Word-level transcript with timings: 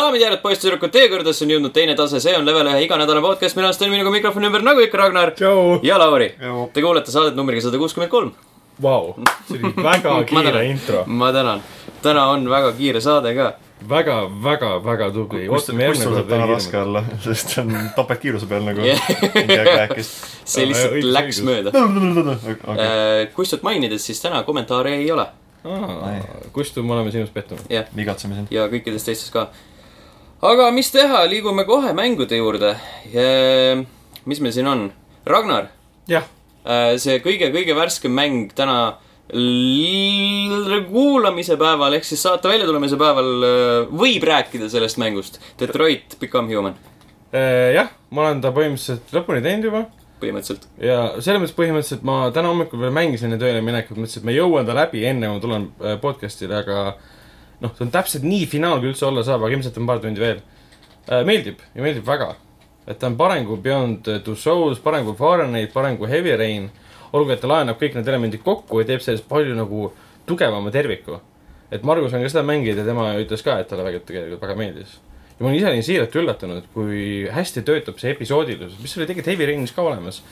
daamid 0.00 0.22
ja 0.22 0.28
härrad, 0.30 0.42
poisssüdrukud, 0.44 0.92
teie 0.94 1.08
kõrgedesse 1.12 1.44
on 1.44 1.54
jõudnud 1.54 1.74
teine 1.76 1.94
tase, 1.98 2.20
see 2.24 2.36
on 2.36 2.46
level 2.48 2.68
ühe 2.72 2.84
iganädalane 2.86 3.24
podcast, 3.24 3.58
mina 3.58 3.70
olen 3.72 3.92
minuga 3.92 4.12
mikrofoni 4.14 4.48
ümber 4.48 4.64
nagu 4.64 4.84
ikka 4.84 5.00
Ragnar 5.00 5.34
ja 5.84 5.98
Lauri. 6.00 6.32
Te 6.72 6.84
kuulete 6.84 7.12
saadet 7.12 7.36
numbriga 7.38 7.64
sada 7.66 7.80
kuuskümmend 7.80 8.12
kolm. 8.12 8.30
Vau, 8.80 9.14
see 9.48 9.58
oli 9.58 9.72
väga 9.76 10.14
kiire 10.30 10.52
tänan. 10.52 10.70
intro. 10.70 11.02
ma 11.06 11.32
tänan. 11.32 11.60
täna 12.02 12.30
on 12.32 12.46
väga 12.50 12.72
kiire 12.78 13.00
saade 13.00 13.34
ka. 13.36 13.50
väga, 13.88 14.16
väga, 14.44 14.70
väga 14.84 15.10
tubli. 15.10 15.48
kust 15.48 15.66
sul 15.66 16.14
saab 16.14 16.28
täna 16.28 16.46
raske 16.48 16.80
olla, 16.80 17.04
sest 17.24 17.56
see 17.56 17.64
on 17.64 17.90
topeltkiiruse 17.96 18.48
peal 18.48 18.64
nagu 18.64 18.80
see 20.44 20.66
lihtsalt 20.66 20.96
õigus, 20.96 21.12
läks 21.12 21.42
õigus. 21.42 21.44
mööda. 21.44 21.74
okei, 22.72 23.28
Kustut 23.36 23.62
mainides, 23.62 24.06
siis 24.06 24.22
täna 24.22 24.42
kommentaare 24.48 24.96
ei 24.96 25.12
ole. 25.12 25.28
Kustu, 26.52 26.82
me 26.82 26.94
oleme 26.96 27.12
sinust 27.12 27.34
pettunud. 27.36 27.68
jah, 27.68 27.84
vigatseme 27.96 28.34
sind. 28.38 28.48
ja 28.54 28.64
kõikidest 28.72 29.12
teistest 29.12 29.32
ka. 29.34 29.50
Aga 30.42 30.70
mis 30.72 30.90
teha, 30.94 31.24
liigume 31.30 31.64
kohe 31.68 31.92
mängude 31.96 32.36
juurde. 32.36 32.74
mis 34.24 34.40
meil 34.40 34.52
siin 34.52 34.66
on? 34.66 34.92
Ragnar, 35.26 35.70
jah, 36.08 36.24
see 36.96 37.20
kõige-kõige 37.24 37.76
värskem 37.76 38.12
mäng 38.14 38.52
täna 38.56 38.98
kuulamise 40.90 41.56
päeval 41.60 41.94
ehk 41.94 42.04
siis 42.08 42.22
saate 42.24 42.50
väljatulemise 42.50 42.98
päeval 42.98 43.28
äh, 43.46 43.90
võib 43.94 44.24
rääkida 44.26 44.66
sellest 44.72 44.98
mängust. 44.98 45.38
Detroit 45.60 46.16
Become 46.18 46.50
Human, 46.50 46.74
Äh, 47.30 47.76
jah, 47.76 47.92
ma 48.10 48.24
olen 48.26 48.40
ta 48.42 48.50
põhimõtteliselt 48.50 49.12
lõpuni 49.14 49.38
teinud 49.44 49.68
juba 49.68 49.84
põhimõtteliselt. 50.20 50.64
ja 50.82 50.96
selles 51.22 51.38
mõttes 51.38 51.54
põhimõtteliselt 51.54 52.02
ma 52.02 52.16
täna 52.34 52.50
hommikul 52.50 52.80
veel 52.82 52.90
mängisin 52.96 53.28
enne 53.30 53.38
tööle 53.38 53.60
minekut, 53.62 53.94
mõtlesin, 53.94 54.24
et 54.24 54.26
ma 54.26 54.34
jõuan 54.34 54.66
ta 54.66 54.74
läbi 54.74 55.04
enne, 55.06 55.28
kui 55.28 55.38
ma 55.38 55.44
tulen 55.44 55.68
äh, 55.78 55.94
podcast'ile, 56.02 56.58
aga 56.58 56.80
noh, 57.60 57.72
see 57.76 57.86
on 57.86 57.92
täpselt 57.94 58.26
nii 58.26 58.46
finaal, 58.50 58.80
kui 58.80 58.92
üldse 58.92 59.06
olla 59.08 59.24
saab, 59.26 59.44
aga 59.44 59.56
ilmselt 59.56 59.78
on 59.80 59.88
paar 59.88 60.00
tundi 60.02 60.22
veel. 60.22 60.42
meeldib 61.26 61.60
ja 61.74 61.82
meeldib 61.82 62.06
väga. 62.06 62.34
et 62.86 62.98
ta 62.98 63.06
on 63.06 63.16
parem 63.16 63.46
kui 63.46 63.56
Beyond 63.56 64.08
Two 64.24 64.34
Souls, 64.34 64.78
parem 64.78 65.04
kui 65.04 65.16
Fahrenheit, 65.16 65.72
parem 65.72 65.98
kui 65.98 66.08
Heavy 66.08 66.36
Rain. 66.36 66.70
olgu, 67.12 67.32
et 67.32 67.40
ta 67.40 67.48
laenab 67.48 67.78
kõik 67.80 67.94
need 67.94 68.08
elemendid 68.08 68.42
kokku 68.42 68.80
ja 68.80 68.86
teeb 68.86 69.02
sellest 69.02 69.28
palju 69.28 69.54
nagu 69.54 69.92
tugevama 70.26 70.70
terviku. 70.70 71.20
et 71.70 71.82
Margus 71.82 72.12
on 72.14 72.22
ka 72.22 72.28
seda 72.28 72.42
mänginud 72.42 72.78
ja 72.78 72.84
tema 72.84 73.14
ütles 73.18 73.44
ka, 73.44 73.58
et 73.60 73.68
talle 73.68 73.84
väga 73.84 74.00
tegelikult 74.06 74.42
väga 74.42 74.56
meeldis. 74.56 75.00
ja 75.38 75.44
ma 75.44 75.48
olin 75.50 75.58
ise 75.58 75.72
olin 75.72 75.82
siiralt 75.82 76.16
üllatunud, 76.16 76.70
kui 76.74 77.28
hästi 77.30 77.62
töötab 77.62 77.98
see 77.98 78.14
episoodilisus, 78.14 78.80
mis 78.82 78.96
oli 78.96 79.06
tegelikult 79.06 79.34
Heavy 79.34 79.46
Rainis 79.52 79.72
ka 79.72 79.82
olemas. 79.82 80.22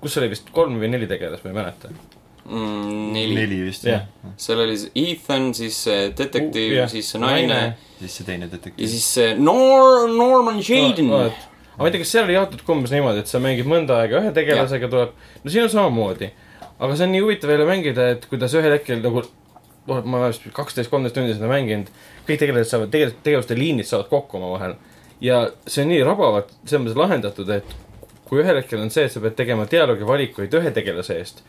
kus 0.00 0.16
oli 0.18 0.30
vist 0.30 0.50
kolm 0.54 0.78
või 0.78 0.88
neli 0.88 1.06
tegelast, 1.06 1.44
ma 1.44 1.50
ei 1.50 1.60
mäleta. 1.62 2.17
mm,. 2.48 3.12
neli, 3.12 3.36
neli.. 3.36 3.60
vist 3.68 3.84
Jah. 3.86 4.06
jah. 4.24 4.32
seal 4.40 4.64
oli 4.64 4.78
see 4.80 5.04
Ethan, 5.12 5.52
siis 5.56 5.82
see 5.86 6.08
detektiiv 6.18 6.74
Uh, 6.74 6.82
uh,, 6.84 6.90
siis 6.92 7.12
see 7.12 7.22
naine, 7.22 7.46
naine. 7.52 7.94
siis 8.00 8.18
see 8.18 8.28
teine 8.28 8.48
ja 8.48 8.54
detektiiv. 8.56 8.90
siis 8.90 9.06
see 9.18 9.36
Nor-, 9.38 10.08
Norman 10.12 10.60
Jaden. 10.64 11.12
aga 11.12 11.32
ma 11.78 11.86
ei 11.86 11.94
tea, 11.94 12.02
kas 12.02 12.12
seal 12.14 12.26
oli 12.26 12.36
jaotatud 12.36 12.74
umbes 12.74 12.92
niimoodi, 12.94 13.22
et 13.22 13.30
sa 13.30 13.40
mängid 13.42 13.68
mõnda 13.70 14.00
aega 14.02 14.22
ühe 14.22 14.34
tegelasega, 14.34 14.90
tuleb, 14.90 15.16
no 15.44 15.52
siin 15.54 15.66
on 15.68 15.74
samamoodi. 15.74 16.30
aga 16.78 16.94
see 16.94 17.06
on 17.06 17.12
nii 17.14 17.24
huvitav 17.24 17.52
jälle 17.54 17.66
mängida, 17.68 18.12
et 18.14 18.26
kuidas 18.30 18.54
ühel 18.58 18.74
hetkel 18.74 19.02
nagu, 19.04 19.22
noh, 19.88 20.00
ma 20.04 20.22
olen 20.22 20.32
vist 20.32 20.48
kaksteist, 20.54 20.90
kolmteist 20.90 21.16
tundi 21.18 21.36
seda 21.36 21.50
mänginud, 21.50 21.90
kõik 22.26 22.42
tegelased 22.42 22.72
saavad, 22.72 22.90
tegelikult 22.94 23.22
tegevuste 23.26 23.58
liinid 23.58 23.88
saavad 23.88 24.10
kokku 24.10 24.40
omavahel. 24.40 24.74
ja 25.22 25.44
see 25.66 25.84
on 25.84 25.92
nii 25.92 26.02
rabavalt 26.06 26.50
selles 26.64 26.84
mõttes 26.84 26.98
lahendatud, 26.98 27.54
et 27.54 27.78
kui 28.28 28.42
ühel 28.42 28.58
hetkel 28.60 28.82
on 28.82 28.90
see, 28.94 29.06
et 29.06 29.14
sa 29.14 29.22
pead 29.22 29.38
tegema 29.38 29.66
dialoogivalikuid 29.70 30.54
ühe 30.58 30.74
tegelase 30.74 31.16
eest, 31.18 31.42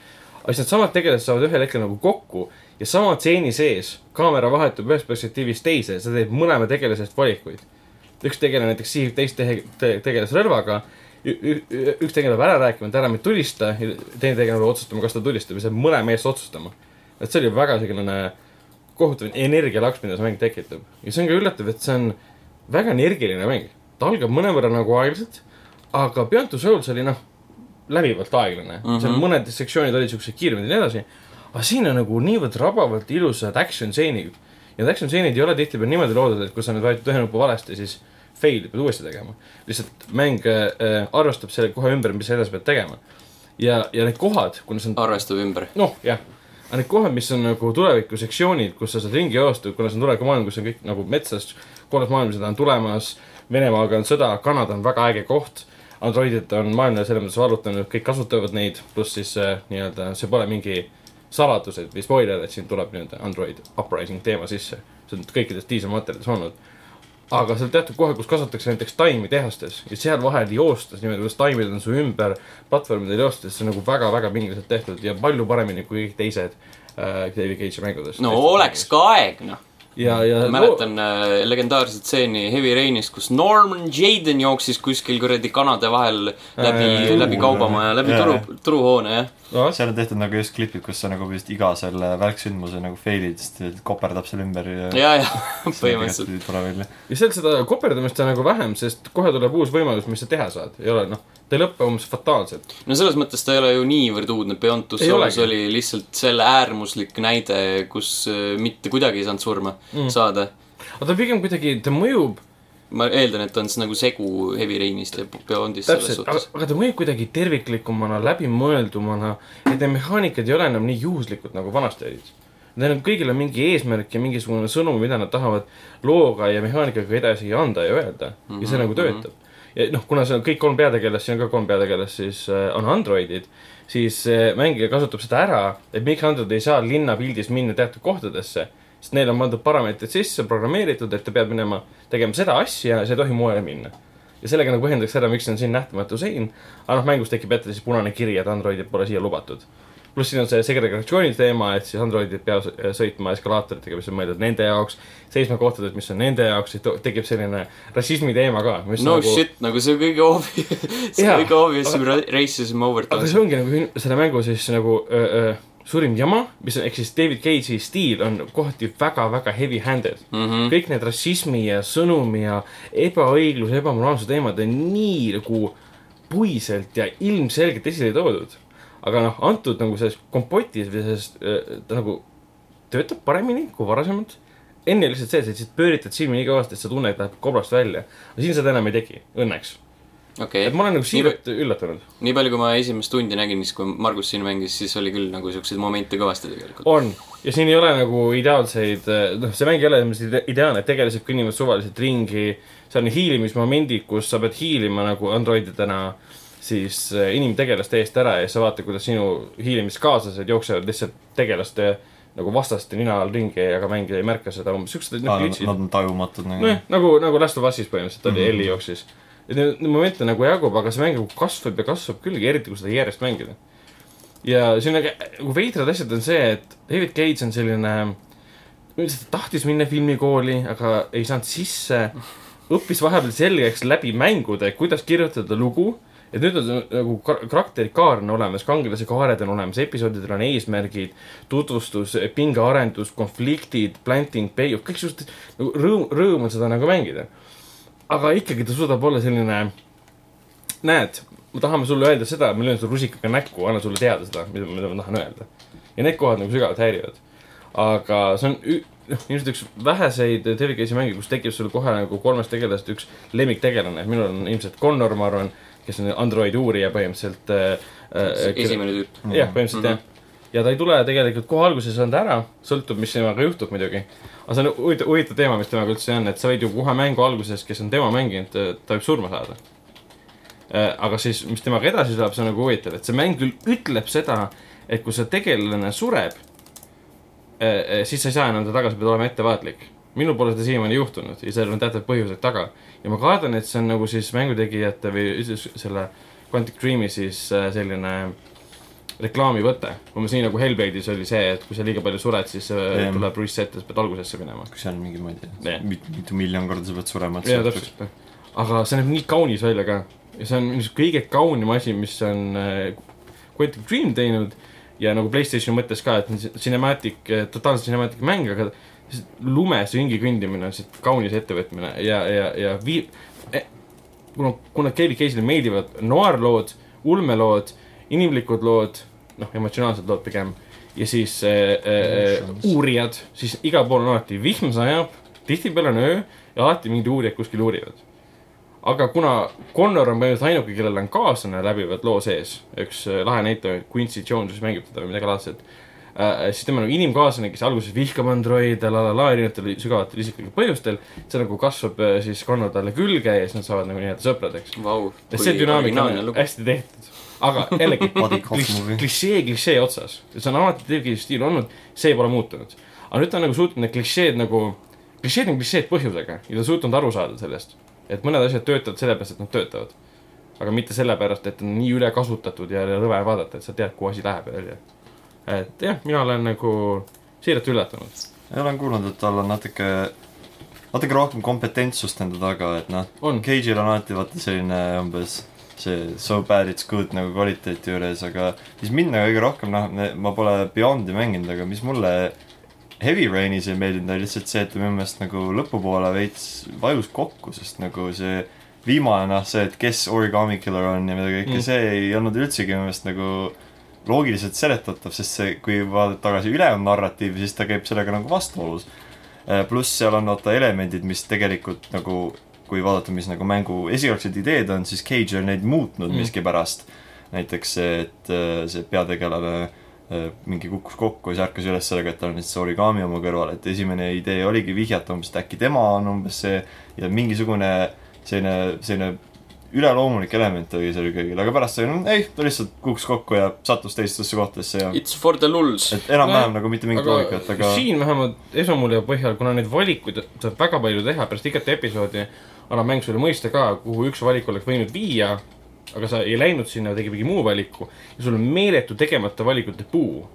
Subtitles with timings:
[0.45, 5.08] siis needsamad tegelased saavad ühel hetkel nagu kokku ja sama stseeni sees kaamera vahetub ühest
[5.08, 7.62] perspektiivist teise, sa teed mõlema tegelase eest valikuid
[8.28, 10.82] üks tegelane näiteks sihib teist tehe- te, tegelast relvaga,
[11.23, 15.16] üks tegelane peab ära rääkima, et ära mind tulista, ja teine tegelane peab otsustama, kas
[15.16, 16.72] ta tulistab ja see mõlema eest otsustama.
[17.20, 18.32] et see oli väga selline
[18.95, 20.83] kohutav energialaks, mida see mäng tekitab.
[21.04, 22.14] ja see on ka üllatav, et see on
[22.72, 23.70] väga energiline mäng.
[23.99, 25.42] ta algab mõnevõrra nagu aeglaselt,
[25.94, 27.17] aga Beyond Two Souls oli noh,
[27.89, 28.83] läbivalt aeglane mm.
[28.83, 29.02] -hmm.
[29.02, 31.04] seal mõned sektsioonid olid siuksed kiiremad ja nii edasi.
[31.54, 34.33] aga siin on nagu niivõrd rabavalt ilusad action stseenid.
[34.77, 37.26] ja need action stseenid ei ole tihtipeale niimoodi loodud, et kui sa nüüd vajutad ühe
[37.26, 37.99] nupu valesti, siis
[38.42, 39.33] fail, pead uuesti tegema.
[39.67, 42.99] lihtsalt mäng äh, arvestab selle kohe ümber, mis sa edasi pead tegema.
[43.60, 45.67] ja, ja need kohad, kuna see on arvestab ümber.
[45.76, 46.22] noh, jah.
[46.70, 49.99] aga need kohad, mis on nagu tuleviku sektsioonid, kus sa saad ringi joosta, kuna see
[49.99, 51.55] on tulevikumaailm, kus on kõik nagu metsas,
[51.89, 53.17] kolmas maailmasõda on tulemas,
[53.49, 55.64] Venemaaga on sõda, Kanada on väga äge koht.
[56.02, 60.45] Androidid on maailmale selles mõttes vallutanud, kõik kasutavad neid, pluss siis äh, nii-öelda see pole
[60.48, 60.86] mingi
[61.30, 64.80] saladus, et või spoiler, et siin tuleb nii-öelda Android uprising teema sisse.
[65.10, 66.54] see on kõikides diiselmaterjalides olnud.
[67.32, 71.37] aga seal teatud kohad, kus kasvatatakse näiteks taimi tehastes ja seal vahel joostes niimoodi, kuidas
[71.37, 72.33] taimid on su ümber
[72.70, 76.55] platvormidel joostes, see on nagu väga-väga pingeliselt tehtud ja palju paremini kui kõik teised
[76.98, 78.21] äh, David Cage'i mängudes.
[78.23, 79.61] no oleks ka aeg, noh.
[79.99, 85.52] ja, ja ma mäletan äh, legendaarset stseeni Heavy Rainist, kus Norman Jaden jooksis kuskil kuradi
[85.54, 89.27] kanade vahel läbi Äh,, läbi kaubamaja, läbi jaa, turu turuhoone, jah.
[89.52, 92.98] no, seal on tehtud nagu just klipid, kus sa nagu vist iga selle välksündmuse nagu
[92.99, 94.89] fail'id, sest koperdab selle ümber ja.
[94.98, 95.42] ja, ja
[95.82, 96.86] põhimõtteliselt.
[97.10, 100.49] ja seal seda koperdamist on nagu vähem, sest kohe tuleb uus võimalus, mis sa teha
[100.54, 102.76] saad, ei ole noh, ta ei lõpe umbes fataalselt.
[102.86, 106.45] no selles mõttes ta ei ole ju niivõrd uudne, Beyond Two Souls oli lihtsalt selle
[106.45, 110.11] äärmuslik näide, kus äh, mitte kuidagi ei saanud surma mm.
[110.14, 110.49] saada.
[110.98, 112.39] aga ta pigem kuidagi, ta mõjub
[112.89, 114.27] ma eeldan, et ta on siis nagu segu
[114.58, 119.36] Heavy Rainist ja Beyondist selles suhtes., aga ta mõjub kuidagi terviklikumana, läbimõeldumana,
[119.66, 122.31] et need mehaanikad ei ole enam nii juhuslikud nagu vanasti olid.
[122.80, 125.67] Neil on kõigil on mingi eesmärk ja mingisugune sõnum, mida nad tahavad
[126.05, 128.42] looga ja mehaanikaga edasi anda ja öelda mm.
[128.48, 129.33] -hmm, ja see nagu töötab.
[129.33, 129.49] ja
[129.94, 132.90] noh, kuna see on kõik kolm peategelast, siin on ka kolm peategelast, siis äh, on
[132.92, 133.48] androidid,
[133.90, 135.62] siis äh, mängija kasutab seda ära,
[135.94, 138.68] et miks android ei saa linnapildis minna teatud kohtadesse,
[139.00, 143.08] sest neil on pandud parameetrid sisse, programmeeritud, et ta peab minema tegema seda asja ja
[143.08, 143.94] see ei tohi mujale minna
[144.42, 146.50] ja sellega nagu põhjendatakse ära, miks on siin nähtamatu sein.
[146.86, 149.64] aga noh, mängus tekib ette siis punane kiri, et androidid pole siia lubatud.
[150.16, 154.42] Pluss siin on see segregatsiooni teema, et siis androidid peavad sõitma eskalaatoritega, mis on mõeldud
[154.42, 154.98] nende jaoks,
[155.34, 157.66] seisma kohtades, mis on nende jaoks, tekib selline
[157.96, 158.82] rassismi teema ka.
[158.90, 159.34] no nagu...
[159.36, 160.86] shit, nagu see kõige obvious,
[161.16, 165.02] see Jaa, kõige obvious aga- racism over aga see ongi nagu selle mängu siis nagu
[165.08, 165.58] öö, öö,
[165.90, 170.46] suurim jama, mis on, ehk siis David Cage'i stiil on kohati väga-väga heavy-handed mm.
[170.46, 170.72] -hmm.
[170.74, 172.62] kõik need rassismi ja sõnumi ja
[172.94, 175.74] ebaõigluse, ebamoraalsuse teemad on nii nagu
[176.30, 178.54] puiselt ja ilmselgelt esile toodud.
[179.07, 181.30] Aga noh, antud nagu selles kompotis või selles,
[181.88, 182.19] ta nagu
[182.94, 184.38] töötab paremini kui varasemalt.
[184.90, 187.22] enne oli lihtsalt see, et sa lihtsalt pööritad silmi nii kõvasti, et sa tunned, et
[187.22, 188.06] läheb kobrast välja.
[188.34, 189.75] aga siin seda enam ei teki, õnneks.
[190.46, 192.01] okei et ma olen nagu siiralt üllatunud.
[192.25, 195.30] nii palju, kui ma esimest tundi nägin, siis kui Margus siin mängis, siis oli küll
[195.34, 196.90] nagu siukseid momente kõvasti tegelikult.
[196.90, 197.13] on,
[197.44, 199.07] ja siin ei ole nagu ideaalseid,
[199.44, 200.01] noh, see mäng ei ole
[200.48, 202.50] ideaalne, tegelased kõnnivad suvaliselt ringi.
[202.90, 206.00] seal on hiilimismomendid, kus sa pead hiilima nagu androididena
[206.62, 211.94] siis äh, inimtegelaste eest ära ja siis sa vaatad, kuidas sinu hiilimiskaaslased jooksevad lihtsalt tegelaste
[212.38, 215.68] nagu vastaste nina all ringi, aga mängija ei märka seda, umbes siuksed noh, Nad glitch'id.
[215.68, 218.46] nad on tajumatud nagu nojah, nagu, nagu Last of Us'is põhimõtteliselt oli mm.
[218.46, 218.54] -hmm.
[218.54, 219.06] Elli jooksis.
[219.50, 222.80] et neid momente nagu jagub, aga see mäng nagu kasvab ja kasvab küll, eriti kui
[222.80, 223.56] seda järjest mängida.
[224.44, 227.96] ja siin nagu nagu veidrad asjad on see, et David Cage on selline,
[228.96, 232.12] ta tahtis minna filmikooli, aga ei saanud sisse.
[232.70, 235.98] õppis vahepeal selgeks läbi mängude, kuidas kirjutada lugu.
[236.34, 241.16] Et nüüd on nagu kar- karakterikaar on olemas, kangelase kaared on olemas, episoodidel on eesmärgid,
[241.50, 245.26] tutvustus, pingearendus, konfliktid, planting, payoff, kõik siuksed
[245.60, 247.28] nagu rõõm, rõõm on seda nagu mängida.
[248.10, 249.72] aga ikkagi ta suudab olla selline,
[250.84, 251.20] näed,
[251.54, 254.66] me tahame sulle öelda seda, ma löön sulle rusikaga näkku, annan sulle teada seda, mida,
[254.66, 255.46] mida ma tahan öelda.
[255.98, 257.20] ja need kohad nagu sügavalt häirivad.
[257.74, 258.58] aga see on
[259.10, 263.08] noh, ilmselt üks väheseid David Cage'i mänge, kus tekib sul kohe nagu kolmest tegelasest üks
[263.34, 265.52] lemmiktegelane, minul on ilmselt Connor, ma arvan,
[265.89, 267.89] kes on Android uurija põhimõtteliselt äh,.
[268.13, 269.19] äh, esimene tüüp.
[269.36, 269.91] jah, põhimõtteliselt Mhm.
[269.91, 270.06] jah.
[270.53, 274.03] ja ta ei tule tegelikult kohe alguses ei saanud ära, sõltub, mis temaga juhtub muidugi.
[274.45, 276.95] aga see on huvitav, huvitav teema, mis temaga üldse on, et sa võid ju kohe
[276.97, 278.50] mängu alguses, kes on tema mänginud,
[278.86, 279.57] ta võib surma saada.
[280.97, 284.07] aga siis, mis temaga edasi saab, see on nagu huvitav, et see mäng küll ütleb
[284.09, 284.50] seda,
[284.88, 286.33] et kui see tegelane sureb,
[288.06, 289.88] siis sa ei saa enam ta tagasi, pead olema ettevaatlik.
[290.16, 292.70] Minul pole seda siiamaani juhtunud ja sellel on teatavad põhjused taga.
[293.04, 296.10] ja ma kardan, et see on nagu siis mängutegijate või selle
[296.50, 298.14] Quantic Dream'i siis äh, selline
[299.22, 299.92] reklaamivõte.
[300.18, 303.12] umbes nii nagu Hellblade'is oli see, et kui sa liiga palju sured, siis äh, Jah.
[303.16, 304.66] tuleb reset ja sa pead algusesse minema.
[304.70, 308.02] kui seal mingi, ma ei tea, mitu miljon korda sa pead surema, jaa, täpselt.
[308.64, 310.02] aga see näeb nii kaunis välja ka.
[310.40, 312.82] ja see on kõige kaunim asi, mis on äh,
[313.60, 314.56] Quantic Dream teinud
[315.00, 317.22] ja nagu Playstationi mõttes ka, et cinematic,
[317.54, 318.72] totaalselt cinematic mäng, aga
[319.44, 323.08] lumes ringi kõndimine on lihtsalt kaunis ettevõtmine ja, ja, ja vii-
[323.54, 323.66] eh,.
[324.36, 326.74] kuna, kuna David Cage'ile meeldivad noaarlood,
[327.04, 327.74] ulmelood,
[328.10, 329.02] inimlikud lood,
[329.40, 330.54] noh, emotsionaalsed lood pigem.
[330.96, 331.78] ja siis äh,
[332.38, 332.66] Emotions.
[332.66, 335.14] uurijad, siis igal pool on alati vihm sajab,
[335.48, 336.22] tihtipeale on öö
[336.56, 337.94] ja alati mingid uurijad kuskil uurivad.
[338.84, 343.44] aga kuna Connor on põhimõtteliselt ainuke, kellel on kaaslane läbivalt loo sees, üks äh, lahe
[343.44, 345.64] näitleja, Quincy Jones, kes mängib teda või midagi laadset
[346.19, 350.19] äh,, siis tema on nagu inimkaaslane, kes alguses vihkab androide la la la erinevatel sügavatel
[350.24, 351.00] isiklikel põhjustel.
[351.21, 354.75] see nagu kasvab äh, siis Connor talle külge ja siis nad saavad nagu nii-öelda sõpradeks.
[354.83, 357.10] Vau, ja see dünaamika on hästi tehtud.
[357.50, 358.12] aga jällegi
[359.00, 362.75] klišee klišee otsas, see on alati David stiil olnud, see pole muutunud.
[363.10, 364.63] aga nüüd ta on nagu suutnud need klišeed nagu,
[365.24, 367.77] klišeed on klišeed põhjusega ja ta on suutnud aru saada sellest.
[368.10, 369.95] et mõned asjad töötavad sellepärast, et nad töötavad.
[370.60, 374.25] aga mitte sellepärast, et on nii ülekasutatud ja rõve vaadata, et sa tead, kuhu asi
[374.25, 374.75] läheb välja.
[375.47, 376.71] Et jah, mina olen nagu
[377.44, 378.25] siiralt üllatunud.
[378.50, 379.88] ja olen kuulnud, et tal on natuke,
[380.94, 385.44] natuke rohkem kompetentsust enda taga, et noh, on, Cage'il on alati vaata selline umbes
[385.80, 388.51] see so bad it's good nagu kvaliteeti juures, aga
[388.81, 389.88] mis mind nagu kõige rohkem noh,
[390.19, 392.13] ma pole Beyondi mänginud, aga mis mulle
[393.00, 397.08] Heavy Rainis ei meeldinud, oli lihtsalt see, et ta minu meelest nagu lõpupoole veits vajus
[397.15, 398.41] kokku, sest nagu see
[398.84, 402.36] viimane noh, see, et kes Origami Killer on ja mida kõike mm., see ei olnud
[402.36, 403.29] üldsegi minu meelest nagu
[404.10, 408.88] loogiliselt seletatav, sest see, kui vaadata tagasi ülejäänud narratiivi, siis ta käib sellega nagu vastuolus.
[409.70, 412.20] pluss seal on vaata elemendid, mis tegelikult nagu
[412.70, 416.22] kui vaadata, mis nagu mängu esialgsed ideed on, siis Cage on neid muutnud Mm.
[416.22, 416.86] miskipärast.
[417.32, 419.70] näiteks see, et äh, see peategelane
[420.10, 423.20] äh, mingi kukkus kokku ja siis ärkas üles sellega, et tal on lihtsalt origami oma
[423.22, 426.63] kõrval, et esimene idee oligi vihjata umbes, et äkki tema on umbes see
[426.98, 427.70] ja mingisugune
[428.25, 429.12] selline, selline
[429.74, 433.52] üleloomulik element oli seal kõigil, aga pärast sai, no ei, ta lihtsalt kukkus kokku ja
[433.68, 435.92] sattus teistesse kohtadesse ja It's for the lulls.
[435.94, 440.24] et enam-vähem No, nagu mitte mingit loogikat, aga siin vähemalt esmamulje põhjal, kuna neid valikuid
[440.42, 442.26] saab väga palju teha, pärast igat episoodi
[442.70, 445.36] annab mäng sulle mõista ka, kuhu üks valik oleks võinud viia,
[445.96, 449.86] aga sa ei läinud sinna, tegi mingi muu valiku ja sul on meeletu tegemata valikute
[449.92, 450.28] puu.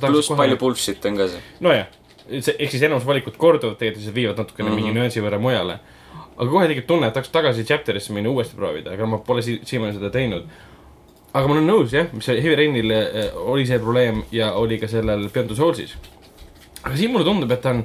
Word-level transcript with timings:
pluss 0.00 0.32
palju 0.36 0.56
bullshit 0.60 1.04
on 1.08 1.16
ka 1.16 1.28
see. 1.28 1.44
nojah, 1.64 1.88
see, 2.28 2.56
ehk 2.58 2.74
siis 2.74 2.84
enamus 2.88 3.06
valikud 3.08 3.36
korduvad 3.40 3.78
tegelikult, 3.80 4.04
siis 4.04 4.14
viivad 4.14 4.40
natukene 4.40 4.68
mm. 4.68 4.74
-hmm. 4.74 4.82
mingi 4.84 4.98
nüansi 5.00 5.24
võrra 5.24 5.40
mujale. 5.40 5.78
Aga 6.38 6.50
kohe 6.50 6.66
tekib 6.70 6.86
tunne, 6.86 7.08
et 7.10 7.14
tahaks 7.16 7.32
tagasi 7.34 7.64
chapter'isse 7.66 8.14
minna 8.14 8.30
uuesti 8.30 8.56
proovida, 8.56 8.92
aga 8.94 9.06
ma 9.06 9.18
pole 9.26 9.42
si- 9.42 9.60
siiamaani 9.64 9.98
seda 9.98 10.10
teinud. 10.14 10.44
aga 11.32 11.46
ma 11.46 11.54
olen 11.56 11.66
nõus 11.68 11.92
jah, 11.92 12.06
mis 12.12 12.26
Heavy 12.28 12.54
Rainil 12.56 12.90
eh, 12.94 13.32
oli 13.36 13.66
see 13.66 13.78
probleem 13.78 14.22
ja 14.32 14.52
oli 14.52 14.78
ka 14.78 14.88
sellel 14.88 15.28
Beyond 15.28 15.50
the 15.52 15.56
Souls'is. 15.58 15.96
aga 16.84 16.96
siin 16.96 17.12
mulle 17.12 17.26
tundub, 17.26 17.50
et 17.52 17.60
ta 17.62 17.74
on 17.74 17.84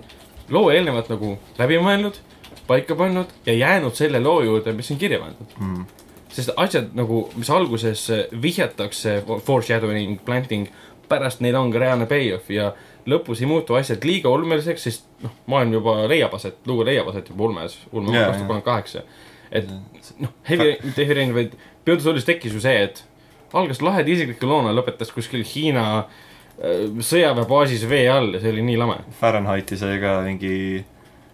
loo 0.50 0.70
eelnevalt 0.72 1.10
nagu 1.10 1.38
läbi 1.58 1.82
mõelnud, 1.82 2.22
paika 2.68 2.96
pannud 2.96 3.34
ja 3.46 3.54
jäänud 3.54 3.96
selle 3.98 4.20
loo 4.24 4.42
juurde, 4.42 4.74
mis 4.74 4.92
on 4.92 4.98
kirja 5.02 5.20
pandud 5.20 5.58
mm, 5.60 5.86
sest 6.34 6.54
asjad 6.58 6.94
nagu, 6.98 7.28
mis 7.36 7.50
alguses 7.50 8.08
vihjatakse, 8.42 9.22
foreshadowing, 9.46 10.20
planting, 10.26 10.70
pärast 11.10 11.42
neil 11.44 11.56
on 11.60 11.72
ka 11.74 11.82
reaalne 11.84 12.08
payoff 12.10 12.50
ja 12.52 12.72
lõpus 13.10 13.42
ei 13.44 13.50
muutu 13.50 13.76
asjad 13.78 14.04
liiga 14.08 14.32
ulmeliseks, 14.32 14.84
sest 14.88 15.08
noh, 15.24 15.32
maailm 15.52 15.74
juba 15.80 15.96
leiab 16.12 16.34
aset, 16.38 16.60
lugu 16.70 16.86
leiab 16.88 17.10
aset 17.12 17.30
juba 17.34 17.48
ulmes, 17.50 17.78
ulme 17.92 18.14
Jaa, 18.16 18.30
kaks 18.30 18.38
tuhat 18.38 18.40
jaa. 18.40 18.48
kolmkümmend 18.48 18.68
kaheksa. 18.68 19.04
et 19.52 19.70
noh, 20.24 20.32
Heavy, 20.50 20.70
mitte 20.84 21.02
Heavy 21.04 21.20
Rain, 21.20 21.34
vaid 21.36 21.58
Beyond 21.86 22.00
the 22.02 22.08
Soulis 22.08 22.26
tekkis 22.28 22.56
ju 22.56 22.62
see, 22.64 22.86
et 22.88 23.04
algas 23.54 23.82
laheda 23.84 24.10
isikliku 24.10 24.48
loona, 24.50 24.72
lõpetas 24.74 25.12
kuskil 25.14 25.44
Hiina 25.46 25.84
äh, 26.00 26.88
sõjaväebaasis 27.04 27.84
vee 27.90 28.08
all 28.10 28.34
ja 28.34 28.42
see 28.42 28.54
oli 28.56 28.64
nii 28.72 28.80
lame. 28.82 28.98
Fahrenheiti 29.20 29.78
sai 29.78 30.00
ka 30.02 30.22
mingi 30.26 30.56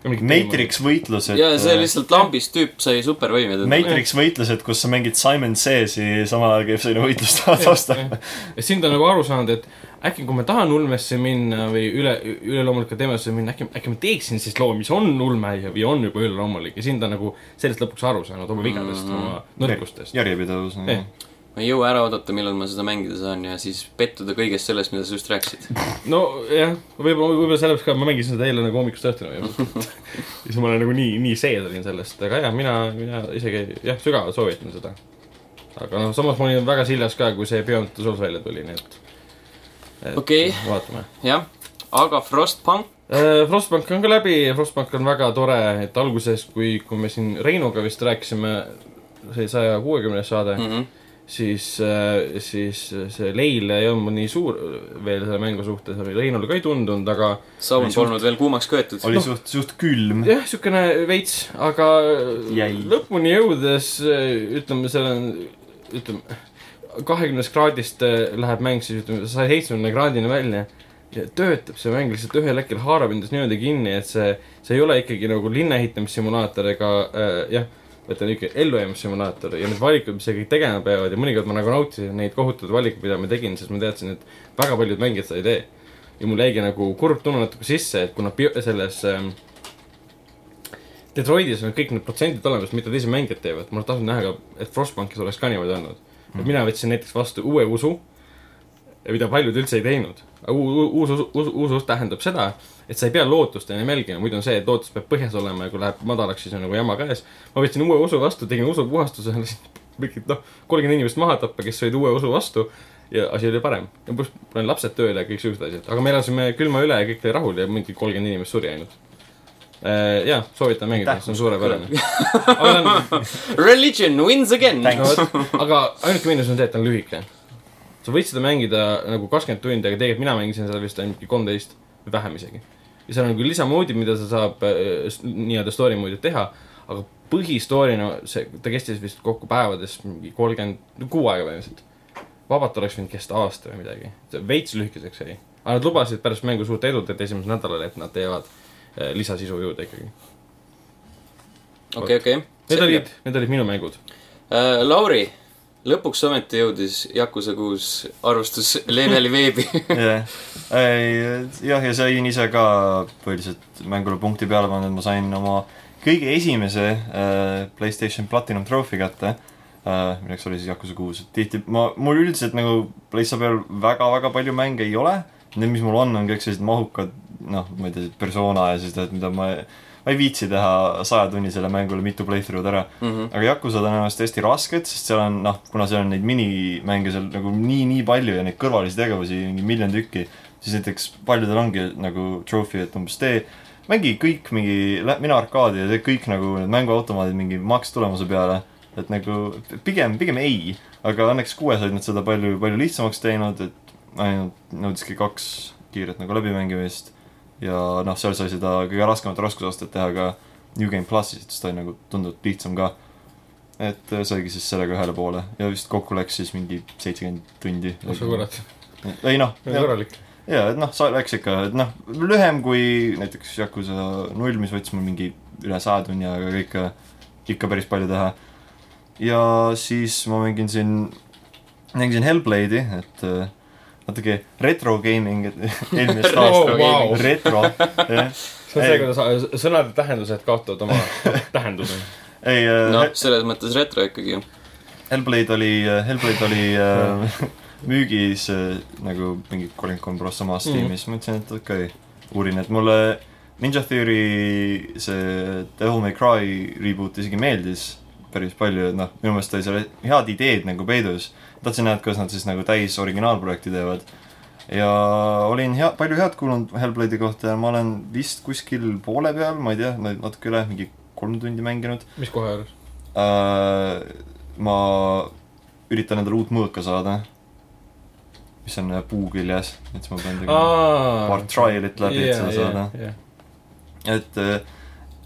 Matrix 0.07 0.79
võitlused. 0.79 1.35
ja 1.35 1.49
see 1.59 1.75
lihtsalt 1.75 2.11
lambist 2.13 2.53
tüüp 2.55 2.77
sai 2.79 3.01
supervõimed. 3.03 3.65
Matrix 3.67 4.13
võitlused, 4.15 4.61
kus 4.63 4.79
sa 4.83 4.91
mängid 4.91 5.19
Simon 5.19 5.57
Says'i, 5.59 6.23
samal 6.29 6.53
ajal 6.55 6.69
käib 6.69 6.83
selline 6.83 7.03
võitlus 7.03 7.35
taustal. 7.65 8.05
ja 8.55 8.63
siin 8.63 8.79
ta 8.79 8.87
on 8.87 8.95
nagu 8.95 9.09
aru 9.09 9.25
saanud, 9.27 9.51
et 9.57 9.67
äkki 10.05 10.25
kui 10.25 10.35
ma 10.37 10.45
tahan 10.47 10.71
ulmesse 10.71 11.17
minna 11.19 11.67
või 11.73 11.87
üle, 11.99 12.13
üleloomulike 12.39 12.97
teemasse 12.99 13.33
minna, 13.35 13.53
äkki, 13.53 13.67
äkki 13.75 13.93
ma 13.93 13.99
teeksin 13.99 14.39
siis 14.41 14.55
loo, 14.59 14.71
mis 14.77 14.91
on 14.95 15.09
ulme 15.21 15.55
ja, 15.59 15.73
või 15.75 15.85
on 15.87 16.05
juba 16.07 16.21
üleloomulik 16.23 16.77
ja 16.79 16.85
siin 16.85 17.01
ta 17.01 17.09
on 17.09 17.17
nagu 17.17 17.33
sellest 17.59 17.83
lõpuks 17.83 18.05
aru 18.07 18.23
saanud 18.27 18.51
oma 18.53 18.63
vigadest 18.63 19.09
mm, 19.09 19.17
-hmm. 19.17 19.33
oma 19.33 19.65
nõrkustest. 19.65 20.15
järjepidevus. 20.15 20.77
Jah. 20.87 21.03
ma 21.55 21.63
ei 21.63 21.67
jõua 21.67 21.89
ära 21.89 22.05
oodata, 22.05 22.33
millal 22.35 22.55
ma 22.55 22.67
seda 22.69 22.85
mängida 22.87 23.17
saan 23.19 23.43
ja 23.43 23.57
siis 23.59 23.81
pettuda 23.99 24.37
kõigest 24.37 24.71
sellest, 24.71 24.93
mida 24.95 25.03
sa 25.03 25.17
just 25.17 25.29
rääkisid. 25.33 25.67
nojah, 26.13 26.77
võib-olla, 26.95 27.35
võib-olla 27.35 27.59
sellepärast 27.59 27.89
ka 27.89 27.97
ma 27.99 28.07
mängisin 28.07 28.37
seda 28.37 28.47
eile 28.47 28.63
nagu 28.63 28.79
hommikust 28.79 29.09
õhtuni 29.11 29.43
või 29.43 29.67
siis 30.45 30.61
ma 30.61 30.71
olen 30.71 30.83
nagu 30.85 30.95
nii, 30.95 31.19
nii 31.27 31.35
sees 31.35 31.65
olin 31.65 31.83
sellest, 31.83 32.23
aga 32.23 32.39
jah, 32.45 32.55
mina, 32.55 32.79
mina 32.95 33.25
isegi 33.35 33.81
jah, 33.83 33.99
sügavalt 33.99 34.37
soovitan 34.37 34.71
seda. 34.71 34.95
aga 35.75 36.07
noh, 36.07 36.15
samas 36.15 36.39
ma 36.39 36.47
olin 36.47 36.63
väga 36.71 36.87
siljas 36.87 37.19
ka, 37.19 37.33
kui 37.35 37.49
see 37.49 37.67
Beyond 37.67 37.95
the 37.97 38.07
Souls 38.07 38.23
välja 38.23 38.39
tuli, 38.45 38.63
nii 38.63 38.79
et 38.79 38.99
Okei. 40.15 40.53
vaatame 40.67 41.03
jah, 41.23 41.45
aga 41.91 42.21
Frostpunk, 42.21 42.85
Äh, 43.09 43.47
Frostbank 43.49 43.89
on 43.91 44.03
ka 44.03 44.09
läbi 44.11 44.35
ja 44.45 44.53
Frostbank 44.53 44.91
on 44.93 45.07
väga 45.07 45.31
tore, 45.33 45.55
et 45.81 45.95
alguses, 45.97 46.43
kui, 46.53 46.75
kui 46.85 46.97
me 47.01 47.09
siin 47.09 47.39
Reinuga 47.41 47.81
vist 47.81 48.01
rääkisime, 48.05 48.51
see 49.33 49.47
saja 49.49 49.79
kuuekümnes 49.81 50.29
saade 50.29 50.53
mm, 50.57 50.61
Mhm. 50.67 50.75
-hmm. 50.77 50.85
siis, 51.25 51.65
siis 52.45 52.83
see 53.15 53.31
leil 53.33 53.69
ei 53.69 53.87
olnud 53.89 54.13
nii 54.13 54.27
suur 54.29 54.55
veel 55.05 55.25
selle 55.25 55.39
mängu 55.41 55.63
suhtes, 55.65 55.97
Reinule 55.97 56.47
ka 56.47 56.53
ei 56.53 56.61
tundunud, 56.61 57.09
aga 57.09 57.39
saun 57.59 57.89
polnud 57.95 58.21
veel 58.21 58.35
kuumaks 58.37 58.67
köetud. 58.67 58.99
oli 59.03 59.21
suht, 59.21 59.47
suht 59.47 59.73
külm. 59.77 60.23
jah, 60.25 60.45
siukene 60.45 61.07
veits, 61.07 61.49
aga 61.57 61.89
Jäi. 62.53 62.77
lõpuni 62.93 63.33
jõudes 63.33 63.89
ütleme, 64.61 64.89
seal 64.89 65.05
on, 65.05 65.33
ütleme, 65.93 66.21
kahekümnest 67.05 67.53
kraadist 67.53 68.03
äh, 68.05 68.29
läheb 68.37 68.61
mäng 68.65 68.83
siis 68.85 69.03
ütleme, 69.03 69.27
saja 69.29 69.49
seitsmekümne 69.51 69.91
kraadini 69.93 70.29
välja 70.29 70.65
ja 71.15 71.25
töötab 71.35 71.77
see 71.81 71.93
mäng 71.93 72.13
lihtsalt 72.13 72.37
ühel 72.41 72.61
hetkel 72.61 72.81
haarab 72.83 73.13
endast 73.13 73.33
niimoodi 73.33 73.57
kinni, 73.61 73.95
et 73.97 74.09
see, 74.09 74.31
see 74.65 74.77
ei 74.77 74.83
ole 74.85 74.99
ikkagi 75.01 75.29
nagu 75.29 75.49
linna 75.53 75.79
ehitamissimulaator 75.81 76.69
ega 76.73 76.91
äh, 77.09 77.39
jah, 77.55 77.67
on 78.09 78.31
ikka 78.33 78.47
ellujäämissimulaator 78.55 79.57
ja 79.57 79.67
need 79.69 79.81
valikud, 79.81 80.17
mis 80.17 80.25
sa 80.25 80.33
kõik 80.33 80.49
tegema 80.49 80.81
peavad 80.85 81.13
ja 81.13 81.19
mõnikord 81.19 81.49
ma 81.49 81.59
nagu 81.59 81.69
nautisin 81.73 82.15
neid 82.17 82.33
kohutatud 82.37 82.73
valikuid, 82.73 83.03
mida 83.05 83.19
ma 83.21 83.29
tegin, 83.29 83.57
sest 83.57 83.73
ma 83.73 83.81
teadsin, 83.81 84.15
et 84.15 84.57
väga 84.57 84.77
paljud 84.79 85.01
mängijad 85.01 85.29
seda 85.29 85.41
ei 85.41 85.45
tee. 85.45 85.59
ja 86.19 86.27
mul 86.27 86.41
jäigi 86.41 86.63
nagu 86.65 86.89
kurb 86.99 87.21
tunne 87.23 87.45
natuke 87.45 87.63
sisse, 87.63 88.01
et 88.07 88.15
kuna 88.17 88.33
selles 88.59 89.03
ähm, 89.05 89.29
Detroitis 91.15 91.63
on 91.63 91.73
kõik 91.73 91.93
need 91.93 92.03
protsendid 92.05 92.45
olemas, 92.45 92.73
mida 92.73 92.91
teised 92.91 93.09
mängijad 93.09 93.41
teevad, 93.41 93.71
ma 93.71 93.83
tahtsin 93.83 94.09
näha 94.09 94.25
ka, 94.25 94.33
et 94.59 94.73
Frostbankis 94.73 95.19
oleks 95.19 95.39
ka 95.41 95.49
niimoodi 95.49 95.73
olnud. 95.77 96.08
Et 96.35 96.45
mina 96.45 96.65
võtsin 96.67 96.93
näiteks 96.93 97.15
vastu 97.15 97.43
uue 97.47 97.65
usu, 97.65 97.95
mida 99.09 99.29
paljud 99.31 99.55
üldse 99.57 99.79
ei 99.79 99.85
teinud. 99.85 100.21
uus 100.49 101.09
usu, 101.09 101.29
uus, 101.33 101.71
usk 101.71 101.87
tähendab 101.87 102.21
seda, 102.23 102.51
et 102.89 102.97
sa 102.97 103.07
ei 103.07 103.13
pea 103.15 103.25
lootust 103.27 103.71
enam 103.71 103.89
jälgima, 103.89 104.19
muidu 104.23 104.37
on 104.39 104.45
see, 104.45 104.59
et 104.61 104.67
lootus 104.67 104.93
peab 104.93 105.09
põhjas 105.11 105.35
olema 105.35 105.67
ja 105.67 105.73
kui 105.73 105.81
läheb 105.81 106.05
madalaks, 106.07 106.45
siis 106.45 106.55
on 106.55 106.63
nagu 106.63 106.75
jama 106.75 106.95
käes. 106.99 107.25
ma 107.55 107.63
võtsin 107.65 107.83
uue 107.85 107.97
usu 108.05 108.19
vastu, 108.21 108.47
tegin 108.47 108.69
usupuhastuse, 108.69 109.35
mingid 110.01 110.29
noh, 110.31 110.39
kolmkümmend 110.67 111.01
inimest 111.01 111.19
maha 111.19 111.35
tappa, 111.41 111.65
kes 111.65 111.81
sõid 111.83 111.97
uue 111.99 112.13
usu 112.15 112.31
vastu 112.31 112.69
ja 113.11 113.29
asi 113.35 113.49
oli 113.49 113.59
parem. 113.59 113.87
ja 114.07 114.13
pluss 114.13 114.31
panin 114.53 114.67
lapsed 114.69 114.95
tööle 114.95 115.23
ja 115.23 115.27
kõik 115.27 115.43
siuksed 115.43 115.67
asjad, 115.67 115.85
aga 115.89 116.01
me 116.01 116.13
elasime 116.13 116.49
külma 116.57 116.83
üle 116.85 117.01
ja 117.01 117.07
kõik 117.09 117.25
oli 117.25 117.35
rahul 117.35 117.61
ja 117.63 117.67
mingi 117.67 117.93
kolmkümmend 117.93 118.35
inimest 118.35 118.55
suri 118.55 118.71
ainult. 118.73 118.95
jaa, 120.27 120.41
soovitan 120.57 120.89
mängida, 120.91 121.17
see 121.23 121.31
on 121.31 121.37
suurepärane. 121.39 121.87
Religion 123.69 124.17
wins 124.25 124.51
again. 124.51 124.81
aga 124.85 125.79
ainuke 126.03 126.27
miinus 126.31 126.49
on 126.51 126.57
see, 126.59 126.65
et 126.67 126.73
ta 126.73 126.79
on 126.81 126.87
lühike. 126.87 127.21
sa 128.03 128.13
võid 128.15 128.27
seda 128.29 128.41
mängida 128.43 128.81
nagu 129.11 129.27
kakskümmend 129.31 129.61
tundi, 129.63 129.87
aga 129.87 129.99
tegelikult 129.99 130.23
mina 130.23 130.35
mängisin 130.39 130.67
seda 130.69 130.79
vist 130.83 130.99
ainult 131.03 131.23
kolmteist 131.29 131.75
või 132.05 132.13
vähem 132.15 132.35
isegi. 132.39 132.61
ja 133.07 133.13
seal 133.17 133.27
on 133.29 133.35
küll 133.39 133.49
lisamoodid, 133.51 133.97
mida 133.99 134.15
sa 134.19 134.27
saab 134.31 134.63
s- 135.09 135.21
nii-öelda 135.23 135.71
story 135.75 135.97
mode'id 135.99 136.21
teha, 136.23 136.45
aga 136.89 137.03
põhistory'na 137.29 138.07
see, 138.29 138.47
ta 138.63 138.71
kestis 138.73 138.99
vist 139.01 139.19
kokku 139.25 139.47
päevades 139.49 139.99
mingi 140.05 140.31
kolmkümmend, 140.37 140.79
kuu 141.09 141.27
aega 141.29 141.45
põhimõtteliselt. 141.49 141.83
vabalt 142.49 142.77
oleks 142.81 142.95
võinud 142.97 143.11
kesta 143.11 143.35
aasta 143.37 143.69
või 143.69 143.83
midagi, 143.83 144.09
veits 144.47 144.73
lühikeseks 144.79 145.21
jäi. 145.25 145.37
aga 145.65 145.75
nad 145.77 145.85
lubasid 145.85 146.23
pärast 146.23 146.43
mängu 146.47 146.65
suurt 146.65 146.83
edut, 146.89 147.09
et 147.13 147.21
esimesel 147.21 147.51
nädalal, 147.51 147.83
et 147.85 147.97
nad 147.97 148.09
teevad 148.15 148.47
lisasisu 149.15 149.59
juurde 149.63 149.87
ikkagi. 149.87 150.07
okei, 151.95 152.17
okei. 152.17 152.39
Need 152.69 152.81
olid, 152.85 153.11
need 153.25 153.37
olid 153.39 153.49
minu 153.49 153.65
mängud. 153.65 153.95
Äh, 154.49 154.81
Lauri, 154.85 155.23
lõpuks 155.89 156.21
ometi 156.27 156.59
jõudis 156.61 157.01
Yakuza 157.15 157.55
kuus 157.57 157.89
arvustus 158.25 158.75
leveli 158.91 159.31
veebi. 159.33 159.65
jah, 160.69 161.85
ja 161.85 161.93
sain 161.97 162.29
ise 162.29 162.47
ka 162.53 162.63
põhiliselt 163.23 163.83
mängule 163.89 164.19
punkti 164.21 164.49
peale 164.49 164.69
pannud, 164.71 164.93
ma 164.93 165.05
sain 165.05 165.31
oma 165.33 165.61
kõige 166.03 166.33
esimese 166.35 166.85
äh, 166.93 167.67
Playstation 167.77 168.27
Platinum 168.31 168.65
Trophy 168.67 168.99
kätte 169.01 169.33
äh,, 169.33 170.19
milleks 170.23 170.47
oli 170.47 170.59
siis 170.59 170.69
Yakuza 170.71 170.95
kuus, 170.97 171.23
tihti 171.35 171.61
ma, 171.67 171.89
mul 171.97 172.21
üldiselt 172.23 172.55
nagu 172.57 172.87
Playsta 173.11 173.39
peal 173.41 173.61
väga-väga 173.69 174.31
palju 174.35 174.55
mänge 174.55 174.85
ei 174.87 174.95
ole, 174.99 175.19
need, 175.55 175.69
mis 175.73 175.83
mul 175.85 175.97
on, 176.03 176.15
on 176.15 176.29
kõik 176.29 176.43
sellised 176.45 176.65
mahukad 176.65 177.13
noh, 177.49 177.69
ma 177.79 177.89
ei 177.89 177.95
tea, 177.95 178.09
persona 178.19 178.71
ja 178.73 178.81
sellised, 178.81 179.15
mida 179.15 179.31
ma 179.33 179.53
ma 180.05 180.13
ei 180.13 180.17
viitsi 180.17 180.47
teha 180.49 181.03
sajatunnisele 181.07 181.69
mängule 181.71 182.01
mitu 182.01 182.25
playthrough'd 182.25 182.67
ära 182.71 182.85
mm. 183.01 183.07
-hmm. 183.07 183.29
aga 183.33 183.45
Yakuza 183.45 183.79
on 183.81 183.93
ennast 183.93 184.19
hästi 184.23 184.41
rasked, 184.41 184.85
sest 184.87 185.11
seal 185.11 185.19
on 185.19 185.41
noh, 185.43 185.59
kuna 185.71 185.87
seal 185.87 186.01
on 186.05 186.13
neid 186.13 186.23
minimänge 186.25 187.11
seal 187.11 187.27
nagu 187.33 187.51
nii-nii 187.55 188.05
palju 188.07 188.37
ja 188.37 188.43
neid 188.43 188.57
kõrvalisi 188.61 188.97
tegevusi 188.97 189.41
mingi 189.45 189.65
miljon 189.71 189.91
tükki, 189.91 190.27
siis 190.61 190.77
näiteks 190.77 191.09
paljudel 191.25 191.57
ongi 191.57 191.89
nagu 191.99 192.27
trophy, 192.49 192.83
et 192.85 192.95
umbes 192.95 193.17
tee, 193.19 193.43
mängi 193.91 194.15
kõik 194.21 194.51
mingi, 194.55 195.03
mine 195.21 195.35
arkaadi 195.35 195.83
ja 195.83 195.87
tee 195.91 196.01
kõik 196.05 196.29
nagu 196.31 196.57
need 196.57 196.73
mänguautomaadid 196.73 197.35
mingi 197.35 197.57
makstulemuse 197.57 198.25
peale. 198.29 198.61
et 198.97 199.09
nagu 199.09 199.53
pigem, 199.85 200.17
pigem 200.17 200.37
ei, 200.41 200.75
aga 201.07 201.29
õnneks 201.31 201.53
kuues 201.55 201.79
olid 201.79 201.93
nad 201.93 202.03
seda 202.03 202.23
palju, 202.25 202.57
palju 202.59 202.79
lihtsamaks 202.81 203.21
teinud, 203.23 203.61
et 203.61 203.88
ainult 204.17 204.73
nõudiski 204.73 205.15
kaks 205.17 205.73
kiiret 205.93 206.19
nagu 206.21 206.35
läbimängimist 206.37 207.13
ja 207.63 207.79
noh, 208.05 208.17
seal 208.19 208.35
sai 208.37 208.49
seda 208.51 208.79
kõige 208.87 209.07
raskemat 209.09 209.41
raskusastet 209.43 209.91
teha 209.93 210.09
ka 210.15 210.29
New 210.79 210.89
Game 210.91 211.07
plussis, 211.07 211.43
et 211.43 211.51
siis 211.51 211.61
ta 211.61 211.69
oli 211.69 211.79
nagu 211.81 211.95
tunduvalt 212.11 212.45
lihtsam 212.45 212.75
ka. 212.77 212.93
et 213.79 214.11
äh, 214.11 214.23
saigi 214.27 214.51
siis 214.51 214.65
sellega 214.69 214.91
ühele 214.97 215.13
poole 215.15 215.43
ja 215.59 215.69
vist 215.71 215.87
kokku 215.91 216.15
läks 216.17 216.35
siis 216.35 216.49
mingi 216.53 216.81
seitsekümmend 216.97 217.53
tundi. 217.63 217.93
oh 218.07 218.15
sa 218.15 218.27
kurat, 218.27 218.59
ei 219.23 219.37
noh, 219.39 219.53
korralik. 219.63 220.15
jaa, 220.47 220.69
et 220.73 220.79
noh, 220.79 220.91
sa 220.95 221.09
läks 221.13 221.37
ikka, 221.39 221.55
et 221.69 221.77
noh, 221.79 221.93
lühem 222.07 222.61
kui 222.65 223.15
näiteks 223.19 223.57
Yakuza 223.61 224.09
null, 224.35 224.59
mis 224.59 224.73
võttis 224.75 224.95
mul 224.95 225.07
mingi 225.07 225.31
üle 225.63 225.79
saja 225.83 226.05
tunni, 226.07 226.27
aga 226.27 226.51
ikka, 226.59 226.89
ikka 227.55 227.71
päris 227.71 227.87
palju 227.89 228.11
teha. 228.11 228.33
ja 229.23 229.41
siis 229.79 230.21
ma 230.31 230.43
mängin 230.43 230.71
siin, 230.71 230.93
mängisin 231.95 232.27
Hellblade'i, 232.27 232.83
et 232.99 233.25
äh, 233.27 233.47
natuke 234.09 234.39
retro 234.61 234.97
gaming, 235.03 235.45
et 235.49 235.55
eelmist 235.99 236.35
Oh, 236.37 236.71
wow. 236.79 237.13
retro, 237.19 237.63
jah. 238.09 238.31
see 238.33 238.81
on 238.81 238.85
see, 238.85 238.97
kuidas 239.01 239.21
äh, 239.23 239.45
sõnade 239.61 239.93
tähendused 239.97 240.43
kaotavad 240.45 240.81
oma 240.87 240.97
tähenduse. 241.55 241.97
ei 242.43 242.67
äh, 242.67 242.89
noh, 242.93 243.07
selles 243.13 243.45
mõttes 243.47 243.75
retro 243.77 244.03
ikkagi 244.09 244.35
ju. 244.37 244.43
Hellblade 245.09 245.55
oli, 245.55 245.71
Hellblade 246.05 246.45
oli 246.45 246.65
äh, 246.77 247.39
müügis 247.89 248.49
äh, 248.53 248.77
nagu 249.05 249.37
mingi 249.49 249.71
kolmkümmend 249.75 250.03
kolm 250.03 250.19
prossa 250.21 250.45
maas 250.45 250.67
Mhm. 250.67 250.75
Steamis 250.75 251.07
mm, 251.07 251.13
-hmm. 251.13 251.17
mõtlesin, 251.17 251.41
et 251.41 251.51
okei 251.51 251.85
okay., 251.85 251.95
uurin, 252.35 252.59
et 252.61 252.69
mulle 252.69 253.19
Ninja 253.59 253.81
Theory 253.83 254.93
see 254.97 255.65
Devil 255.79 255.99
May 256.01 256.13
Cry 256.15 256.75
reboot 256.79 257.17
isegi 257.17 257.35
meeldis 257.35 257.97
päris 258.33 258.55
palju, 258.57 258.89
et 258.91 258.97
noh, 258.97 259.11
minu 259.23 259.35
meelest 259.35 259.53
oli 259.57 259.65
seal 259.65 259.83
head 260.03 260.31
ideed 260.33 260.67
nagu 260.69 260.85
peidus. 260.87 261.31
tahtsin 261.63 261.87
näha, 261.87 261.99
et 261.99 262.03
kuidas 262.05 262.19
nad 262.21 262.31
siis 262.33 262.45
nagu 262.47 262.63
täis 262.67 262.97
originaalprojekti 262.99 263.73
teevad. 263.73 264.05
ja 264.71 264.89
olin 265.49 265.73
hea, 265.73 265.91
palju 265.97 266.19
head 266.19 266.37
kuulnud 266.39 266.75
Hellblade'i 266.77 267.17
kohta 267.17 267.53
ja 267.53 267.57
ma 267.57 267.71
olen 267.73 267.93
vist 268.13 268.43
kuskil 268.45 268.91
poole 269.05 269.33
peal, 269.33 269.57
ma 269.57 269.73
ei 269.73 269.81
tea, 269.81 269.95
natuke 269.97 270.51
üle, 270.51 270.65
mingi 270.69 270.89
kolm 271.19 271.39
tundi 271.41 271.65
mänginud 271.65 272.05
mis 272.21 272.31
kohe 272.33 272.53
juures? 272.53 272.71
äh, 273.17 274.03
ma 274.57 274.77
üritan 275.89 276.21
endale 276.21 276.37
uut 276.37 276.53
mõõka 276.53 276.83
saada. 276.85 277.19
mis 278.65 278.77
on 278.77 278.91
äh, 278.93 279.05
puu 279.09 279.29
küljes, 279.33 279.73
et 279.93 280.03
siis 280.03 280.11
ma 280.13 280.21
pean 280.21 280.43
tegema 280.43 281.29
paar 281.31 281.47
trial'it 281.49 282.03
läbi, 282.05 282.27
et 282.27 282.37
seda 282.37 282.51
saada. 282.53 283.13
et 284.05 284.37
äh, 284.37 284.77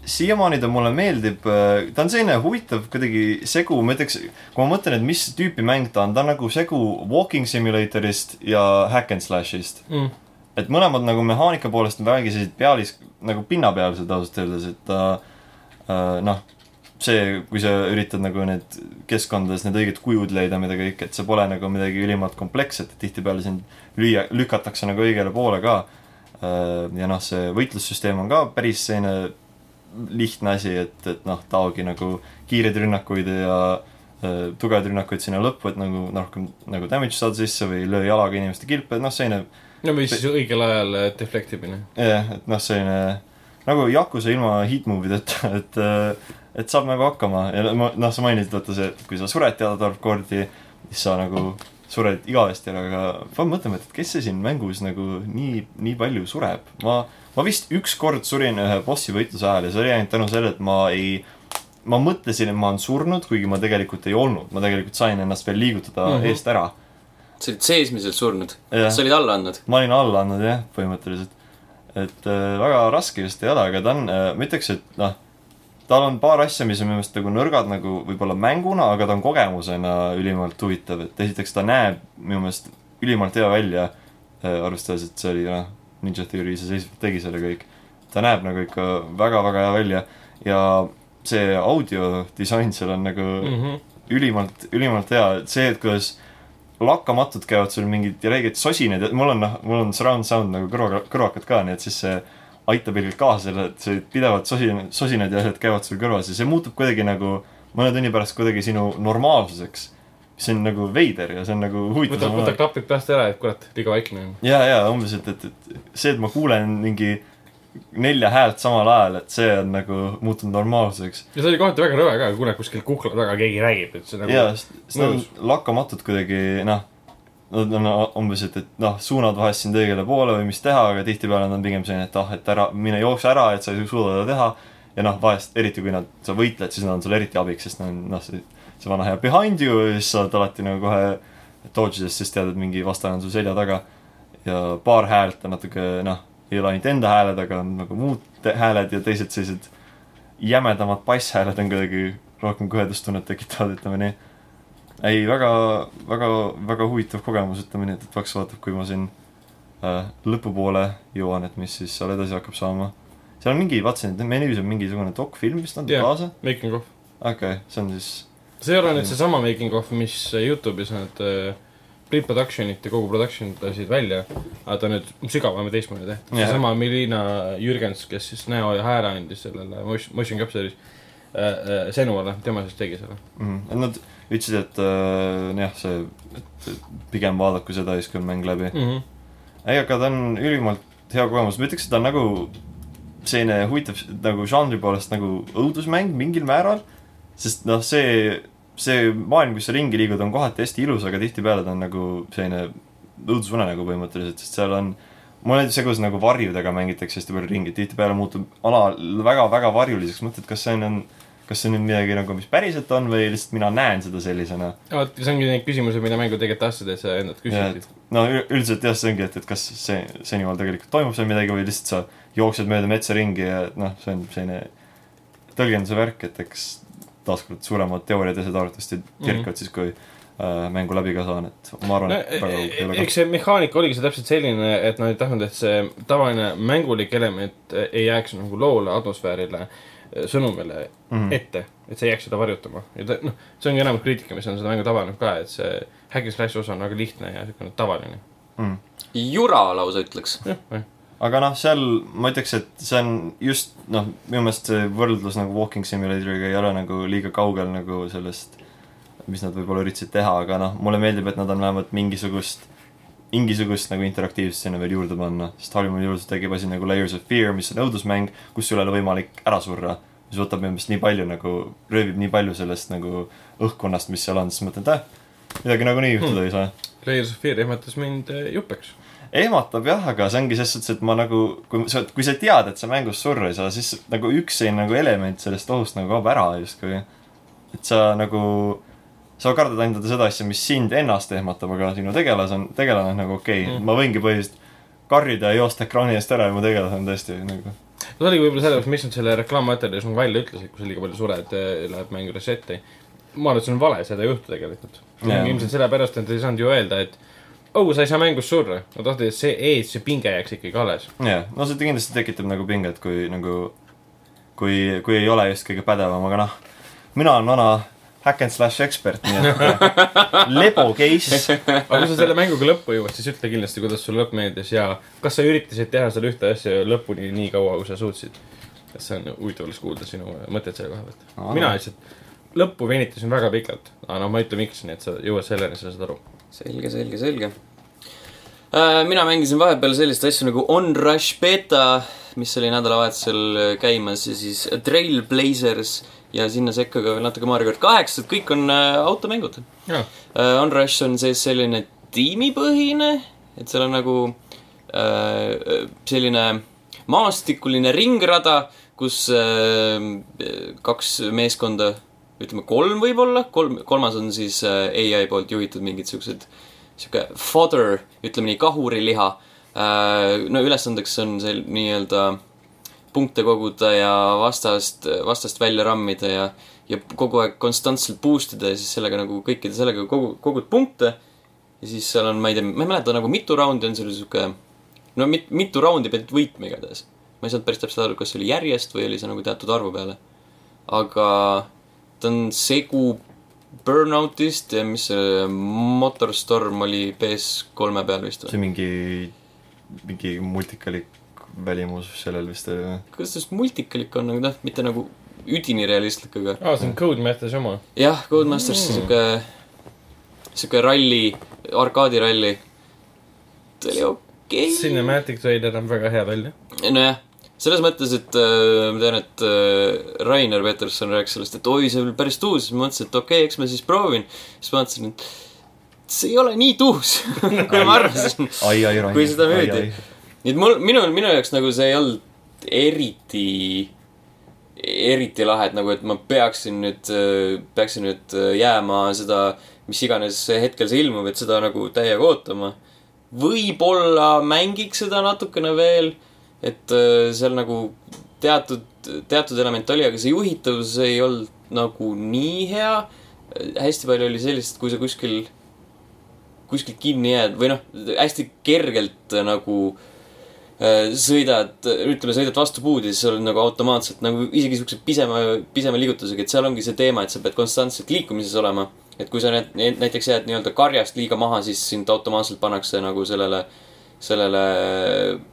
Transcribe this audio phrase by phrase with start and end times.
[0.06, 4.18] siiamaani ta mulle meeldib, ta on selline huvitav kuidagi segu, ma ütleks,
[4.54, 6.78] kui ma mõtlen, et mis tüüpi mäng ta on, ta on nagu segu
[7.10, 9.84] walking simulatorist ja hack and slash'ist.
[9.90, 10.12] Mm.
[10.54, 12.94] et mõlemad nagu mehaanika poolest on vägagi sellised pealis,
[13.24, 16.44] nagu pinnapealsed ausalt öeldes, et ta äh, noh,
[17.02, 18.78] see, kui sa üritad nagu need
[19.10, 23.02] keskkondades need õiged kujud leida, mida kõik, et see pole nagu midagi ülimalt kompleksset, et
[23.02, 23.64] tihtipeale sind
[24.00, 25.84] lüüa, lükatakse nagu õigele poole ka.
[26.44, 29.32] ja noh, see võitlussüsteem on ka päris selline
[30.10, 32.16] lihtne asi, et, et noh, taogi nagu
[32.50, 37.68] kiireid rünnakuid ja äh, tugevaid rünnakuid sinna lõppu, et nagu rohkem nagu damage saada sisse
[37.70, 39.44] või löö jalaga inimeste kilpe, et noh, selline
[39.84, 41.82] no või siis õigel ajal äh, deflect imine.
[41.98, 43.20] jah, et noh, selline
[43.64, 48.22] nagu Yakuza ilma hit move ideta, et äh, et saab nagu hakkama ja noh, sa
[48.22, 50.44] mainisid vaata see, et kui sa sured teatud arv kordi,
[50.90, 51.54] siis sa nagu
[51.94, 53.02] sured igavesti ära, aga
[53.36, 56.66] pean mõtlema, et kes see siin mängus nagu nii, nii palju sureb.
[56.82, 57.04] ma,
[57.36, 60.62] ma vist ükskord surin ühe bossi võitluse ajal ja see oli ainult tänu sellele, et
[60.64, 61.16] ma ei
[61.90, 65.46] ma mõtlesin, et ma olen surnud, kuigi ma tegelikult ei olnud, ma tegelikult sain ennast
[65.48, 66.20] veel liigutada mm.
[66.22, 66.32] -hmm.
[66.32, 66.70] eest ära.
[67.38, 69.60] sa olid seesmiselt surnud, sa olid alla andnud.
[69.66, 71.34] ma olin alla andnud jah, põhimõtteliselt.
[71.94, 75.14] et äh, väga raske vist ei ole, aga ta on äh,, ma ütleks, et noh,
[75.88, 79.16] tal on paar asja, mis on minu meelest nagu nõrgad nagu võib-olla mänguna, aga ta
[79.16, 82.70] on kogemusena ülimalt huvitav, et esiteks ta näeb minu meelest
[83.04, 85.66] ülimalt hea välja äh,, arvestades, et see oli noh,
[86.04, 87.64] Ninja Theory iseseisvalt tegi selle kõik.
[88.12, 88.84] ta näeb nagu ikka
[89.18, 90.04] väga-väga hea välja
[90.46, 90.58] ja
[91.26, 93.56] see audiodisain seal on nagu mm.
[93.62, 93.80] -hmm.
[94.10, 96.18] ülimalt, ülimalt hea, et see, et kuidas
[96.80, 100.68] lakkamatult käivad sul mingid räiged sosinad ja mul on noh, mul on surround sound nagu
[100.68, 102.14] kõrva, kõrvakad ka, nii et siis see
[102.66, 106.36] aitab ilgelt kaasa sellele, et see pidevalt sosin, sosinad ja asjad käivad sul kõrvas ja
[106.36, 107.36] see muutub kuidagi nagu
[107.76, 109.90] mõne tunni pärast kuidagi sinu normaalsuseks.
[110.36, 112.56] see on nagu veider ja see on nagu võta, huvitav võta.
[112.58, 114.32] klapid peast ära, et kurat, liiga vaikne on.
[114.42, 117.12] ja, ja umbes, et, et, et see, et ma kuulen mingi
[117.94, 121.26] nelja häält samal ajal, et see on nagu muutunud normaalsuseks.
[121.34, 124.18] ja see oli kohati väga rõve ka, kuuled kuskil kukla taga keegi räägib, et see
[124.22, 124.50] nagu jaa,
[124.96, 126.82] nad on lakkamatult kuidagi noh,
[127.54, 127.88] nad on
[128.20, 131.58] umbes, et, et noh, suunad vahest sind õigele poole või mis teha, aga tihtipeale nad
[131.58, 134.26] on pigem selline, et ah, et ära, mine jookse ära, et sa ei suuda seda
[134.32, 134.48] teha.
[134.94, 137.80] ja noh, vahest eriti kui nad, sa võitled, siis nad on sulle eriti abiks, sest
[137.80, 138.42] nad on noh, see,
[138.78, 141.16] see vana hea behind you ja siis saad alati nagu kohe
[141.74, 143.82] dodge idest, siis tead, et mingi vastane on su selja taga.
[144.44, 148.92] ja paar häält on natuke noh, ei ole ainult enda hääled, aga nagu muud hääled
[148.92, 149.70] ja teised sellised
[150.44, 154.14] jämedamad basshääled on kuidagi rohkem kõhedustunnet tekitavad, ütleme nii.
[155.02, 155.50] ei, väga,
[156.08, 156.28] väga,
[156.68, 159.08] väga huvitav kogemus, ütleme nii, et, et Paks vaatab, kui ma siin
[159.82, 160.84] äh, lõpupoole
[161.18, 162.92] jõuan, et mis siis seal edasi hakkab saama.
[163.40, 166.06] seal on mingi, vaatasin, et menüüs on mingisugune dokfilm vist antud Jah.
[166.06, 166.30] kaasa.
[166.42, 166.86] making of.
[167.20, 168.08] okei okay,, see on siis,
[168.60, 171.52] see ei ole nüüd seesama making of, mis Youtube'is need äh,
[172.10, 174.24] pre-production'it ja kogu production'it lasid välja,
[174.64, 176.38] aga ta nüüd sügavam ja teistmoodi tehtud.
[176.38, 176.48] Jah.
[176.48, 177.22] seesama Melina
[177.60, 182.62] Jürgens, kes siis näo ja hääle andis sellele motion, motion capture'is äh, äh, Senuale, tema
[182.66, 183.16] siis tegi selle.
[183.38, 186.04] mm, et nad ütlesid, et äh, jah, see,
[186.38, 186.68] et
[187.12, 188.70] pigem vaadaku seda ja siis, on mäng läbi.
[188.72, 189.02] Mm -hmm.
[189.66, 190.80] ei, aga ta on ülimalt
[191.12, 192.24] hea kogemus, ma ütleks, et ta on nagu
[193.24, 196.82] selline huvitav nagu žanri poolest nagu õudusmäng mingil määral.
[197.36, 198.42] sest noh, see,
[198.76, 202.26] see maailm, kus sa ringi liigud, on kohati hästi ilus, aga tihtipeale ta on nagu
[202.30, 202.68] selline
[203.26, 204.94] õudusunenägu põhimõtteliselt, sest seal on
[205.44, 208.94] mul näiteks see, kuidas nagu varjudega mängitakse hästi palju ringi, tihtipeale muutub ala
[209.26, 211.02] väga-väga varjuliseks, mõtled, kas see on,
[211.48, 214.70] kas see on nüüd midagi nagu, mis päriselt on või lihtsalt mina näen seda sellisena?
[214.92, 217.90] Vot see ongi neid küsimusi, mida mängu tegelikult tahtsid, et sa endalt küsisid.
[218.14, 221.52] no ül- üldiselt jah, see ongi, et, et kas see senimaal tegelikult toimub seal midagi
[221.52, 224.62] või lihtsalt sa jooksed mööda metsa ringi ja noh, see on selline
[225.58, 226.66] tõlgenduse värk, et eks
[227.24, 231.72] taaskord suuremad teooriad ja asjad arvatavasti kerkivad siis, kui äh, mängu läbi ka saan, et
[231.88, 234.70] ma arvan, no et väga kaugele ei ole eks see mehaanika oligi see täpselt selline,
[234.90, 235.80] et nad ei tahtnud, et see
[236.10, 239.66] tavaline mängulik element ei jääks nagu loole, atmosfäärile,
[240.30, 241.18] sõnumile mm.
[241.18, 241.34] -hmm.
[241.34, 242.84] ette, et see ei jääks seda varjutama.
[242.96, 245.70] ja ta, noh, see ongi enamus kriitika, mis on seda mängu tabanud ka, et see
[246.14, 248.18] hack and slash osa on väga lihtne ja siukene tavaline.
[248.56, 248.76] mm..
[249.14, 250.38] jura lausa ütleks.
[251.20, 251.82] aga noh, seal
[252.14, 256.60] ma ütleks, et see on just noh, minu meelest see võrdlus nagu Walking Simulatoriga ei
[256.60, 258.60] ole nagu liiga kaugel nagu sellest,
[259.26, 262.68] mis nad võib-olla üritasid teha, aga noh, mulle meeldib, et nad on vähemalt mingisugust,
[263.34, 267.26] mingisugust nagu interaktiivsust sinna veel juurde panna, sest Hollywood juurde tegib asi nagu Layers of
[267.28, 269.98] Fear, mis on õudusmäng, kus sul ei ole võimalik ära surra.
[270.30, 271.50] mis võtab minu meelest nii palju nagu,
[271.92, 273.28] röövib nii palju sellest nagu
[273.62, 276.48] õhkkonnast, mis seal on, siis mõtled, et äh, midagi nagunii juhtuda hmm.
[276.48, 278.94] ei saa Layers of Fear ehmatas mind eh, jupeks.
[279.34, 282.70] ehmatab jah, aga see ongi ses suhtes, et ma nagu, kui sa, kui sa tead,
[282.70, 286.12] et sa mängus surra ei saa, siis nagu üks selline nagu element sellest ohust nagu
[286.12, 287.00] kaob ära justkui.
[287.74, 288.40] et sa nagu,
[289.44, 293.24] sa kardad ainult seda asja, mis sind ennast ehmatab, aga sinu tegelas on, tegelane on
[293.24, 293.84] nagu okei okay, Mm.
[293.84, 294.60] ma võingi põhiliselt
[295.10, 298.62] karjuda ja joosta ekraani eest ära ja mu tegelased on tõesti nagu see oligi võib-olla
[298.64, 301.54] sellepärast, miks nad selle reklaammaterjalis nagu välja ütlesid, kui sa liiga palju sured,
[301.92, 302.80] läheb mäng reset'i.
[303.34, 305.44] ma arvan, et see on vale, seda ei juhtu tegelikult Jaa.
[305.50, 307.16] ilmselt sellepärast, et ei saanud ju öelda, et
[307.74, 308.82] oh, sa ei saa mängus surra.
[308.94, 311.08] Nad tahtsid, et see ees, see pinge jääks ikkagi alles.
[311.18, 313.72] jah, no see kindlasti tekitab nagu pinget, kui nagu,
[314.60, 314.76] kui,
[315.06, 316.54] kui ei ole just kõige pädevam, aga noh,
[317.18, 317.68] mina olen vana
[318.24, 319.62] hack and slash ekspert, nii et
[320.60, 321.58] lebo case.
[321.68, 324.88] aga kui sa selle mänguga lõppu jõuad, siis ütle kindlasti, kuidas sulle lõpp meeldis ja
[325.24, 328.42] kas sa üritasid teha seda ühte asja lõpuni nii kaua, kui sa suutsid.
[328.94, 332.12] kas see on huvitav oleks kuulda sinu mõtteid selle koha pealt mina lihtsalt
[332.58, 335.78] lõppu venitasin väga pikalt, aga no ma ei ütle, miks, nii et sa jõuad selleni,
[335.78, 336.18] sa saad aru.
[336.54, 337.50] selge, selge, selge.
[339.10, 342.02] mina mängisin vahepeal sellist asja nagu Onrush Beta,
[342.40, 346.00] mis oli nädalavahetusel käimas ja siis Trailblazers
[346.34, 349.60] ja sinna sekka ka veel natuke Mario kart kaheksa, et kõik on äh, automängud.
[349.90, 350.02] Uh,
[350.62, 353.10] Onrush on siis selline tiimipõhine,
[353.60, 356.46] et seal on nagu uh, selline
[357.10, 358.64] maastikuline ringrada,
[358.98, 360.10] kus uh,
[360.86, 361.94] kaks meeskonda,
[362.42, 366.48] ütleme kolm võib-olla, kolm, kolmas on siis uh, ai poolt juhitud mingid siuksed,
[366.98, 370.44] sihuke fodder, ütleme nii, kahuriliha uh,.
[370.54, 372.26] no ülesandeks on see nii-öelda
[373.14, 376.48] punkte koguda ja vastast, vastast välja rammida ja,
[376.90, 381.14] ja kogu aeg konstantselt boost ida ja siis sellega nagu kõikide sellega kogu, kogud punkte.
[381.80, 384.10] ja siis seal on, ma ei tea, ma ei mäleta nagu mitu raundi on seal
[384.12, 384.48] sihuke,
[385.16, 387.06] no mit, mitu raundi pidid võitma igatahes.
[387.40, 389.72] ma ei saanud päris täpselt aru, kas see oli järjest või oli see nagu teatud
[389.74, 390.18] arvu peale.
[391.00, 391.28] aga
[392.20, 393.06] ta on segu
[393.84, 398.54] Burnoutist ja mis see Motorstorm oli PS3 peal vist või?
[398.54, 398.88] see mingi,
[400.06, 401.23] mingi multikalik
[401.66, 403.26] välimus sellel vist oli või?
[403.26, 405.06] see just multikalik on, nagu noh, mitte nagu
[405.44, 407.76] üdini realistlik, aga aa, see on Codemasters oma.
[407.98, 408.94] jah, Codemasters mm.
[408.94, 411.34] sihuke, sihuke ralli,
[411.84, 412.54] arkaadiralli.
[413.80, 416.52] ta oli okei Cinematic trailer on väga hea välja.
[416.88, 417.20] nojah,
[417.60, 422.02] selles mõttes, et äh, ma tean, et äh, Rainer Peterson rääkis sellest, et oi, see
[422.02, 424.26] oli päris tuus, siis ma mõtlesin, et okei okay,, eks ma siis proovin.
[424.58, 425.28] siis ma mõtlesin, et
[426.14, 427.18] see ei ole nii tuus,
[427.70, 428.50] kui ma arvasin.
[428.68, 429.14] ai, ai, Rainer.
[429.16, 429.86] Kui seda müüdi.
[430.44, 432.22] Nii et mul, minu, minu jaoks nagu see ei olnud
[432.68, 433.88] eriti,
[434.84, 437.12] eriti lahe, et nagu, et ma peaksin nüüd,
[437.76, 439.40] peaksin nüüd jääma seda,
[439.88, 442.74] mis iganes hetkel see ilmub, et seda nagu täiega ootama.
[443.34, 446.12] võib-olla mängiks seda natukene veel,
[446.62, 447.88] et äh, seal nagu
[448.40, 448.84] teatud,
[449.28, 452.94] teatud element oli, aga see juhitavus ei olnud nagu nii hea.
[453.80, 455.44] hästi palju oli sellist, kui sa kuskil,
[456.70, 457.82] kuskil kinni jääd või noh,
[458.18, 460.10] hästi kergelt nagu äh,
[460.74, 465.38] sõidad, ütleme, sõidad vastu puud ja siis sa oled nagu automaatselt nagu isegi siukse pisema,
[465.74, 468.88] pisema liigutusega, et seal ongi see teema, et sa pead konstantselt liikumises olema.
[469.14, 473.60] et kui sa näiteks jääd nii-öelda karjast liiga maha, siis sind automaatselt pannakse nagu sellele,
[474.18, 474.64] sellele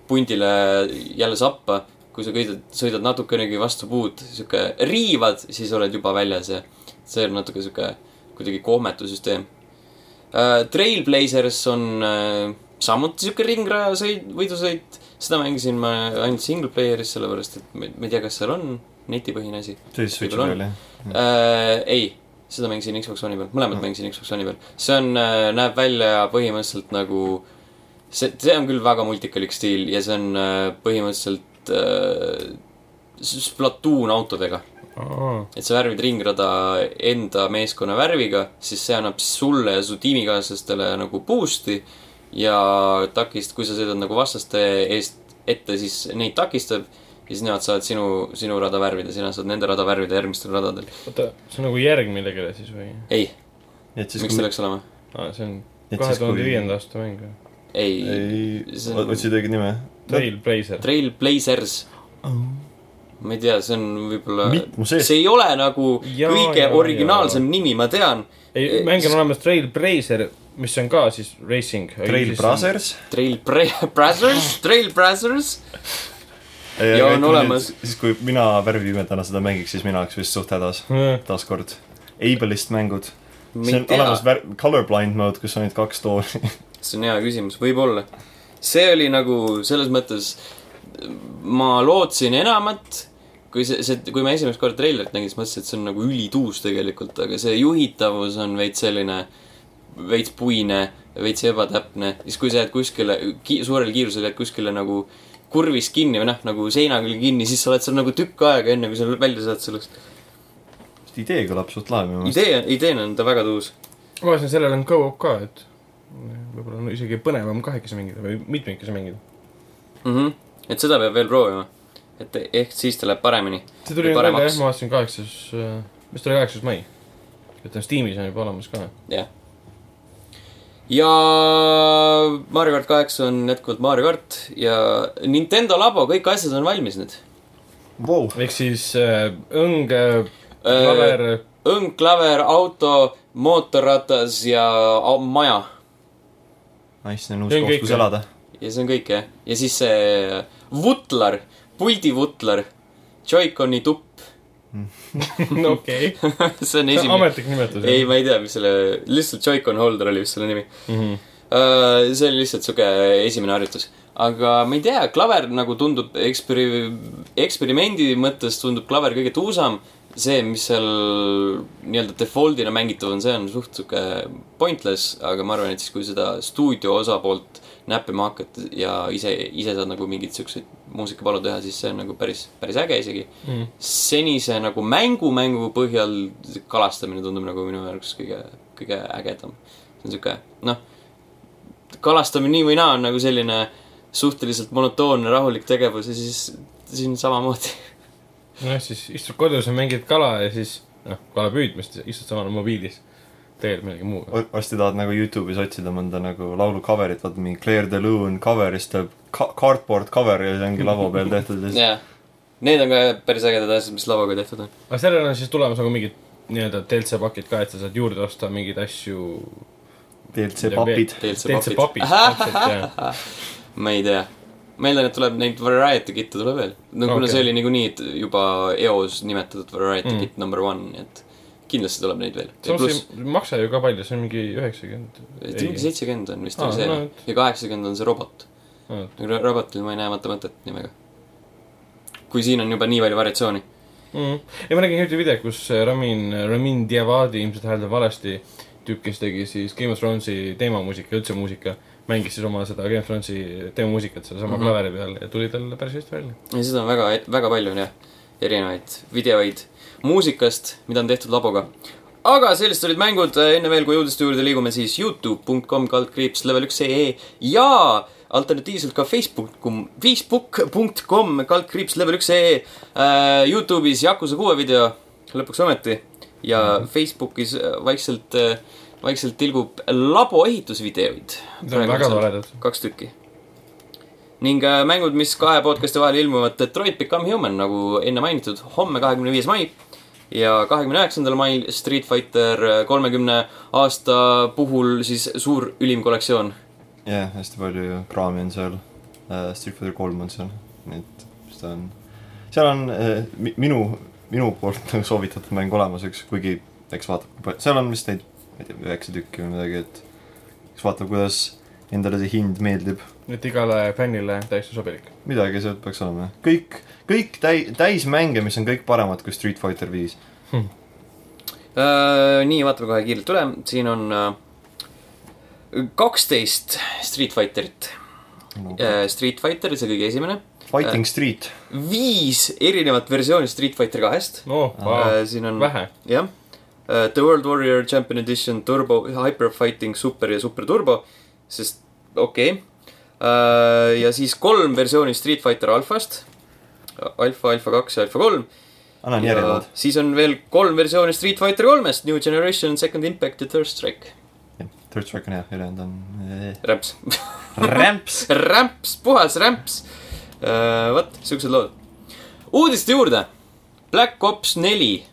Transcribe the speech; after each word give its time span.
pundile 0.08 0.50
jälle 1.16 1.36
sappa. 1.38 1.86
kui 2.12 2.26
sa 2.26 2.34
kõidad, 2.34 2.66
sõidad 2.76 3.06
natukenegi 3.06 3.60
vastu 3.60 3.88
puud, 3.88 4.20
sihuke 4.20 4.74
riivad, 4.90 5.46
siis 5.50 5.70
oled 5.72 5.94
juba 5.94 6.12
väljas 6.14 6.50
ja 6.50 6.64
see 7.06 7.30
on 7.30 7.38
natuke 7.38 7.62
sihuke 7.62 7.94
kuidagi 8.36 8.60
kohmetu 8.60 9.08
süsteem 9.08 9.46
uh,. 10.34 10.66
Trailblazers 10.72 11.68
on 11.68 11.86
uh, 12.02 12.71
samuti 12.82 13.28
sihuke 13.28 13.46
ringraja 13.46 13.94
sõid, 14.00 14.32
võidusõit. 14.38 14.98
seda 15.22 15.38
mängisin 15.42 15.78
ma 15.82 15.92
ainult 16.26 16.42
single 16.42 16.72
player'is, 16.74 17.12
sellepärast 17.16 17.60
et 17.60 17.76
ma 17.78 17.86
ei 18.08 18.10
tea, 18.10 18.22
kas 18.24 18.40
seal 18.42 18.56
on 18.56 18.80
netipõhine 19.12 19.60
asi 19.62 19.76
siis 19.96 20.16
Switchi 20.18 20.38
Võib-olla 20.38 20.48
peal 20.50 20.64
jah? 20.66 20.74
uh,. 21.12 21.84
ei, 21.86 22.08
seda 22.52 22.70
mängisin 22.72 22.98
Xbox 23.02 23.24
One'i 23.28 23.38
peal, 23.40 23.52
mõlemat 23.54 23.78
Mhm. 23.78 23.86
mängisin 23.86 24.10
Xbox 24.14 24.32
One'i 24.36 24.48
peal. 24.50 24.58
see 24.78 24.98
on 24.98 25.12
uh,, 25.18 25.52
näeb 25.58 25.78
välja 25.78 26.26
põhimõtteliselt 26.34 26.92
nagu, 26.96 27.22
see, 28.10 28.32
see 28.38 28.58
on 28.58 28.68
küll 28.70 28.82
väga 28.84 29.06
multikalik 29.08 29.54
stiil 29.56 29.90
ja 29.94 30.02
see 30.02 30.18
on 30.18 30.28
uh, 30.36 30.74
põhimõtteliselt 30.84 31.74
uh, 31.78 32.52
Splatoon 33.22 34.10
autodega 34.10 34.62
et 35.56 35.64
sa 35.64 35.78
värvid 35.78 36.02
ringrada 36.04 36.48
enda 37.00 37.46
meeskonna 37.54 37.94
värviga, 37.96 38.42
siis 38.60 38.82
see 38.86 38.96
annab 38.98 39.22
sulle 39.24 39.78
ja 39.78 39.84
su 39.86 39.96
tiimikaaslastele 40.02 40.90
nagu 41.00 41.22
boost'i 41.26 41.78
ja 42.34 42.58
takist-, 43.16 43.56
kui 43.58 43.66
sa 43.68 43.76
sõidad 43.78 44.00
nagu 44.00 44.16
vastaste 44.16 44.62
eest 44.96 45.18
ette, 45.50 45.78
siis 45.82 46.06
neid 46.16 46.36
takistab 46.38 46.86
ja 46.86 47.36
siis 47.36 47.44
nemad 47.48 47.64
saavad 47.66 47.86
sinu, 47.86 48.06
sinu 48.38 48.58
rada 48.60 48.80
värvida, 48.82 49.14
sina 49.16 49.32
saad 49.36 49.48
nende 49.50 49.68
rada 49.70 49.86
värvida 49.88 50.18
järgmistel 50.20 50.52
radadel. 50.54 50.88
oota, 51.08 51.30
see 51.50 51.62
on 51.64 51.70
nagu 51.70 51.80
järg 51.82 52.10
millelegi 52.12 52.48
siis 52.60 52.74
või? 52.76 52.90
ei, 53.10 53.30
miks 53.96 54.18
see 54.20 54.44
peaks 54.44 54.60
olema? 54.64 54.82
aa, 55.16 55.30
see 55.36 55.46
on 55.48 55.56
kahe 55.92 56.12
kui- 56.12 56.20
tuhande 56.20 56.44
viienda 56.48 56.76
aasta 56.76 57.00
mäng 57.00 57.24
või? 57.24 57.32
ei, 57.74 57.96
ei 58.04 58.76
see, 58.76 58.96
on 58.96 59.14
otsid 59.16 59.34
õiget 59.38 59.54
nime? 59.54 59.72
Trailblazer. 60.12 60.82
Trailblazers. 60.84 61.76
ma 63.22 63.36
ei 63.36 63.40
tea, 63.40 63.58
see 63.64 63.78
on 63.78 63.88
võib-olla 64.12 64.50
see 64.90 65.20
ei 65.22 65.28
ole 65.30 65.48
nagu 65.56 65.92
Jaa, 66.04 66.32
kõige 66.34 66.64
jaa, 66.66 66.72
originaalsem 66.76 67.48
nimi, 67.48 67.76
ma 67.78 67.88
tean. 67.92 68.26
ei, 68.56 68.82
mäng 68.88 69.06
on 69.08 69.16
olemas 69.20 69.40
Trailblazer, 69.44 70.28
mis 70.62 70.78
on 70.78 70.90
ka 70.92 71.08
siis 71.14 71.34
racing. 71.48 71.92
Trail. 71.96 72.36
Brothers. 72.38 72.94
Trail 73.12 73.38
Brazzers, 73.96 74.56
Trail 74.64 74.92
Brazzers. 74.94 75.56
Ja 76.82 77.08
on 77.12 77.24
olemas. 77.24 77.74
siis 77.84 77.96
kui 78.00 78.16
mina 78.26 78.46
värvipimedana 78.66 79.26
seda 79.28 79.42
mängiks, 79.44 79.74
siis 79.76 79.84
mina 79.86 80.02
oleks 80.02 80.18
vist 80.18 80.34
suht 80.34 80.54
hädas, 80.54 80.84
taaskord. 81.28 81.76
Ableist 82.22 82.72
mängud. 82.74 83.12
see 83.66 83.76
on 83.76 83.86
tea 83.86 84.00
olemas, 84.00 84.24
vär-, 84.26 84.44
colorblind 84.58 85.18
mode, 85.18 85.42
kus 85.42 85.58
on 85.58 85.66
ainult 85.66 85.78
kaks 85.78 86.02
tooli. 86.02 86.42
see 86.82 86.98
on 86.98 87.08
hea 87.10 87.18
küsimus, 87.24 87.60
võib-olla. 87.62 88.06
see 88.64 88.88
oli 88.94 89.10
nagu 89.12 89.36
selles 89.68 89.92
mõttes, 89.94 90.36
ma 91.44 91.82
lootsin 91.86 92.38
enamat, 92.40 93.06
kui 93.52 93.66
see, 93.68 93.84
see, 93.86 94.00
kui 94.14 94.24
ma 94.26 94.34
esimest 94.38 94.62
korda 94.62 94.80
treilerit 94.80 95.14
nägin, 95.14 95.30
siis 95.30 95.40
mõtlesin, 95.40 95.66
et 95.66 95.70
see 95.70 95.80
on 95.80 95.88
nagu 95.92 96.08
ülituus 96.08 96.64
tegelikult, 96.64 97.20
aga 97.26 97.40
see 97.42 97.58
juhitavus 97.60 98.40
on 98.42 98.56
veits 98.60 98.86
selline, 98.86 99.26
veits 99.98 100.32
puine, 100.38 100.92
veits 101.16 101.44
ebatäpne. 101.44 102.16
siis, 102.24 102.38
kui 102.38 102.52
sa 102.52 102.64
jääd 102.64 102.72
kuskile 102.72 103.18
ki,, 103.44 103.64
suurel 103.66 103.92
kiirusel 103.92 104.24
jääd 104.28 104.38
kuskile 104.38 104.72
nagu 104.72 105.06
kurvis 105.52 105.90
kinni 105.92 106.22
või 106.22 106.30
noh, 106.30 106.40
nagu 106.48 106.70
seina 106.72 107.02
külge 107.04 107.20
kinni, 107.20 107.46
siis 107.50 107.64
sa 107.64 107.74
oled 107.74 107.84
seal 107.84 107.98
nagu 107.98 108.14
tükk 108.16 108.46
aega, 108.48 108.72
enne 108.72 108.92
kui 108.92 109.00
sa 109.00 109.08
välja 109.12 109.44
saad 109.50 109.64
sellest. 109.64 109.98
idee 111.20 111.44
kõlab 111.50 111.74
suht 111.74 111.92
lahe 111.92 112.08
minu 112.08 112.24
meelest. 112.24 112.40
idee, 112.40 112.62
ideena 112.78 113.04
on 113.04 113.18
ta 113.20 113.26
väga 113.28 113.44
tuus. 113.48 113.74
vaatasin, 114.22 114.54
sellel 114.54 114.78
on 114.78 114.86
go-up 114.88 115.18
ka, 115.20 115.36
et 115.48 115.66
võib-olla 116.56 116.80
on 116.80 116.88
isegi 116.94 117.20
põnevam 117.24 117.60
kahekesi 117.66 118.00
mängida 118.00 118.24
või 118.24 118.40
mitmekesi 118.48 118.96
mängida. 118.96 119.20
mm. 120.04 120.16
-hmm. 120.16 120.34
et 120.70 120.80
seda 120.80 121.00
peab 121.04 121.20
veel 121.20 121.28
proovima. 121.28 121.68
et 122.20 122.40
ehk 122.54 122.72
siis 122.72 122.98
ta 122.98 123.08
läheb 123.08 123.22
paremini. 123.22 123.64
see 123.84 123.96
tuli 123.96 124.08
Ja 124.08 124.16
nüüd 124.16 124.22
välja 124.24 124.32
paremaks. 124.32 124.54
jah, 124.54 124.60
ma 124.60 124.66
vaatasin 124.70 124.90
kaheksas, 124.90 125.36
mis 126.12 126.22
ta 126.22 126.30
oli, 126.30 126.40
kaheksas 126.40 126.64
mai. 126.64 126.84
et 127.66 127.76
on 127.76 127.84
Steamis 127.84 128.18
on 128.18 128.26
juba 128.26 128.42
olemas 128.48 128.68
ka. 128.68 128.88
jah. 129.10 129.28
Ja 130.92 131.08
Mario 132.52 132.74
kart 132.76 132.88
kaheksa 132.90 133.28
on 133.30 133.46
jätkuvalt 133.50 133.80
Mario 133.84 134.06
kart 134.10 134.38
ja 134.60 134.76
Nintendo 135.28 135.78
labo, 135.80 136.04
kõik 136.10 136.28
asjad 136.34 136.54
on 136.58 136.68
valmis 136.68 136.98
nüüd. 137.00 137.14
Vau, 138.08 138.26
ehk 138.42 138.52
siis 138.54 138.90
äh, 139.00 139.30
õng, 139.56 139.92
klaver, 140.66 141.24
õng, 141.70 141.94
klaver, 142.00 142.44
auto, 142.50 143.16
mootorratas 143.34 144.42
ja 144.50 144.66
au- 145.06 145.22
maja. 145.22 145.62
nice, 147.06 147.24
see 147.28 147.36
on 147.38 147.48
uus 147.48 147.54
koht, 147.56 147.80
kus 147.86 147.94
elada. 147.96 148.24
ja 148.62 148.70
see 148.72 148.84
on 148.84 148.90
kõik 148.90 149.10
jah. 149.14 149.24
ja 149.46 149.56
siis 149.58 149.78
see 149.84 150.42
vutlar, 150.72 151.40
puldivutlar, 151.78 152.66
Joy-Coni 153.32 153.82
tupp. 153.86 154.08
No 154.72 155.74
okei. 155.76 156.14
see 156.16 156.38
on 156.40 156.54
see 156.64 156.80
on 156.80 156.92
esimene. 156.94 157.18
ametlik 157.18 157.50
nimetus. 157.52 157.88
ei, 157.88 158.06
ma 158.08 158.18
ei 158.20 158.28
tea, 158.28 158.40
mis 158.44 158.56
selle, 158.56 158.72
lihtsalt 159.12 159.48
Joy-Con 159.48 159.82
holder 159.82 160.12
oli 160.12 160.24
vist 160.24 160.38
selle 160.38 160.50
nimi. 160.52 160.66
mm. 160.88 160.98
-hmm. 161.02 161.20
Uh, 161.52 162.14
see 162.16 162.30
oli 162.30 162.46
lihtsalt 162.46 162.64
sihuke 162.64 162.86
esimene 163.26 163.52
harjutus. 163.52 163.90
aga 164.16 164.62
ma 164.64 164.78
ei 164.78 164.84
tea, 164.86 165.02
klaver 165.12 165.50
nagu 165.52 165.76
tundub 165.76 166.16
eksperi-, 166.16 166.94
eksperimendi 167.36 168.14
mõttes 168.16 168.62
tundub 168.62 168.88
klaver 168.88 169.18
kõige 169.18 169.34
tuusam. 169.36 169.82
see, 170.16 170.42
mis 170.44 170.64
seal 170.68 170.88
nii-öelda 171.88 172.16
default'ina 172.20 172.72
mängitav 172.72 173.14
on, 173.14 173.22
see 173.24 173.36
on 173.36 173.46
suht 173.52 173.76
sihuke 173.76 174.02
pointless, 174.60 175.18
aga 175.24 175.44
ma 175.44 175.56
arvan, 175.56 175.72
et 175.72 175.80
siis, 175.80 175.92
kui 175.92 176.04
seda 176.04 176.34
stuudio 176.44 176.98
osapoolt 177.00 177.61
näppima 177.92 178.30
hakata 178.30 178.64
ja 178.76 178.94
ise, 179.14 179.34
ise 179.34 179.76
saad 179.78 179.90
nagu 179.92 180.08
mingeid 180.10 180.34
siukseid 180.36 180.68
muusikapalu 180.96 181.42
teha, 181.44 181.60
siis 181.64 181.78
see 181.82 181.92
on 181.92 182.02
nagu 182.04 182.16
päris, 182.20 182.46
päris 182.60 182.80
äge 182.82 182.98
isegi. 183.04 183.26
Mm. 183.48 183.68
senise 183.92 184.60
nagu 184.64 184.84
mängu, 184.84 185.32
mängu 185.36 185.70
põhjal 185.76 186.16
kalastamine 186.72 187.24
tundub 187.26 187.46
nagu 187.48 187.66
minu 187.68 187.84
jaoks 187.88 188.16
kõige, 188.20 188.42
kõige 188.80 189.00
ägedam. 189.20 189.56
see 190.02 190.10
on 190.10 190.16
sihuke, 190.16 190.36
noh, 190.68 190.82
kalastamine 192.02 192.58
nii 192.58 192.68
või 192.72 192.80
naa 192.80 192.96
on 192.98 193.08
nagu 193.10 193.20
selline 193.22 193.62
suhteliselt 194.12 194.72
monotoonne, 194.76 195.30
rahulik 195.32 195.66
tegevus 195.68 196.08
ja 196.08 196.16
siis 196.16 196.52
siin 196.92 197.18
samamoodi. 197.18 197.76
nojah, 198.62 198.82
siis 198.84 199.10
istud 199.10 199.38
kodus 199.40 199.68
ja 199.68 199.76
mängid 199.76 200.04
kala 200.10 200.42
ja 200.46 200.52
siis 200.54 200.82
noh, 201.06 201.20
kala 201.36 201.52
püüdmist, 201.54 202.02
istud 202.06 202.30
samal 202.30 202.52
mobiilis. 202.54 203.00
Tegeled 203.62 203.86
millegi 203.88 204.08
muuga. 204.08 204.44
varsti 204.54 204.80
tahad 204.80 204.98
nagu 205.00 205.16
Youtube'is 205.16 205.60
otsida 205.62 205.94
mõnda 205.96 206.22
nagu 206.24 206.54
laulu 206.60 206.82
cover'it, 206.86 207.22
vaata 207.24 207.44
mingi 207.44 207.62
Claire 207.62 207.90
de 207.92 208.02
Lune 208.04 208.40
cover, 208.44 208.76
siis 208.78 208.92
tuleb 208.94 209.12
ka- 209.36 209.52
cardboard 209.60 210.12
cover 210.14 210.44
ja 210.46 210.58
see 210.58 210.72
ongi 210.72 210.88
lava 210.88 211.08
peal 211.14 211.32
tehtud 211.36 211.62
ja 211.62 211.72
siis 211.72 211.80
jah, 211.82 212.02
need 212.66 212.84
on 212.84 212.92
ka 212.92 213.00
päris 213.28 213.46
ägedad 213.48 213.72
asjad, 213.78 213.96
mis 213.98 214.08
lavaga 214.10 214.38
tehtud 214.42 214.66
on. 214.66 214.76
aga 214.90 215.02
sellel 215.02 215.30
on 215.30 215.38
siis 215.38 215.54
tulemas 215.54 215.82
nagu 215.82 215.94
mingid 215.94 216.18
nii-öelda 216.52 216.84
DLC 216.90 217.20
pakid 217.22 217.48
ka, 217.50 217.62
et 217.64 217.74
sa 217.74 217.80
saad 217.82 217.96
juurde 217.96 218.22
osta 218.26 218.50
mingeid 218.52 218.82
asju. 218.84 219.24
DLC 220.36 220.72
papid. 220.76 221.16
DLC 221.22 221.76
papid, 221.76 222.06
täpselt 222.12 222.60
jah. 222.60 223.26
ma 223.84 223.96
ei 223.96 224.04
tea. 224.06 224.22
ma 224.82 224.90
eeldan, 224.90 225.10
et 225.10 225.16
tuleb 225.16 225.36
neid 225.40 225.60
variety 225.62 226.16
kit'e 226.16 226.40
tuleb 226.40 226.58
veel. 226.58 226.78
no 226.92 227.10
kuna 227.12 227.26
Okei. 227.26 227.34
see 227.34 227.44
oli 227.46 227.56
niikuinii 227.58 228.16
juba 228.22 228.44
eos 228.78 229.22
nimetatud 229.28 229.74
variety 229.76 230.14
mm. 230.14 230.24
kit 230.24 230.40
number 230.42 230.64
one, 230.66 230.92
nii 230.94 231.04
et 231.06 231.24
kindlasti 231.72 232.04
tuleb 232.04 232.22
neid 232.22 232.38
veel. 232.38 232.54
samas 232.66 232.82
pluss, 232.84 233.04
ei 233.16 233.34
maksa 233.36 233.60
ju 233.62 233.70
ka 233.72 233.82
palju, 233.84 234.06
see 234.08 234.18
on 234.18 234.24
mingi 234.26 234.46
üheksakümmend. 234.60 235.20
mingi 235.42 235.84
seitsekümmend 235.84 236.32
on 236.36 236.48
vist 236.48 236.64
oli 236.64 236.78
see 236.78 236.88
no 236.90 236.98
et- 237.08 237.28
ja 237.30 237.36
kaheksakümmend 237.38 237.92
on 237.92 238.00
see 238.00 238.08
robot. 238.08 238.48
robotil 239.48 239.86
ma 239.86 239.94
ei 239.96 240.02
näe 240.02 240.10
vaata 240.14 240.32
mõtet 240.32 240.66
nimega. 240.68 240.90
kui 242.32 242.44
siin 242.44 242.64
on 242.64 242.72
juba 242.72 242.88
nii 242.88 243.04
palju 243.04 243.22
variatsiooni. 243.22 243.64
mm.. 244.14 244.42
ja 244.70 244.76
ma 244.76 244.84
nägin 244.86 245.00
hiljuti 245.02 245.22
video, 245.24 245.38
kus 245.44 245.64
Ramin, 245.70 246.36
Ramin 246.50 246.84
Djawadi 246.90 247.46
ilmselt 247.46 247.70
hääldab 247.72 247.92
valesti 247.92 248.40
tüüp, 248.86 249.02
kes 249.06 249.22
tegi 249.22 249.46
siis 249.46 249.76
Game 249.78 249.94
of 249.94 250.00
Thronesi 250.00 250.56
teemamuusika, 250.60 251.16
üldse 251.16 251.36
muusika, 251.38 251.76
mängis 252.10 252.36
siis 252.36 252.46
oma 252.48 252.64
seda 252.68 252.88
Game 252.90 253.04
of 253.04 253.10
Thronesi 253.10 253.72
teemamuusikat 253.78 254.26
sellesama 254.26 254.58
mm. 254.58 254.62
-hmm. 254.62 254.66
klaveri 254.66 254.92
peal 254.92 255.18
ja 255.22 255.28
tuli 255.28 255.50
tal 255.50 255.76
päris 255.78 256.00
hästi 256.02 256.18
välja. 256.18 256.34
ja 256.54 256.64
seda 256.64 256.82
on 256.82 256.88
väga, 256.88 257.12
väga 257.32 257.50
palju 257.50 257.72
on 257.72 257.86
jah, 257.86 257.94
erinevaid 258.42 258.98
videoid 259.14 259.71
muusikast, 260.04 260.76
mida 260.88 261.04
on 261.04 261.08
tehtud 261.08 261.32
laboga. 261.34 261.66
aga 262.24 262.56
sellised 262.56 262.86
olid 262.86 263.00
mängud, 263.02 263.38
enne 263.38 263.70
veel, 263.70 263.86
kui 263.86 263.98
uudiste 263.98 264.24
juurde 264.24 264.44
liigume, 264.46 264.72
siis 264.72 265.00
Youtube.com 265.00 265.88
kaldkriips 265.90 266.46
level 266.46 266.68
üks 266.68 266.82
ee 266.86 267.16
ja 267.42 268.06
alternatiivselt 268.30 268.94
ka 268.96 269.04
Facebook, 269.04 269.58
Facebook.com 270.02 271.42
kaldkriips 271.50 271.98
level 272.00 272.20
üks 272.20 272.30
ee. 272.34 272.62
Youtube'is 273.50 274.04
Yakuza 274.06 274.38
kuue 274.40 274.56
video 274.60 274.92
lõpuks 275.34 275.64
ometi 275.64 275.98
ja 276.44 276.60
mm 276.60 276.84
-hmm. 276.84 276.88
Facebookis 276.94 277.56
vaikselt, 277.86 278.38
vaikselt 279.04 279.38
tilgub 279.38 279.82
labo 279.88 280.46
ehitusvideoid. 280.46 281.38
Need 281.62 281.74
on 281.74 281.88
väga 281.88 282.10
toredad. 282.10 282.46
kaks 282.60 282.82
tükki. 282.82 283.10
ning 284.42 284.64
mängud, 284.86 285.14
mis 285.14 285.36
kahe 285.36 285.62
podcast'i 285.62 286.00
vahel 286.00 286.16
ilmuvad, 286.16 286.58
Detroit 286.60 286.98
Become 286.98 287.32
Human, 287.32 287.58
nagu 287.58 288.00
enne 288.04 288.22
mainitud, 288.22 288.58
homme, 288.78 289.00
kahekümne 289.00 289.32
viies 289.32 289.46
mai. 289.46 289.70
Ja 290.32 290.66
kahekümne 290.70 291.00
üheksandal 291.02 291.36
mail 291.40 291.66
Street 291.72 292.06
Fighter 292.08 292.62
kolmekümne 292.88 293.46
aasta 293.74 294.18
puhul 294.56 295.02
siis 295.08 295.30
suur 295.38 295.72
ülim 295.80 296.04
kollektsioon. 296.04 296.54
jah, 297.06 297.32
hästi 297.36 297.58
palju 297.60 297.84
ju 297.84 298.00
kraami 298.10 298.42
on 298.48 298.52
seal. 298.52 298.78
Street 299.54 299.78
Fighter 299.78 299.94
kolm 299.96 300.22
on 300.22 300.30
seal, 300.30 300.50
nii 300.92 301.00
et 301.00 301.26
seda 301.56 301.70
on, 301.78 301.86
seal 302.52 302.68
on 302.68 302.82
äh, 302.92 303.24
mi- 303.40 303.54
minu, 303.58 303.98
minu 304.32 304.52
poolt 304.60 304.82
nagu 304.94 305.08
soovitatud 305.08 305.54
mäng 305.56 305.72
olemas 305.74 306.04
üks, 306.08 306.26
kuigi 306.30 306.58
eks 306.92 307.08
vaatab, 307.08 307.54
seal 307.64 307.80
on 307.80 307.88
vist 307.94 308.10
neid, 308.12 308.26
ma 308.52 308.60
ei 308.66 308.68
tea, 308.68 308.76
üheksa 308.84 309.14
tükki 309.16 309.44
või 309.46 309.54
midagi, 309.54 309.84
et 309.86 310.02
eks 310.76 310.84
vaatab, 310.84 311.08
kuidas 311.14 311.38
endale 311.96 312.20
see 312.20 312.32
hind 312.34 312.60
meeldib. 312.64 313.00
et 313.32 313.46
igale 313.48 313.80
fännile 313.96 314.42
täiesti 314.52 314.76
sobilik. 314.76 315.08
midagi 315.32 315.62
sealt 315.64 315.80
peaks 315.84 316.02
olema, 316.04 316.28
kõik, 316.44 316.82
kõik 317.10 317.40
täi-, 317.42 317.72
täismänge, 317.78 318.44
mis 318.46 318.60
on 318.60 318.68
kõik 318.68 318.86
paremad 318.88 319.24
kui 319.26 319.34
Street 319.36 319.60
Fighter 319.62 319.92
viis. 319.94 320.18
Äh, 320.52 322.42
nii, 322.44 322.64
vaatame 322.68 322.90
kohe 322.90 323.04
kiirelt 323.08 323.30
üle, 323.32 323.44
siin 323.70 323.88
on 323.88 324.10
kaksteist 325.96 326.76
Street 327.08 327.32
Fighterit. 327.32 327.88
Street 329.08 329.40
Fighter, 329.40 329.78
see 329.80 329.88
kõige 329.88 330.10
esimene. 330.12 330.42
Fighting 330.72 331.08
Street, 331.08 331.50
viis 331.92 332.46
erinevat 332.64 333.10
versiooni 333.12 333.50
Street 333.52 333.76
Fighter 333.76 334.04
kahest. 334.06 334.42
oh, 334.48 334.76
siin 335.28 335.48
on 335.50 335.60
vähe. 335.60 335.88
jah, 336.08 336.30
The 336.88 337.24
World 337.24 337.46
Warrior 337.46 337.86
Champion 337.86 338.22
Edition 338.24 338.62
Turbo, 338.64 339.04
Hyper 339.08 339.52
Fighting 339.52 339.96
Super 339.96 340.32
ja 340.32 340.40
Super 340.40 340.66
Turbo, 340.66 341.02
sest 341.52 341.82
okei 342.16 342.52
okay.. 342.52 344.00
ja 344.00 344.12
siis 344.16 344.36
kolm 344.36 344.76
versiooni 344.76 345.14
Street 345.14 345.44
Fighter 345.44 345.74
Alfast, 345.76 346.22
Alfa, 347.18 347.52
Alfa 347.56 347.72
kaks 347.72 347.98
ja 347.98 348.04
Alfa 348.06 348.20
kolm. 348.20 348.46
siis 349.74 349.98
on 349.98 350.16
veel 350.16 350.38
kolm 350.50 350.78
versiooni 350.78 351.14
Street 351.14 351.40
Fighter 351.40 351.66
kolmest, 351.66 352.06
New 352.06 352.20
Generation, 352.20 352.78
Second 352.78 353.04
Impact 353.04 353.42
ja 353.42 353.48
Third 353.48 353.68
Strike. 353.68 354.18
Third 354.92 355.08
Strike 355.08 355.32
on 355.32 355.38
hea, 355.38 355.44
ülejäänud 355.52 355.80
on 355.80 355.94
eh, 356.28 356.58
rämps, 356.68 356.96
rämps. 357.58 358.26
rämps, 358.52 358.98
puhas 359.04 359.38
rämps. 359.40 359.84
vot, 360.94 361.22
siuksed 361.24 361.52
lood. 361.52 361.72
uudiste 362.52 362.92
juurde. 362.92 363.26
Black 363.92 364.24
Ops 364.24 364.56
neli, 364.58 365.04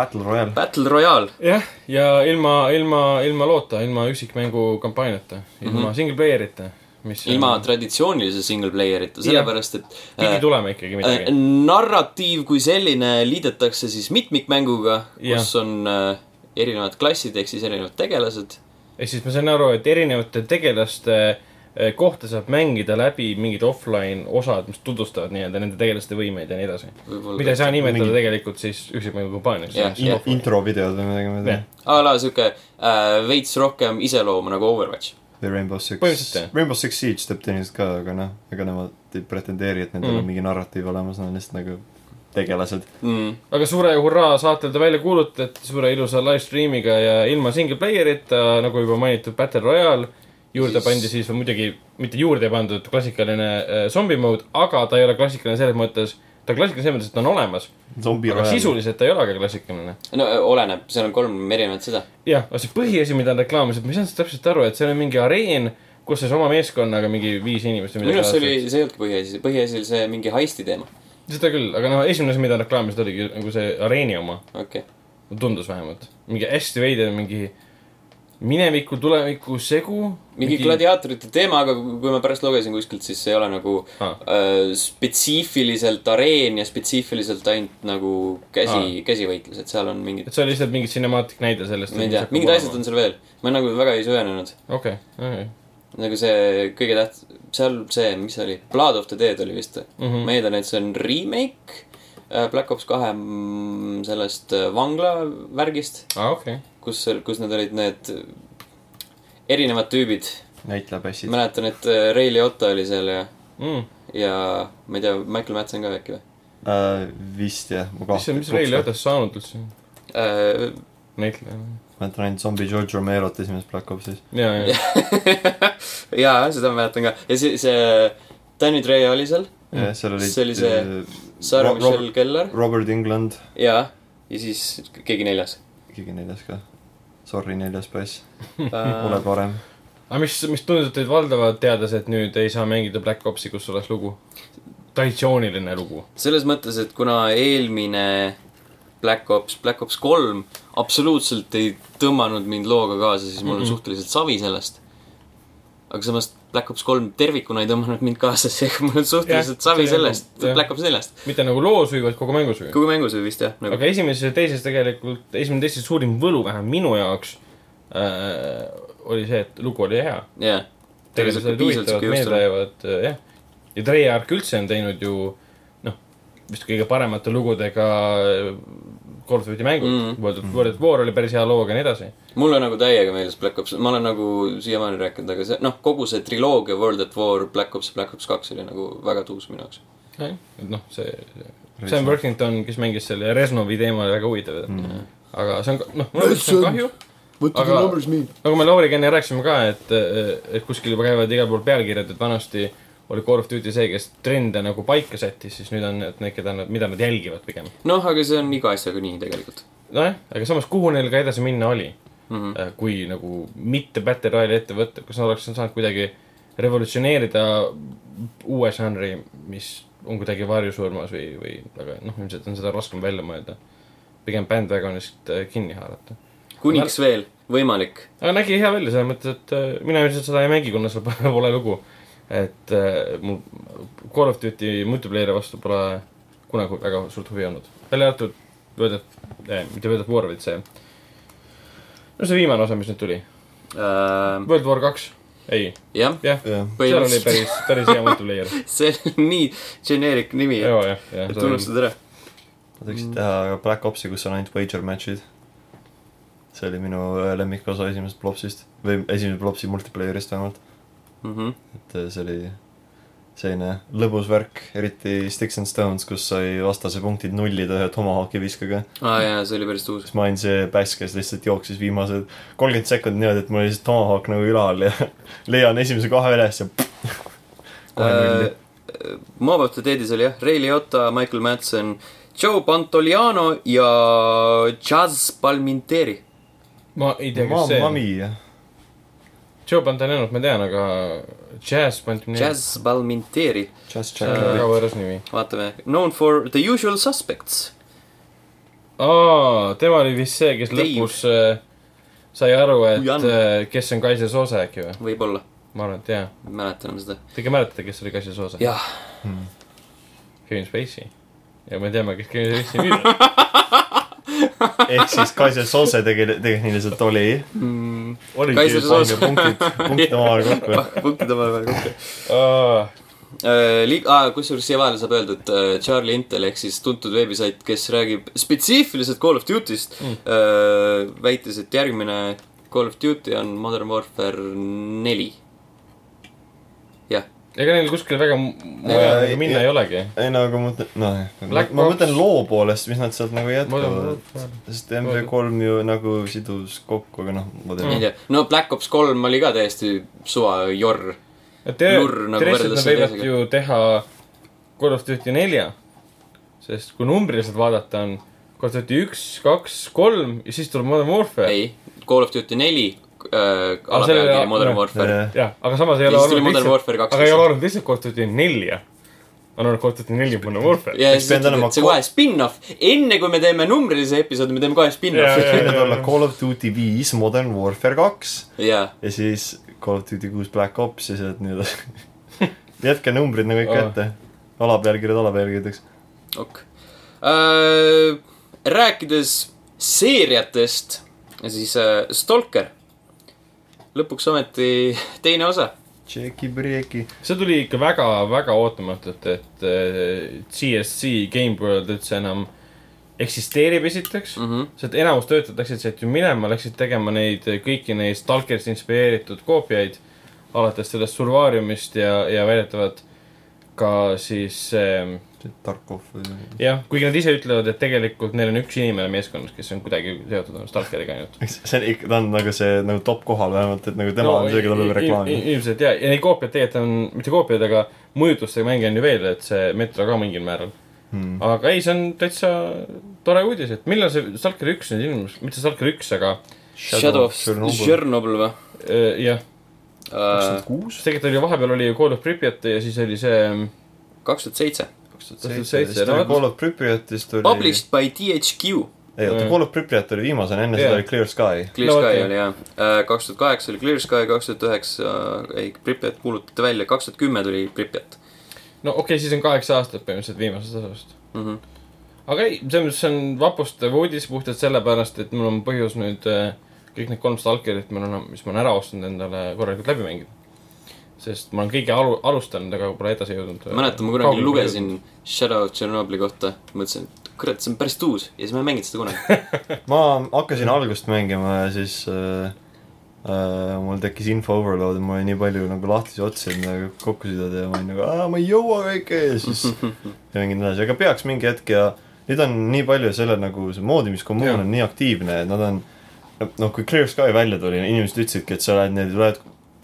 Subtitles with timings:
[0.00, 0.50] Battle Royale.
[0.50, 1.28] Battle Royale.
[1.38, 5.86] jah, ja ilma, ilma, ilma loota, ilma üksikmängu kampaaniata, ilma mm.
[5.86, 5.94] -hmm.
[5.94, 6.70] single player'ita,
[7.08, 9.86] mis ilma traditsioonilise single player'ita, sellepärast et
[10.18, 11.34] pidi äh, tulema ikkagi äh, midagi.
[11.68, 16.18] narratiiv kui selline liidetakse siis mitmikmänguga, kus on äh,
[16.56, 18.58] erinevad klassid ehk siis erinevad tegelased.
[18.98, 21.20] ehk siis ma sain aru, et erinevate tegelaste
[21.96, 26.66] kohta saab mängida läbi mingid offline osad, mis tutvustavad nii-öelda nende tegelaste võimeid ja nii
[26.66, 26.88] edasi.
[27.38, 30.26] mida ei saa nimetada Mingi- tegelikult siis üksikmängu kampaaniaks Jah, In, jah.
[30.26, 34.66] introvideod või midagi, ma ei jah tea., a la sihuke äh, veits rohkem iseloomu nagu
[34.66, 35.14] Overwatch.
[35.42, 39.86] Või Rainbow Six Rainbow Six Siege teeb teinekord ka, aga noh, ega nemad ei pretendeeri,
[39.86, 40.22] et nendel mm.
[40.22, 41.78] On mingi narratiiv olemas, nad on lihtsalt nagu
[42.34, 42.86] tegelased.
[43.02, 43.30] mm..
[43.50, 48.60] aga suure hurraa saatel ta välja kuulutati suure ilusa live stream'iga ja ilma single player'ita,
[48.62, 50.08] nagu juba mainitud Battle Royale.
[50.54, 54.98] juurde Siis- pandi siis muidugi, mitte juurde ei pandud klassikaline äh, zombi mode, aga ta
[54.98, 56.16] ei ole klassikaline selles mõttes,
[56.50, 57.68] ta on klassikaline selles mõttes, et ta on olemas,
[58.02, 58.46] zombi aga.
[58.50, 59.94] sisuliselt ta ei ole ka klassikaline.
[60.18, 62.02] no oleneb, seal on kolm erinevat seda.
[62.28, 65.00] jah, aga see põhiasi, mida nad reklaamisid, ma ei saanud täpselt aru, et seal on
[65.00, 65.70] mingi areen,
[66.08, 68.86] kus siis oma meeskonnaga mingi viis inimest või minu arust see midagi oli, see ei
[68.86, 70.88] olnudki põhiasi, põhiasi oli see mingi heisti teema.
[71.30, 74.40] seda küll, aga noh, esimene asi, mida nad reklaamisid, oligi nagu see areeni oma.
[74.52, 75.36] okei okay..
[75.38, 76.08] tundus vähemalt.
[76.30, 77.44] mingi hästi veider, mingi
[78.40, 80.10] mineviku, tuleviku segu.
[80.40, 84.14] mingi gladiaatorite teema, aga kui ma pärast lugesin kuskilt, siis see ei ole nagu Ah.
[84.24, 88.12] äh, spetsiifiliselt areen ja spetsiifiliselt ainult nagu
[88.52, 91.96] käsi Ah., käsivõitlused, seal on mingid, et see oli lihtsalt mingi cinemaatik näide sellest.
[91.96, 93.14] ma ei tea, mingid asjad on seal veel.
[93.42, 94.54] ma nagu väga ei süvenenud.
[94.68, 95.46] okei, okei.
[96.00, 97.20] nagu see kõige täht-,
[97.52, 100.06] seal see, mis see oli, Blood of the Dead oli vist mm.
[100.06, 100.24] -hmm.
[100.24, 101.84] ma eeldan, et see on remake
[102.32, 106.58] äh, Black Ops kahe mm, sellest äh, vanglavärgist, aa, okei.
[106.84, 108.10] kus, kus need olid need
[109.50, 110.28] erinevad tüübid.
[110.68, 111.30] näitlejapassid.
[111.32, 113.26] mäletan, et äh, Ray Liotta oli seal ja,
[113.60, 113.82] Mm.
[114.16, 114.34] ja
[114.88, 116.20] ma ei tea, Michael Madsen ka äkki või
[116.60, 119.60] Äh, vist jah, ma mis, mis Ray Liotast saanud üldse?
[120.12, 120.66] äh,?
[121.20, 121.56] näitleja.
[121.56, 124.20] ma mäletan ainult zombi George Romero't esimeses Black Opsis.
[124.32, 124.76] ja, ja,
[126.16, 128.10] jaa, seda ma mäletan ka ja see, see
[128.60, 130.28] Danny Trejo oli seal, jah, seal olid.
[130.28, 131.04] See oli see
[131.40, 133.78] Sarah Michelle Gellar Robert England, ja,
[134.28, 135.56] ja siis keegi neljas
[135.94, 136.60] keegi neljas ka.
[137.30, 138.64] Sorry, neljas uh,
[139.06, 139.20] ole.
[139.22, 139.52] parem.
[140.08, 143.68] aga mis, mis tundub teid valdavalt teades, et nüüd ei saa mängida Black Opsi, kus
[143.70, 144.16] oleks lugu?
[144.94, 146.04] traditsiooniline lugu.
[146.18, 148.06] selles mõttes, et kuna eelmine
[149.00, 150.42] Black Ops, Black Ops kolm
[150.80, 153.76] absoluutselt ei tõmmanud mind looga kaasa, siis mul on mm -hmm.
[153.76, 154.80] suhteliselt savi sellest.
[155.90, 159.86] aga samas Black Ops kolm tervikuna ei tõmmanud mind kaasa, seega mul on suhteliselt savi
[159.90, 160.54] sellest jah.
[160.56, 161.14] Black Ops neljast.
[161.30, 162.70] mitte nagu loosüü, vaid kogu mängusüü.
[162.74, 163.76] kogu mängus või vist jah nagu..
[163.76, 167.36] aga esimeses ja teises tegelikult, esimene ja teises suurim võlu vähemalt minu jaoks
[167.94, 168.66] äh,
[169.10, 170.18] oli see, et lugu oli hea.
[170.42, 170.66] jah.
[171.18, 173.20] olid huvitavad, meeldejäävad, jah.
[173.76, 175.14] ja Treyarch üldse on teinud ju
[175.86, 175.98] noh,
[176.50, 177.90] vist kõige paremate lugudega
[178.24, 178.50] äh,
[179.30, 180.02] Call of Duty mängud Mm.
[180.10, 180.22] mm..
[180.24, 182.10] World of, World of War oli päris hea looga ja nii edasi.
[182.34, 184.26] mulle nagu täiega meeldis Black Ops, ma olen nagu
[184.60, 188.26] siiamaani rääkinud, aga see noh, kogu see triloogia World at War, Black Ops, Black Ops
[188.30, 189.80] kaks oli nagu väga tuus minu jaoks.
[190.20, 191.06] et noh, see,
[191.88, 195.06] Sam Worthington, kes mängis selle Reznovi teema oli väga huvitav mm..
[195.32, 196.90] aga see on, noh, mul on on kahju.
[197.54, 197.80] aga
[198.44, 199.94] nagu me Lauriga enne rääkisime ka, et,
[200.52, 202.68] et kuskil juba käivad igal pool pealkirjad, et vanasti
[203.10, 206.54] oli Call of Duty see, kes trende nagu paika sättis, siis nüüd on need, keda
[206.54, 207.68] nad, mida nad jälgivad pigem.
[207.84, 211.42] noh, aga see on iga asjaga nii tegelikult nojah, aga samas, kuhu neil ka edasi
[211.44, 211.90] minna oli
[212.30, 212.52] mm.
[212.52, 212.72] -hmm.
[212.76, 216.10] Kui nagu mitte Battle Royale'i ette võtta, kas nad oleks saanud kuidagi
[216.58, 217.44] revolutsioneerida
[218.44, 219.16] uue žanri,
[219.48, 223.56] mis on kuidagi varjusurmas või, või aga noh, ilmselt on seda raskem välja mõelda.
[224.24, 226.14] pigem bandwagonist äh, kinni haarata.
[226.60, 228.06] kuniks veel võimalik.
[228.20, 231.04] aga nägi hea välja selles mõttes, et äh, mina ilmselt seda ei mängi, kuna seal
[231.36, 231.80] pole lugu.
[232.30, 233.40] Et äh, mul
[234.14, 236.00] Call of Duty multiplayer'i vastu pole
[236.50, 237.66] kunagi väga suurt huvi olnud.
[237.90, 238.34] välja arvatud
[238.78, 239.02] World of
[239.48, 240.60] eh,, mitte World of War, vaid see,
[242.18, 243.18] no see viimane osa, mis nüüd tuli.
[243.74, 245.10] Uh, World War kaks,
[245.50, 248.54] ei, jah, jah, jah, seal oli päris, päris hea multiplayer.
[248.76, 249.50] see on nii
[249.86, 251.92] generic nimi, et unustad ära.
[252.78, 255.22] ma tahaksin teha Black Opsi, kus on ainult wager match'id.
[256.54, 260.58] see oli minu äh, lemmikosa esimesest Blopsist või esimese Blopsi multiplayer'ist vähemalt,
[261.22, 261.54] Mhm.
[261.76, 262.36] et äh, see oli
[263.40, 268.82] selline lõbus värk, eriti Sticks and Stones, kus sai vastase punktid nullida ühe tomahawk'i viskaga.
[269.00, 270.02] aa jaa, see oli päris tuus.
[270.04, 272.26] siis ma olin see päss, kes lihtsalt jooksis viimased
[272.60, 274.92] kolmkümmend sekundit niimoodi, et mul oli lihtsalt tomahawk nagu ülal ja
[275.52, 276.68] leian esimese kohe üles ja
[277.96, 278.50] kohe nulli.
[278.50, 278.56] Uh,
[279.38, 281.94] Mob of the Deadis oli jah, Ray Liotta, Michael Madsen,
[282.36, 283.88] Joe Pantoliano ja
[284.90, 286.18] Jazz Palminteri.
[287.00, 287.96] ma ei tea, kes see on.
[289.70, 290.84] Joe Pantolianot ma tean, aga
[291.62, 292.40] Jazz Pantoliano.
[292.40, 295.20] Jazz Palminteri, Just see on check väga võõras nimi.
[295.32, 297.68] vaatame, known for the usual suspects.
[298.98, 300.88] aa, tema oli vist see, kes Dave.
[300.88, 301.60] lõpus äh,
[302.36, 303.24] sai aru, et Jan.
[303.30, 304.96] äh, kes on Kaisa Soose äkki või?
[305.10, 305.40] võib-olla,
[305.74, 306.26] ma arvan, et jaa.
[306.46, 307.16] ei mäleta enam seda.
[307.34, 308.60] Te ikka mäletate, kes oli Kaisa Soose?
[308.60, 308.82] jah,
[310.48, 311.06] Kevin Spacey.
[311.70, 313.00] ja me teame, kes Kevin Spacey on.
[314.94, 317.26] ehk siis Kaisel Sose tegel-, tehniliselt oli.
[318.36, 319.18] oligi Kaiser Soose.
[319.20, 320.82] punktid, punktid omavahel kokku.
[321.06, 321.94] punktid omavahel kokku.
[322.36, 322.88] aa,
[323.90, 327.60] Liig-, aa, kusjuures siia vahele saab öelda, et äh, Charlie Intel ehk siis tuntud veebisait,
[327.66, 332.18] kes räägib spetsiifiliselt Call of Duty'st mm., väitis, et järgmine
[332.72, 334.50] Call of Duty on Modern Warfare
[335.06, 335.32] neli.
[337.58, 340.02] Ega neil kuskil väga mu- mujale minna ei olegi.
[340.22, 341.16] ei no aga ma mõtlen, noh,
[341.50, 344.20] ma Ops- mõtlen loo poolest, mis nad sealt nagu jätkavad.
[344.68, 348.00] sest MV3 ju nagu sidus kokku, aga noh, ma ei tean.
[348.06, 351.14] tea, no Black Ops kolm oli ka täiesti suva jorr.
[351.66, 353.80] Nagu teoreetiliselt võrreldes nad võivad ju teha
[354.80, 355.72] Call of Duty nelja.
[356.64, 358.18] sest kui numbriliselt vaadata, on
[358.60, 361.50] Call of Duty üks, kaks, kolm ja siis tuleb Modern Warfare.
[361.50, 361.72] ei,
[362.06, 362.96] Call of Duty neli
[363.28, 365.18] äh,, alapealkiri Modern noh, Warfare.
[365.34, 367.84] jah, aga samas ei Ja ole siis olnud Modern lihtsalt, aga ei ole olnud lihtsalt
[367.86, 368.80] Call of Duty nelja.
[369.56, 370.96] on olnud Call of Duty neli Modern Warfare.
[370.98, 374.60] ja siis olema et see ko- kohe spin-off, enne kui me teeme numbrilise episoodi, me
[374.60, 375.42] teeme kohe spin-off'i.
[375.44, 375.56] jaa.
[375.58, 379.50] võinud olla Call of Duty viis, Modern Warfare kaks jaa, ja siis
[379.84, 381.76] Call of Duty kuus Black Ops ja sealt nii edasi.
[382.90, 384.08] jätke numbrid nagu ikka ette.
[384.60, 385.82] alapealkirjad alapealkirjadeks.
[386.40, 386.58] ok
[387.24, 388.18] äh,.
[388.64, 391.00] rääkides seeriatest,
[391.48, 392.66] siis äh, Stalker.
[393.98, 394.70] Lõpuks ometi
[395.22, 395.70] teine osa.
[396.10, 397.04] tšeki-breeki.
[397.22, 399.66] see tuli ikka väga-väga ootamatult, et
[400.50, 402.46] CSC Game World üldse enam
[403.20, 404.46] eksisteerib esiteks mm.
[404.48, 404.66] -hmm.
[404.76, 409.98] sest enamus töötajad läksid sealt ju minema, läksid tegema neid kõiki neid Stalkerist inspireeritud koopiaid.
[410.54, 413.04] alates sellest Survariumist ja, ja väidetavalt
[413.78, 415.20] ka siis äh,
[415.64, 416.24] Tarkov või.
[416.60, 420.18] jah, kuigi nad ise ütlevad, et tegelikult neil on üks inimene meeskonnas, kes on kuidagi
[420.28, 421.40] seotud on Stalkeriga ainult.
[421.48, 424.36] see on ikka, ta on nagu see nagu top kohal vähemalt, et nagu tema no,
[424.44, 425.40] on see, keda tuleb reklaami.
[425.54, 427.86] ilmselt ja, ja neid koopiaid tegelikult on, mitte koopiaid, aga
[428.20, 430.72] mõjutustega mänge on ju veel, et see Metro ka mingil määral
[431.10, 431.40] Hmm.
[431.42, 432.48] aga ei, see on täitsa
[433.26, 436.36] tore uudis, et millal see Stalker üks nüüd ilmus, mitte Stalker üks, aga
[436.78, 437.34] Shadow of
[437.74, 438.50] Chernobyl või?
[438.86, 439.40] äh, jah,
[440.06, 441.00] kaks tuhat kuus?
[441.02, 443.40] tegelikult oli vahepeal oli Call of Pripyat ja siis oli see
[444.26, 444.86] kaks tuhat seitse.
[445.20, 446.06] Kaks tuhat seitse.
[446.06, 447.44] Call of Pripyatist oli.
[447.46, 448.86] Published by THQ.
[449.20, 449.44] ei oota.
[449.50, 450.88] Call of Pripyat oli viimasena, enne Jaa.
[450.88, 451.68] seda oli Clear Sky.
[451.76, 452.24] Clear No Sky okei.
[452.24, 455.14] oli jah, kaks tuhat kaheksa oli Clear Sky, kaks tuhat üheksa,
[455.60, 458.20] ei Pripyat kuulutati välja, kaks tuhat kümme tuli Pripyat
[458.82, 461.14] no okei okay,, siis on kaheksa aastat põhimõtteliselt viimasest osast.
[461.34, 461.44] mm.
[461.44, 461.58] -hmm.
[462.32, 466.28] aga ei, selles mõttes see on vapustav uudis puhtalt sellepärast, et mul on põhjus nüüd
[466.30, 466.52] äh,
[466.96, 470.39] kõik need kolm Stalkerit, mis ma olen ära ostnud endale korralikult läbi mängida.
[471.20, 473.66] Sest ma olen kõige alu-, alustanud, aga pole edasi jõudnud.
[473.76, 474.90] mäletan, ma kunagi lugesin
[475.24, 478.68] Shadow of Chernobyli kohta, mõtlesin, et kurat, see on päris tuus ja siis ma ei
[478.70, 479.38] mänginud seda kunagi.
[479.92, 480.02] ma
[480.32, 482.52] hakkasin algust mängima ja siis äh,
[483.28, 486.92] äh, mul tekkis info overload ja mul oli nii palju nagu lahtisi otsi, et nagu
[487.04, 489.66] kokku sidada ja ma olin nagu, aa, ma ei jõua kõike ja siis
[490.36, 491.90] mängin edasi, aga peaks mingi hetk ja
[492.30, 495.82] nüüd on nii palju selle nagu see moodimiskommuun on nii aktiivne, et nad on
[496.40, 499.40] noh, kui Clear Sky välja tuli, inimesed ütlesidki, et sa lähed need, lähed,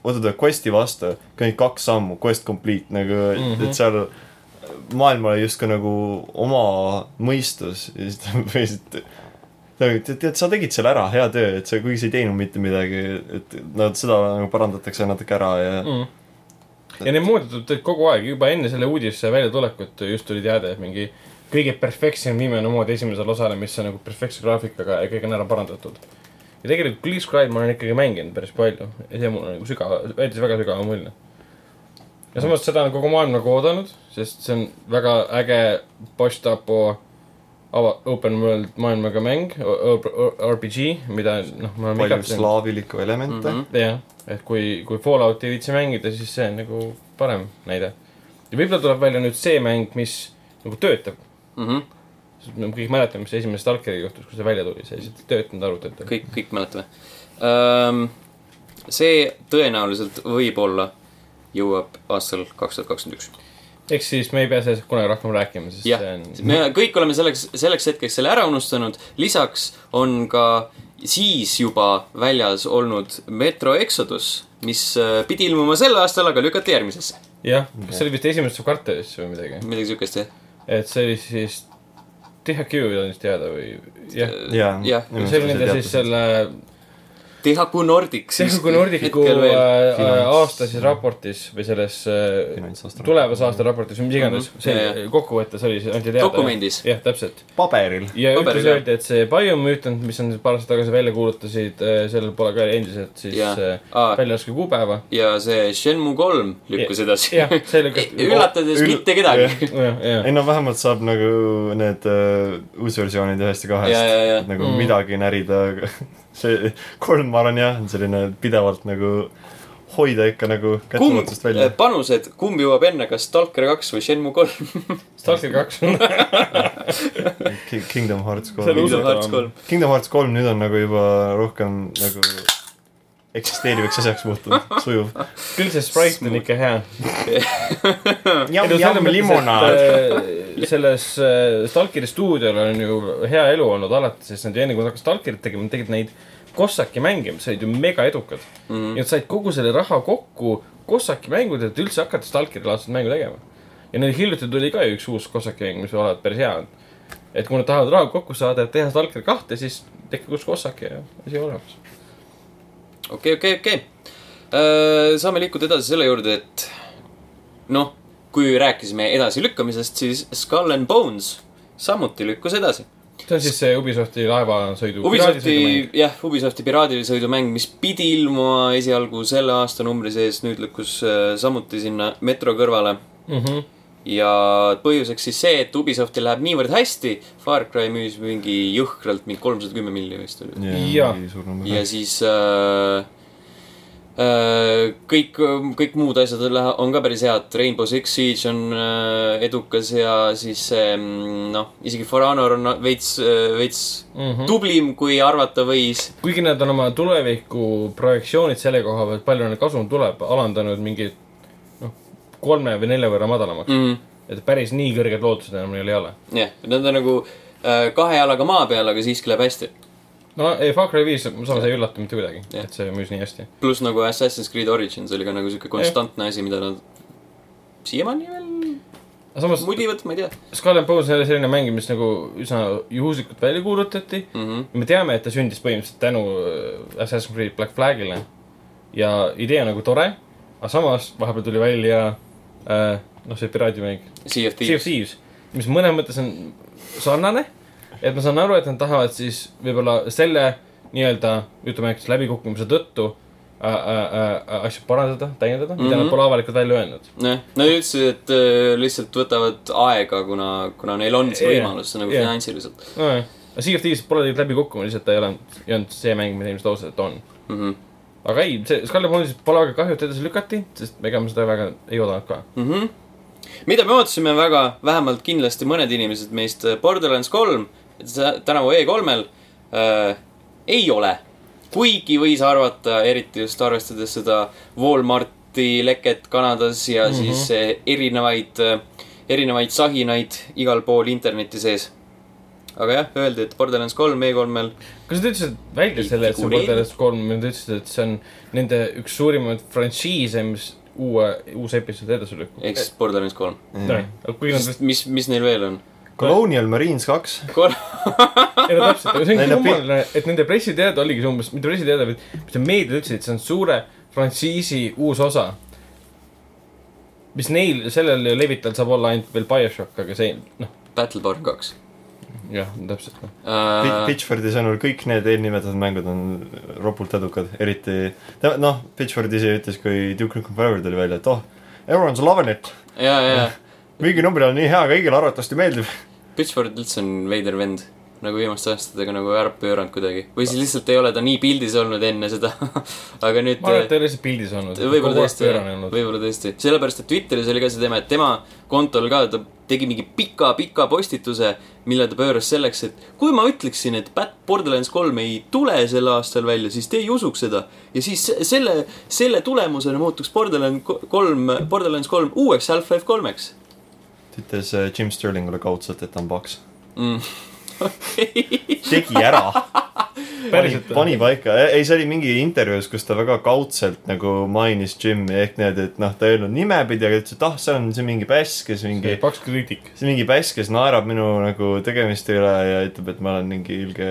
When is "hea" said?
11.13-11.27, 136.57-136.77, 143.31-143.45, 156.39-156.55, 334.71-334.85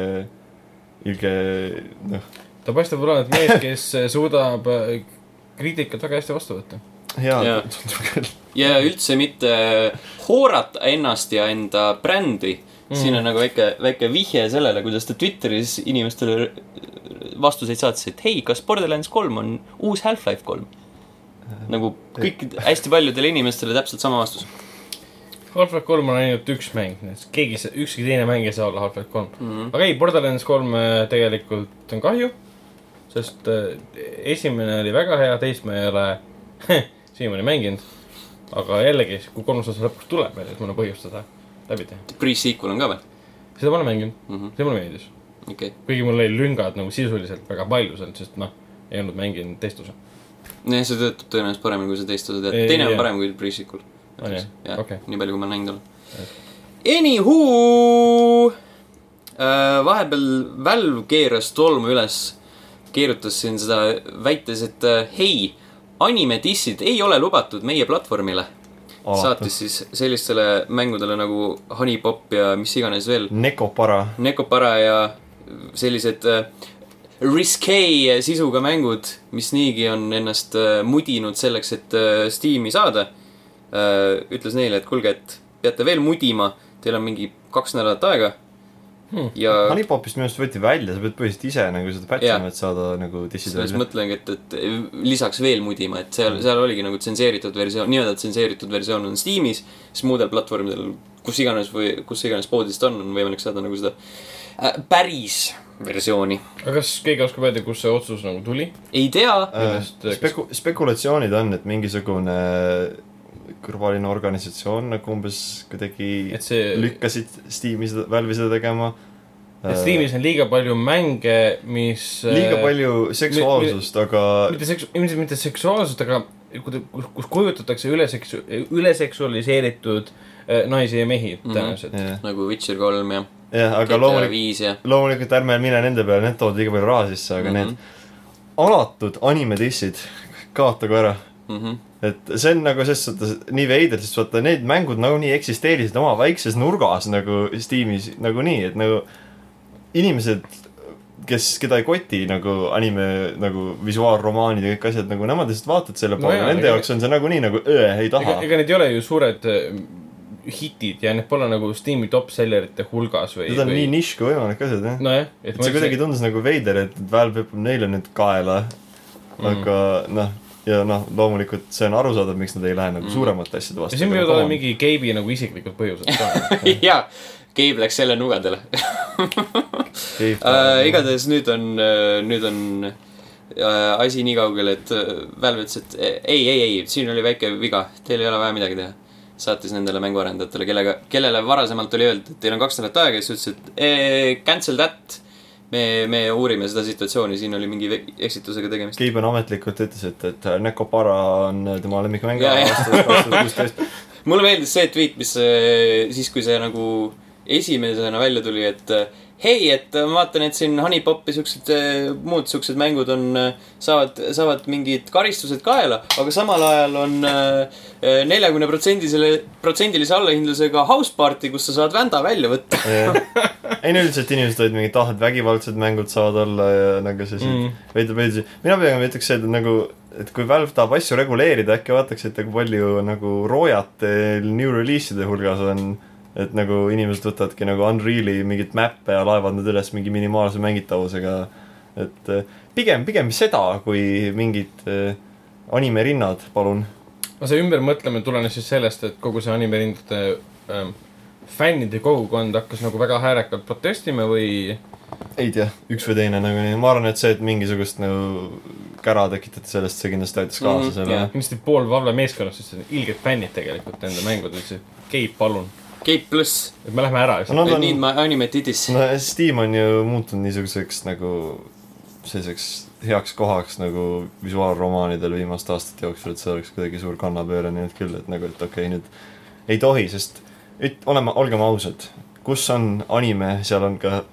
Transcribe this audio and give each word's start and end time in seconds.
ilge 1.08 1.36
noh, 2.12 2.28
ta 2.66 2.76
paistab 2.76 3.06
olevat 3.06 3.32
mees, 3.34 3.56
kes 3.64 3.88
suudab 4.16 4.68
äh, 4.72 5.00
kriitikat 5.60 6.04
väga 6.04 6.22
hästi 6.22 6.36
vastu 6.36 6.60
võtta. 6.60 6.82
tundub 7.72 8.10
küll. 8.12 8.32
ja 8.60 8.76
üldse 8.84 9.16
mitte 9.20 9.52
hoorata 10.28 10.84
ennast 10.90 11.32
ja 11.36 11.48
enda 11.52 11.94
brändi 12.02 12.58
mm.. 12.90 12.98
siin 13.00 13.18
on 13.18 13.26
nagu 13.28 13.42
väike, 13.42 13.76
väike 13.82 14.10
vihje 14.14 14.46
sellele, 14.54 14.84
kuidas 14.86 15.08
ta 15.08 15.18
Twitteris 15.18 15.80
inimestele 15.86 16.52
vastuseid 17.42 17.82
saatis, 17.82 18.08
et 18.12 18.24
hei, 18.26 18.42
kas 18.46 18.62
Borderlands 18.66 19.10
kolm 19.12 19.42
on 19.42 19.56
uus 19.80 20.06
Half-Life 20.06 20.46
kolm? 20.48 20.68
nagu 21.70 21.92
kõik, 22.18 22.48
hästi 22.66 22.90
paljudele 22.90 23.30
inimestele 23.30 23.76
täpselt 23.78 24.02
sama 24.02 24.18
vastus 24.24 24.48
Half-Life 25.54 25.86
kolm 25.88 26.10
on 26.10 26.18
ainult 26.20 26.50
üks 26.52 26.72
mäng, 26.76 26.98
keegi, 27.36 27.60
ükski 27.84 28.06
teine 28.08 28.26
mäng 28.28 28.48
ei 28.48 28.56
saa 28.56 28.72
olla 28.72 28.82
Half-Life 28.88 29.12
kolm 29.14 29.30
mm. 29.30 29.46
mm. 29.46 29.60
-hmm. 29.60 29.76
aga 29.76 29.86
ei, 29.86 29.98
Borderlands 30.00 30.44
kolm 30.44 30.74
äh, 30.76 31.06
tegelikult 31.10 31.94
on 31.94 32.02
kahju, 32.02 32.32
sest 33.14 33.48
äh, 33.48 33.78
esimene 34.34 34.82
oli 34.82 34.94
väga 34.94 35.18
hea, 35.22 35.38
teist 35.38 35.66
ma 35.66 35.78
ei 35.78 35.88
ole 35.88 36.08
siiamaani 37.18 37.44
mänginud. 37.44 37.80
aga 38.52 38.82
jällegi, 38.82 39.22
kui 39.34 39.44
kolmas 39.44 39.68
osa 39.68 39.86
lõpuks 39.86 40.10
tuleb 40.10 40.38
et 40.38 40.60
mul 40.60 40.70
on 40.70 40.78
põhjust 40.78 41.08
seda 41.08 41.24
läbi. 41.70 41.88
-hmm. 41.92 42.18
Pre-sequel 42.20 42.72
on 42.72 42.80
ka 42.80 42.90
veel 42.94 43.04
seda 43.60 43.72
ma 43.72 43.80
olen 43.80 43.86
mänginud 43.86 44.14
mm? 44.28 44.36
-hmm. 44.36 44.56
see 44.58 44.66
mulle 44.66 44.80
meeldis. 44.80 45.08
okay., 45.52 45.72
kuigi 45.86 46.04
mul 46.04 46.14
oli 46.14 46.38
lüngad 46.38 46.76
nagu 46.76 46.92
sisuliselt 46.92 47.50
väga 47.50 47.66
palju 47.66 47.98
seal, 47.98 48.14
sest 48.16 48.38
noh, 48.38 48.52
ei 48.92 49.00
olnud 49.00 49.16
mänginud 49.16 49.60
testuse. 49.60 49.94
jah, 50.66 50.86
see 50.86 50.98
töötab 50.98 51.28
tõenäoliselt 51.30 51.64
paremini 51.64 51.88
kui 51.92 51.98
see 51.98 52.10
teist 52.10 52.30
osa, 52.30 52.42
tead, 52.42 52.68
teine 52.68 52.88
on 52.88 52.98
parem 52.98 53.20
kui 53.22 53.34
Pre-sequel. 53.34 53.84
Jah? 54.22 54.48
nii 55.08 55.18
palju, 55.18 55.36
kui 55.36 55.40
ma 55.40 55.52
näinud 55.52 55.76
olen. 55.76 55.82
Anywho, 56.98 58.54
vahepeal 59.86 60.26
Valve 60.64 61.06
keeras 61.10 61.52
tolmu 61.58 61.90
üles, 61.94 62.20
keerutas 62.94 63.40
siin 63.42 63.58
seda 63.60 63.80
väites, 64.24 64.62
et 64.64 64.84
äh, 64.88 65.08
hei, 65.18 65.54
anime 66.00 66.38
dissid 66.44 66.84
ei 66.86 67.02
ole 67.02 67.18
lubatud 67.20 67.64
meie 67.64 67.86
platvormile. 67.90 68.46
Saatis 69.06 69.60
siis 69.62 69.76
sellistele 69.94 70.66
mängudele 70.70 71.18
nagu 71.20 71.52
Honeypop 71.80 72.34
ja 72.34 72.56
mis 72.58 72.74
iganes 72.78 73.08
veel, 73.08 73.28
Nekopara. 73.32 74.00
Nekopara 74.18 74.72
ja 74.82 74.98
sellised 75.78 76.26
äh, 76.26 76.46
riskee 77.22 78.22
sisuga 78.26 78.62
mängud, 78.64 79.08
mis 79.36 79.52
niigi 79.56 79.88
on 79.92 80.08
ennast 80.14 80.56
äh, 80.60 80.80
mudinud 80.84 81.38
selleks, 81.40 81.74
et 81.78 81.98
äh, 81.98 82.26
Steam'i 82.34 82.74
saada, 82.74 83.10
ütles 84.32 84.54
neile, 84.56 84.78
et 84.80 84.86
kuulge, 84.88 85.12
et 85.12 85.34
peate 85.60 85.84
veel 85.84 86.00
mudima, 86.00 86.54
teil 86.80 86.96
on 86.96 87.04
mingi 87.04 87.26
kaks 87.52 87.74
nädalat 87.76 88.06
aega 88.08 88.30
Hmm. 89.16 89.30
ja 89.40 89.52
Honeypopist 89.70 90.18
minu 90.20 90.26
arust 90.28 90.40
võeti 90.42 90.60
välja, 90.60 90.92
sa 90.98 91.00
pead 91.00 91.14
põhiliselt 91.16 91.46
ise 91.48 91.66
nagu 91.72 91.92
seda 91.96 92.10
patch 92.10 92.28
ima, 92.42 92.50
et 92.52 92.58
saada 92.60 92.88
nagu 93.00 93.22
dissid 93.32 93.56
välja. 93.56 93.80
mõtlengi, 93.80 94.18
et, 94.20 94.30
et 94.36 94.56
lisaks 95.08 95.40
veel 95.46 95.62
mudima, 95.64 96.02
et 96.04 96.12
seal, 96.18 96.36
seal 96.44 96.60
oligi 96.60 96.84
nagu 96.84 97.00
tsenseeritud 97.00 97.56
versioon, 97.56 97.88
nii-öelda 97.94 98.16
tsenseeritud 98.20 98.72
versioon 98.76 99.08
on 99.08 99.16
Steam'is, 99.20 99.64
siis 99.94 100.04
muudel 100.10 100.28
platvormidel, 100.34 100.90
kus 101.24 101.40
iganes 101.40 101.72
või 101.72 101.94
kus 102.06 102.26
iganes 102.28 102.50
poodist 102.52 102.84
on, 102.84 103.00
on 103.06 103.16
võimalik 103.16 103.40
saada 103.40 103.64
nagu 103.64 103.80
seda 103.80 103.96
äh, 104.60 104.76
päris 104.92 105.54
versiooni. 105.86 106.38
aga 106.66 106.78
kas 106.78 106.92
keegi 107.04 107.24
oskab 107.26 107.48
öelda, 107.48 107.64
kust 107.66 107.84
see 107.84 107.92
otsus 107.92 108.22
nagu 108.28 108.44
tuli? 108.44 108.70
ei 108.96 109.08
tea, 109.12 109.34
kas- 109.56 109.96
Speku-, 110.20 110.50
spekulatsioonid 110.56 111.34
on, 111.40 111.54
et 111.56 111.66
mingisugune 111.68 112.36
kõrvaline 113.66 114.08
organisatsioon 114.10 114.94
nagu 114.96 115.12
umbes 115.16 115.40
kuidagi 115.72 116.10
et 116.36 116.46
see, 116.46 116.76
lükkasid 116.82 117.40
Steam'i 117.52 117.90
seda, 117.92 118.06
Valve'i 118.12 118.38
seda 118.38 118.52
tegema. 118.54 118.94
et 119.64 119.80
Steamis 119.82 120.14
on 120.14 120.22
liiga 120.22 120.46
palju 120.52 120.76
mänge, 120.78 121.38
mis 121.64 122.06
liiga 122.30 122.62
palju 122.62 123.14
seksuaalsust, 123.18 123.98
aga 124.04 124.24
mitte 124.54 124.70
seksu-, 124.70 124.92
ilmselt 124.94 125.24
mitte 125.24 125.40
seksuaalsust, 125.42 126.06
aga 126.06 126.22
kus, 126.64 126.80
kus 127.18 127.32
kujutatakse 127.34 127.90
üle 127.92 128.08
seksu-, 128.12 128.44
üle 128.70 128.94
seksualiseeritud 128.94 130.12
äh, 130.12 130.68
naisi 130.70 131.02
ja 131.02 131.10
mehi 131.10 131.40
Mhm. 131.42 131.52
tõenäoliselt. 131.52 131.98
jah, 132.00 132.22
nagu 132.24 132.48
Witcher 132.52 132.78
kolm 132.78 133.12
ja 133.12 133.26
jah, 133.52 133.80
aga 133.82 133.98
loomulikult, 133.98 134.86
loomulikult 134.86 135.38
ärme 135.40 135.58
mine 135.60 135.82
nende 135.82 136.04
peale, 136.04 136.22
need 136.30 136.38
toovad 136.40 136.58
liiga 136.60 136.72
palju 136.76 136.86
raha 136.92 137.08
sisse, 137.14 137.36
aga 137.36 137.50
mm. 137.50 137.56
-hmm. 137.56 137.66
need 137.66 138.04
alatud 138.58 139.18
anime-dissid, 139.22 140.00
kaotagu 140.56 140.96
ära. 140.96 141.16
mm. 141.48 141.58
-hmm. 141.58 141.78
et 142.10 142.36
see 142.36 142.52
on 142.56 142.64
nagu 142.66 142.86
selles 142.86 143.06
suhtes 143.08 143.36
nii 143.52 143.68
veider, 143.70 144.02
sest 144.02 144.18
vaata 144.20 144.42
need 144.46 144.66
mängud 144.68 145.02
nagunii 145.02 145.34
eksisteerisid 145.38 145.98
oma 146.02 146.16
väikses 146.20 146.58
nurgas 146.60 147.10
nagu 147.12 147.48
Steamis 147.60 148.12
nagunii, 148.22 148.62
et 148.70 148.80
nagu 148.80 149.02
inimesed, 149.96 150.46
kes, 151.26 151.50
keda 151.62 151.80
ei 151.82 151.88
koti 151.88 152.26
nagu 152.30 152.56
anime 152.76 153.36
nagu 153.42 153.74
visuaalromaanid 153.86 154.66
ja 154.66 154.76
kõik 154.76 154.90
asjad 154.92 155.12
nagu 155.12 155.28
nemad 155.30 155.52
lihtsalt 155.52 155.72
vaatavad 155.72 156.02
selle 156.02 156.18
poole 156.22 156.40
no,, 156.42 156.48
nende 156.52 156.68
ega- 156.68 156.76
jaoks 156.76 156.96
on 156.96 157.04
see 157.04 157.12
nagunii 157.12 157.44
nagu 157.46 157.62
öö, 157.66 157.86
ei 158.02 158.10
taha. 158.14 158.40
ega 158.46 158.60
need 158.62 158.74
ei 158.74 158.80
ole 158.80 158.90
ju 158.98 159.06
suured 159.06 159.48
äh, 159.50 159.80
hitid 160.46 161.02
ja 161.02 161.14
need 161.18 161.28
pole 161.30 161.48
nagu 161.50 161.72
Steam'i 161.78 162.10
top 162.12 162.30
sellerite 162.34 162.86
hulgas 162.92 163.34
või, 163.38 163.50
Need 163.50 163.64
on 163.64 163.72
või... 163.72 163.82
nii 163.82 163.92
nišš 163.96 164.18
kui 164.20 164.30
võimalik 164.30 164.62
asjad 164.68 164.86
jah. 164.92 165.00
nojah, 165.02 165.30
et 165.42 165.62
see 165.62 165.74
kuidagi 165.74 166.00
tundus 166.02 166.22
nagu 166.24 166.44
veider, 166.46 166.84
et 166.86 166.98
Valve 167.12 167.44
hüppab 167.44 167.64
neile 167.66 167.90
nüüd 167.90 168.12
kaela 168.18 168.66
mm.. 168.66 169.48
aga 169.52 169.78
noh, 170.14 170.34
ja 170.66 170.82
noh, 170.88 171.06
loomulikult 171.16 171.72
see 171.74 171.88
on 171.90 171.98
arusaadav, 172.00 172.38
miks 172.40 172.56
nad 172.58 172.68
ei 172.70 172.76
lähe 172.78 172.98
nagu 172.98 173.10
suuremate 173.14 173.60
asjade 173.62 173.82
vastu. 173.82 173.96
ja 173.96 174.04
siin 174.04 174.14
võivad 174.14 174.36
olla 174.36 174.50
mingi 174.50 174.76
Gabe'i 174.82 175.16
nagu 175.18 175.34
isiklikud 175.34 175.76
põhjused 175.78 176.10
ka. 176.10 176.60
ja, 176.90 177.02
Gabe 177.56 177.86
läks 177.86 178.00
jälle 178.02 178.16
nugadele 178.20 178.60
äh,. 180.20 180.88
igatahes 180.90 181.28
nüüd 181.32 181.48
on, 181.54 181.68
nüüd 182.28 182.48
on 182.50 182.58
äh, 182.90 184.00
asi 184.00 184.24
nii 184.26 184.36
kaugel, 184.38 184.74
et 184.74 184.92
äh, 184.94 185.12
Valve 185.42 185.66
ütles, 185.66 185.82
et 185.82 185.98
äh, 186.00 186.20
ei, 186.24 186.48
ei, 186.50 186.62
ei, 186.66 186.80
siin 186.90 187.10
oli 187.12 187.24
väike 187.26 187.54
viga, 187.62 187.86
teil 188.08 188.24
ei 188.24 188.30
ole 188.30 188.40
vaja 188.42 188.56
midagi 188.56 188.80
teha. 188.80 188.94
saatis 189.36 189.74
nendele 189.76 190.00
mänguarendajatele, 190.00 190.64
kellega, 190.64 190.92
kellele 191.12 191.42
varasemalt 191.44 191.94
oli 191.98 192.06
öeldud, 192.08 192.30
et 192.32 192.40
teil 192.40 192.54
on 192.56 192.62
kaks 192.62 192.78
nädalat 192.80 193.00
aega 193.02 193.20
ja 193.20 193.26
siis 193.26 193.42
ütles, 193.42 193.52
et 193.52 193.82
eh, 193.84 194.44
cancel 194.48 194.80
that. 194.80 195.18
me, 195.76 195.84
me 196.12 196.22
uurime 196.32 196.70
seda 196.72 196.86
situatsiooni, 196.88 197.38
siin 197.40 197.56
oli 197.58 197.68
mingi 197.70 197.92
eksitusega 198.16 198.72
tegemist. 198.72 199.04
On 199.20 199.30
ametlikult 199.32 199.84
ütles, 199.88 200.08
et, 200.10 200.26
et 200.32 200.50
Nekopara 200.64 201.20
on 201.50 201.66
tema 201.84 202.02
lemmikmäng 202.06 202.44
Jaa, 202.44 202.58
jaa. 202.62 202.72
aastast 202.72 202.96
kaks 202.96 203.28
tuhat 203.28 203.38
kuusteist. 203.44 203.86
mulle 204.30 204.46
meeldis 204.46 204.74
see 204.76 204.90
tweet, 204.94 205.20
mis 205.22 205.36
äh, 205.42 206.08
siis, 206.16 206.32
kui 206.34 206.46
see 206.46 206.58
nagu 206.62 206.88
esimesena 207.46 208.20
välja 208.22 208.42
tuli, 208.46 208.66
et 208.66 208.94
hei, 209.44 209.70
et 209.74 209.96
ma 209.96 210.22
vaatan, 210.22 210.46
et 210.48 210.58
siin 210.58 210.78
Honeypop 210.80 211.28
ja 211.28 211.36
siuksed 211.36 211.72
äh, 211.74 212.12
muud 212.16 212.48
siuksed 212.52 212.78
mängud 212.80 213.10
on, 213.14 213.26
saavad, 213.84 214.22
saavad 214.36 214.68
mingid 214.72 215.10
karistused 215.14 215.64
kaela, 215.66 216.02
aga 216.22 216.34
samal 216.34 216.64
ajal 216.70 216.96
on 217.04 217.18
neljakümne 218.30 218.70
protsendisele, 218.70 219.32
protsendilise 219.64 220.16
allahindlusega 220.16 220.86
house 220.90 221.14
party, 221.18 221.52
kus 221.54 221.68
sa 221.70 221.80
saad 221.82 221.96
vända 221.96 222.22
välja 222.26 222.52
võtta. 222.52 222.80
ei 223.86 223.94
no 223.94 224.02
üldiselt 224.06 224.32
inimesed 224.34 224.62
olid 224.64 224.78
mingid 224.78 224.98
ah, 225.02 225.12
et 225.14 225.22
vägivaldsed 225.22 225.78
mängud 225.80 226.10
saavad 226.12 226.42
olla 226.46 226.70
ja 226.72 226.90
nagu 227.06 227.28
sellised 227.28 227.46
Mm. 227.56 227.72
veidi, 227.94 228.16
veidi, 228.18 228.44
mina 228.64 228.76
pigem 228.82 229.04
ütleks, 229.06 229.30
et 229.36 229.46
nagu, 229.50 229.76
et 230.20 230.32
kui 230.36 230.48
Valve 230.50 230.74
tahab 230.76 230.96
asju 230.98 231.18
reguleerida, 231.20 231.78
äkki 231.78 231.94
vaataks, 231.96 232.28
et 232.30 232.40
kui 232.42 232.54
palju 232.54 233.00
nagu 233.06 233.36
roojate 233.50 234.42
new 234.46 234.74
release'ide 234.74 235.28
hulgas 235.30 235.62
on 235.72 235.86
et 236.36 236.54
nagu 236.58 236.90
inimesed 236.92 237.24
võtavadki 237.30 237.66
nagu 237.68 237.86
Unreal'i 237.88 238.42
mingit 238.48 238.74
mäppe 238.76 239.14
ja 239.16 239.22
laevad 239.28 239.56
need 239.56 239.70
üles 239.72 239.94
mingi 239.96 240.12
minimaalse 240.12 240.60
mängitavusega. 240.60 241.36
et 241.96 242.30
eh, 242.30 242.44
pigem, 242.76 243.06
pigem 243.08 243.30
seda, 243.32 243.80
kui 243.86 244.32
mingid 244.36 244.82
eh, 244.92 245.16
animerinnad, 245.72 246.44
palun. 246.54 246.84
aga 247.38 247.48
see 247.48 247.62
ümbermõtlemine 247.64 248.24
tulenes 248.24 248.54
siis 248.58 248.68
sellest, 248.68 249.04
et 249.08 249.16
kogu 249.24 249.42
see 249.42 249.54
animerindade 249.54 250.38
ähm, 250.72 250.92
fännide 251.58 252.00
kogukond 252.04 252.56
hakkas 252.56 252.82
nagu 252.84 253.00
väga 253.00 253.20
häärekalt 253.24 253.64
protestima 253.68 254.26
või 254.28 254.76
ei 255.40 255.52
tea, 255.56 255.70
üks 255.92 256.08
või 256.10 256.16
teine 256.20 256.40
nagu 256.44 256.60
nii, 256.66 256.76
ma 256.80 256.92
arvan, 256.92 257.08
et 257.12 257.20
see, 257.22 257.32
et 257.36 257.42
mingisugust 257.44 258.00
nagu 258.04 258.60
kära 259.06 259.28
tekitati 259.32 259.70
sellest, 259.70 260.00
see 260.02 260.12
kindlasti 260.12 260.40
aitas 260.42 260.60
kaasa 260.60 260.88
Mhm, 260.90 260.94
selle 260.96 261.14
jah. 261.16 261.28
kindlasti 261.32 261.60
pool 261.66 261.88
Valve 261.90 262.12
meeskonnast, 262.18 262.64
sest 262.64 262.92
ilged 262.92 263.20
fännid 263.24 263.54
tegelikult 263.56 264.04
enda 264.04 264.24
mängudel, 264.26 264.64
siis 264.66 264.82
Gabe, 265.12 265.34
palun, 265.38 265.68
Gabe 266.06 266.30
pluss, 266.30 266.74
et 266.86 266.94
me 266.94 267.02
lähme 267.06 267.22
ära 267.24 267.40
no 267.50 267.66
I 267.66 267.74
on 267.74 267.82
need, 267.82 267.98
my 268.02 268.14
anime 268.22 268.48
titties. 268.54 268.88
no 268.94 269.06
Steam 269.20 269.62
on 269.64 269.74
ju 269.74 270.04
muutunud 270.06 270.46
niisuguseks 270.46 271.04
nagu 271.08 271.32
selliseks 272.26 272.68
heaks 273.06 273.34
kohaks 273.38 273.80
nagu 273.82 274.26
visuaalromaanidel 274.44 275.38
viimaste 275.38 275.74
aastate 275.74 276.08
jooksul, 276.08 276.34
et 276.34 276.42
see 276.42 276.52
oleks 276.54 276.72
kuidagi 276.76 277.02
suur 277.02 277.18
kannapööre 277.22 277.72
nüüd 277.74 277.94
küll, 277.98 278.16
et 278.18 278.30
nagu, 278.32 278.50
et 278.50 278.62
okei 278.62 278.88
okay,, 278.88 278.94
nüüd 278.96 279.72
ei 279.72 279.82
tohi, 279.82 280.08
sest 280.12 280.42
üt-, 280.80 281.04
oleme, 281.10 281.34
olgem 281.38 281.62
ausad, 281.66 282.08
kus 282.46 282.66
on 282.74 283.04
anime, 283.10 283.60
seal 283.68 283.86
on 283.88 284.00
ka 284.02 284.24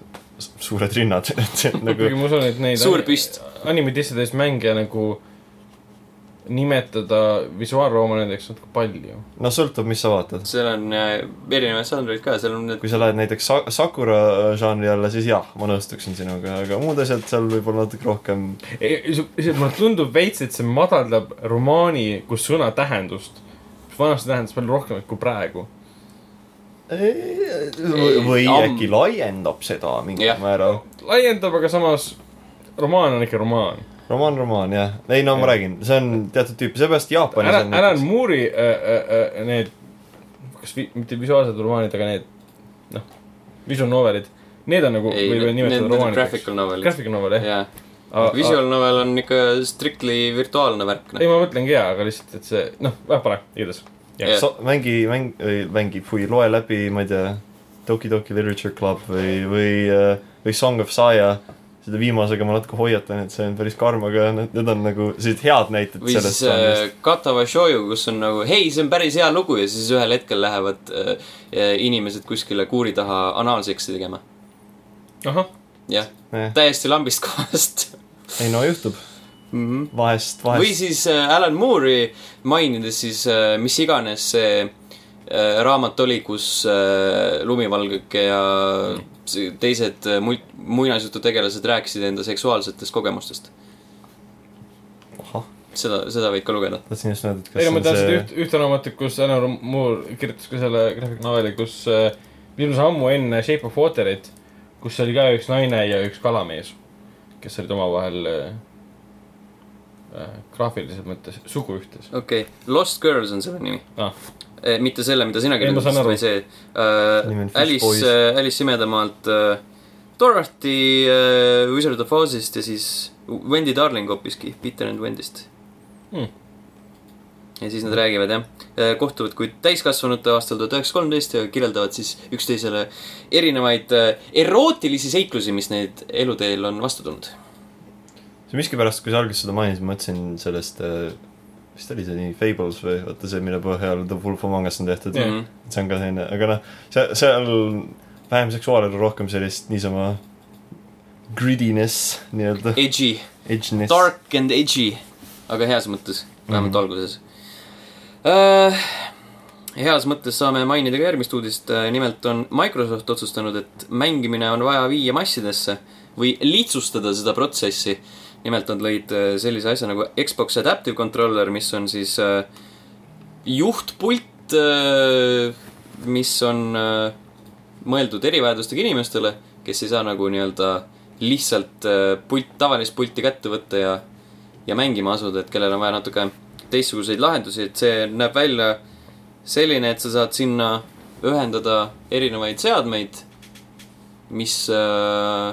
suured 0.43 0.93
rinnad, 0.97 1.33
et 1.43 1.83
nagu 1.85 2.09
ma 2.17 2.29
usun, 2.29 2.47
et 2.49 2.63
neid 2.63 2.81
suur 2.83 3.05
püst. 3.07 3.41
animedistades 3.69 4.35
mänge 4.37 4.75
nagu 4.77 5.15
nimetada 6.53 7.19
visuaalroomanideks 7.59 8.49
natuke 8.53 8.69
palju. 8.75 9.19
no 9.41 9.51
sõltub, 9.55 9.87
mis 9.89 10.01
sa 10.05 10.11
vaatad. 10.13 10.45
seal 10.49 10.69
on 10.75 10.87
äh, 10.97 11.13
erinevaid 11.51 11.89
žanreid 11.89 12.23
ka, 12.25 12.37
seal 12.43 12.57
on 12.59 12.67
need 12.71 12.81
kui 12.83 12.91
sa 12.93 13.01
lähed 13.03 13.19
näiteks 13.21 13.47
Sa- 13.51 13.71
Sakura 13.75 14.19
žanri 14.61 14.89
alla, 14.93 15.11
siis 15.13 15.27
jah, 15.31 15.47
ma 15.61 15.69
nõustuksin 15.71 16.17
sinuga, 16.19 16.59
aga 16.65 16.79
muud 16.83 16.99
asjad 17.03 17.25
seal 17.31 17.49
võib-olla 17.53 17.87
natuke 17.87 18.09
rohkem 18.09 18.49
see, 18.79 19.53
mulle 19.57 19.73
tundub 19.79 20.13
veits, 20.15 20.43
et 20.45 20.53
see 20.57 20.67
madaldab 20.67 21.33
romaani 21.43 22.23
kui 22.29 22.39
sõna 22.41 22.71
tähendust. 22.77 23.41
vanasti 23.99 24.29
tähendas 24.33 24.55
palju 24.57 24.73
rohkem 24.73 25.03
kui 25.07 25.17
praegu. 25.21 25.67
või, 26.93 28.45
Am- 28.49 28.65
äkki 28.67 28.89
laiendab 28.91 29.63
seda 29.65 29.95
mingil 30.07 30.35
määral. 30.43 30.81
laiendab, 31.07 31.55
aga 31.55 31.69
samas 31.73 32.13
romaan 32.79 33.17
on 33.17 33.23
ikka 33.23 33.39
romaan. 33.41 33.79
romaan, 34.13 34.37
romaan 34.39 34.75
jah, 34.75 34.97
ei 35.09 35.25
no 35.27 35.37
ma 35.37 35.47
Jah. 35.47 35.53
räägin, 35.53 35.77
see 35.87 35.99
on 36.01 36.11
teatud 36.35 36.59
tüüpi, 36.61 36.81
seepärast 36.81 37.13
Jaapanis 37.13 37.53
Alan, 37.53 37.71
on 37.71 37.79
Alan 37.79 38.03
Moore'i 38.07 38.45
äh, 38.49 38.73
äh, 38.95 39.15
äh, 39.41 39.47
need, 39.49 39.71
kas 40.61 40.75
vi, 40.77 40.89
mitte 40.95 41.19
visuaalsed 41.21 41.59
romaanid, 41.59 41.95
aga 41.97 42.09
need 42.11 42.27
noh, 42.97 43.07
visual 43.69 43.91
novelid, 43.93 44.29
need 44.73 44.89
on 44.89 44.99
nagu, 44.99 45.15
ei, 45.15 45.31
võib 45.33 45.47
need, 45.49 45.57
nimetada 45.61 45.89
romaanideks. 45.89 46.19
graphical 46.21 46.59
novel. 46.59 46.85
Graphical 46.85 47.17
novel 47.17 47.39
jah. 47.39 47.49
jaa, 47.49 48.27
visual 48.37 48.69
novel 48.71 49.01
on 49.07 49.17
ikka 49.23 49.41
strictly 49.69 50.19
virtuaalne 50.37 50.89
värk, 50.89 51.09
ei, 51.17 51.25
noh. 51.25 51.33
ma 51.33 51.47
mõtlengi 51.47 51.75
jaa, 51.75 51.89
aga 51.95 52.07
lihtsalt, 52.09 52.37
et 52.39 52.53
see 52.53 52.67
noh, 52.85 52.99
vähe 53.09 53.25
pole, 53.25 53.41
igatahes. 53.57 53.83
Jah. 54.21 54.37
so,. 54.39 54.55
mängi, 54.63 55.01
mäng, 55.11 55.33
mängi, 55.73 56.05
või 56.05 56.29
loe 56.31 56.51
läbi, 56.53 56.85
ma 56.93 57.07
ei 57.07 57.11
tea, 57.11 57.33
Toki 57.87 58.07
Toki 58.13 58.37
Literature 58.37 58.77
Club 58.79 59.01
või, 59.09 59.41
või, 59.51 59.73
või 60.45 60.55
Song 60.55 60.79
of 60.85 60.93
Saya. 60.95 61.33
Seda 61.83 61.99
viimasega 61.99 62.45
ma 62.47 62.53
natuke 62.59 62.77
hoiatan, 62.79 63.25
et 63.25 63.35
see 63.35 63.47
on 63.51 63.57
päris 63.59 63.75
karm, 63.79 64.05
aga 64.07 64.29
need, 64.37 64.53
need 64.55 64.69
on 64.71 64.83
nagu 64.87 65.09
sellised 65.17 65.43
head 65.43 65.73
näited 65.75 66.03
või 66.05 66.15
siis 66.15 66.39
sellest 66.45 66.85
äh, 66.87 66.93
Katava 67.03 67.43
Shoyu, 67.47 67.87
kus 67.91 68.07
on 68.13 68.21
nagu 68.23 68.45
hei, 68.47 68.69
see 68.71 68.85
on 68.85 68.91
päris 68.93 69.17
hea 69.19 69.31
lugu 69.35 69.57
ja 69.59 69.67
siis 69.69 69.91
ühel 69.95 70.15
hetkel 70.15 70.41
lähevad 70.45 70.93
äh, 70.95 71.15
äh, 71.51 71.73
inimesed 71.83 72.25
kuskile 72.29 72.67
kuuri 72.71 72.93
taha 72.95 73.33
anaalseksi 73.43 73.93
tegema. 73.97 74.23
jah, 75.91 76.07
Eh. 76.33 76.49
täiesti 76.55 76.89
lambist 76.89 77.21
kohast 77.27 77.91
ei 78.41 78.49
no 78.49 78.63
juhtub, 78.65 78.95
mm. 79.53 79.65
-hmm. 79.69 79.89
vahest, 79.97 80.41
või 80.45 80.49
vahest. 80.63 80.79
siis 80.79 81.07
äh, 81.07 81.29
Alan 81.35 81.53
Moore'i 81.55 82.13
mainides 82.43 83.01
siis 83.01 83.27
äh, 83.27 83.59
mis 83.61 83.77
iganes 83.79 84.31
see 84.31 84.63
äh, 84.63 85.63
raamat 85.63 86.01
oli, 86.01 86.21
kus 86.21 86.65
äh, 86.67 87.43
lumivalgeke 87.45 88.23
ja 88.23 88.41
see- 88.97 89.05
teised 89.61 90.07
äh, 90.07 90.21
mul-, 90.21 90.43
muinasjututegelased 90.57 91.65
rääkisid 91.65 92.03
enda 92.03 92.25
seksuaalsetest 92.27 92.95
kogemustest. 92.95 93.51
seda, 95.75 96.03
seda 96.13 96.29
võid 96.35 96.45
ka 96.45 96.53
lugeda. 96.53 96.83
tahtsin 96.89 97.15
just 97.15 97.25
öelda, 97.25 97.41
et 97.41 97.55
ei 97.55 97.55
kas 97.55 97.71
no 97.71 97.73
ma 97.77 97.85
seda 97.85 97.95
see 97.97 98.19
üht, 98.19 98.35
ühte 98.45 98.61
raamatut, 98.61 98.97
kus 98.99 99.17
Alan 99.25 99.57
Moore 99.63 100.17
kirjutas 100.21 100.51
ka 100.51 100.61
selle 100.61 100.83
graphic 100.99 101.23
noveli, 101.25 101.55
kus 101.57 101.79
äh, 101.89 102.11
ilmus 102.59 102.83
ammu 102.83 103.09
enne 103.13 103.41
Shape 103.47 103.67
of 103.69 103.79
Waterit, 103.81 104.29
kus 104.83 105.01
oli 105.05 105.17
ka 105.17 105.31
üks 105.37 105.49
naine 105.53 105.81
ja 105.87 106.03
üks 106.05 106.21
kalamees, 106.23 106.75
kes 107.41 107.59
olid 107.63 107.73
omavahel 107.79 108.29
äh, 108.29 108.53
äh, 110.19 110.37
graafilises 110.57 111.07
mõttes 111.09 111.41
suguühtes 111.47 112.11
okei 112.13 112.45
okay., 112.45 112.47
Lost 112.67 113.01
Girls 113.03 113.33
on 113.33 113.45
selle 113.45 113.63
nimi 113.63 113.81
ah.. 113.97 114.13
Eh, 114.63 114.79
mitte 114.79 115.03
selle, 115.03 115.27
mida 115.27 115.41
sina 115.43 115.59
kirjeldasid, 115.59 116.05
vaid 116.07 116.21
see 116.23 116.37
äh, 116.39 117.27
Boys. 117.27 117.57
Alice, 117.59 118.13
Alice 118.39 118.57
Simedamaalt 118.61 119.27
äh, 119.27 119.57
Dorothy 120.21 121.09
äh, 121.11 121.67
Wizard 121.75 121.99
of 122.01 122.13
Ozist 122.15 122.57
ja 122.57 122.63
siis 122.63 123.11
Wendy 123.27 123.75
Darling 123.75 124.07
hoopiski, 124.11 124.55
Peter 124.63 124.87
and 124.87 125.03
Wendy'st 125.03 125.49
Hmm. 126.13 126.29
ja 127.61 127.71
siis 127.71 127.85
nad 127.87 127.95
räägivad 127.97 128.31
jah, 128.31 128.43
kohtuvad 129.01 129.33
kui 129.33 129.47
täiskasvanute 129.65 130.29
aastal 130.35 130.59
tuhat 130.61 130.75
üheksasada 130.77 130.99
kolmteist 130.99 131.37
ja 131.39 131.47
kirjeldavad 131.49 131.97
siis 131.97 132.11
üksteisele 132.37 132.83
erinevaid 133.33 133.95
äh, 133.97 134.11
erootilisi 134.45 135.09
seiklusi, 135.11 135.55
mis 135.57 135.71
neid 135.73 136.05
eluteel 136.13 136.69
on 136.69 136.83
vastu 136.85 137.07
tulnud. 137.07 137.31
see 138.51 138.61
miskipärast, 138.61 139.01
kui 139.01 139.15
sa 139.15 139.23
alguses 139.23 139.47
seda 139.47 139.57
mainisid, 139.57 139.81
ma 139.81 139.95
mõtlesin 139.95 140.37
sellest 140.43 140.85
äh, 140.85 141.15
vist 141.83 141.91
oli 141.95 142.05
see 142.07 142.15
nii 142.17 142.35
Fables 142.39 142.79
või 142.85 143.01
vaata 143.05 143.29
see, 143.29 143.43
mille 143.45 143.59
põhjal 143.65 144.07
The 144.07 144.19
Wolf 144.23 144.45
Among 144.47 144.71
Us 144.71 144.79
on 144.81 144.87
tehtud 144.89 145.19
Jah. 145.19 145.27
yeah.. 145.27 145.45
see 145.69 145.83
on 145.83 145.91
ka 145.91 145.99
selline, 146.01 146.27
aga 146.39 146.51
noh, 146.55 146.61
see, 146.95 147.09
seal 147.19 147.49
vähem 148.31 148.53
seksuaalne, 148.55 148.95
rohkem 149.03 149.29
sellist 149.33 149.69
niisama 149.73 150.13
grittiness 151.37 152.19
nii-öelda, 152.33 152.75
Edgy, 152.81 153.17
dark 153.91 154.35
and 154.39 154.53
edgy, 154.55 154.93
aga 155.53 155.67
heas 155.71 155.89
mõttes, 155.91 156.25
vähemalt 156.49 156.73
Mhm. 156.73 156.81
alguses 156.83 157.19
äh,. 158.25 158.83
heas 159.77 160.05
mõttes 160.07 160.37
saame 160.39 160.65
mainida 160.69 160.99
ka 161.01 161.09
järgmist 161.09 161.33
uudist, 161.35 161.71
nimelt 161.93 162.25
on 162.29 162.45
Microsoft 162.51 163.09
otsustanud, 163.11 163.57
et 163.57 163.87
mängimine 163.91 164.51
on 164.53 164.63
vaja 164.65 164.85
viia 164.93 165.13
massidesse 165.17 165.79
või 166.19 166.35
lihtsustada 166.45 167.15
seda 167.17 167.33
protsessi. 167.33 167.97
Nimelt 168.45 168.69
nad 168.73 168.83
lõid 168.85 169.13
äh, 169.15 169.33
sellise 169.43 169.73
asja 169.73 169.91
nagu 169.91 170.09
Xbox 170.19 170.59
Adaptive 170.61 170.97
Controller, 170.99 171.51
mis 171.55 171.71
on 171.79 171.89
siis 171.91 172.19
äh, 172.23 172.45
juhtpult, 173.47 174.29
mis 176.05 176.33
on 176.45 176.77
äh, 176.77 177.15
mõeldud 177.89 178.25
erivajadustega 178.29 178.83
inimestele, 178.85 179.35
kes 179.65 179.85
ei 179.85 179.93
saa 179.93 180.03
nagu 180.07 180.29
nii-öelda 180.31 180.73
lihtsalt 181.23 181.87
äh, 181.87 182.15
pult, 182.29 182.55
tavalist 182.59 182.95
pulti 182.99 183.23
kätte 183.25 183.51
võtta 183.53 183.81
ja, 183.81 183.93
ja 184.67 184.79
mängima 184.79 185.15
asuda, 185.17 185.43
et 185.43 185.53
kellel 185.53 185.75
on 185.77 185.83
vaja 185.83 185.97
natuke 185.99 186.29
teistsuguseid 186.73 187.21
lahendusi, 187.23 187.69
et 187.69 187.79
see 187.79 188.07
näeb 188.11 188.35
välja 188.35 188.75
selline, 189.45 189.93
et 189.93 190.03
sa 190.03 190.11
saad 190.13 190.35
sinna 190.37 190.71
ühendada 191.23 191.93
erinevaid 192.11 192.63
seadmeid, 192.63 193.21
mis 194.35 194.57
äh,, 194.73 195.53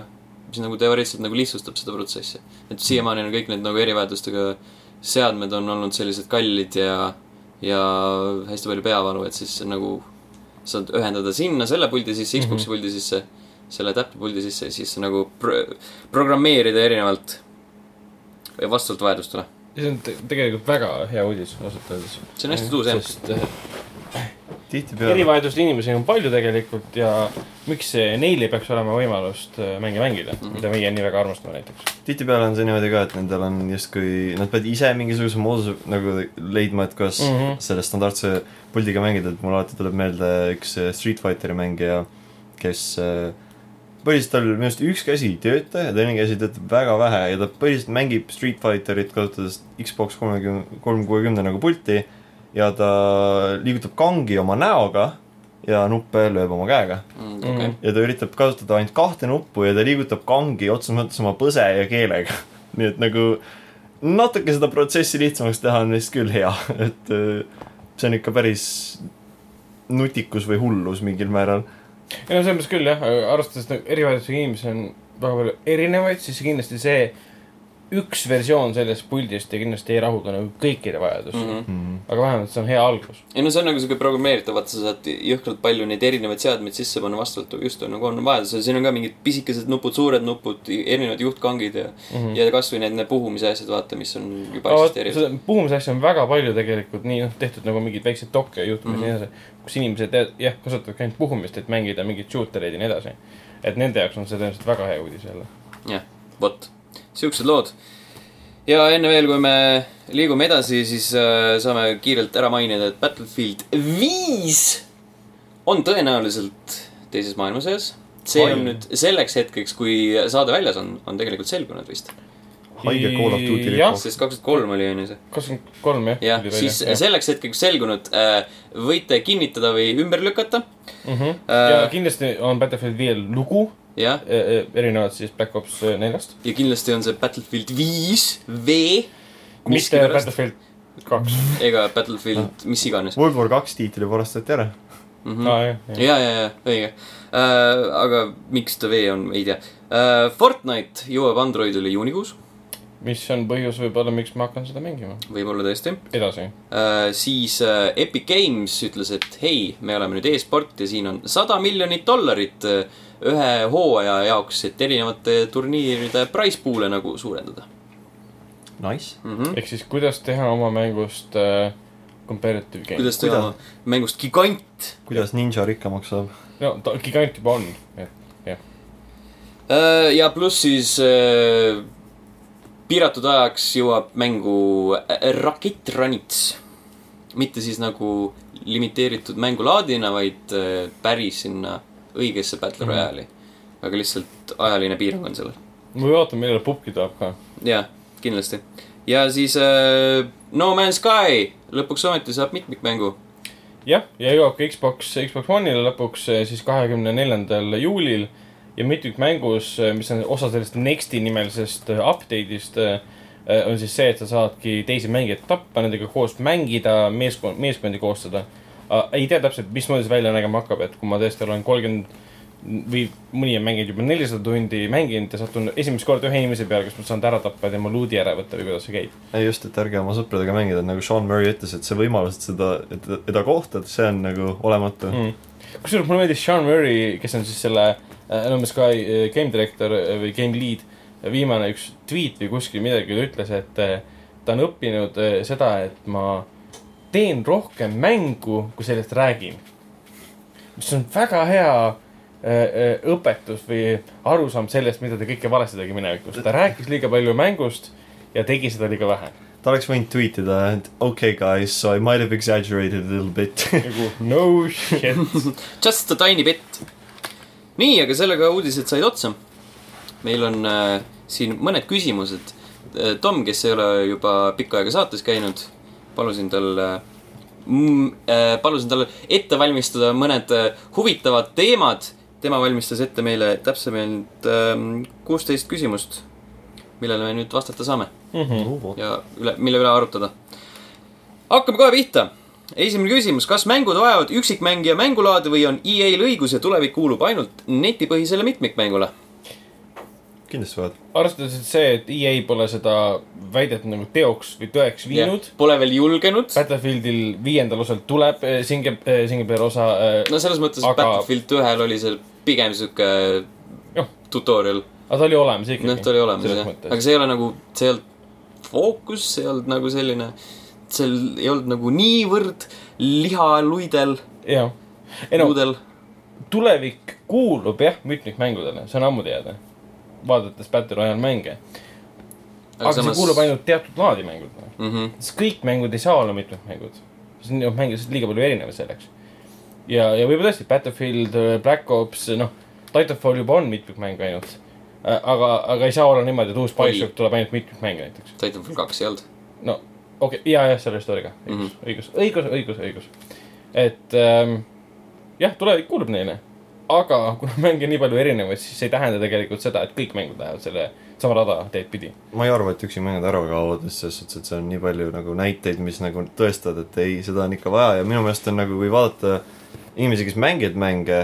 mis 0.49 0.61
nagu 0.63 0.79
teoreetiliselt 0.81 1.21
nagu 1.21 1.37
lihtsustab 1.37 1.77
seda 1.77 1.93
protsessi. 1.93 2.41
Et 2.70 2.80
siiamaani 2.84 3.26
on 3.26 3.34
kõik 3.34 3.49
need 3.51 3.65
nagu 3.65 3.82
erivajadustega 3.82 4.45
seadmed 5.01 5.53
on 5.55 5.70
olnud 5.76 5.95
sellised 5.95 6.28
kallid 6.32 6.76
ja, 6.80 7.11
ja 7.63 7.82
hästi 8.49 8.72
palju 8.72 8.86
peavalu, 8.86 9.26
et 9.28 9.38
siis 9.38 9.59
nagu 9.67 9.97
saad 10.67 10.91
ühendada 10.95 11.34
sinna 11.36 11.67
selle 11.70 11.89
puldi 11.91 12.15
sisse, 12.17 12.41
Xbox'i 12.43 12.70
puldi 12.70 12.91
sisse, 12.93 13.22
selle 13.72 13.93
adapti 13.95 14.20
puldi 14.20 14.43
sisse 14.43 14.70
ja 14.70 14.76
siis 14.76 14.97
nagu 15.01 15.26
pro 15.39 15.61
programmeerida 16.11 16.84
erinevalt 16.84 17.39
vastavalt 18.59 19.05
vajadustele. 19.07 19.45
ja 19.76 19.84
see 19.84 19.91
on 19.93 19.99
te 20.03 20.15
tegelikult 20.28 20.67
väga 20.67 20.91
hea 21.13 21.26
uudis, 21.26 21.55
ausalt 21.63 21.93
öeldes. 21.95 22.17
see 22.36 22.49
on 22.49 22.55
hästi 22.57 22.74
tuus 22.74 22.89
jah. 22.91 22.99
sest 22.99 23.30
äh, 23.34 23.47
tihtipeale, 24.70 25.15
erivajadusega 25.15 25.63
inimesi 25.63 25.93
on 25.97 26.05
palju 26.07 26.30
tegelikult 26.34 26.97
ja 26.99 27.09
miks 27.70 27.91
neil 28.22 28.45
ei 28.45 28.51
peaks 28.51 28.70
olema 28.74 28.95
võimalust 28.97 29.57
äh, 29.61 29.76
mänge 29.82 30.01
mängida 30.01 30.36
mm. 30.36 30.41
-hmm. 30.41 30.55
mida 30.57 30.72
meie 30.74 30.91
nii 30.93 31.05
väga 31.05 31.24
armastame 31.24 31.57
näiteks. 31.57 31.97
tihtipeale 32.05 32.49
on 32.49 32.55
see 32.57 32.67
niimoodi 32.67 32.91
ka, 32.93 33.03
et 33.07 33.15
nendel 33.17 33.45
on 33.47 33.59
justkui, 33.74 34.13
nad 34.39 34.51
peavad 34.51 34.70
ise 34.70 34.93
mingisuguse 35.01 35.41
mooduse 35.41 35.76
nagu 35.89 36.15
leidma, 36.38 36.86
et 36.86 36.95
kuidas 36.97 37.22
mm. 37.26 37.41
-hmm. 37.41 37.59
selle 37.65 37.84
standardse 37.84 38.41
puldiga 38.74 39.01
mängida, 39.01 39.34
et 39.34 39.43
mul 39.43 39.57
alati 39.57 39.78
tuleb 39.80 39.93
meelde 39.93 40.32
üks 40.55 40.78
äh, 40.78 40.93
Street 40.93 41.22
Fighteri 41.24 41.57
mängija, 41.57 42.03
kes 42.61 42.84
äh, 43.01 43.34
põhiliselt 44.05 44.32
tal 44.32 44.47
minu 44.47 44.70
arust 44.70 44.86
üks 44.86 45.03
käsi 45.07 45.34
ei 45.34 45.39
tööta 45.41 45.89
ja 45.89 45.95
teine 45.95 46.13
käsi 46.17 46.38
töötab 46.39 46.70
väga 46.72 46.95
vähe 47.01 47.26
ja 47.34 47.41
ta 47.41 47.49
põhiliselt 47.61 47.91
mängib 47.97 48.32
Street 48.32 48.61
Fighterit 48.63 49.11
kasutades 49.15 49.59
Xbox 49.82 50.15
kolmekümne, 50.20 50.80
kolm 50.86 51.03
kuuekümne 51.09 51.43
nagu 51.43 51.59
pulti 51.59 52.03
ja 52.54 52.72
ta 52.76 52.89
liigutab 53.64 53.91
kangi 54.00 54.38
oma 54.41 54.56
näoga 54.58 55.12
ja 55.68 55.84
nuppe 55.91 56.30
lööb 56.34 56.52
oma 56.56 56.66
käega 56.70 57.02
Mm, 57.20 57.36
Mhm. 57.39 57.56
okei, 57.56 57.74
ja 57.82 57.93
ta 57.93 58.00
üritab 58.06 58.32
kasutada 58.36 58.76
ainult 58.80 58.93
kahte 58.97 59.28
nuppu 59.28 59.64
ja 59.68 59.74
ta 59.78 59.84
liigutab 59.86 60.24
kangi 60.26 60.70
otseses 60.70 60.95
mõttes 60.97 61.20
oma 61.22 61.34
põse 61.38 61.62
ja 61.78 61.86
keelega. 61.88 62.34
nii 62.78 62.88
et 62.93 63.00
nagu 63.02 63.26
natuke 64.02 64.54
seda 64.56 64.68
protsessi 64.72 65.20
lihtsamaks 65.20 65.60
teha 65.62 65.80
on 65.84 65.91
vist 65.91 66.12
küll 66.14 66.30
hea, 66.32 66.52
et 66.88 67.12
äh, 67.14 67.43
see 67.97 68.08
on 68.08 68.14
ikka 68.18 68.32
päris 68.32 69.00
nutikus 69.89 70.45
või 70.47 70.60
hullus 70.62 71.02
mingil 71.06 71.28
määral. 71.34 71.64
ei 72.30 72.36
no 72.38 72.41
selles 72.43 72.56
mõttes 72.60 72.70
küll 72.72 72.88
jah, 72.88 73.02
arvestades 73.34 73.70
nagu 73.70 73.84
erivajadusega 73.86 74.38
inimesi 74.39 74.68
on 74.72 74.84
väga 75.22 75.36
palju 75.41 75.54
erinevaid, 75.66 76.22
siis 76.24 76.39
kindlasti 76.45 76.80
see 76.82 77.02
üks 77.89 78.25
versioon 78.29 78.73
sellest 78.75 79.07
puldist 79.09 79.53
ja 79.53 79.59
kindlasti 79.61 79.95
ei 79.95 80.01
rahulda 80.03 80.33
nagu 80.35 80.51
kõikide 80.61 80.99
vajadusi 81.01 81.39
mm. 81.39 81.53
Mhm. 81.53 81.77
-hmm. 81.77 81.97
aga 82.13 82.21
vähemalt 82.21 82.51
see 82.53 82.61
on 82.61 82.67
hea 82.69 82.81
algus. 82.85 83.21
ei 83.35 83.41
no 83.41 83.51
see 83.51 83.61
on 83.61 83.69
nagu 83.71 83.81
siuke 83.81 83.97
programmeeritav, 84.01 84.55
vaata 84.57 84.69
sa 84.69 84.83
saad 84.83 85.09
jõhkralt 85.09 85.61
palju 85.63 85.87
neid 85.89 86.03
erinevaid 86.03 86.43
seadmeid 86.43 86.77
sisse 86.77 87.01
panna 87.01 87.17
vastavalt 87.17 87.55
just 87.63 87.81
nagu 87.81 88.05
on 88.05 88.23
vajadus 88.25 88.53
ja 88.53 88.61
siin 88.63 88.77
on 88.77 88.85
ka 88.85 88.93
mingid 88.95 89.17
pisikesed 89.23 89.71
nupud, 89.73 89.93
suured 89.97 90.25
nupud, 90.25 90.69
erinevad 90.69 91.21
juhtkangid 91.25 91.75
ja 91.75 91.87
mm, 91.89 92.17
-hmm. 92.17 92.37
ja 92.37 92.51
kasvõi 92.51 92.79
need, 92.85 92.97
need 92.99 93.09
puhumise 93.09 93.49
asjad, 93.49 93.69
vaata, 93.73 93.95
mis 93.95 94.15
on 94.15 94.31
juba 94.53 94.75
eksisteerivad. 94.77 95.39
puhumise 95.45 95.75
asja 95.81 95.93
on 95.93 96.01
väga 96.01 96.27
palju 96.27 96.53
tegelikult 96.53 97.03
nii 97.03 97.21
noh, 97.25 97.35
tehtud 97.39 97.65
nagu 97.65 97.81
mingeid 97.81 98.05
väikseid 98.05 98.33
dokke 98.33 98.63
juhtumeid 98.63 98.97
mm 98.97 99.03
-hmm. 99.03 99.07
ja 99.07 99.19
nii 99.19 99.25
edasi, 99.25 99.63
kus 99.63 99.77
inimesed 99.77 100.13
jah- 100.13 100.33
jah, 100.39 100.57
kasutavadki 100.63 101.03
ainult 101.03 101.17
puhumist, 101.17 101.57
et 101.57 101.67
mängida 101.67 102.03
mingeid 102.03 102.29
shooter 102.29 102.63
eid 102.63 102.73
ja 102.73 102.79
nii 102.79 102.91
edasi. 102.91 103.09
et 103.63 103.75
nende 103.75 103.99
jaoks 103.99 104.17
on 104.17 104.27
see 104.27 104.37
tõenäoliselt 104.37 104.67
väga 104.67 104.85
hea 104.87 105.01
uudis 105.01 105.23
jälle. 105.23 105.45
jah, 105.87 106.01
vot, 106.41 106.69
siuksed 107.18 107.45
lood. 107.45 107.72
ja 108.68 108.89
enne 108.93 109.10
veel, 109.10 109.28
kui 109.28 109.39
me 109.41 109.55
liigume 110.16 110.45
edasi, 110.49 110.84
siis 110.88 111.12
äh, 111.18 111.57
saame 111.62 111.97
kiirelt 112.03 112.36
ära 112.39 112.51
mainida, 112.53 112.91
et 112.91 113.01
Battlefield 113.01 113.66
viis 113.74 114.86
on 115.70 115.84
tõenäoliselt 115.86 116.80
teises 117.14 117.38
maailmasõjas. 117.39 117.93
see 118.30 118.45
on 118.45 118.66
nüüd 118.68 118.89
selleks 118.93 119.38
hetkeks, 119.39 119.74
kui 119.78 119.93
saade 120.30 120.53
väljas 120.53 120.78
on, 120.78 120.97
on 121.10 121.18
tegelikult 121.18 121.49
selgunud 121.49 121.88
vist. 121.89 122.12
haige 122.80 123.10
Call 123.12 123.34
of 123.36 123.41
Duty 123.43 123.74
ripu. 123.74 123.89
sest 123.99 124.20
kaks 124.22 124.38
tuhat 124.38 124.45
kolm 124.45 124.70
oli, 124.76 124.88
on 124.93 125.01
ju 125.03 125.07
see. 125.10 125.20
kakskümmend 125.36 125.82
kolm 125.84 126.07
jah. 126.14 126.22
jah, 126.24 126.45
siis 126.53 126.80
selleks 127.01 127.32
hetkeks 127.34 127.66
selgunud 127.66 128.12
äh, 128.16 128.43
võite 128.89 129.20
kinnitada 129.26 129.74
või 129.76 129.91
ümber 129.99 130.24
lükata. 130.24 130.64
mm. 131.05 131.16
-hmm. 131.16 131.36
Ja 131.49 131.84
kindlasti 131.91 132.36
on 132.39 132.60
Battlefield 132.62 132.97
viiel 132.97 133.26
lugu, 133.36 133.70
jah, 134.00 134.24
erinevalt 134.28 135.16
siis 135.18 135.32
Black 135.36 135.56
Ops 135.60 135.82
äh, 135.84 135.97
neljast. 136.00 136.36
ja 136.45 136.56
kindlasti 136.56 136.95
on 136.95 137.06
see 137.06 137.18
Battlefield 137.20 137.74
viis 137.76 138.28
V. 138.47 138.80
mitte 139.70 140.04
Battlefield 140.14 140.68
kaks. 141.08 141.39
ega 141.64 141.88
Battlefield 141.95 142.68
mis 142.70 142.86
iganes. 142.89 143.18
World 143.20 143.38
War 143.39 143.52
kaks 143.60 143.78
tiitli 143.80 144.10
varastati 144.10 144.58
ära. 144.58 144.70
Mhm. 145.24 145.47
aa 145.47 145.64
jah, 145.64 145.80
jah. 145.88 146.00
ja, 146.00 146.18
ja, 146.18 146.30
ja 146.32 146.52
õige 146.64 146.91
äh,. 147.36 147.88
aga 148.04 148.22
miks 148.56 148.80
ta 148.80 148.88
V 148.88 149.02
on, 149.12 149.32
ei 149.36 149.43
tea 149.47 149.60
äh,. 149.60 150.30
Fortnite 150.36 151.10
jõuab 151.12 151.41
Androidile 151.43 151.91
juunikuus 151.91 152.38
mis 153.06 153.22
on 153.32 153.45
põhjus 153.47 153.80
võib-olla, 153.80 154.12
miks 154.12 154.34
ma 154.36 154.47
hakkan 154.47 154.66
seda 154.68 154.82
mängima. 154.84 155.16
võib-olla 155.32 155.64
tõesti. 155.68 155.95
edasi. 156.16 156.50
siis 157.16 157.60
äh, 157.64 157.91
Epic 158.00 158.28
Games 158.28 158.76
ütles, 158.88 159.12
et 159.16 159.39
hei, 159.43 159.76
me 159.82 159.95
oleme 159.95 160.20
nüüd 160.20 160.28
e-sport 160.34 160.80
ja 160.80 160.88
siin 160.89 161.08
on 161.12 161.22
sada 161.26 161.60
miljonit 161.64 162.06
dollarit 162.08 162.68
äh, 162.68 163.06
ühe 163.22 163.49
hooaja 163.72 164.24
jaoks, 164.30 164.63
et 164.65 164.82
erinevate 164.82 165.45
turniiride 165.51 166.26
price 166.32 166.59
pool'e 166.63 166.89
nagu 166.89 167.17
suurendada 167.17 167.67
Nice. 168.80 169.17
mm. 169.24 169.38
-hmm. 169.38 169.57
ehk 169.57 169.67
siis, 169.67 169.84
kuidas 169.84 170.20
teha 170.20 170.51
oma 170.51 170.72
mängust 170.72 171.36
äh, 171.36 171.74
comparative 172.28 172.86
game. 172.86 172.95
kuidas 172.95 173.17
teha 173.17 173.41
Kuidas? 173.41 173.55
mängust 173.86 174.22
gigant 174.22 174.95
kuidas 175.05 175.34
ninja 175.34 175.65
rikkamaks 175.65 176.09
saab? 176.09 176.30
no 176.59 176.80
ta 176.84 176.97
gigant 176.97 177.38
juba 177.38 177.51
on, 177.51 177.67
et 177.97 178.09
Äh, 179.70 180.15
ja 180.17 180.32
pluss 180.34 180.63
siis 180.63 180.95
äh, 181.03 181.78
piiratud 182.89 183.26
ajaks 183.30 183.67
jõuab 183.78 184.15
mängu 184.17 184.95
äh, 184.97 185.28
Rocket 185.38 185.91
Runits. 185.93 186.57
mitte 187.38 187.61
siis 187.61 187.78
nagu 187.78 188.34
limiteeritud 188.65 189.38
mängulaadina, 189.38 190.09
vaid 190.11 190.55
äh, 190.57 190.89
päris 191.03 191.43
sinna 191.45 191.76
õigesse 192.16 192.60
Battle 192.60 192.86
Mhm. 192.86 192.93
Royale'i. 192.95 193.28
aga 193.82 193.97
lihtsalt 193.97 194.53
ajaline 194.57 194.95
piirang 194.97 195.26
on 195.26 195.36
sellel. 195.36 195.53
ma 195.93 196.07
vaatan, 196.12 196.39
millal 196.39 196.60
pubki 196.60 196.91
tuleb 196.91 197.12
ka. 197.20 197.34
jah, 197.64 197.86
kindlasti. 198.22 198.60
ja 199.07 199.30
siis 199.32 199.55
äh, 199.57 200.26
No 200.51 200.76
Man's 200.76 200.95
Sky 200.99 201.51
lõpuks 201.72 202.05
ometi 202.10 202.34
saab 202.34 202.53
mitmikmängu. 202.53 203.16
jah, 203.86 204.03
ja 204.20 204.34
jõuab 204.34 204.57
ka 204.57 204.68
Xbox, 204.68 205.14
Xbox 205.28 205.47
One'ile 205.49 205.84
lõpuks 205.91 206.28
eh, 206.30 206.45
siis 206.47 206.62
kahekümne 206.64 207.14
neljandal 207.14 207.74
juulil 207.80 208.28
ja 208.78 208.86
mitmikmängus, 208.86 209.78
mis 209.97 210.12
on 210.12 210.24
osa 210.28 210.49
sellest 210.51 210.76
Nexti 210.76 211.20
nimelisest 211.20 211.89
eh, 211.89 211.99
update'ist, 211.99 212.78
on 213.66 213.80
siis 213.80 213.95
see, 213.95 214.10
et 214.12 214.18
sa 214.22 214.28
saadki 214.30 214.84
teisi 214.86 215.07
mängijaid 215.10 215.39
tappa, 215.47 215.82
nendega 215.82 216.05
koos 216.07 216.36
mängida, 216.39 217.10
meeskond, 217.10 217.57
meeskondi 217.57 217.97
koostada. 217.99 218.43
Ei 219.13 219.27
tea 219.29 219.41
täpselt, 219.43 219.69
mismoodi 219.73 220.07
see 220.07 220.15
välja 220.15 220.33
nägema 220.35 220.63
hakkab, 220.63 220.81
et 220.85 220.97
kui 220.99 221.09
ma 221.09 221.19
tõesti 221.21 221.45
olen 221.45 221.63
kolmkümmend 221.67 222.17
või 222.59 223.05
mõni 223.31 223.53
on 223.55 223.63
mänginud 223.63 223.93
juba 223.93 224.03
nelisada 224.03 224.43
tundi 224.43 224.81
mänginud 224.91 225.31
ja 225.31 225.39
satun 225.39 225.69
esimest 225.79 226.07
korda 226.07 226.27
ühe 226.27 226.41
inimese 226.41 226.65
peale, 226.67 226.89
kes 226.89 226.97
ma 226.99 227.05
saan 227.07 227.23
ära 227.23 227.39
tappa 227.43 227.69
ja 227.69 227.75
tema 227.77 227.91
loot'i 227.93 228.19
ära 228.19 228.33
võtta 228.35 228.59
või 228.59 228.67
kuidas 228.67 228.87
see 228.87 228.95
käib. 228.97 229.13
ei 229.37 229.45
just, 229.45 229.63
et 229.65 229.79
ärge 229.79 230.01
oma 230.01 230.15
sõpradega 230.17 230.55
mängida, 230.55 230.83
nagu 230.83 231.03
Sean 231.05 231.27
Murray 231.29 231.53
ütles, 231.53 231.73
et 231.77 231.87
see 231.87 231.95
võimalus, 231.99 232.35
et 232.35 232.49
seda, 232.49 232.69
et 232.91 233.07
teda 233.29 233.45
kohtad, 233.47 233.87
see 233.87 234.09
on 234.11 234.21
nagu 234.27 234.51
olematu 234.59 235.07
mm.. 235.07 235.55
kusjuures 235.85 236.09
mulle 236.09 236.25
meeldis 236.25 236.43
Sean 236.43 236.67
Murray, 236.67 237.15
kes 237.23 237.39
on 237.39 237.47
siis 237.47 237.63
selle 237.63 237.87
äh, 237.93 238.49
No 238.51 238.59
Man's 238.59 238.75
Sky 238.75 239.05
äh, 239.05 239.25
game 239.35 239.55
director 239.55 239.95
äh, 239.95 240.17
või 240.19 240.35
game 240.35 240.59
lead, 240.59 240.83
viimane 241.31 241.71
üks 241.71 241.93
tweet 242.11 242.43
või 242.43 242.51
kuskil 242.57 242.83
midagi 242.83 243.23
ütles, 243.23 243.55
et 243.55 243.83
äh, 243.85 244.01
ta 244.43 244.57
on 244.57 244.67
õppinud 244.67 245.15
äh, 245.23 245.39
seda, 245.47 245.77
et 245.87 246.11
ma 246.11 246.41
teen 247.12 247.43
rohkem 247.45 247.97
mängu, 247.99 248.70
kui 248.76 248.86
sellest 248.86 249.14
räägin. 249.14 249.57
mis 250.76 250.93
on 250.93 251.05
väga 251.14 251.43
hea 251.45 251.72
äh, 251.88 252.51
äh, 252.53 253.01
õpetus 253.12 253.66
või 253.68 253.99
arusaam 254.24 254.70
sellest, 254.72 255.01
mida 255.01 255.18
ta 255.20 255.28
kõike 255.28 255.49
valesti 255.51 255.78
tegi 255.78 255.93
minevikus. 255.93 256.39
ta 256.43 256.53
rääkis 256.55 256.89
liiga 256.89 257.10
palju 257.10 257.34
mängust 257.34 257.91
ja 258.36 258.43
tegi 258.43 258.70
seda 258.70 258.88
liiga 258.88 259.07
vähe. 259.10 259.32
ta 259.62 259.74
oleks 259.74 259.89
võinud 259.89 260.07
tweet 260.14 260.39
ida, 260.39 260.60
et 260.78 260.91
okei 260.99 261.34
okay, 261.34 261.39
guys, 261.39 261.74
so 261.74 261.95
I 261.95 261.99
might 261.99 262.22
have 262.22 262.36
exaggerated 262.36 263.03
a 263.03 263.10
little 263.10 263.34
bit. 263.34 263.68
nagu 263.74 264.12
no 264.20 264.70
shit. 264.70 265.18
Just 265.86 266.12
a 266.12 266.16
tiny 266.16 266.43
bit. 266.43 266.82
nii, 267.78 267.99
aga 268.05 268.16
sellega 268.16 268.53
uudised 268.53 268.88
said 268.88 269.03
otsa. 269.03 269.34
meil 270.24 270.43
on 270.43 270.66
äh, 270.66 271.01
siin 271.28 271.57
mõned 271.60 271.88
küsimused. 271.89 272.55
Tom, 273.22 273.43
kes 273.45 273.60
ei 273.68 273.74
ole 273.76 273.86
juba 274.10 274.32
pikka 274.57 274.80
aega 274.80 274.91
saates 274.91 275.22
käinud, 275.22 275.60
palusin 276.20 276.51
tal 276.51 276.70
mm,, 277.65 278.07
äh, 278.28 278.55
palusin 278.61 278.91
tal 278.91 279.07
ette 279.30 279.59
valmistada 279.59 280.11
mõned 280.17 280.51
äh, 280.55 280.72
huvitavad 280.97 281.53
teemad. 281.55 282.13
tema 282.39 282.55
valmistas 282.59 283.01
ette 283.03 283.20
meile 283.22 283.57
täpsemalt 283.63 284.45
ähm, 284.47 285.01
kuusteist 285.28 285.67
küsimust, 285.67 286.22
millele 287.01 287.26
me 287.26 287.34
nüüd 287.41 287.51
vastata 287.51 287.84
saame 287.84 288.05
Mhm. 288.34 288.97
ja 288.97 289.22
üle, 289.41 289.55
mille 289.57 289.80
üle 289.82 289.89
arutada. 289.89 290.30
hakkame 291.49 291.78
kohe 291.78 291.91
pihta. 291.91 292.30
esimene 292.76 293.09
küsimus, 293.09 293.47
kas 293.47 293.65
mängud 293.65 293.97
vajavad 293.97 294.30
üksikmängija 294.30 294.95
mängulaadi 294.95 295.49
või 295.49 295.65
on 295.67 295.80
EA-l 295.84 296.22
õigus 296.22 296.53
ja 296.53 296.59
tulevik 296.59 296.93
kuulub 296.93 297.22
ainult 297.22 297.63
netipõhisele 297.67 298.43
mitmikmängule? 298.43 299.09
Kindlasti 300.52 300.82
vaat. 300.82 300.97
arvestades, 301.20 301.56
et 301.60 301.68
see, 301.68 301.93
et 302.00 302.10
EA 302.14 302.34
pole 302.47 302.68
seda 302.72 302.95
väidet 303.54 303.86
nagu 303.89 304.06
teoks 304.14 304.56
või 304.60 304.72
tõeks 304.74 305.08
viinud. 305.10 305.52
Pole 305.58 305.78
veel 305.82 305.95
julgenud. 305.97 306.52
Battlefieldil 306.54 307.22
viiendal 307.45 307.82
osal 307.86 308.04
tuleb 308.10 308.43
eh, 308.45 308.60
single, 308.68 308.97
single 309.30 309.47
player 309.50 309.66
osa 309.66 309.88
äh,. 309.95 310.20
no 310.30 310.41
selles 310.41 310.62
mõttes 310.62 310.84
Aga- 310.84 310.93
aga... 310.93 311.16
Battlefield 311.20 311.56
ühel 311.60 311.86
oli 311.88 312.02
see 312.02 312.20
pigem 312.45 312.76
sihuke 312.78 313.10
tutorial. 314.30 314.84
aga 315.10 315.18
ta 315.18 315.26
oli 315.26 315.36
olemas 315.36 315.70
ikkagi. 315.70 315.89
noh, 315.89 316.00
ta 316.04 316.12
oli 316.12 316.22
olemas 316.22 316.45
jah, 316.45 316.72
aga 316.89 317.02
see 317.02 317.14
ei 317.14 317.20
ole 317.20 317.28
nagu, 317.30 317.52
see 317.74 317.88
ei 317.88 317.93
olnud 317.95 318.66
fookus, 318.70 319.26
see 319.34 319.43
ei 319.43 319.50
olnud 319.50 319.70
nagu 319.72 319.91
selline, 319.93 320.28
seal 320.93 321.16
ei 321.39 321.50
olnud 321.50 321.72
nagu 321.74 321.93
niivõrd 321.93 322.68
lihaluidel, 323.02 324.18
jah, 324.45 324.74
ei 325.30 325.41
no 325.41 325.50
tulevik 326.50 327.18
kuulub 327.30 327.82
jah 327.82 327.97
mitmikmängudele, 328.04 328.86
see 328.89 329.02
on 329.02 329.10
ammu 329.10 329.26
teada. 329.26 329.56
Vaadates 330.28 330.70
Battle 330.72 330.95
Royale 330.95 331.20
mänge. 331.22 331.57
aga 332.80 332.93
samas... 332.93 333.05
see 333.05 333.20
kuulub 333.20 333.38
ainult 333.38 333.65
teatud 333.65 333.97
laadi 333.97 334.24
mängudele. 334.24 334.72
mm. 334.78 334.91
-hmm. 334.91 335.11
sest 335.20 335.39
kõik 335.39 335.63
mängud 335.63 335.93
ei 335.93 335.99
saa 335.99 336.15
olla 336.15 336.34
mitmikmängud. 336.34 337.01
sest 337.41 337.51
neid 337.51 337.67
on 337.67 337.76
mänge 337.76 337.95
lihtsalt 337.95 338.13
liiga 338.13 338.28
palju 338.28 338.43
erinevaid 338.43 338.76
selleks. 338.76 339.09
ja, 339.88 340.15
ja 340.15 340.28
võib-olla 340.28 340.51
tõesti 340.51 340.67
Battlefield, 340.67 341.38
Black 341.63 341.91
Ops, 341.91 342.28
noh, 342.38 342.51
Titanfall 342.93 343.38
juba 343.43 343.59
on 343.59 343.70
mitmikmäng 343.70 344.22
ainult. 344.22 344.57
aga, 345.03 345.53
aga 345.67 345.86
ei 345.86 345.91
saa 345.91 346.05
olla 346.05 346.24
niimoodi, 346.24 346.51
et 346.51 346.57
uus 346.57 346.74
Oli. 346.78 346.91
Bioshock 346.91 347.15
tuleb 347.15 347.34
ainult 347.34 347.51
mitmikmäng 347.51 347.99
näiteks. 347.99 348.34
Titanfall 348.38 348.76
kaks 348.76 349.01
ei 349.01 349.07
olnud. 349.07 349.24
no 349.61 349.80
okei 350.20 350.39
okay,, 350.39 350.51
ja, 350.51 350.65
jah, 350.67 350.80
selle 350.82 350.99
story'ga, 351.03 351.32
õigus 351.47 351.55
mm. 351.55 351.67
-hmm. 351.67 351.88
õigus, 351.88 352.11
õigus, 352.15 352.51
õigus, 352.51 352.84
õigus. 352.84 353.09
et 353.74 354.13
ähm, 354.13 354.61
jah, 355.39 355.55
tulevik 355.57 355.88
kuulub 355.88 356.09
neile. 356.09 356.39
Aga 356.89 357.35
kuna 357.39 357.51
mänge 357.57 357.85
on 357.85 357.93
nii 357.93 358.01
palju 358.01 358.17
erinevaid, 358.17 358.61
siis 358.61 358.79
see 358.79 358.89
ei 358.89 358.93
tähenda 358.93 359.21
tegelikult 359.21 359.61
seda, 359.63 359.83
et 359.85 359.95
kõik 359.97 360.15
mängud 360.17 360.41
lähevad 360.41 360.63
selle 360.63 360.89
sama 361.21 361.35
rada 361.37 361.57
teed 361.71 361.89
pidi. 361.91 362.11
ma 362.33 362.47
ei 362.47 362.53
arva, 362.53 362.73
et 362.73 362.83
üksikmängud 362.87 363.25
ära 363.29 363.41
kaovad, 363.49 363.85
selles 363.91 364.21
suhtes, 364.21 364.39
et 364.39 364.49
see 364.49 364.57
on 364.57 364.69
nii 364.71 364.81
palju 364.83 365.09
nagu 365.13 365.35
näiteid, 365.37 365.81
mis 365.83 365.99
nagu 366.03 366.23
tõestavad, 366.39 366.85
et 366.85 367.01
ei, 367.03 367.19
seda 367.25 367.45
on 367.45 367.53
ikka 367.57 367.73
vaja 367.73 367.99
ja 367.99 368.07
minu 368.07 368.23
meelest 368.25 368.47
on 368.49 368.57
nagu, 368.61 368.79
kui 368.79 368.91
vaadata 368.93 369.41
inimesi, 369.99 370.25
kes 370.29 370.37
mängivad 370.39 370.79
mänge, 370.79 371.19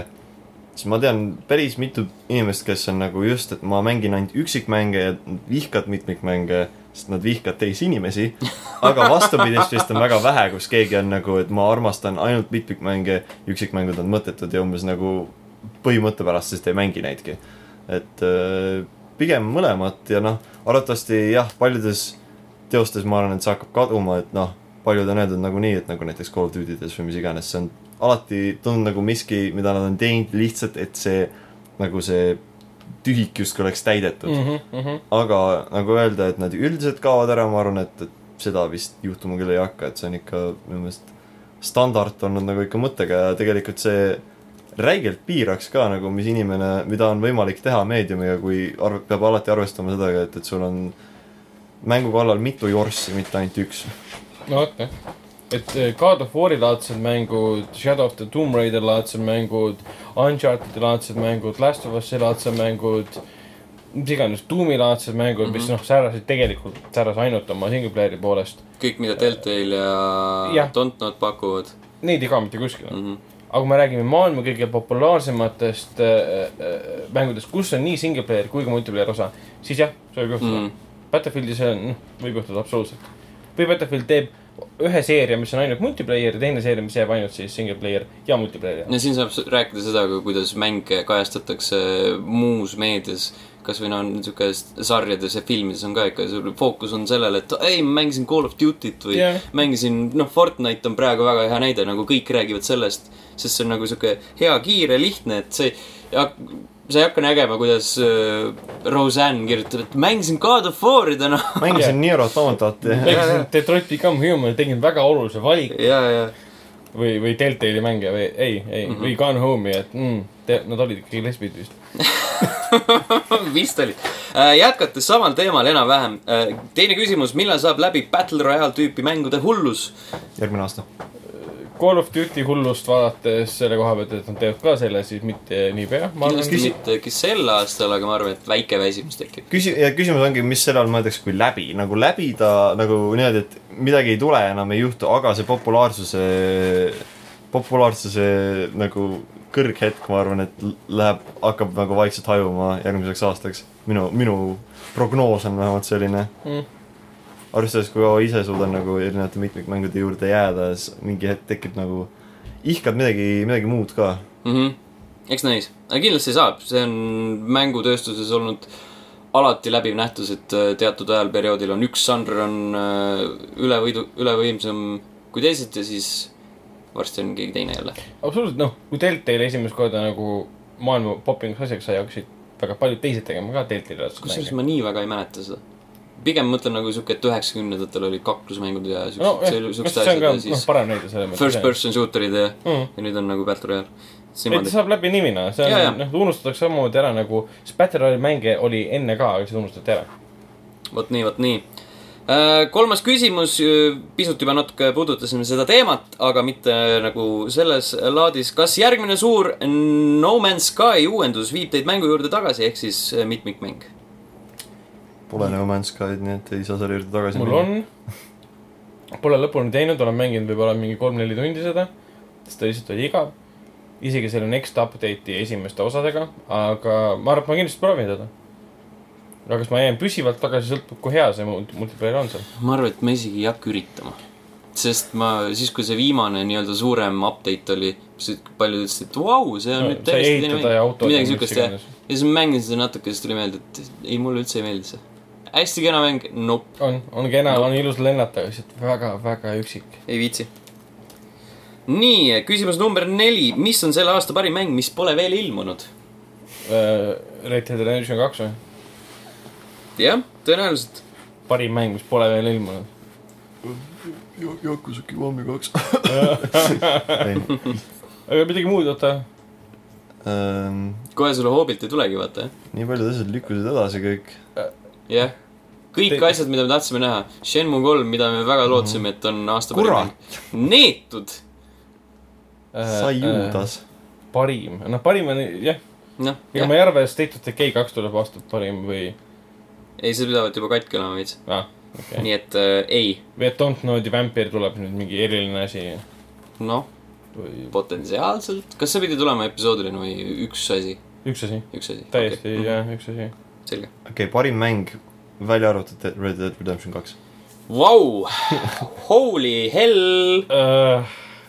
siis 0.76 0.90
ma 0.92 1.00
tean 1.02 1.22
päris 1.48 1.78
mitu 1.80 2.06
inimest, 2.28 2.66
kes 2.66 2.86
on 2.92 3.00
nagu 3.02 3.24
just, 3.26 3.56
et 3.56 3.64
ma 3.66 3.80
mängin 3.84 4.14
ainult 4.14 4.36
üksikmänge 4.36 5.00
ja 5.00 5.14
nad 5.16 5.48
vihkavad 5.50 5.88
mitmikmänge, 5.90 6.66
sest 6.92 7.10
nad 7.10 7.24
vihkavad 7.24 7.58
teisi 7.62 7.88
inimesi. 7.88 8.34
aga 8.86 9.08
vastupidist 9.10 9.72
vist 9.72 9.90
on 9.90 10.00
väga 10.00 10.20
vähe, 10.22 10.50
kus 10.52 10.68
keegi 10.68 11.00
on 11.00 11.10
nagu, 11.10 11.40
et 11.40 11.50
ma 11.50 11.66
armastan 11.72 12.20
ainult 12.22 12.52
mitmikmänge, 12.54 13.22
üksikmängud 13.48 13.98
on 14.04 14.12
mõttetud 14.12 14.52
ja 14.52 14.62
umbes 14.62 14.84
nagu 14.86 15.26
põhimõtte 15.84 16.26
pärast, 16.26 16.54
sest 16.54 16.66
ei 16.66 16.76
mängi 16.76 17.02
neidki. 17.04 17.38
et 17.88 18.22
äh, 18.26 18.84
pigem 19.18 19.46
mõlemat 19.52 20.10
ja 20.10 20.20
noh, 20.20 20.40
arvatavasti 20.66 21.32
jah, 21.32 21.50
paljudes 21.58 22.16
teostes 22.72 23.04
ma 23.06 23.20
arvan, 23.20 23.36
et 23.36 23.44
see 23.44 23.52
hakkab 23.52 23.72
kaduma, 23.74 24.20
et 24.22 24.32
noh, 24.36 24.52
paljud 24.84 25.08
on 25.08 25.22
öeldud 25.22 25.42
nagunii, 25.42 25.76
et 25.80 25.88
nagu 25.90 26.06
näiteks 26.06 26.32
Call 26.34 26.50
of 26.50 26.54
Duty 26.54 26.78
des 26.80 26.94
või 26.98 27.08
mis 27.08 27.20
iganes, 27.20 27.48
see 27.50 27.62
on 27.62 27.70
alati 28.02 28.40
tundnud 28.62 28.90
nagu 28.90 29.02
miski, 29.06 29.50
mida 29.56 29.72
nad 29.74 29.86
on 29.86 29.96
teinud 30.00 30.34
lihtsalt, 30.36 30.76
et 30.82 30.98
see 30.98 31.24
nagu 31.80 32.02
see 32.04 32.36
tühik 33.06 33.38
justkui 33.38 33.64
oleks 33.64 33.82
täidetud. 33.86 34.30
Mm 34.30 34.44
-hmm, 34.44 34.60
mm 34.72 34.84
-hmm. 34.84 35.00
aga 35.10 35.66
nagu 35.70 35.96
öelda, 35.96 36.28
et 36.28 36.38
nad 36.38 36.54
üldiselt 36.54 37.00
kaovad 37.00 37.30
ära, 37.30 37.46
ma 37.50 37.60
arvan, 37.60 37.78
et, 37.78 38.02
et 38.02 38.10
seda 38.38 38.66
vist 38.70 38.96
juhtuma 39.02 39.36
küll 39.36 39.50
ei 39.50 39.62
hakka, 39.62 39.86
et 39.86 39.96
see 39.96 40.08
on 40.08 40.14
ikka 40.14 40.42
minu 40.66 40.80
meelest 40.80 41.14
standard 41.60 42.22
olnud 42.22 42.44
nagu 42.44 42.62
ikka 42.66 42.78
mõttega 42.78 43.20
ja 43.28 43.34
tegelikult 43.38 43.78
see 43.78 44.18
räigelt 44.78 45.20
piiraks 45.26 45.68
ka 45.72 45.88
nagu, 45.88 46.10
mis 46.12 46.26
inimene, 46.30 46.70
mida 46.90 47.08
on 47.08 47.20
võimalik 47.24 47.60
teha 47.64 47.82
meediumiga, 47.88 48.38
kui 48.42 48.70
arv-, 48.76 49.04
peab 49.08 49.22
alati 49.28 49.52
arvestama 49.54 49.94
sellega, 49.94 50.26
et, 50.26 50.36
et 50.36 50.48
sul 50.48 50.64
on 50.66 50.80
mängu 51.86 52.12
kallal 52.12 52.40
mitu 52.42 52.68
jorssi, 52.70 53.14
mitte 53.16 53.38
ainult 53.38 53.62
üks. 53.64 53.84
no 54.48 54.62
vot 54.62 54.82
jah, 54.82 54.92
et 55.54 55.76
eh, 55.76 55.94
God 55.98 56.26
of 56.26 56.34
War'i 56.36 56.58
laadsed 56.60 57.00
mängud, 57.02 57.70
Shadow 57.76 58.10
of 58.10 58.16
the 58.16 58.26
Tomb 58.26 58.54
Raider 58.54 58.84
laadsed 58.84 59.22
mängud, 59.24 59.80
Uncharted'i 60.16 60.82
laadsed 60.82 61.16
mängud, 61.20 61.60
Last 61.62 61.86
of 61.86 61.96
Us'i 61.96 62.20
laadsed 62.20 62.58
mängud, 62.58 63.20
mis 63.96 64.12
iganes, 64.12 64.44
Doom'i 64.50 64.76
laadsed 64.78 65.16
mängud 65.16 65.46
mm, 65.46 65.52
-hmm. 65.52 65.56
mis 65.56 65.68
noh, 65.72 65.82
särasid 65.82 66.26
tegelikult, 66.26 66.76
säras 66.92 67.16
ainult 67.16 67.50
oma 67.50 67.70
single 67.70 67.90
player'i 67.90 68.20
poolest. 68.20 68.60
kõik, 68.82 68.98
mida 68.98 69.16
Deltale 69.20 69.76
ja 69.76 70.50
Jah. 70.54 70.74
Dontnod 70.74 71.16
pakuvad 71.18 71.72
Neid 72.02 72.22
ei 72.22 72.28
kao 72.28 72.40
mitte 72.40 72.58
kuskile 72.58 72.90
mm. 72.90 73.06
-hmm. 73.06 73.35
Aga 73.46 73.60
kui 73.60 73.70
me 73.70 73.78
räägime 73.80 74.06
maailma 74.06 74.42
kõige 74.46 74.68
populaarsematest 74.72 76.00
äh, 76.02 76.32
äh, 76.46 76.88
mängudest, 77.14 77.50
kus 77.52 77.72
on 77.76 77.84
nii 77.86 78.00
single 78.00 78.26
player 78.26 78.50
kui 78.52 78.66
ka 78.66 78.72
multiplayer 78.72 79.12
osa, 79.12 79.30
siis 79.62 79.84
jah, 79.84 79.94
see 80.14 80.24
võib 80.24 80.36
juhtuda 80.38 80.58
mm.. 80.64 80.82
Battlefieldis 81.12 81.60
on, 81.62 81.84
noh, 81.92 82.02
võib 82.20 82.40
juhtuda 82.40 82.64
absoluutselt. 82.64 83.12
või 83.56 83.70
Battlefield 83.70 84.10
teeb 84.10 84.34
ühe 84.86 85.02
seeria, 85.04 85.36
mis 85.40 85.52
on 85.54 85.62
ainult 85.62 85.82
multiplayer 85.84 86.36
ja 86.36 86.40
teine 86.40 86.62
seeria, 86.64 86.84
mis 86.84 86.96
jääb 86.96 87.12
ainult 87.12 87.34
siis 87.36 87.54
single 87.56 87.76
player 87.80 88.06
ja 88.28 88.38
multiplayer. 88.40 88.86
ja 88.88 89.00
siin 89.00 89.16
saab 89.16 89.32
rääkida 89.52 89.84
seda, 89.84 90.06
kuidas 90.24 90.54
mänge 90.58 91.02
kajastatakse 91.08 91.78
muus 92.20 92.76
meedias. 92.80 93.30
Kasvõi 93.66 93.90
noh, 93.92 94.04
niisugune 94.06 94.84
sarjades 94.86 95.36
ja 95.38 95.42
filmides 95.46 95.84
on 95.88 95.96
ka 95.96 96.06
ikka, 96.10 96.28
fookus 96.58 96.94
on 96.96 97.06
sellel, 97.10 97.40
et 97.40 97.56
ei, 97.60 97.82
ma 97.82 98.00
mängisin 98.00 98.28
Call 98.30 98.48
of 98.48 98.56
Duty't 98.60 99.08
või 99.08 99.18
yeah. 99.18 99.42
mängisin, 99.56 100.06
noh, 100.16 100.30
Fortnite 100.32 100.90
on 100.90 100.96
praegu 100.98 101.26
väga 101.26 101.48
hea 101.50 101.60
näide, 101.62 101.86
nagu 101.88 102.06
kõik 102.08 102.30
räägivad 102.36 102.66
sellest. 102.66 103.10
sest 103.36 103.58
see 103.58 103.66
on 103.66 103.74
nagu 103.74 103.86
sihuke 103.86 104.16
hea, 104.38 104.54
kiire, 104.64 104.96
lihtne, 105.00 105.42
et 105.44 105.52
see 105.52 105.74
ja 106.12 106.30
sa 106.88 107.00
ei 107.00 107.04
hakka 107.04 107.20
nägema, 107.20 107.58
kuidas 107.58 107.96
äh, 107.98 108.54
Roseanne 108.84 109.46
kirjutab, 109.48 109.80
et 109.80 109.94
mängisin 109.94 110.38
God 110.38 110.66
of 110.70 110.82
War'i 110.82 111.16
täna. 111.18 111.40
mängisin 111.60 112.00
Nier 112.00 112.20
Automatati. 112.20 112.88
mängisin 112.88 113.46
Detroit 113.52 113.88
Become 113.88 114.22
Human, 114.22 114.54
tegin 114.54 114.82
väga 114.82 115.02
olulise 115.02 115.42
valiku 115.42 115.82
ja, 115.82 116.00
ja 116.10 116.28
või, 116.98 117.16
või 117.22 117.34
Deltali 117.38 117.82
mänge 117.84 118.12
või 118.12 118.26
ei, 118.26 118.62
ei 118.68 118.86
mm, 118.86 118.94
-hmm. 118.94 119.02
või 119.04 119.16
Gone 119.18 119.42
Home'i, 119.42 119.74
et 119.80 119.94
mm, 119.94 120.22
te, 120.46 120.60
nad 120.66 120.84
olid 120.86 121.02
ikkagi 121.02 121.24
lesbid 121.24 121.58
vist. 121.58 121.74
vist 123.56 123.82
oli. 123.84 123.96
jätkates 124.58 125.06
samal 125.06 125.36
teemal 125.38 125.66
enam-vähem. 125.66 126.20
teine 126.74 126.98
küsimus, 126.98 127.34
millal 127.34 127.60
saab 127.62 127.80
läbi 127.82 128.06
Battle 128.10 128.44
Royale 128.44 128.72
tüüpi 128.76 129.04
mängude 129.06 129.40
hullus? 129.42 129.92
järgmine 130.38 130.66
aasta. 130.66 130.84
Call 131.80 132.00
of 132.00 132.08
Duty 132.14 132.44
hullust 132.46 132.88
vaadates 132.88 133.52
selle 133.60 133.76
koha 133.76 133.92
pealt, 133.98 134.12
et 134.16 134.28
nad 134.30 134.38
teevad 134.40 134.62
ka 134.62 134.74
selle, 134.80 135.02
siis 135.04 135.24
mitte 135.26 135.66
niipea. 135.76 136.10
kindlasti 136.14 136.60
mitte 136.62 136.96
äkki 136.96 137.12
sel 137.12 137.44
aastal, 137.52 137.92
aga 137.96 138.08
ma 138.08 138.14
arvan, 138.16 138.36
et 138.36 138.48
väike 138.48 138.78
väsimus 138.80 139.20
tekib. 139.20 139.48
küsi-, 139.52 139.74
ja 139.76 139.90
küsimus 139.96 140.24
ongi, 140.24 140.44
mis 140.46 140.64
selle 140.64 140.80
all 140.82 140.92
mõeldakse 140.92 141.24
kui 141.24 141.36
läbi, 141.36 141.68
nagu 141.78 141.98
läbida 142.00 142.50
nagu 142.78 143.00
niimoodi, 143.18 143.44
et 143.44 143.76
midagi 143.76 144.14
ei 144.14 144.20
tule, 144.20 144.40
enam 144.52 144.72
ei 144.72 144.80
juhtu, 144.80 145.10
aga 145.12 145.34
see 145.36 145.48
populaarsuse, 145.48 146.22
populaarsuse 147.52 148.28
nagu 148.76 149.08
kõrghetk, 149.56 150.08
ma 150.12 150.20
arvan, 150.20 150.44
et 150.44 150.64
läheb, 150.88 151.20
hakkab 151.42 151.76
nagu 151.76 151.96
vaikselt 151.96 152.28
hajuma 152.32 152.76
järgmiseks 152.84 153.22
aastaks. 153.30 153.64
minu, 153.86 154.08
minu 154.10 154.56
prognoos 154.94 155.44
on 155.46 155.58
vähemalt 155.58 155.84
selline 155.84 156.28
Mm. 156.44 156.64
arvestades, 157.52 157.90
kui 157.92 158.02
kaua 158.02 158.22
ise 158.24 158.42
suudan 158.44 158.74
nagu 158.74 158.98
erinevate 158.98 159.40
mitmikmängude 159.42 160.02
juurde 160.02 160.30
jääda, 160.30 160.72
siis 160.74 160.96
mingi 161.02 161.30
hetk 161.30 161.46
tekib 161.50 161.78
nagu, 161.78 162.06
ihkad 162.64 162.98
midagi, 162.98 163.28
midagi 163.46 163.70
muud 163.70 163.94
ka. 163.96 164.18
mm. 164.44 164.52
-hmm. 164.52 164.74
eks 165.30 165.44
näis, 165.44 165.70
aga 165.88 166.00
kindlasti 166.00 166.32
saab, 166.32 166.60
see 166.60 166.82
on 166.82 166.94
mängutööstuses 167.46 168.32
olnud 168.32 168.68
alati 169.36 169.72
läbiv 169.72 169.96
nähtus, 169.96 170.30
et 170.30 170.52
äh, 170.52 170.76
teatud 170.78 171.10
ajal 171.10 171.28
perioodil 171.34 171.74
on 171.74 171.82
üks 171.82 172.06
žanr 172.08 172.40
on 172.46 172.56
äh, 172.74 173.22
ülevõidu, 173.56 174.06
ülevõimsam 174.16 175.00
kui 175.32 175.44
teised 175.44 175.76
ja 175.76 175.84
siis 175.84 176.30
varsti 176.96 177.20
on 177.20 177.34
keegi 177.36 177.52
teine 177.52 177.76
jälle. 177.76 177.94
absoluutselt, 178.22 178.58
noh, 178.58 178.74
kui 178.90 179.00
Deltali 179.00 179.44
esimest 179.44 179.76
korda 179.76 180.02
nagu 180.06 180.46
maailma 180.78 181.18
popinguks 181.24 181.66
asjaks 181.66 181.88
sai, 181.88 181.98
hakkasid 182.00 182.32
väga 182.60 182.76
paljud 182.80 183.00
teised 183.02 183.26
tegema 183.28 183.52
ka 183.52 183.66
Deltali 183.68 184.08
kusjuures 184.20 184.52
ma 184.56 184.64
nii 184.66 184.82
väga 184.86 185.04
ei 185.04 185.10
mäleta 185.10 185.44
seda. 185.44 185.60
Pigem 186.24 186.48
mõtlen 186.50 186.74
nagu 186.76 186.90
siuke, 186.94 187.16
et 187.16 187.24
üheksakümnendatel 187.28 188.08
olid 188.08 188.22
kaklusmängud 188.26 188.86
ja 188.90 189.06
no 189.20 189.36
siuksed 189.38 189.56
jah, 189.60 189.70
siuksed 189.78 189.94
see 189.94 190.02
on 190.02 190.08
asjad 190.08 190.22
ja 190.24 190.32
noh, 190.32 190.42
siis 190.42 190.66
parem 190.68 190.90
näide 190.90 191.10
selle 191.12 191.30
mõttes. 191.30 191.42
first 191.42 191.62
person 191.64 191.94
shooter'id 191.94 192.36
ja, 192.36 192.50
mm.. 192.64 192.84
ja 192.96 193.06
nüüd 193.06 193.18
on 193.20 193.30
nagu 193.30 193.46
Battle 193.48 193.72
Royale. 193.72 194.12
et 194.58 194.70
saab 194.72 194.90
läbi 194.92 195.12
nimina, 195.14 195.48
see 195.56 195.68
Jaa, 195.68 195.82
jaa. 195.84 195.94
on, 195.94 196.04
noh, 196.04 196.20
unustatakse 196.26 196.66
samamoodi 196.66 197.02
ära 197.02 197.12
nagu, 197.16 197.46
sest 197.62 197.78
Battle 197.78 198.04
Royale 198.04 198.22
mänge 198.22 198.56
oli 198.58 198.86
enne 198.98 199.18
ka, 199.18 199.34
aga 199.38 199.50
see 199.50 199.58
unustati 199.60 199.96
ära. 199.96 200.06
vot 200.92 201.12
nii, 201.14 201.26
vot 201.28 201.42
nii. 201.42 201.64
kolmas 202.74 203.04
küsimus, 203.06 203.58
pisut 204.18 204.40
juba 204.42 204.56
natuke 204.56 204.88
puudutasime 204.96 205.46
seda 205.46 205.66
teemat, 205.68 206.16
aga 206.18 206.42
mitte 206.42 206.74
nagu 207.04 207.26
selles 207.54 207.92
laadis. 207.94 208.50
kas 208.56 208.78
järgmine 208.82 209.18
suur 209.20 209.52
No 209.62 210.38
Man's 210.42 210.72
Sky 210.72 211.06
uuendus 211.06 211.54
viib 211.54 211.70
teid 211.74 211.86
mängu 211.86 212.10
juurde 212.10 212.32
tagasi, 212.32 212.66
ehk 212.66 212.82
siis 212.82 213.12
äh, 213.14 213.28
mitmikmäng? 213.28 213.84
Pole 215.30 215.48
No 215.50 215.64
Man's 215.66 215.90
Sky'd, 215.90 216.20
nii 216.22 216.36
et 216.38 216.52
ei 216.54 216.64
saa 216.64 216.78
selle 216.78 217.00
juurde 217.00 217.10
tagasi 217.10 217.40
mul 217.42 217.54
on, 217.58 217.72
pole 219.22 219.38
lõpuni 219.42 219.72
teinud, 219.74 220.00
olen 220.02 220.14
mänginud 220.18 220.50
võib-olla 220.52 220.74
mingi 220.78 220.96
kolm-neli 221.00 221.34
tundi 221.38 221.62
seda, 221.64 221.88
sest 222.46 222.60
ta 222.60 222.68
lihtsalt 222.68 222.92
oli 222.94 223.08
igav. 223.08 223.32
isegi 224.06 224.28
selle 224.30 224.46
Next 224.50 224.76
Update'i 224.78 225.38
esimeste 225.40 225.82
osadega, 225.82 226.26
aga 226.52 226.96
ma 227.16 227.32
arvan, 227.32 227.42
et 227.46 227.48
ma 227.48 227.56
kindlasti 227.58 227.80
proovin 227.82 228.10
teda. 228.10 228.26
aga 229.46 229.58
kas 229.62 229.70
ma 229.70 229.80
jään 229.80 229.96
püsivalt 229.98 230.38
tagasi, 230.42 230.72
sõltub, 230.74 230.98
kui 231.00 231.12
hea 231.14 231.26
see 231.32 231.44
multi- 231.48 231.76
multiplayer 231.78 232.18
on 232.20 232.28
seal. 232.28 232.42
ma 232.60 232.74
arvan, 232.76 232.90
et 232.92 233.02
ma 233.02 233.14
isegi 233.16 233.40
ei 233.42 233.46
hakka 233.50 233.70
üritama. 233.72 234.12
sest 234.76 235.14
ma, 235.16 235.30
siis 235.56 235.70
kui 235.72 235.82
see 235.86 235.96
viimane 235.96 236.42
nii-öelda 236.44 236.74
suurem 236.76 237.22
update 237.24 237.72
oli, 237.72 237.94
siis 238.20 238.38
paljud 238.58 238.84
ütlesid, 238.84 239.08
et 239.08 239.16
vau, 239.16 239.56
see 239.58 239.72
on 239.74 239.82
No, 239.86 239.90
nüüd 239.94 240.02
täiesti 240.04 240.48
teine 240.50 240.78
autod 240.78 241.08
midagi 241.08 241.30
siukest 241.32 241.56
jah. 241.56 241.72
ja 241.78 242.10
siis 242.10 242.22
ma 242.28 242.34
mängisin 242.42 242.68
seda 242.74 242.82
natuke, 242.84 243.10
siis 243.14 243.22
tuli 243.24 243.34
meelde, 243.38 243.62
et 243.62 243.80
ei, 244.04 244.18
mulle 244.20 244.42
üldse 244.44 244.58
ei 244.60 244.66
meeldi 244.68 244.92
see. 244.92 245.00
Hästi 245.52 245.82
kena 245.84 246.00
mäng, 246.04 246.28
nope, 246.32 246.66
on, 246.80 247.00
on 247.12 247.30
kena, 247.30 247.56
on 247.62 247.74
ilus 247.76 247.98
lennata, 248.02 248.46
lihtsalt 248.46 248.76
väga-väga 248.80 249.54
üksik. 249.60 249.98
ei 250.08 250.18
viitsi. 250.20 250.48
nii, 251.86 252.42
küsimus 252.48 252.78
number 252.80 253.06
neli, 253.08 253.52
mis 253.56 253.82
on 253.86 253.94
selle 253.96 254.14
aasta 254.16 254.34
parim 254.36 254.56
mäng, 254.56 254.74
mis 254.74 254.90
pole 254.90 255.16
veel 255.16 255.36
ilmunud? 255.38 255.86
Red 256.66 257.68
Dead 257.68 257.78
Redemption 257.78 258.18
kaks 258.18 258.42
või? 258.42 258.50
jah, 260.02 260.22
tõenäoliselt. 260.46 261.02
parim 261.48 261.76
mäng, 261.76 261.96
mis 261.96 262.06
pole 262.10 262.28
veel 262.32 262.54
ilmunud. 262.56 262.92
Yakuza 264.62 265.02
Kiwami 265.06 265.46
kaks. 265.46 265.70
aga 268.26 268.42
midagi 268.44 268.66
muud, 268.66 268.86
oota. 268.92 269.12
kohe 271.14 271.34
sulle 271.34 271.52
hoobilt 271.54 271.86
ei 271.86 271.92
tulegi, 271.92 272.18
vaata, 272.18 272.48
nii 272.74 272.88
paljud 272.88 273.12
asjad 273.12 273.30
lükkusid 273.32 273.70
edasi 273.70 274.02
kõik. 274.02 274.34
jah. 275.12 275.34
kõik 275.96 276.16
Te- 276.18 276.28
asjad, 276.28 276.48
mida 276.52 276.66
me 276.66 276.70
tahtsime 276.70 277.00
näha. 277.02 277.24
Shenmue 277.46 277.82
kolm, 277.84 278.08
mida 278.12 278.30
me 278.34 278.44
väga 278.48 278.66
lootsime, 278.70 279.14
et 279.14 279.28
on 279.28 279.44
aasta 279.54 279.76
parim 279.76 280.10
neetud. 280.52 281.36
sai 282.72 283.20
Juudas. 283.20 283.78
parim, 284.32 284.82
noh, 284.84 285.00
parim 285.04 285.30
on 285.32 285.40
jah, 285.64 285.78
noh, 286.18 286.42
ega 286.52 286.66
ma 286.68 286.76
ei 286.76 286.82
arva, 286.84 287.04
et 287.04 287.12
State 287.12 287.38
of 287.38 287.46
Decay 287.46 287.72
kaks 287.72 287.96
tuleb 287.96 288.12
vastu 288.12 288.42
parim 288.50 288.82
või, 288.88 289.06
ei, 290.02 290.12
see 290.12 290.28
pidavat 290.28 290.56
juba 290.56 290.68
katki 290.74 290.98
olema 290.98 291.16
veits. 291.16 291.38
okei 291.46 291.62
okay.. 292.02 292.26
nii 292.26 292.34
et 292.36 292.58
äh, 292.60 292.74
ei, 292.92 293.14
või 293.38 293.48
et 293.48 293.56
Don't 293.62 293.80
Know 293.80 294.02
the 294.04 294.12
Vampire 294.12 294.52
tuleb 294.52 294.76
nüüd 294.82 294.92
mingi 295.00 295.22
eriline 295.24 295.64
asi 295.64 295.86
noh, 296.60 296.84
või 297.36 297.66
potentsiaalselt. 297.72 298.76
kas 298.80 298.92
see 298.92 299.04
pidi 299.04 299.16
tulema 299.16 299.48
episoodiline 299.48 300.00
või 300.00 300.14
üks 300.46 300.68
asi? 300.76 300.96
üks 301.26 301.44
asi, 301.48 301.62
üks 301.72 301.90
asi. 301.92 302.06
täiesti 302.12 302.40
okay. 302.44 302.60
okay.. 302.60 302.68
jah, 302.68 302.94
üks 302.96 303.10
asi. 303.12 303.30
selge. 303.68 303.90
okei 304.04 304.12
okay,, 304.12 304.32
parim 304.32 304.58
mäng, 304.60 304.90
välja 305.40 305.70
arvatud 305.70 306.04
Red 306.14 306.40
Dead 306.40 306.60
Redemption 306.60 306.94
kaks. 306.96 307.16
Vau, 307.68 308.26
holy 309.08 309.70
hell. 309.74 310.44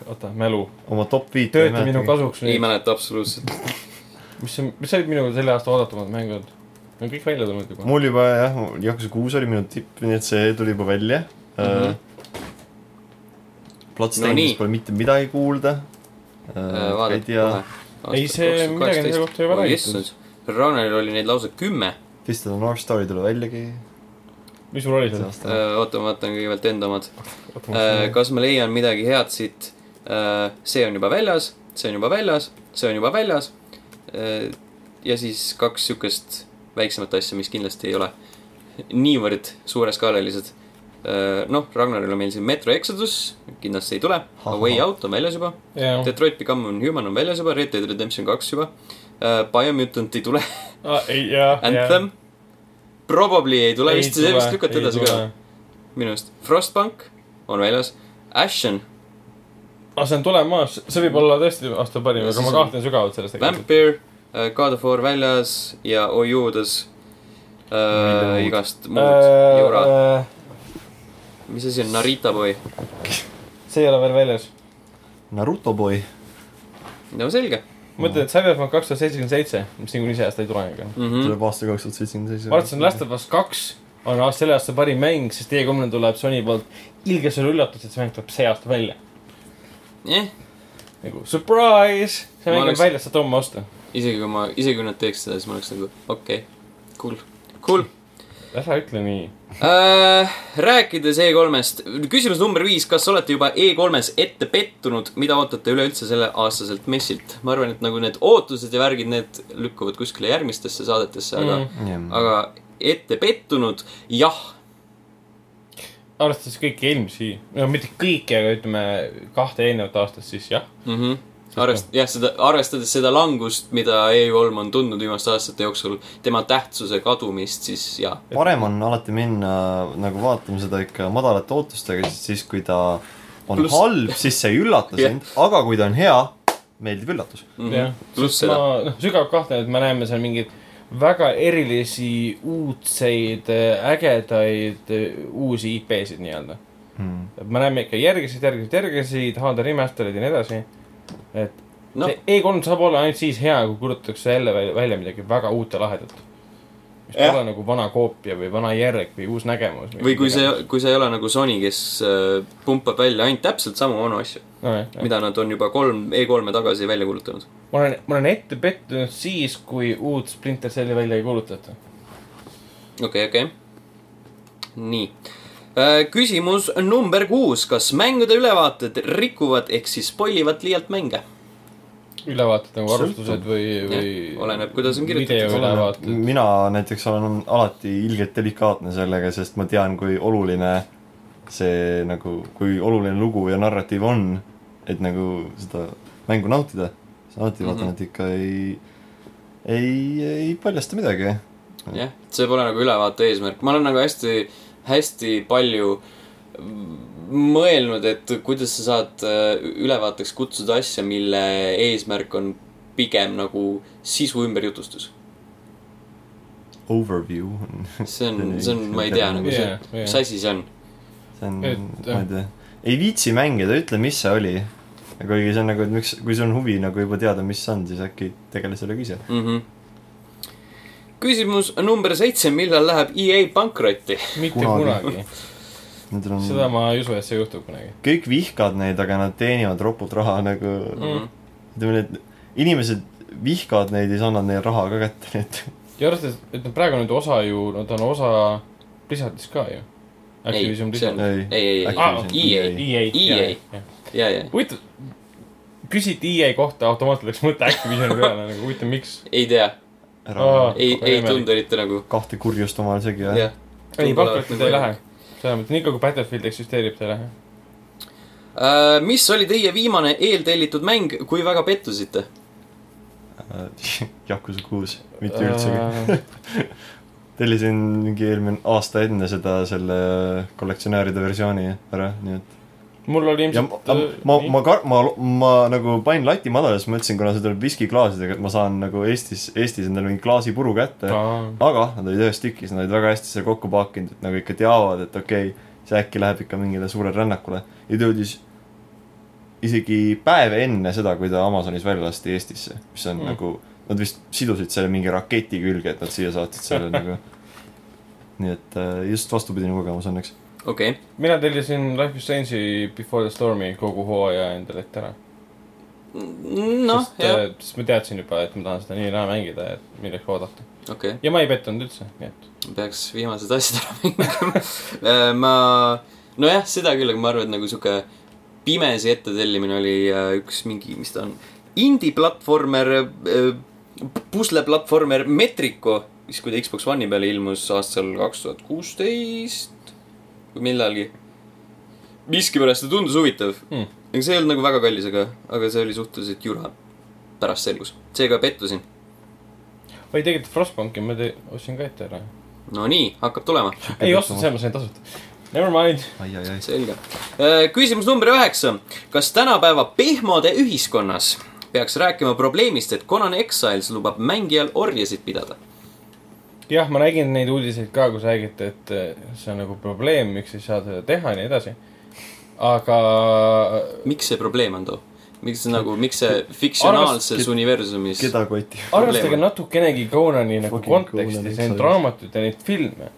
oota, 0.08 0.32
mälu, 0.36 0.66
oma 0.90 1.06
top 1.10 1.30
viit. 1.34 1.52
tööta 1.56 1.86
minu. 1.86 2.06
kasuks 2.08 2.44
ei 2.48 2.60
mäleta 2.64 2.96
absoluutselt. 2.96 3.52
mis 4.44 4.60
on, 4.62 4.72
mis 4.80 4.94
olid 4.98 5.12
minu 5.12 5.28
selle 5.36 5.54
aasta 5.56 5.74
oodatumad 5.74 6.12
mängud? 6.14 6.54
Need 6.98 7.06
on 7.06 7.14
kõik 7.14 7.26
välja 7.28 7.46
tulnud 7.46 7.72
juba. 7.74 7.86
mul 7.86 8.10
juba 8.10 8.26
jah, 8.32 8.60
Yakuza 8.82 9.10
kuus 9.14 9.38
oli 9.38 9.50
minu 9.50 9.66
tipp, 9.70 10.02
nii 10.02 10.18
et 10.18 10.26
see 10.26 10.54
tuli 10.58 10.74
juba 10.74 10.88
välja 10.90 11.24
mm. 11.58 11.64
-hmm. 11.64 11.96
Bloodstainedist 13.98 14.56
No 14.56 14.62
pole 14.62 14.70
mitte 14.74 14.94
midagi 14.94 15.30
kuulda 15.34 15.78
uh,. 15.78 16.58
ei 16.58 16.98
vaadake 16.98 17.38
kohe. 17.38 17.62
Ei, 18.14 18.28
see 18.32 18.68
midagi 18.72 19.04
nende 19.04 19.20
kohta 19.20 19.44
ei 19.44 19.50
ole 19.50 19.62
räägitud.. 19.62 20.12
Ragnaril 20.48 20.94
oli 20.96 21.12
neid 21.12 21.28
lausa 21.28 21.50
kümme. 21.60 21.94
Fist 22.28 22.46
of 22.46 22.54
the 22.54 22.60
North 22.60 22.84
Star 22.84 23.02
ei 23.02 23.10
tule 23.10 23.24
väljagi 23.24 23.64
mis 24.72 24.84
sul 24.84 24.98
oli 24.98 25.10
see 25.10 25.18
seal? 25.18 25.30
aasta. 25.30 25.58
oota, 25.80 26.02
ma 26.02 26.12
vaatan 26.12 26.36
kõigepealt 26.36 26.68
enda 26.72 26.90
omad. 26.90 27.08
kas 28.16 28.32
ma 28.36 28.44
leian 28.44 28.74
midagi 28.76 29.08
head 29.08 29.32
siit? 29.34 29.72
see 30.64 30.86
on 30.88 30.98
juba 30.98 31.12
väljas, 31.12 31.54
see 31.76 31.92
on 31.92 32.00
juba 32.00 32.12
väljas, 32.12 32.52
see 32.74 32.90
on 32.92 33.00
juba 33.00 33.12
väljas. 33.16 33.52
ja 35.08 35.18
siis 35.20 35.50
kaks 35.60 35.88
siukest 35.92 36.44
väiksemat 36.78 37.18
asja, 37.18 37.38
mis 37.40 37.50
kindlasti 37.52 37.92
ei 37.92 37.98
ole 37.98 38.12
niivõrd 38.94 39.54
suureskaalelised. 39.68 40.54
noh, 41.54 41.68
Ragnaril 41.76 42.12
on 42.12 42.20
meil 42.20 42.32
siin 42.36 42.46
Metro 42.46 42.74
Exodus, 42.74 43.38
kindlasti 43.64 43.98
ei 43.98 44.04
tule. 44.04 44.22
Way 44.46 44.80
Out 44.84 45.06
on 45.08 45.16
väljas 45.16 45.38
juba. 45.40 45.54
jah, 45.76 46.04
Detroit 46.06 46.38
Become 46.40 46.76
Human 46.84 47.08
on 47.08 47.16
väljas 47.16 47.40
juba, 47.40 47.56
Red 47.58 47.72
Dead 47.74 47.88
Redemption 47.88 48.28
kaks 48.28 48.52
juba. 48.54 48.70
Biomutant 49.54 50.16
ei 50.16 50.22
tule, 50.22 50.44
ei, 51.10 51.30
jah, 51.32 51.60
jah. 51.62 51.64
Anthem. 51.64 52.12
Probably 53.08 53.58
ei 53.70 53.76
tule 53.76 53.94
vist, 53.96 54.18
see 54.20 54.34
vist 54.36 54.52
lükati 54.52 54.82
edasi 54.82 55.00
ka. 55.06 55.30
minu 55.96 56.12
arust. 56.12 56.32
Frostpunk 56.44 57.06
on 57.48 57.60
väljas. 57.64 57.94
Ashen, 58.36 58.82
aga 59.96 60.06
see 60.10 60.18
on 60.20 60.24
tulemas, 60.26 60.76
see 60.92 61.02
võib 61.08 61.16
olla 61.22 61.38
tõesti 61.42 61.72
aasta 61.72 62.02
parim, 62.06 62.28
aga 62.30 62.44
ma 62.46 62.52
kahtlen 62.58 62.84
sügavalt 62.84 63.16
selles 63.18 63.32
tegelikult. 63.34 63.64
Vampire, 63.64 64.52
God 64.58 64.76
of 64.76 64.84
War 64.86 65.02
väljas 65.02 65.54
ja 65.88 66.08
Ojudas. 66.14 66.76
äh,, 67.72 68.44
igast 68.48 68.86
muud 68.88 69.00
Äh, 69.04 69.60
jura. 69.60 69.82
mis 71.48 71.66
asi 71.66 71.82
on 71.82 71.92
Narita 71.96 72.32
boy? 72.36 72.54
see 73.72 73.82
ei 73.84 73.90
ole 73.90 74.02
veel 74.04 74.14
väljas. 74.16 74.50
Naruto 75.32 75.74
boy. 75.74 76.02
no 77.18 77.30
selge 77.32 77.64
mõtled, 77.98 78.24
et 78.24 78.32
Cyberpunk 78.32 78.72
kaks 78.72 78.88
tuhat 78.92 79.02
seitsekümmend 79.02 79.34
seitse, 79.34 79.64
mis 79.82 79.94
niikuinii 79.96 80.16
see 80.20 80.26
aasta 80.28 80.44
ei 80.44 80.48
tulegi. 80.48 80.86
mm. 80.86 81.04
-hmm. 81.04 81.24
tuleb 81.26 81.44
aasta 81.50 81.70
kaks 81.72 81.84
tuhat 81.88 82.00
seitsekümmend 82.00 82.34
seitse. 82.34 82.50
ma 82.50 82.56
arvasin, 82.60 82.80
et 82.80 82.86
Last 82.86 83.02
of 83.02 83.12
Us 83.12 83.26
kaks 83.32 83.64
on 84.06 84.20
aasta- 84.20 84.40
selle 84.40 84.54
aasta 84.54 84.74
parim 84.74 85.00
mäng, 85.04 85.32
sest 85.34 85.52
E3-l 85.54 85.90
tuleb 85.92 86.16
Sony 86.16 86.44
poolt 86.44 86.66
ilge 87.06 87.32
suur 87.32 87.52
üllatus, 87.54 87.86
et 87.86 87.92
see 87.92 88.04
mäng 88.04 88.14
tuleb 88.16 88.30
see 88.30 88.48
aasta 88.48 88.70
välja. 88.70 88.96
Eh, 90.08 90.30
nagu 91.04 91.26
surprise, 91.26 92.28
see 92.44 92.52
mäng 92.54 92.62
on 92.62 92.68
oleks- 92.70 92.80
väljas, 92.80 93.04
saad 93.04 93.20
homme 93.20 93.38
osta. 93.38 93.64
isegi 93.94 94.20
kui 94.20 94.28
ma, 94.28 94.48
isegi 94.56 94.76
kui 94.76 94.86
nad 94.86 94.98
teeks 95.00 95.24
seda, 95.24 95.40
siis 95.40 95.48
ma 95.48 95.54
oleks 95.54 95.72
nagu 95.72 95.90
okei 96.08 96.36
okay., 96.36 96.44
cool, 96.98 97.16
cool 97.62 97.84
ära 98.58 98.78
ütle 98.82 99.02
nii. 99.06 99.24
äh,. 99.64 100.36
rääkides 100.58 101.20
E3-st, 101.24 101.84
küsimus 102.12 102.40
number 102.42 102.64
viis, 102.68 102.86
kas 102.90 103.08
olete 103.12 103.36
juba 103.36 103.50
E3-s 103.54 104.14
ette 104.18 104.48
pettunud, 104.52 105.12
mida 105.16 105.38
ootate 105.40 105.72
üleüldse 105.76 106.08
selle 106.10 106.30
aastaselt 106.34 106.88
messilt? 106.92 107.38
ma 107.44 107.54
arvan, 107.56 107.72
et 107.76 107.82
nagu 107.86 108.02
need 108.04 108.20
ootused 108.22 108.74
ja 108.74 108.82
värgid, 108.84 109.10
need 109.14 109.42
lükkuvad 109.56 109.98
kuskile 110.00 110.32
järgmistesse 110.34 110.86
saadetesse, 110.88 111.38
aga 111.38 111.58
Mm. 111.58 111.88
mm., 111.88 112.12
aga 112.14 112.36
ette 112.80 113.18
pettunud, 113.18 113.82
jah. 114.10 114.38
arvestades 116.20 116.58
kõiki 116.62 116.88
eelmisi, 116.92 117.32
no 117.56 117.68
mitte 117.70 117.90
kõiki, 118.02 118.34
aga 118.38 118.54
ütleme 118.58 118.84
kahte 119.36 119.66
eelnevat 119.68 119.96
aastat, 120.02 120.26
siis 120.26 120.50
jah. 120.52 120.64
mm. 120.86 120.96
-hmm. 120.96 121.18
arvest-, 121.64 121.90
jah, 121.96 122.08
seda, 122.10 122.32
arvestades 122.48 122.92
seda 122.94 123.12
langust, 123.14 123.72
mida 123.76 124.04
E3 124.14 124.58
on 124.64 124.72
tundnud 124.72 125.00
viimaste 125.02 125.32
aastate 125.34 125.64
jooksul, 125.66 125.98
tema 126.24 126.44
tähtsuse 126.48 127.00
kadumist, 127.06 127.64
siis 127.70 127.86
jah. 128.04 128.20
parem 128.34 128.64
on 128.68 128.78
alati 128.90 129.12
minna 129.16 129.52
nagu 129.98 130.22
vaatama 130.24 130.60
seda 130.64 130.82
ikka 130.86 131.10
madalate 131.14 131.54
ootustega, 131.58 132.08
sest 132.10 132.30
siis 132.32 132.44
kui 132.44 132.62
ta 132.62 132.78
on 133.48 133.58
Pluss- 133.58 133.70
Plus... 133.70 133.80
halb, 133.82 134.12
siis 134.20 134.42
see 134.42 134.52
ei 134.56 134.62
üllata 134.64 134.98
Jah. 135.00 135.10
sind, 135.12 135.22
aga 135.38 135.64
kui 135.64 135.78
ta 135.80 135.86
on 135.90 135.94
hea, 135.98 136.16
meeldib 136.84 137.10
üllatus. 137.16 137.44
jah, 137.58 137.90
Mhm. 137.90 137.94
pluss 138.16 138.38
sest 138.40 138.46
seda. 138.46 138.58
ma 138.58 138.80
noh, 138.92 138.98
sügavalt 139.02 139.32
kahtlen, 139.32 139.64
et 139.66 139.68
me 139.72 139.80
näeme 139.82 140.06
seal 140.06 140.20
mingeid 140.22 140.52
väga 141.00 141.32
erilisi 141.36 142.38
uudseid, 142.48 143.50
ägedaid 143.92 144.92
uusi 145.34 145.74
IP-sid 145.82 146.20
nii-öelda. 146.24 146.56
Hmm. 146.98 147.28
et 147.38 147.46
me 147.50 147.60
näeme 147.62 147.82
ikka 147.86 147.98
järgisid, 148.00 148.42
järgisid, 148.42 148.72
järgisid, 148.74 149.36
HD 149.38 149.66
remaster'id 149.68 150.16
ja 150.18 150.22
nii 150.24 150.30
edasi. 150.32 150.62
Et 151.34 151.66
noh, 151.98 152.10
see 152.12 152.40
E3 152.40 152.64
saab 152.66 152.82
olla 152.88 153.04
ainult 153.04 153.20
siis 153.20 153.42
hea, 153.42 153.58
kui 153.68 153.78
kuulutatakse 153.82 154.34
jälle 154.34 154.54
välja, 154.54 154.76
välja 154.76 154.98
midagi 155.02 155.26
väga 155.30 155.52
uut 155.54 155.74
ja 155.74 155.80
lahedat. 155.80 156.16
mis 157.08 157.16
Jah. 157.16 157.32
pole 157.32 157.44
nagu 157.48 157.64
vana 157.68 157.86
koopia 157.90 158.36
või 158.36 158.50
vana 158.52 158.74
järg 158.76 159.14
või 159.16 159.30
uus 159.32 159.46
nägemus. 159.48 159.94
või 160.04 160.18
kui 160.20 160.30
see, 160.30 160.50
kui 160.68 160.82
sa 160.84 160.90
ei 160.92 160.98
ole 160.98 161.08
nagu 161.10 161.30
Sony, 161.30 161.56
kes 161.62 161.80
äh, 162.04 162.44
pumpab 162.66 163.00
välja 163.00 163.24
ainult 163.24 163.42
täpselt 163.42 163.80
samu 163.80 164.02
vanu 164.02 164.20
asju, 164.20 164.42
no,. 164.62 164.74
mida 165.02 165.22
nad 165.24 165.38
on 165.38 165.52
juba 165.56 165.70
kolm, 165.72 166.10
E3-e 166.12 166.54
tagasi 166.54 166.88
välja 166.88 167.08
kuulutanud. 167.08 167.48
ma 167.72 167.80
olen, 167.80 167.96
ma 168.08 168.20
olen 168.20 168.30
ette 168.34 168.60
pettunud 168.60 169.14
siis, 169.16 169.58
kui 169.58 169.96
uut 169.96 170.28
Splinter 170.28 170.72
Celli 170.72 170.96
välja 170.96 171.16
ei 171.16 171.24
kuulutata. 171.24 171.78
okei, 173.02 173.26
okei. 173.26 173.48
nii. 174.76 175.12
Küsimus 176.12 176.72
number 176.82 177.28
kuus, 177.30 177.66
kas 177.70 177.92
mängude 177.94 178.34
ülevaated 178.40 178.98
rikuvad 179.18 179.70
ehk 179.70 179.88
siis 179.88 180.08
spoil 180.14 180.38
ivad 180.42 180.64
liialt 180.66 180.90
mänge? 180.94 181.22
ülevaated 182.28 182.76
nagu 182.76 182.92
arvustused 182.92 183.46
või, 183.48 183.66
või. 183.88 184.08
oleneb, 184.44 184.74
kuidas 184.76 184.98
on 185.00 185.06
kirjutatud. 185.08 186.08
mina 186.12 186.44
näiteks 186.76 187.06
olen 187.08 187.38
alati 187.48 187.94
ilgelt 188.06 188.34
delikaatne 188.36 188.92
sellega, 188.92 189.32
sest 189.32 189.56
ma 189.56 189.64
tean, 189.66 189.96
kui 189.98 190.18
oluline 190.20 190.74
see 191.48 192.04
nagu, 192.04 192.42
kui 192.58 192.80
oluline 192.84 193.16
lugu 193.16 193.46
ja 193.48 193.56
narratiiv 193.62 194.04
on, 194.04 194.26
et 194.88 195.00
nagu 195.00 195.46
seda 195.62 195.86
mängu 196.28 196.52
nautida. 196.52 196.90
siis 197.30 197.38
alati 197.40 197.64
Mhm. 197.64 197.70
vaatan, 197.72 197.90
et 197.90 198.02
ikka 198.02 198.28
ei, 198.34 198.80
ei, 199.66 200.24
ei 200.24 200.56
paljasta 200.64 200.96
midagi. 200.96 201.36
jah, 201.94 202.10
see 202.30 202.48
pole 202.48 202.64
nagu 202.68 202.80
ülevaate 202.84 203.24
eesmärk, 203.30 203.62
ma 203.62 203.72
olen 203.72 203.84
nagu 203.88 203.98
hästi, 204.04 204.48
hästi 204.88 205.42
palju 205.50 205.98
mõelnud, 207.28 208.06
et 208.08 208.32
kuidas 208.46 208.72
sa 208.78 208.86
saad 208.88 209.26
äh, 209.28 209.60
ülevaateks 209.84 210.32
kutsuda 210.38 210.80
asja, 210.82 211.04
mille 211.06 211.42
eesmärk 211.90 212.34
on 212.40 212.54
pigem 212.98 213.36
nagu 213.38 213.66
sisu 214.04 214.46
ümberjutustus. 214.48 215.12
Overview. 216.90 217.52
see 218.06 218.30
on, 218.32 218.42
see 218.64 218.74
on, 218.74 218.86
ma 218.96 219.06
ei 219.06 219.12
tea 219.12 219.28
nagu 219.36 219.52
see 219.52 219.66
Jah,, 219.66 219.84
jah. 219.92 220.06
mis 220.06 220.16
asi 220.16 220.40
see 220.40 220.54
on. 220.56 220.64
see 221.40 221.50
on, 221.50 221.60
Et, 221.68 221.86
ma 222.08 222.22
ei 222.24 222.30
tea, 222.32 222.46
ei 222.88 223.00
viitsi 223.02 223.34
mängida, 223.36 223.76
ütle, 223.84 224.00
mis 224.02 224.20
see 224.24 224.32
oli. 224.32 224.56
kuigi 225.18 225.52
see 225.52 225.62
on 225.64 225.72
nagu, 225.74 225.84
et 225.84 225.92
miks, 225.92 226.16
kui 226.24 226.38
sul 226.38 226.48
on 226.48 226.56
huvi 226.62 226.78
nagu 226.80 227.04
juba 227.04 227.20
teada, 227.22 227.44
mis 227.44 227.60
see 227.64 227.74
on, 227.76 227.84
siis 227.90 228.02
äkki 228.06 228.32
tegele 228.54 228.80
sellega 228.80 229.04
ise. 229.04 229.20
mm. 229.28 229.44
-hmm. 229.44 229.66
Küsimus 231.24 231.72
number 231.82 232.14
seitse, 232.16 232.52
millal 232.54 232.86
läheb 232.88 233.12
EA 233.18 233.48
pankrotti? 233.54 234.18
mitte 234.42 234.60
Kunagi. 234.60 235.04
kunagi, 235.04 235.26
on 236.32 236.42
seda 236.46 236.68
ma 236.72 236.92
ei 236.94 237.02
usu, 237.04 237.14
et 237.18 237.26
see 237.26 237.40
juhtub 237.40 237.66
kunagi. 237.66 237.90
kõik 238.06 238.28
vihkavad 238.30 238.78
neid, 238.80 239.00
aga 239.00 239.18
nad 239.26 239.36
teenivad 239.40 239.82
ropult 239.82 240.14
raha 240.14 240.40
nagu 240.46 240.76
Mm. 240.96 241.28
ütleme, 241.78 241.92
need 241.94 242.20
inimesed 242.56 243.02
vihkavad 243.44 243.92
neid 243.92 244.10
ja 244.10 244.16
siis 244.18 244.24
annavad 244.28 244.48
neile 244.48 244.64
raha 244.66 244.88
ka 244.90 245.00
kätte, 245.08 245.34
nii 245.34 245.42
et 245.46 245.64
ja 246.00 246.08
arvestades, 246.12 246.38
et 246.54 246.64
nad 246.64 246.74
praegu 246.74 246.96
on 246.96 247.06
nüüd 247.06 247.12
osa 247.18 247.42
ju, 247.44 247.72
nad 247.76 247.92
on 247.98 248.02
osa 248.12 248.32
Blizzardist 249.10 249.52
ka 249.54 249.64
ju. 249.72 249.80
Activision 250.48 250.94
see 250.94 251.08
on- 251.10 251.16
Blizzard. 251.16 251.20
ei, 251.20 251.48
ei, 251.52 251.68
ei, 251.68 251.86
ei, 251.88 251.96
Ah, 251.98 252.24
EA, 252.34 252.64
EA, 252.64 253.02
EA. 253.14 253.50
EA. 253.50 253.82
ja, 254.14 254.30
ja, 254.30 254.44
huvitav, 254.52 254.78
küsiti 255.90 256.32
EA 256.42 256.54
kohta, 256.54 256.88
automaatselt 256.88 257.28
läks 257.30 257.42
mõte 257.46 257.64
Activisioni 257.68 258.16
peale 258.20 258.48
nagu 258.50 258.62
huvitav, 258.66 258.90
miks? 258.92 259.22
ei 259.32 259.46
tea, 259.48 259.70
ära 260.28 260.50
Aa. 260.50 260.74
ei, 260.76 260.98
ei 261.02 261.24
tundu 261.26 261.52
eriti 261.54 261.80
nagu, 261.80 262.04
kahte 262.12 262.40
kurjust 262.42 262.80
omavahel 262.84 263.06
segi 263.10 263.26
jah 263.28 263.56
ei, 263.98 264.14
ta 264.14 264.66
ei 264.66 264.72
lähe. 264.72 264.96
selles 265.42 265.60
mõttes, 265.60 265.74
niikaua 265.74 265.96
kui 265.96 266.02
Battlefield 266.02 266.50
eksisteerib, 266.50 266.98
ta 266.98 267.06
ei 267.06 267.12
lähe. 267.14 267.30
Äh, 268.58 268.98
mis 269.06 269.26
oli 269.34 269.48
teie 269.50 269.74
viimane 269.74 270.16
eeltellitud 270.30 270.86
mäng, 270.86 271.14
kui 271.30 271.46
väga 271.46 271.64
pettusite? 271.68 272.26
Yakuza 274.30 274.64
kuus, 274.66 274.98
mitte 275.22 275.46
üldsegi. 275.46 276.20
tellisin 277.38 277.78
mingi 278.02 278.26
eelmine 278.26 278.64
aasta 278.66 279.04
enne 279.06 279.28
seda 279.30 279.60
selle 279.70 279.98
kollektsionääride 280.58 281.22
versiooni 281.22 281.68
ära, 281.94 282.12
nii 282.26 282.40
et 282.40 282.57
mul 283.08 283.28
oli 283.32 283.46
ja 283.46 283.50
ilmselt. 283.50 283.88
ma, 283.88 283.98
ma, 284.28 284.38
ma 284.58 284.62
kar-, 284.66 284.84
ma, 284.88 285.02
ma 285.42 285.52
nagu 285.72 286.00
panin 286.06 286.28
lati 286.28 286.52
madalale, 286.54 286.82
siis 286.82 286.92
mõtlesin, 286.92 287.20
kuna 287.20 287.32
see 287.36 287.44
tuleb 287.46 287.62
viskiklaasidega, 287.64 288.36
et 288.36 288.44
ma 288.44 288.52
saan 288.52 288.82
nagu 288.84 289.06
Eestis, 289.08 289.48
Eestis 289.56 289.88
endale 289.88 290.12
mingi 290.12 290.24
klaasipuru 290.24 290.76
kätte. 290.78 291.12
aga 291.12 291.86
nad 291.96 292.04
olid 292.04 292.26
ühes 292.28 292.42
tükis, 292.44 292.74
nad 292.76 292.84
olid 292.84 292.98
väga 292.98 293.14
hästi 293.14 293.32
selle 293.32 293.48
kokku 293.48 293.72
pakkinud, 293.72 294.18
et 294.18 294.28
nagu 294.28 294.42
ikka 294.42 294.58
teavad, 294.60 295.06
et 295.08 295.16
okei 295.16 295.54
okay,, 295.54 295.72
see 295.88 296.02
äkki 296.02 296.20
läheb 296.20 296.44
ikka 296.44 296.60
mingile 296.60 296.90
suurele 296.92 297.16
rännakule. 297.16 297.64
ja 297.88 297.96
ta 297.96 298.10
jõudis 298.10 298.38
isegi 299.66 300.18
päev 300.24 300.54
enne 300.60 300.92
seda, 300.94 301.16
kui 301.18 301.32
ta 301.32 301.46
Amazonis 301.46 301.86
välja 301.86 302.06
lasti 302.08 302.34
Eestisse, 302.36 302.78
mis 302.94 303.08
on 303.08 303.18
Mm. 303.18 303.24
mm. 303.24 303.32
nagu, 303.32 303.54
nad 303.88 304.00
vist 304.00 304.20
sidusid 304.32 304.70
selle 304.74 304.92
mingi 304.92 305.12
raketi 305.14 305.62
külge, 305.64 305.90
et 305.96 306.02
nad 306.02 306.12
siia 306.14 306.32
saatsid 306.36 306.64
selle 306.64 306.92
nagu. 306.98 307.18
nii 308.38 308.52
et 308.54 308.76
äh, 308.78 309.08
just 309.10 309.32
vastupidine 309.34 309.74
kogemus 309.74 310.06
õnneks. 310.06 310.36
Okei 310.68 310.90
okay., 310.90 311.02
mina 311.18 311.40
tellisin 311.40 311.98
Life 311.98 312.18
is 312.18 312.24
Strange'i 312.24 312.92
Before 312.96 313.24
the 313.24 313.32
Stormi 313.36 313.74
kogu 313.80 314.04
hooaja 314.08 314.52
endale 314.58 314.84
ette 314.84 315.02
ära. 315.02 315.14
noh, 316.18 317.04
sest, 317.06 317.22
jah, 317.22 317.42
äh, 317.46 317.50
sest 317.62 317.80
ma 317.80 317.86
teadsin 317.88 318.22
juba, 318.24 318.42
et 318.44 318.56
ma 318.58 318.66
tahan 318.70 318.84
seda 318.84 318.98
nii 318.98 319.08
ja 319.08 319.14
naa 319.16 319.28
mängida, 319.30 319.68
et 319.78 320.02
milleks 320.04 320.30
oodata. 320.34 320.66
okay., 320.92 321.18
ja 321.24 321.34
ma 321.34 321.44
ei 321.44 321.50
pettunud 321.52 321.88
üldse, 321.88 322.08
nii 322.20 322.32
et. 322.32 322.50
peaks 322.76 323.08
viimased 323.16 323.54
asjad 323.58 323.82
ära 323.84 323.98
mängima. 324.02 324.64
ma, 325.44 325.54
nojah, 326.42 326.66
seda 326.70 326.96
küll, 327.00 327.14
aga 327.14 327.24
ma 327.24 327.32
arvan, 327.34 327.48
et 327.48 327.56
nagu 327.56 327.70
sihuke 327.70 328.02
pimesi 328.68 329.14
ette 329.14 329.36
tellimine 329.36 329.80
oli 329.80 329.96
äh, 330.12 330.34
üks 330.42 330.66
mingi, 330.68 330.98
mis 331.00 331.16
ta 331.16 331.24
on, 331.28 331.34
indie-platvormer, 331.78 332.94
pusleplatvormer 334.34 335.28
Metrico, 335.30 336.02
siis 336.28 336.42
kui 336.44 336.52
ta 336.52 336.60
Xbox 336.60 336.88
One'i 336.90 337.08
peale 337.12 337.30
ilmus 337.30 337.64
aastal 337.76 338.10
kaks 338.18 338.44
tuhat 338.44 338.64
kuusteist 338.68 339.77
millalgi. 340.62 341.12
miskipärast 342.28 342.84
ta 342.84 342.90
tundus 342.92 343.16
huvitav 343.16 343.54
Hmm. 343.70 343.86
aga 344.14 344.22
see 344.22 344.34
ei 344.34 344.38
olnud 344.42 344.56
nagu 344.56 344.62
väga 344.66 344.80
kallis, 344.84 345.06
aga, 345.06 345.28
aga 345.50 345.70
see 345.70 345.82
oli 345.82 345.94
suhteliselt 345.94 346.46
jura. 346.46 346.72
pärast 347.40 347.64
selgus, 347.64 347.94
seega 348.14 348.38
pettusin. 348.40 348.82
või 350.14 350.24
tegelikult 350.24 350.52
Frostbanki 350.54 351.02
ma 351.02 351.16
te- 351.16 351.36
ostsin 351.52 351.78
ka 351.78 351.84
ette 351.84 352.04
ära. 352.06 352.20
no 352.72 352.88
nii, 352.88 353.16
hakkab 353.22 353.46
tulema 353.46 353.72
ei 354.00 354.16
ostnud, 354.16 354.40
selle 354.40 354.52
ma 354.52 354.60
sain 354.60 354.72
tasuta. 354.72 355.00
Never 355.54 355.70
mind. 355.72 356.00
ai, 356.20 356.36
ai, 356.36 356.50
ai. 356.50 356.62
selge. 356.62 356.96
küsimus 357.74 358.06
number 358.06 358.28
üheksa. 358.28 358.80
kas 359.10 359.32
tänapäeva 359.32 359.86
pehmode 359.98 360.52
ühiskonnas 360.52 361.38
peaks 361.72 361.96
rääkima 361.98 362.36
probleemist, 362.36 362.94
et 362.94 363.06
Conan 363.08 363.34
Exiles 363.34 363.90
lubab 363.92 364.18
mängijal 364.18 364.70
orjasid 364.74 365.20
pidada? 365.26 365.56
jah, 366.70 366.90
ma 366.90 367.00
nägin 367.04 367.34
neid 367.34 367.50
uudiseid 367.50 367.92
ka, 367.96 368.10
kus 368.14 368.26
räägiti, 368.28 368.72
et 368.72 368.96
eh, 368.96 369.28
see 369.36 369.52
on 369.54 369.62
nagu 369.64 369.78
probleem, 369.82 370.34
miks 370.38 370.56
ei 370.58 370.64
saa 370.64 370.82
seda 370.86 371.04
teha 371.08 371.34
ja 371.34 371.40
nii 371.40 371.50
edasi. 371.50 371.76
aga 372.58 372.98
miks 374.10 374.32
see 374.32 374.38
probleem 374.38 374.74
on 374.80 374.86
too? 374.86 375.00
miks 375.46 375.62
see 375.64 375.72
nagu, 375.72 375.94
miks 376.00 376.20
see 376.24 376.42
fiktsionaalses 376.62 377.38
Arvast- 377.38 377.52
universumis 377.54 378.22
keda 378.22 378.46
koti. 378.50 378.82
arvestage 378.92 379.38
natukenegi 379.38 380.08
Conani 380.12 380.60
nagu 380.66 380.82
konteksti, 380.82 381.54
see 381.54 381.70
on 381.70 381.76
eks 381.76 381.86
raamatud 381.86 382.34
ja 382.34 382.42
neid 382.42 382.58
filme, 382.66 383.12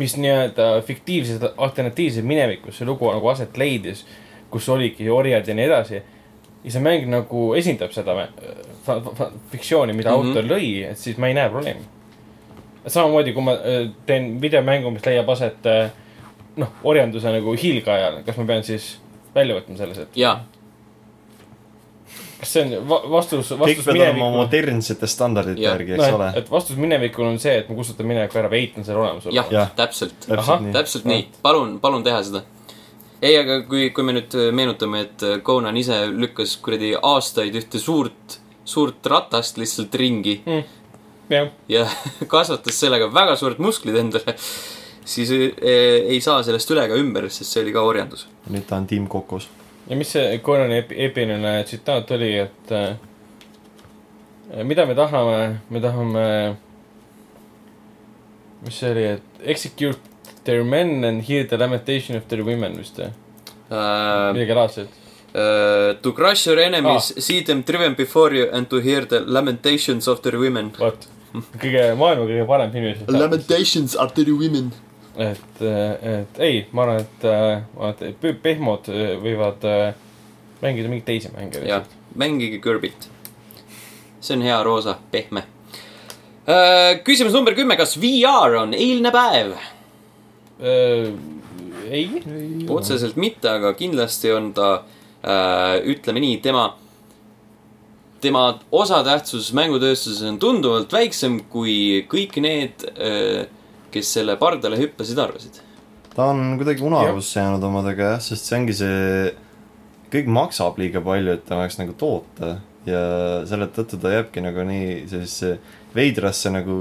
mis 0.00 0.16
nii-öelda 0.16 0.70
fiktiivses 0.88 1.44
alternatiivses 1.56 2.24
minevikus 2.24 2.80
see 2.80 2.88
lugu 2.88 3.10
nagu 3.12 3.28
aset 3.28 3.60
leidis, 3.60 4.06
kus 4.52 4.68
oligi 4.72 5.10
orjad 5.12 5.48
ja 5.48 5.54
nii 5.54 5.68
edasi. 5.68 6.02
ja 6.64 6.70
see 6.70 6.80
mäng 6.80 7.08
nagu 7.10 7.52
esindab 7.58 7.92
seda 7.92 8.14
fa- 8.86 9.32
fiktsiooni, 9.50 9.92
mida 9.92 10.10
mm. 10.10 10.22
-hmm. 10.22 10.28
autor 10.28 10.44
lõi, 10.44 10.90
et 10.90 10.98
siis 10.98 11.18
ma 11.18 11.28
ei 11.28 11.34
näe 11.34 11.50
probleemi. 11.50 11.84
samamoodi, 12.86 13.32
kui 13.32 13.44
ma 13.46 13.56
äh, 13.58 13.84
teen 14.06 14.34
videomängu, 14.42 14.90
mis 14.94 15.04
leiab 15.06 15.28
aset 15.34 15.68
äh, 15.70 15.92
noh, 16.60 16.72
orjanduse 16.88 17.32
nagu 17.32 17.54
hiilgeajal, 17.58 18.22
kas 18.26 18.40
ma 18.40 18.48
pean 18.48 18.66
siis 18.66 18.96
välja 19.34 19.56
võtma 19.58 19.78
selles, 19.78 20.02
et 20.02 20.18
jaa, 20.18 20.34
kas 22.42 22.54
see 22.56 22.64
on 22.66 22.88
va 22.90 22.98
vastus, 23.12 23.52
kõik 23.52 23.60
vastus 23.62 23.86
peavad 23.86 24.00
olema 24.00 24.16
minevikule? 24.16 24.40
modernsete 24.40 25.10
standardite 25.10 25.62
järgi, 25.62 25.94
eks 25.96 26.02
noh 26.02 26.16
ole, 26.18 26.32
et 26.40 26.50
vastus 26.50 26.80
minevikul 26.80 27.28
on 27.28 27.38
see, 27.42 27.54
et 27.62 27.70
ma 27.70 27.78
kustutan 27.78 28.08
mineviku 28.10 28.42
ära 28.42 28.50
või 28.52 28.64
eitan 28.66 28.88
selle 28.88 29.04
olemasolu. 29.04 29.36
jah 29.38 29.54
Jah., 29.54 29.70
täpselt, 29.78 30.18
täpselt 30.26 30.66
nii. 30.66 30.74
täpselt 30.74 31.08
nii, 31.08 31.28
palun, 31.44 31.78
palun 31.84 32.04
teha 32.04 32.20
seda. 32.26 32.42
ei, 33.22 33.36
aga 33.38 33.62
kui, 33.70 33.90
kui 33.94 34.04
me 34.04 34.16
nüüd 34.18 34.36
meenutame, 34.58 35.06
et 35.06 35.26
Conan 35.46 35.78
ise 35.78 36.02
lükkas 36.10 36.56
kuradi 36.64 36.96
aastaid 36.98 37.56
ühte 37.62 37.80
suurt, 37.80 38.40
suurt 38.64 39.06
ratast 39.06 39.62
lihtsalt 39.62 39.94
ringi 40.02 40.40
jah, 40.42 40.66
ja 41.68 41.86
kasvatas 42.32 42.80
sellega 42.80 43.08
väga 43.14 43.36
suured 43.36 43.60
musklid 43.62 43.96
endale, 43.96 44.34
siis 45.04 45.30
eh, 45.32 46.02
ei 46.12 46.20
saa 46.20 46.42
sellest 46.42 46.70
üle 46.74 46.84
ega 46.88 46.98
ümber, 47.00 47.28
sest 47.30 47.50
see 47.52 47.62
oli 47.64 47.72
ka 47.74 47.82
orjandus. 47.86 48.26
nüüd 48.50 48.66
ta 48.68 48.76
on 48.80 48.86
Team 48.90 49.06
Kokos. 49.08 49.48
ja 49.88 49.96
mis 49.96 50.12
see 50.14 50.38
Conani 50.44 50.80
epi- 50.82 50.98
epiline 51.08 51.54
tsitaat 51.64 52.10
oli, 52.18 52.32
et 52.44 52.72
äh, 52.76 52.94
mida 54.64 54.86
me 54.86 54.94
tahame, 54.94 55.60
me 55.70 55.80
tahame, 55.80 56.26
mis 58.66 58.78
see 58.78 58.90
oli, 58.92 59.04
et 59.16 59.46
execute 59.54 59.98
their 60.44 60.64
men 60.64 61.04
and 61.04 61.22
hear 61.28 61.44
the 61.46 61.56
lamentation 61.58 62.16
of 62.18 62.26
their 62.28 62.44
women 62.44 62.76
vist 62.78 62.98
või? 62.98 63.12
Uh, 63.72 64.32
midagi 64.36 64.54
laadset. 64.58 65.01
To 65.32 66.12
crush 66.12 66.46
your 66.46 66.58
enemies 66.60 67.12
ah., 67.16 67.20
see 67.20 67.40
them 67.40 67.62
driven 67.62 67.94
before 67.94 68.32
you 68.36 68.50
and 68.52 68.68
to 68.68 68.80
hear 68.80 69.06
the 69.06 69.20
lamentations 69.20 70.08
of 70.08 70.20
their 70.22 70.38
women. 70.38 70.72
vot, 70.78 71.06
kõige, 71.56 71.84
maailma 71.96 72.26
kõige 72.28 72.46
parem 72.48 72.72
film. 72.74 73.06
Lamentations 73.08 73.94
of 73.96 74.12
their 74.14 74.34
women. 74.36 74.72
et, 75.16 75.60
et 75.60 76.38
ei, 76.40 76.66
ma 76.72 76.86
arvan, 76.86 77.02
et 77.04 77.24
äh, 77.28 77.62
vaata, 77.76 78.12
pe- 78.20 78.36
pehmod 78.44 78.88
äh, 78.88 79.10
võivad 79.20 79.64
mängida 80.62 80.88
mingeid 80.88 81.04
teisi 81.04 81.32
mänge 81.34 81.60
jah, 81.68 81.84
mängige 82.16 82.60
Kirbit. 82.64 83.08
see 84.20 84.36
on 84.36 84.44
hea 84.46 84.56
roosa, 84.64 84.96
pehme 85.12 85.42
uh,. 86.46 87.02
küsimus 87.04 87.34
number 87.36 87.54
kümme, 87.58 87.76
kas 87.76 87.96
VR 88.00 88.56
on 88.62 88.72
eilne 88.74 89.12
päev? 89.12 89.52
äh,. 90.62 91.12
ei, 91.90 92.08
otseselt 92.72 93.16
mitte, 93.20 93.50
aga 93.50 93.74
kindlasti 93.76 94.32
on 94.32 94.52
ta 94.56 94.72
äh,, 94.78 95.01
ütleme 95.22 96.22
nii, 96.22 96.38
tema, 96.42 96.64
tema 98.22 98.46
osatähtsus 98.74 99.52
mängutööstuses 99.54 100.24
on 100.26 100.38
tunduvalt 100.42 100.92
väiksem 100.92 101.40
kui 101.52 102.02
kõik 102.10 102.38
need 102.42 102.86
äh,, 102.96 103.44
kes 103.92 104.14
selle 104.16 104.38
pardale 104.40 104.80
hüppasid, 104.80 105.20
arvasid. 105.20 105.60
ta 106.14 106.30
on 106.32 106.56
kuidagi 106.60 106.84
unarusse 106.84 107.40
jäänud 107.40 107.62
omadega 107.68 108.14
jah, 108.14 108.24
sest 108.24 108.48
see 108.48 108.58
ongi 108.58 108.76
see, 108.76 109.32
kõik 110.12 110.28
maksab 110.32 110.80
liiga 110.80 111.02
palju, 111.04 111.36
et 111.36 111.46
ta 111.46 111.58
oleks 111.60 111.78
nagu 111.80 111.94
toota 111.98 112.56
ja 112.88 113.02
selle 113.48 113.68
tõttu 113.70 114.00
ta 114.00 114.10
jääbki 114.16 114.42
nagu 114.42 114.64
nii 114.66 115.04
sellisesse 115.10 115.56
veidrasse 115.94 116.50
nagu 116.50 116.76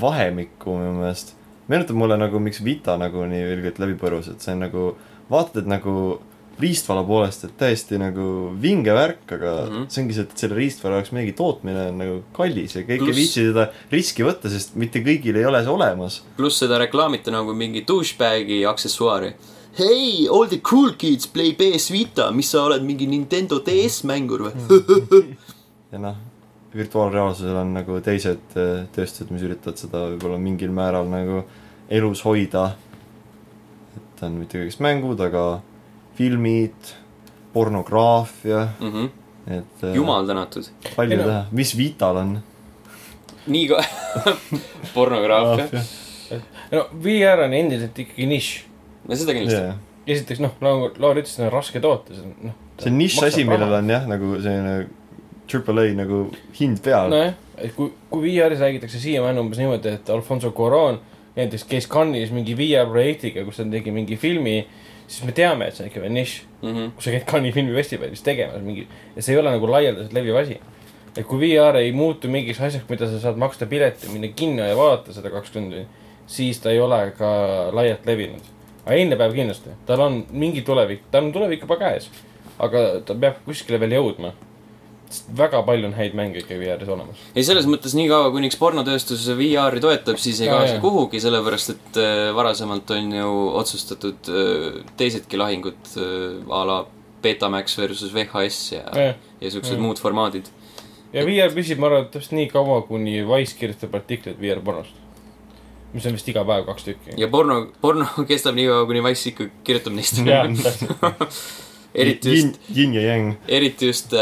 vahemikku 0.00 0.76
minu 0.78 0.94
meelest. 1.00 1.34
meenutab 1.68 1.96
mulle 2.00 2.16
nagu, 2.16 2.40
miks 2.40 2.62
Vita 2.64 2.96
nagu 3.00 3.24
nii 3.28 3.52
ilgelt 3.54 3.80
läbi 3.82 3.96
põrus, 4.00 4.30
et 4.30 4.40
see 4.44 4.54
on 4.54 4.62
nagu, 4.64 4.84
vaatad, 5.30 5.62
et 5.62 5.70
nagu 5.70 5.94
riistvara 6.58 7.04
poolest, 7.06 7.44
et 7.46 7.54
täiesti 7.60 7.98
nagu 8.00 8.24
vinge 8.60 8.94
värk, 8.94 9.24
aga 9.30 9.52
mm. 9.64 9.74
-hmm. 9.74 9.88
see 9.88 10.02
ongi 10.02 10.16
see, 10.16 10.26
et 10.26 10.42
selle 10.42 10.58
riistvara 10.58 10.98
jaoks 10.98 11.12
mingi 11.14 11.34
tootmine 11.38 11.88
on 11.92 12.00
nagu 12.02 12.16
kallis 12.36 12.74
ja 12.76 12.82
kõik 12.82 13.04
Pluss- 13.04 13.14
ei 13.14 13.20
viitsi 13.20 13.46
seda 13.50 13.68
riski 13.92 14.26
võtta, 14.26 14.50
sest 14.50 14.74
mitte 14.74 15.02
kõigil 15.06 15.38
ei 15.38 15.46
ole 15.46 15.62
see 15.62 15.72
olemas 15.72 16.22
pluss 16.36 16.62
seda 16.62 16.78
reklaamiti 16.78 17.32
nagu 17.34 17.54
mingi 17.54 17.84
douchebag'i 17.86 18.64
aksessuaari. 18.68 19.32
Hei, 19.78 20.26
all 20.26 20.48
the 20.50 20.58
cool 20.64 20.94
kids 20.98 21.28
play 21.30 21.52
PS 21.54 21.92
Vita, 21.94 22.30
mis 22.34 22.50
sa 22.50 22.64
oled, 22.66 22.82
mingi 22.82 23.06
Nintendo 23.06 23.60
DS 23.62 24.02
mängur 24.08 24.48
või? 24.48 24.54
ja 25.92 26.00
noh, 26.02 26.16
virtuaalreaalsusel 26.74 27.60
on 27.60 27.74
nagu 27.76 28.00
teised 28.04 28.58
äh, 28.58 28.88
tööstused, 28.94 29.30
mis 29.34 29.44
üritavad 29.46 29.78
seda 29.78 30.08
võib-olla 30.14 30.40
mingil 30.42 30.74
määral 30.74 31.06
nagu 31.10 31.44
elus 31.88 32.24
hoida. 32.26 32.72
et 33.96 34.22
on 34.26 34.40
mitte 34.40 34.58
kõigest 34.58 34.82
mängud, 34.82 35.20
aga 35.22 35.60
filmid, 36.18 36.92
pornograafia, 37.54 38.68
Mhm. 38.80 39.08
et 39.48 39.84
äh, 39.84 39.94
jumal 39.96 40.26
tänatud. 40.28 40.66
palju 40.96 41.18
teha, 41.22 41.44
mis 41.52 41.76
Vital 41.78 42.16
on? 42.16 42.38
nii 43.48 43.68
ka, 43.70 43.82
pornograafia. 44.94 45.82
no 46.72 46.86
VR 47.04 47.44
on 47.46 47.54
endiselt 47.56 47.98
ikkagi 47.98 48.26
nišš. 48.28 48.50
no 49.08 49.16
seda 49.16 49.32
kindlasti. 49.36 49.62
Yeah. 49.62 49.76
esiteks 50.08 50.40
noh, 50.40 50.54
nagu 50.64 50.90
Lauri 51.00 51.22
ütles, 51.24 51.34
see 51.36 51.44
on 51.46 51.52
raske 51.52 51.80
toota, 51.84 52.14
see 52.16 52.24
on 52.24 52.34
noh. 52.50 52.56
see 52.80 52.90
on 52.92 52.98
nišš 53.00 53.22
asi, 53.28 53.44
millel 53.48 53.72
on 53.80 53.90
jah, 53.92 54.06
nagu 54.08 54.34
selline 54.42 54.78
triple 55.48 55.84
A 55.86 55.94
nagu 55.96 56.22
hind 56.58 56.82
peal 56.84 57.08
no.. 57.08 57.16
nojah, 57.16 57.34
et 57.64 57.72
kui, 57.76 57.92
kui 58.12 58.26
VR-is 58.28 58.60
räägitakse 58.64 59.00
siiamaani 59.00 59.40
umbes 59.40 59.60
niimoodi, 59.62 59.94
et 59.96 60.10
Alfonso 60.12 60.50
Cuarón 60.56 61.00
näiteks 61.38 61.64
käis 61.70 61.86
Cannes'is 61.88 62.32
mingi 62.34 62.56
VR 62.58 62.88
projektiga, 62.90 63.44
kus 63.46 63.60
ta 63.60 63.64
tegi 63.70 63.92
mingi 63.94 64.16
filmi, 64.20 64.58
siis 65.08 65.24
me 65.24 65.32
teame, 65.32 65.68
et 65.68 65.76
see 65.76 65.84
on 65.84 65.90
ikka 65.90 66.02
veel 66.04 66.14
nišš. 66.14 66.34
Mhm. 66.62 66.90
kui 66.96 67.04
sa 67.04 67.14
käid 67.14 67.24
Cannes'i 67.30 67.54
filmifestivalis 67.54 68.24
tegemas 68.26 68.62
mingi 68.64 68.86
ja 69.16 69.22
see 69.22 69.34
ei 69.34 69.40
ole 69.40 69.52
nagu 69.54 69.70
laialdaselt 69.70 70.12
leviv 70.12 70.36
asi. 70.36 70.58
et 71.16 71.26
kui 71.26 71.40
VR 71.40 71.80
ei 71.80 71.92
muutu 71.92 72.28
mingiks 72.28 72.60
asjaks, 72.60 72.88
mida 72.88 73.08
sa 73.10 73.18
saad 73.20 73.38
maksta 73.40 73.66
pileti, 73.66 74.08
minna 74.12 74.28
kinno 74.28 74.62
ja 74.62 74.76
vaadata 74.76 75.12
seda 75.16 75.30
kaks 75.30 75.50
tundi, 75.50 75.86
siis 76.26 76.60
ta 76.60 76.70
ei 76.70 76.80
ole 76.80 77.12
ka 77.18 77.30
laialt 77.72 78.06
levinud. 78.06 78.42
aga 78.84 78.94
eilne 78.94 79.16
päev 79.16 79.34
kindlasti, 79.34 79.70
tal 79.86 80.00
on 80.00 80.24
mingi 80.30 80.62
tulevik, 80.62 81.08
tal 81.10 81.24
on 81.24 81.32
tulevik 81.32 81.64
juba 81.66 81.76
käes. 81.76 82.10
aga 82.58 83.00
ta 83.06 83.14
peab 83.14 83.42
kuskile 83.46 83.80
veel 83.80 83.96
jõudma. 83.98 84.32
Väga 85.36 85.62
palju 85.66 85.88
on 85.88 85.94
häid 85.96 86.14
mänge 86.16 86.42
ikka 86.42 86.56
VR-is 86.60 86.90
olemas. 86.92 87.22
ei, 87.34 87.44
selles 87.46 87.66
mõttes 87.70 87.94
niikaua, 87.96 88.30
kuniks 88.34 88.58
pornotööstus 88.60 89.24
VR-i 89.38 89.80
toetab, 89.82 90.20
siis 90.20 90.40
ei 90.44 90.50
kaasa 90.50 90.78
kuhugi, 90.82 91.20
sellepärast 91.22 91.74
et 91.74 91.98
äh, 92.02 92.28
varasemalt 92.36 92.90
on 92.96 93.10
ju 93.16 93.32
otsustatud 93.60 94.30
äh, 94.32 94.78
teisedki 95.00 95.40
lahingud 95.40 95.96
äh, 95.96 96.54
a 96.54 96.62
la 96.68 96.78
Betamax 97.22 97.78
versus 97.78 98.12
VHS 98.14 98.60
ja, 98.72 98.84
Jah. 98.94 99.16
ja 99.40 99.50
siuksed 99.50 99.80
muud 99.82 99.98
formaadid. 100.02 100.50
ja 101.12 101.24
VR 101.26 101.52
püsib, 101.54 101.80
ma 101.80 101.90
arvan, 101.90 102.06
et 102.06 102.12
täpselt 102.14 102.36
nii 102.38 102.50
kaua, 102.52 102.82
kuni 102.88 103.20
Wise 103.26 103.56
kirjutab 103.58 103.96
artikleid 103.98 104.40
VR 104.42 104.62
pornost. 104.64 104.94
mis 105.94 106.06
on 106.06 106.18
vist 106.18 106.28
iga 106.28 106.44
päev 106.46 106.68
kaks 106.68 106.84
tükki. 106.90 107.16
ja 107.20 107.30
porno, 107.32 107.62
porno 107.80 108.06
kestab 108.30 108.58
nii 108.58 108.68
kaua, 108.70 108.86
kuni 108.90 109.04
Wise 109.08 109.32
ikka 109.32 109.48
kirjutab 109.64 109.96
neist. 109.96 110.20
eriti 111.98 112.34
just, 112.36 112.58
ja 112.76 113.14
eriti 113.48 113.86
just, 113.88 114.12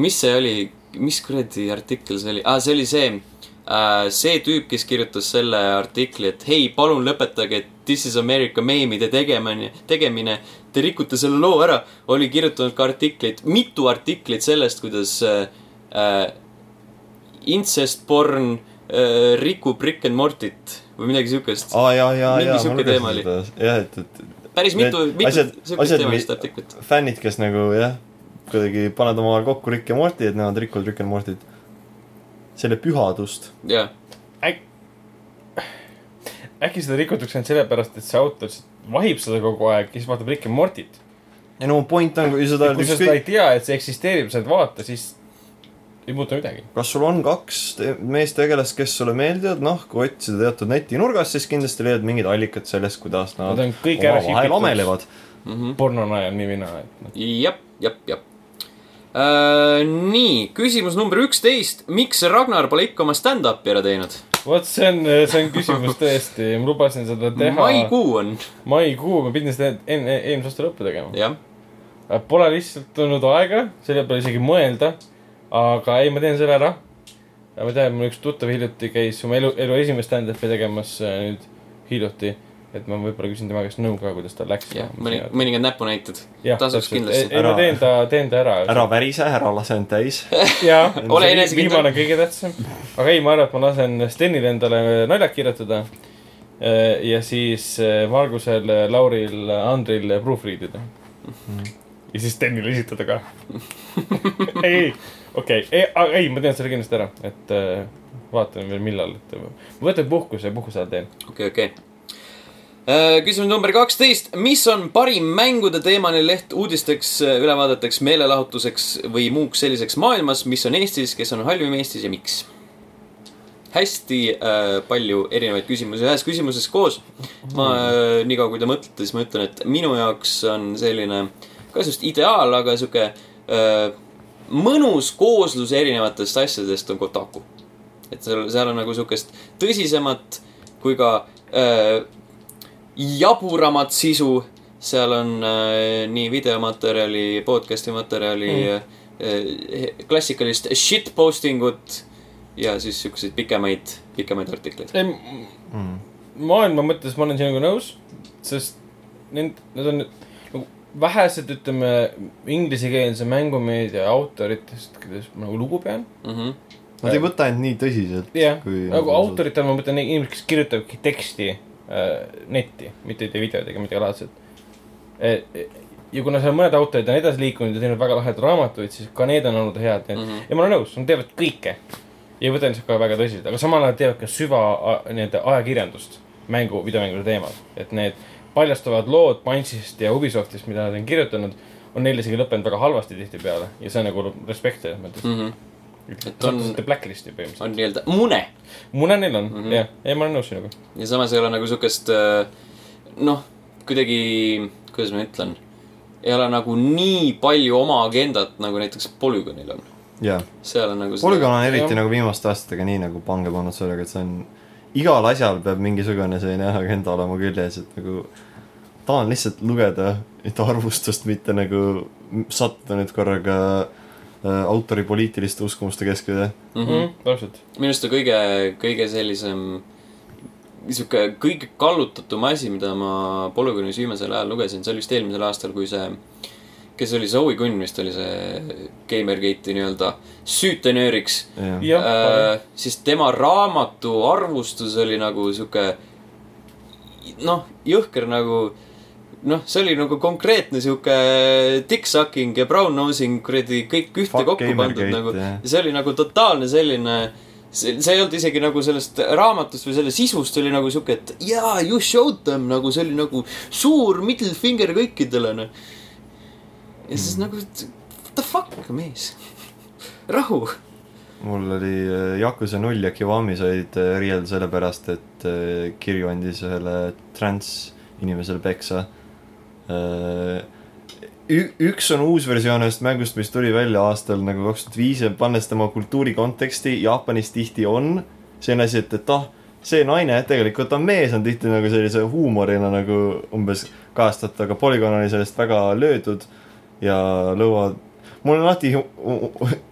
mis 0.00 0.18
see 0.20 0.34
oli, 0.34 0.56
mis 0.98 1.20
kuradi 1.24 1.68
artikkel 1.74 2.18
see 2.20 2.34
oli 2.36 2.42
ah,, 2.44 2.58
see 2.62 2.74
oli 2.74 2.86
see 2.88 3.06
uh,, 3.14 4.10
see 4.14 4.40
tüüp, 4.44 4.68
kes 4.70 4.86
kirjutas 4.88 5.30
selle 5.36 5.60
artikli, 5.76 6.32
et 6.34 6.46
hei, 6.48 6.68
palun 6.74 7.04
lõpetage 7.06 7.64
This 7.84 8.06
is 8.08 8.16
America 8.16 8.62
meemide 8.64 9.10
tegemine, 9.12 9.66
tegemine. 9.86 10.38
Te 10.72 10.80
rikute 10.80 11.18
selle 11.20 11.36
loo 11.36 11.58
ära, 11.60 11.82
oli 12.08 12.30
kirjutanud 12.32 12.72
ka 12.76 12.86
artikleid, 12.88 13.42
mitu 13.44 13.90
artiklit 13.90 14.44
sellest, 14.46 14.80
kuidas 14.80 15.18
uh, 15.26 15.44
uh, 15.92 16.24
incest 17.44 18.06
porn 18.08 18.54
uh, 18.54 19.34
rikub 19.42 19.84
Rick 19.84 20.08
and 20.08 20.16
Mortit 20.16 20.78
või 20.96 21.12
midagi 21.12 21.34
siukest. 21.34 21.76
jaa, 22.16 22.32
Mingi 22.40 22.56
sihuke 22.62 22.86
teema 22.88 23.12
seda, 23.18 23.36
jah, 23.60 23.84
et, 23.84 24.00
et 24.00 24.50
päris 24.56 24.76
mitu, 24.78 25.04
mitu 25.12 25.44
siukest 25.44 25.96
teemalist 25.98 26.32
artiklit. 26.34 26.76
fännid, 26.88 27.20
kes 27.22 27.38
nagu 27.42 27.68
jah, 27.76 27.98
kuidagi 28.54 28.86
panevad 28.96 29.18
omavahel 29.24 29.44
kokku 29.50 29.74
Rick 29.74 29.90
ja 29.92 29.98
Morty, 29.98 30.28
et 30.30 30.38
nemad 30.38 30.58
rikuvad 30.62 30.86
Rick 30.90 31.02
and 31.04 31.10
Mortyt. 31.10 31.42
selle 32.56 32.76
pühadust. 32.78 33.50
jaa, 33.66 33.88
äkki 36.64 36.82
seda 36.84 36.96
rikutakse 37.00 37.38
ainult 37.38 37.50
sellepärast, 37.50 37.96
et 37.98 38.06
see 38.06 38.20
autor 38.20 38.52
vahib 38.94 39.18
seda 39.22 39.40
kogu 39.42 39.68
aeg 39.72 39.90
ja 39.90 39.98
siis 39.98 40.06
vaatab 40.08 40.30
Rick 40.32 40.46
and 40.48 40.54
Mortit. 40.56 41.00
ja 41.60 41.68
no 41.70 41.80
point 41.88 42.16
on, 42.18 42.30
kui 42.34 42.46
seda 42.48 42.72
kui 42.76 42.86
sa 42.88 42.96
seda 43.00 43.16
ei 43.18 43.24
tea, 43.26 43.50
et 43.58 43.66
see 43.66 43.76
eksisteerib, 43.76 44.30
sa 44.32 44.40
ei 44.40 44.48
vaata, 44.48 44.86
siis 44.86 45.10
ei 46.06 46.14
muutu 46.16 46.38
midagi. 46.38 46.64
kas 46.76 46.92
sul 46.94 47.04
on 47.08 47.22
kaks 47.26 47.60
te- 47.80 47.94
meestegelast, 48.16 48.76
kes 48.78 48.96
sulle 49.00 49.14
meeldivad, 49.18 49.62
noh, 49.64 49.84
kui 49.90 50.06
otsida 50.08 50.40
teatud 50.46 50.72
netinurgas, 50.72 51.32
siis 51.36 51.48
kindlasti 51.50 51.86
leiad 51.86 52.06
mingid 52.06 52.28
allikad 52.30 52.68
sellest, 52.70 53.00
kuidas 53.02 53.36
nad, 53.38 53.54
Nad 53.54 53.66
on 53.68 53.74
kõik 53.84 54.04
ära 54.04 54.20
omavahel 54.22 54.56
amelevad. 54.60 55.08
porno 55.76 56.06
najal 56.08 56.36
nii 56.38 56.52
või 56.54 56.60
naa, 56.62 56.78
et 56.84 57.02
noh. 57.04 57.18
jep, 57.18 57.60
jep, 57.84 57.98
jep. 58.08 58.30
nii, 59.14 60.50
küsimus 60.56 60.96
number 60.98 61.20
üksteist. 61.22 61.84
miks 61.86 62.22
Ragnar 62.26 62.66
pole 62.68 62.88
ikka 62.88 63.04
oma 63.04 63.14
stand-up'i 63.14 63.70
ära 63.70 63.82
teinud? 63.84 64.16
vot 64.44 64.66
see 64.68 64.88
on, 64.90 65.04
see 65.30 65.42
on 65.44 65.50
küsimus 65.54 65.98
tõesti, 66.00 66.48
ma 66.58 66.68
lubasin 66.68 67.06
seda 67.08 67.30
teha. 67.32 67.54
maikuu 67.56 68.16
on, 68.20 68.32
maikuu, 68.68 69.22
ma 69.24 69.32
pidin 69.34 69.54
seda 69.54 69.76
enne, 69.86 70.18
eelmise 70.20 70.50
aasta 70.50 70.66
lõppu 70.66 70.86
tegema. 70.86 71.12
jah. 71.18 71.36
Pole 72.28 72.50
lihtsalt 72.52 72.98
olnud 73.00 73.24
aega, 73.30 73.68
selle 73.86 74.02
peale 74.04 74.20
isegi 74.20 74.42
mõelda. 74.42 74.92
aga 75.54 76.00
ei, 76.02 76.10
ma 76.10 76.20
teen 76.24 76.36
selle 76.40 76.58
ära. 76.58 76.74
ma 77.56 77.70
tean, 77.72 77.94
mul 77.94 78.10
üks 78.10 78.20
tuttav 78.24 78.50
hiljuti 78.50 78.90
käis 78.92 79.22
oma 79.24 79.38
elu, 79.38 79.54
elu 79.56 79.78
esimest 79.78 80.10
stand-up'i 80.10 80.50
tegemas 80.50 80.98
äh, 81.00 81.20
nüüd 81.28 81.48
hiljuti. 81.90 82.34
Et 82.74 82.86
ma 82.90 82.96
võib-olla 82.98 83.30
küsin 83.30 83.48
tema 83.50 83.62
käest 83.64 83.78
nõu 83.82 83.94
ka, 84.00 84.10
kuidas 84.16 84.34
tal 84.38 84.48
läks. 84.50 84.70
jah, 84.74 84.88
mõni, 84.98 85.20
mõningad 85.30 85.62
näpunäited. 85.64 86.18
tasuks 86.58 86.88
kindlasti. 86.90 87.28
ei 87.30 87.36
ma 87.42 87.42
Ära- 87.42 87.56
teen 87.60 87.78
ta, 87.78 87.92
teen 88.10 88.30
ta 88.32 88.40
ära. 88.42 88.56
ära 88.74 88.86
värise, 88.90 89.22
ära 89.26 89.52
lase 89.54 89.76
end 89.78 89.88
täis. 89.90 90.24
jaa, 90.62 90.88
Ole 91.08 91.30
enesekindel. 91.32 91.70
viimane 91.70 91.94
kõige 91.96 92.18
tähtsam. 92.18 92.52
aga 92.96 93.08
ei, 93.10 93.20
ma 93.20 93.32
arvan, 93.36 93.46
et 93.46 93.54
ma 93.54 93.62
lasen 93.68 94.08
Stenile 94.10 94.50
endale 94.50 94.82
naljad 95.10 95.34
kirjutada. 95.34 95.84
ja 97.02 97.22
siis 97.22 97.78
äh, 97.82 98.04
Margusel, 98.10 98.66
Lauril, 98.90 99.50
Andril 99.50 100.18
proofread 100.22 100.62
ida. 100.68 100.80
ja 102.14 102.20
siis 102.20 102.32
Stenile 102.34 102.70
esitada 102.70 103.04
ka. 103.04 103.20
ei, 104.64 104.74
ei, 104.74 104.92
okei, 105.34 105.66
ei, 105.72 105.86
ei, 106.12 106.28
ma 106.28 106.40
teen 106.40 106.54
selle 106.54 106.70
kindlasti 106.74 106.98
ära, 106.98 107.08
et 107.26 107.50
äh, 107.54 107.86
vaatame 108.34 108.68
veel 108.70 108.82
millal, 108.82 109.16
et 109.18 109.34
ma 109.40 109.90
võtan 109.90 110.06
puhkuse 110.10 110.50
puhkuse 110.54 110.80
ajal 110.82 110.90
teen. 110.94 111.10
okei, 111.28 111.50
okei. 111.52 111.72
Küsimus 112.84 113.48
number 113.48 113.72
kaksteist, 113.72 114.34
mis 114.36 114.60
on 114.68 114.90
parim 114.92 115.30
mängude 115.36 115.80
teemaline 115.84 116.26
leht 116.26 116.52
uudisteks, 116.52 117.14
ülevaadeteks, 117.24 118.02
meelelahutuseks 118.04 118.88
või 119.14 119.30
muuks 119.32 119.64
selliseks 119.64 119.96
maailmas, 119.96 120.44
mis 120.44 120.66
on 120.68 120.76
Eestis, 120.76 121.14
kes 121.16 121.32
on 121.32 121.46
halvim 121.48 121.72
Eestis 121.78 122.04
ja 122.04 122.12
miks? 122.12 122.42
hästi 123.74 124.18
äh, 124.34 124.76
palju 124.88 125.24
erinevaid 125.34 125.66
küsimusi 125.66 126.06
ühes 126.06 126.22
küsimuses 126.26 126.68
koos. 126.70 127.00
ma 127.56 127.70
äh, 127.74 128.20
niikaua, 128.28 128.52
kui 128.52 128.62
te 128.62 128.68
mõtlete, 128.70 129.02
siis 129.02 129.14
ma 129.16 129.24
ütlen, 129.24 129.48
et 129.48 129.64
minu 129.66 129.94
jaoks 129.98 130.36
on 130.50 130.68
selline, 130.78 131.24
ka 131.74 131.82
just 131.82 132.04
ideaal, 132.06 132.54
aga 132.54 132.76
sihuke 132.78 133.08
äh, 133.10 133.88
mõnus 134.54 135.10
kooslus 135.18 135.74
erinevatest 135.74 136.38
asjadest 136.44 136.94
on 136.94 137.00
Kotaku. 137.02 137.42
et 138.12 138.22
seal, 138.22 138.46
seal 138.52 138.70
on 138.70 138.78
nagu 138.78 138.94
sihukest 138.94 139.34
tõsisemat 139.58 140.38
kui 140.84 140.94
ka 141.00 141.24
äh, 141.50 142.04
jaburamat 142.96 143.92
sisu. 143.94 144.44
seal 144.84 145.12
on 145.16 145.38
äh, 145.40 146.04
nii 146.12 146.26
videomaterjali, 146.28 147.40
podcast'i 147.46 147.92
materjali 147.94 148.50
mm., 148.52 148.90
äh, 149.16 150.02
klassikalist 150.08 150.68
shitposting 150.76 151.62
ut 151.64 152.02
ja 152.60 152.74
siis 152.80 152.98
siukseid 153.02 153.32
pikemaid, 153.32 153.94
pikemaid 154.16 154.52
artikleid. 154.52 154.92
ei, 154.92 155.14
maailma 156.36 156.84
mõttes 156.84 157.16
ma 157.16 157.24
olen 157.24 157.40
sinuga 157.40 157.64
nõus, 157.64 157.94
sest 158.44 158.76
need, 159.32 159.56
need 159.74 159.90
on 159.90 160.02
nagu 160.04 160.64
vähesed, 161.00 161.50
ütleme, 161.56 161.90
inglisekeelse 162.46 163.24
mängumeedia 163.28 164.04
autoritest, 164.10 165.00
kellest 165.02 165.32
ma 165.34 165.46
nagu 165.48 165.58
lugu 165.64 165.80
pean. 165.82 166.04
Mm 166.26 166.34
-hmm. 166.36 166.80
Nad 167.04 167.14
ei 167.14 167.20
võta 167.20 167.48
end 167.48 167.60
nii 167.60 167.76
tõsiselt. 167.80 168.28
jah, 168.34 168.60
nagu. 168.90 169.10
autoritel 169.10 169.64
ma 169.64 169.74
mõtlen 169.76 169.98
inimesi, 169.98 170.30
kes 170.30 170.44
kirjutavadki 170.52 170.98
teksti 171.02 171.56
netti, 172.48 172.90
mitte 173.04 173.24
ei 173.24 173.32
tee 173.32 173.42
videot 173.42 173.68
ega 173.68 173.82
midagi 173.82 174.00
laadset 174.02 174.30
e,. 175.20 175.66
ja 176.12 176.22
kuna 176.22 176.40
seal 176.42 176.54
mõned 176.56 176.74
autorid 176.78 177.08
on 177.10 177.18
edasi 177.18 177.42
liikunud 177.42 177.76
ja 177.76 177.82
teinud 177.82 178.00
väga 178.00 178.18
lahedaid 178.20 178.42
raamatuid, 178.42 178.92
siis 178.94 179.10
ka 179.14 179.26
need 179.30 179.46
on 179.46 179.60
olnud 179.62 179.78
head 179.82 180.08
mm. 180.08 180.22
-hmm. 180.22 180.46
ja 180.48 180.56
ma 180.56 180.64
olen 180.64 180.76
nõus, 180.78 180.96
nad 180.98 181.06
teevad 181.10 181.34
kõike. 181.38 181.76
ja 182.40 182.48
ei 182.48 182.54
võta 182.54 182.70
ennast 182.70 182.86
ka 182.86 182.98
väga 182.98 183.18
tõsiselt, 183.20 183.46
aga 183.48 183.58
samal 183.58 183.82
ajal 183.82 183.98
teevad 184.02 184.20
ka 184.20 184.26
süva 184.26 184.62
nii-öelda 185.10 185.42
ajakirjandust 185.54 186.20
mängu, 186.48 186.84
videomängude 186.84 187.24
teemal. 187.24 187.54
et 187.76 187.92
need 187.92 188.18
paljastavad 188.54 189.08
lood 189.08 189.42
Punchist 189.44 190.00
ja 190.00 190.12
Ubisoftist, 190.12 190.66
mida 190.66 190.86
nad 190.86 190.94
on 190.94 191.06
kirjutanud, 191.06 191.54
on 191.94 192.02
neil 192.02 192.18
isegi 192.18 192.38
lõppenud 192.38 192.64
väga 192.64 192.78
halvasti 192.78 193.14
tihtipeale 193.18 193.70
ja 193.80 193.90
see 193.90 194.02
on 194.02 194.10
nagu 194.10 194.34
respekt 194.48 194.82
selles 194.82 194.98
mõttes 194.98 195.24
Mm 195.24 195.38
-hmm. 195.38 195.52
Et 196.08 196.44
on- 196.44 196.60
blacklist'i 196.84 197.32
põhimõtteliselt. 197.32 197.64
on 197.64 197.76
nii-öelda 197.76 198.02
mune 198.06 198.40
mune 198.92 199.16
neil 199.16 199.36
on 199.36 199.44
mm. 199.44 199.62
-hmm. 199.62 199.72
jah, 199.72 199.88
ei 200.04 200.14
ma 200.14 200.26
olen 200.26 200.36
nõus 200.38 200.48
sinuga. 200.48 200.70
ja 200.96 201.06
samas 201.06 201.32
ei 201.32 201.40
ole 201.40 201.50
nagu 201.54 201.66
siukest 201.66 202.10
äh, 202.12 202.46
noh, 203.16 203.44
kuidagi, 203.86 204.70
kuidas 204.92 205.12
ma 205.12 205.24
ütlen, 205.24 205.56
ei 206.22 206.34
ole 206.34 206.48
nagu 206.50 206.76
nii 206.76 207.32
palju 207.40 207.76
oma 207.78 208.04
agendat, 208.04 208.58
nagu 208.58 208.78
näiteks 208.78 209.08
Polygonil 209.20 209.70
on. 209.76 209.80
jah, 210.20 210.42
seal 210.62 210.90
on 210.90 210.98
nagu 211.06 211.20
Polygon 211.20 211.50
on 211.50 211.64
eriti 211.64 211.88
jah. 211.88 211.96
nagu 212.02 212.10
viimaste 212.10 212.48
aastatega 212.48 212.84
nii 212.84 212.98
nagu 213.06 213.20
pange 213.20 213.50
pannud 213.50 213.74
sellega, 213.74 214.02
et 214.02 214.12
see 214.12 214.20
on, 214.20 214.46
igal 214.94 215.24
asjal 215.32 215.60
peab 215.64 215.80
mingisugune 215.80 216.40
selline 216.40 216.68
agenda 216.76 217.16
olema 217.16 217.38
küljes, 217.40 217.80
et 217.80 217.96
nagu 217.96 218.26
tahan 219.06 219.28
lihtsalt 219.32 219.60
lugeda 219.62 220.16
et 220.44 220.60
arvustust, 220.60 221.24
mitte 221.24 221.52
nagu 221.56 222.08
sattuda 222.52 222.98
nüüd 222.98 223.12
korraga 223.16 223.56
äh, 223.80 224.03
autori 224.44 225.04
poliitiliste 225.04 225.64
uskumuste 225.64 226.04
keskele. 226.04 226.50
mm. 226.74 226.80
mm 226.80 226.86
-hmm. 226.86 227.08
täpselt. 227.24 227.60
minu 227.78 227.90
arust 227.90 228.04
on 228.04 228.10
kõige, 228.10 228.38
kõige 228.82 229.08
sellisem, 229.08 229.82
sihuke 230.88 231.36
kõige 231.40 231.68
kallutatum 231.76 232.44
asi, 232.44 232.70
mida 232.70 232.94
ma 232.94 233.50
Polygonis 233.54 233.98
viimasel 233.98 234.32
ajal 234.32 234.48
lugesin, 234.48 234.84
see 234.84 234.92
oli 234.92 235.00
vist 235.00 235.12
eelmisel 235.12 235.42
aastal, 235.42 235.72
kui 235.72 235.86
see, 235.86 236.10
kes 236.96 237.12
oli 237.12 237.28
see 237.28 237.40
Owi 237.40 237.56
Kunn 237.56 237.80
vist 237.80 237.98
oli 237.98 238.12
see 238.12 238.62
Gamergate'i 239.08 239.74
nii-öelda 239.74 240.14
süütenööriks 240.44 241.46
jah 241.80 242.04
äh,, 242.04 242.60
siis 242.74 242.96
tema 242.96 243.32
raamatu 243.32 244.22
arvustus 244.30 244.96
oli 244.96 245.18
nagu 245.18 245.52
sihuke 245.52 245.96
noh, 247.42 247.64
jõhker 247.84 248.26
nagu 248.28 248.74
noh, 249.50 249.64
see 249.68 249.82
oli 249.84 249.94
nagu 249.98 250.18
konkreetne 250.20 250.80
sihuke 250.80 251.14
dick-sucking 251.88 252.56
ja 252.58 252.68
brown-nosing 252.70 253.42
kuradi 253.44 253.84
kõik 253.90 254.14
ühte 254.16 254.32
Fuck 254.32 254.52
kokku 254.52 254.70
pandud 254.78 255.10
nagu. 255.12 255.34
ja 255.36 255.58
see 255.62 255.82
oli 255.82 255.92
nagu 255.96 256.14
totaalne 256.16 256.68
selline 256.70 257.18
see, 257.74 257.96
see 257.98 258.14
ei 258.14 258.22
olnud 258.22 258.38
isegi 258.38 258.62
nagu 258.62 258.84
sellest 258.84 259.20
raamatust 259.40 259.88
või 259.88 259.98
selle 259.98 260.14
sisust 260.14 260.56
oli 260.62 260.72
nagu 260.74 260.92
sihuke, 260.92 261.18
et 261.18 261.34
jaa, 261.44 261.76
you 261.84 262.00
showed 262.00 262.44
them 262.48 262.68
nagu 262.70 262.92
see 262.94 263.04
oli 263.04 263.18
nagu 263.18 263.44
suur 263.68 264.22
middle 264.24 264.54
finger 264.58 264.94
kõikidele 264.96 265.52
noh. 265.60 265.84
ja 267.10 267.18
siis 267.18 267.36
nagu 267.40 267.60
what 267.60 268.34
the 268.38 268.46
fuck 268.46 268.90
mees, 268.90 269.32
rahu. 270.36 270.64
Mul 271.44 271.74
oli 271.76 271.92
äh, 272.08 272.38
Yakuza 272.40 272.78
null 272.80 273.04
ja 273.04 273.10
Kiwami 273.12 273.56
said 273.58 273.98
äh, 274.00 274.14
riielda 274.22 274.48
sellepärast, 274.48 275.10
et 275.12 275.44
äh, 275.44 275.90
Kirju 276.00 276.30
andis 276.30 276.62
ühele 276.64 277.12
trans 277.36 277.92
inimesele 278.24 278.62
peksa. 278.64 279.04
Üks 281.88 282.10
on 282.14 282.24
uus 282.24 282.46
versioon 282.48 282.86
ühest 282.86 283.02
mängust, 283.04 283.36
mis 283.36 283.52
tuli 283.52 283.72
välja 283.74 284.06
aastal 284.08 284.40
nagu 284.44 284.70
kaks 284.70 284.86
tuhat 284.86 284.96
viis 284.96 285.20
ja 285.24 285.30
pannes 285.30 285.68
tema 285.68 285.88
kultuuri 285.92 286.34
konteksti, 286.34 287.02
Jaapanis 287.02 287.52
tihti 287.52 287.86
on. 287.86 288.22
Selline 288.64 288.86
asi, 288.88 289.02
et, 289.04 289.12
et 289.12 289.30
ah, 289.34 289.50
see 289.84 290.06
naine 290.08 290.38
tegelikult 290.48 290.92
on 290.96 291.04
mees, 291.04 291.34
on 291.36 291.44
tihti 291.44 291.68
nagu 291.68 291.90
sellise 291.92 292.24
huumorina 292.32 292.88
nagu 292.92 293.20
umbes 293.52 293.84
kajastatud, 294.16 294.64
aga 294.64 294.78
Polygon 294.80 295.18
oli 295.18 295.28
sellest 295.32 295.58
väga 295.58 295.84
löödud 295.98 296.48
ja 297.04 297.18
lõuad 297.58 298.00
mul 298.44 298.60
on 298.60 298.66
alati 298.66 298.92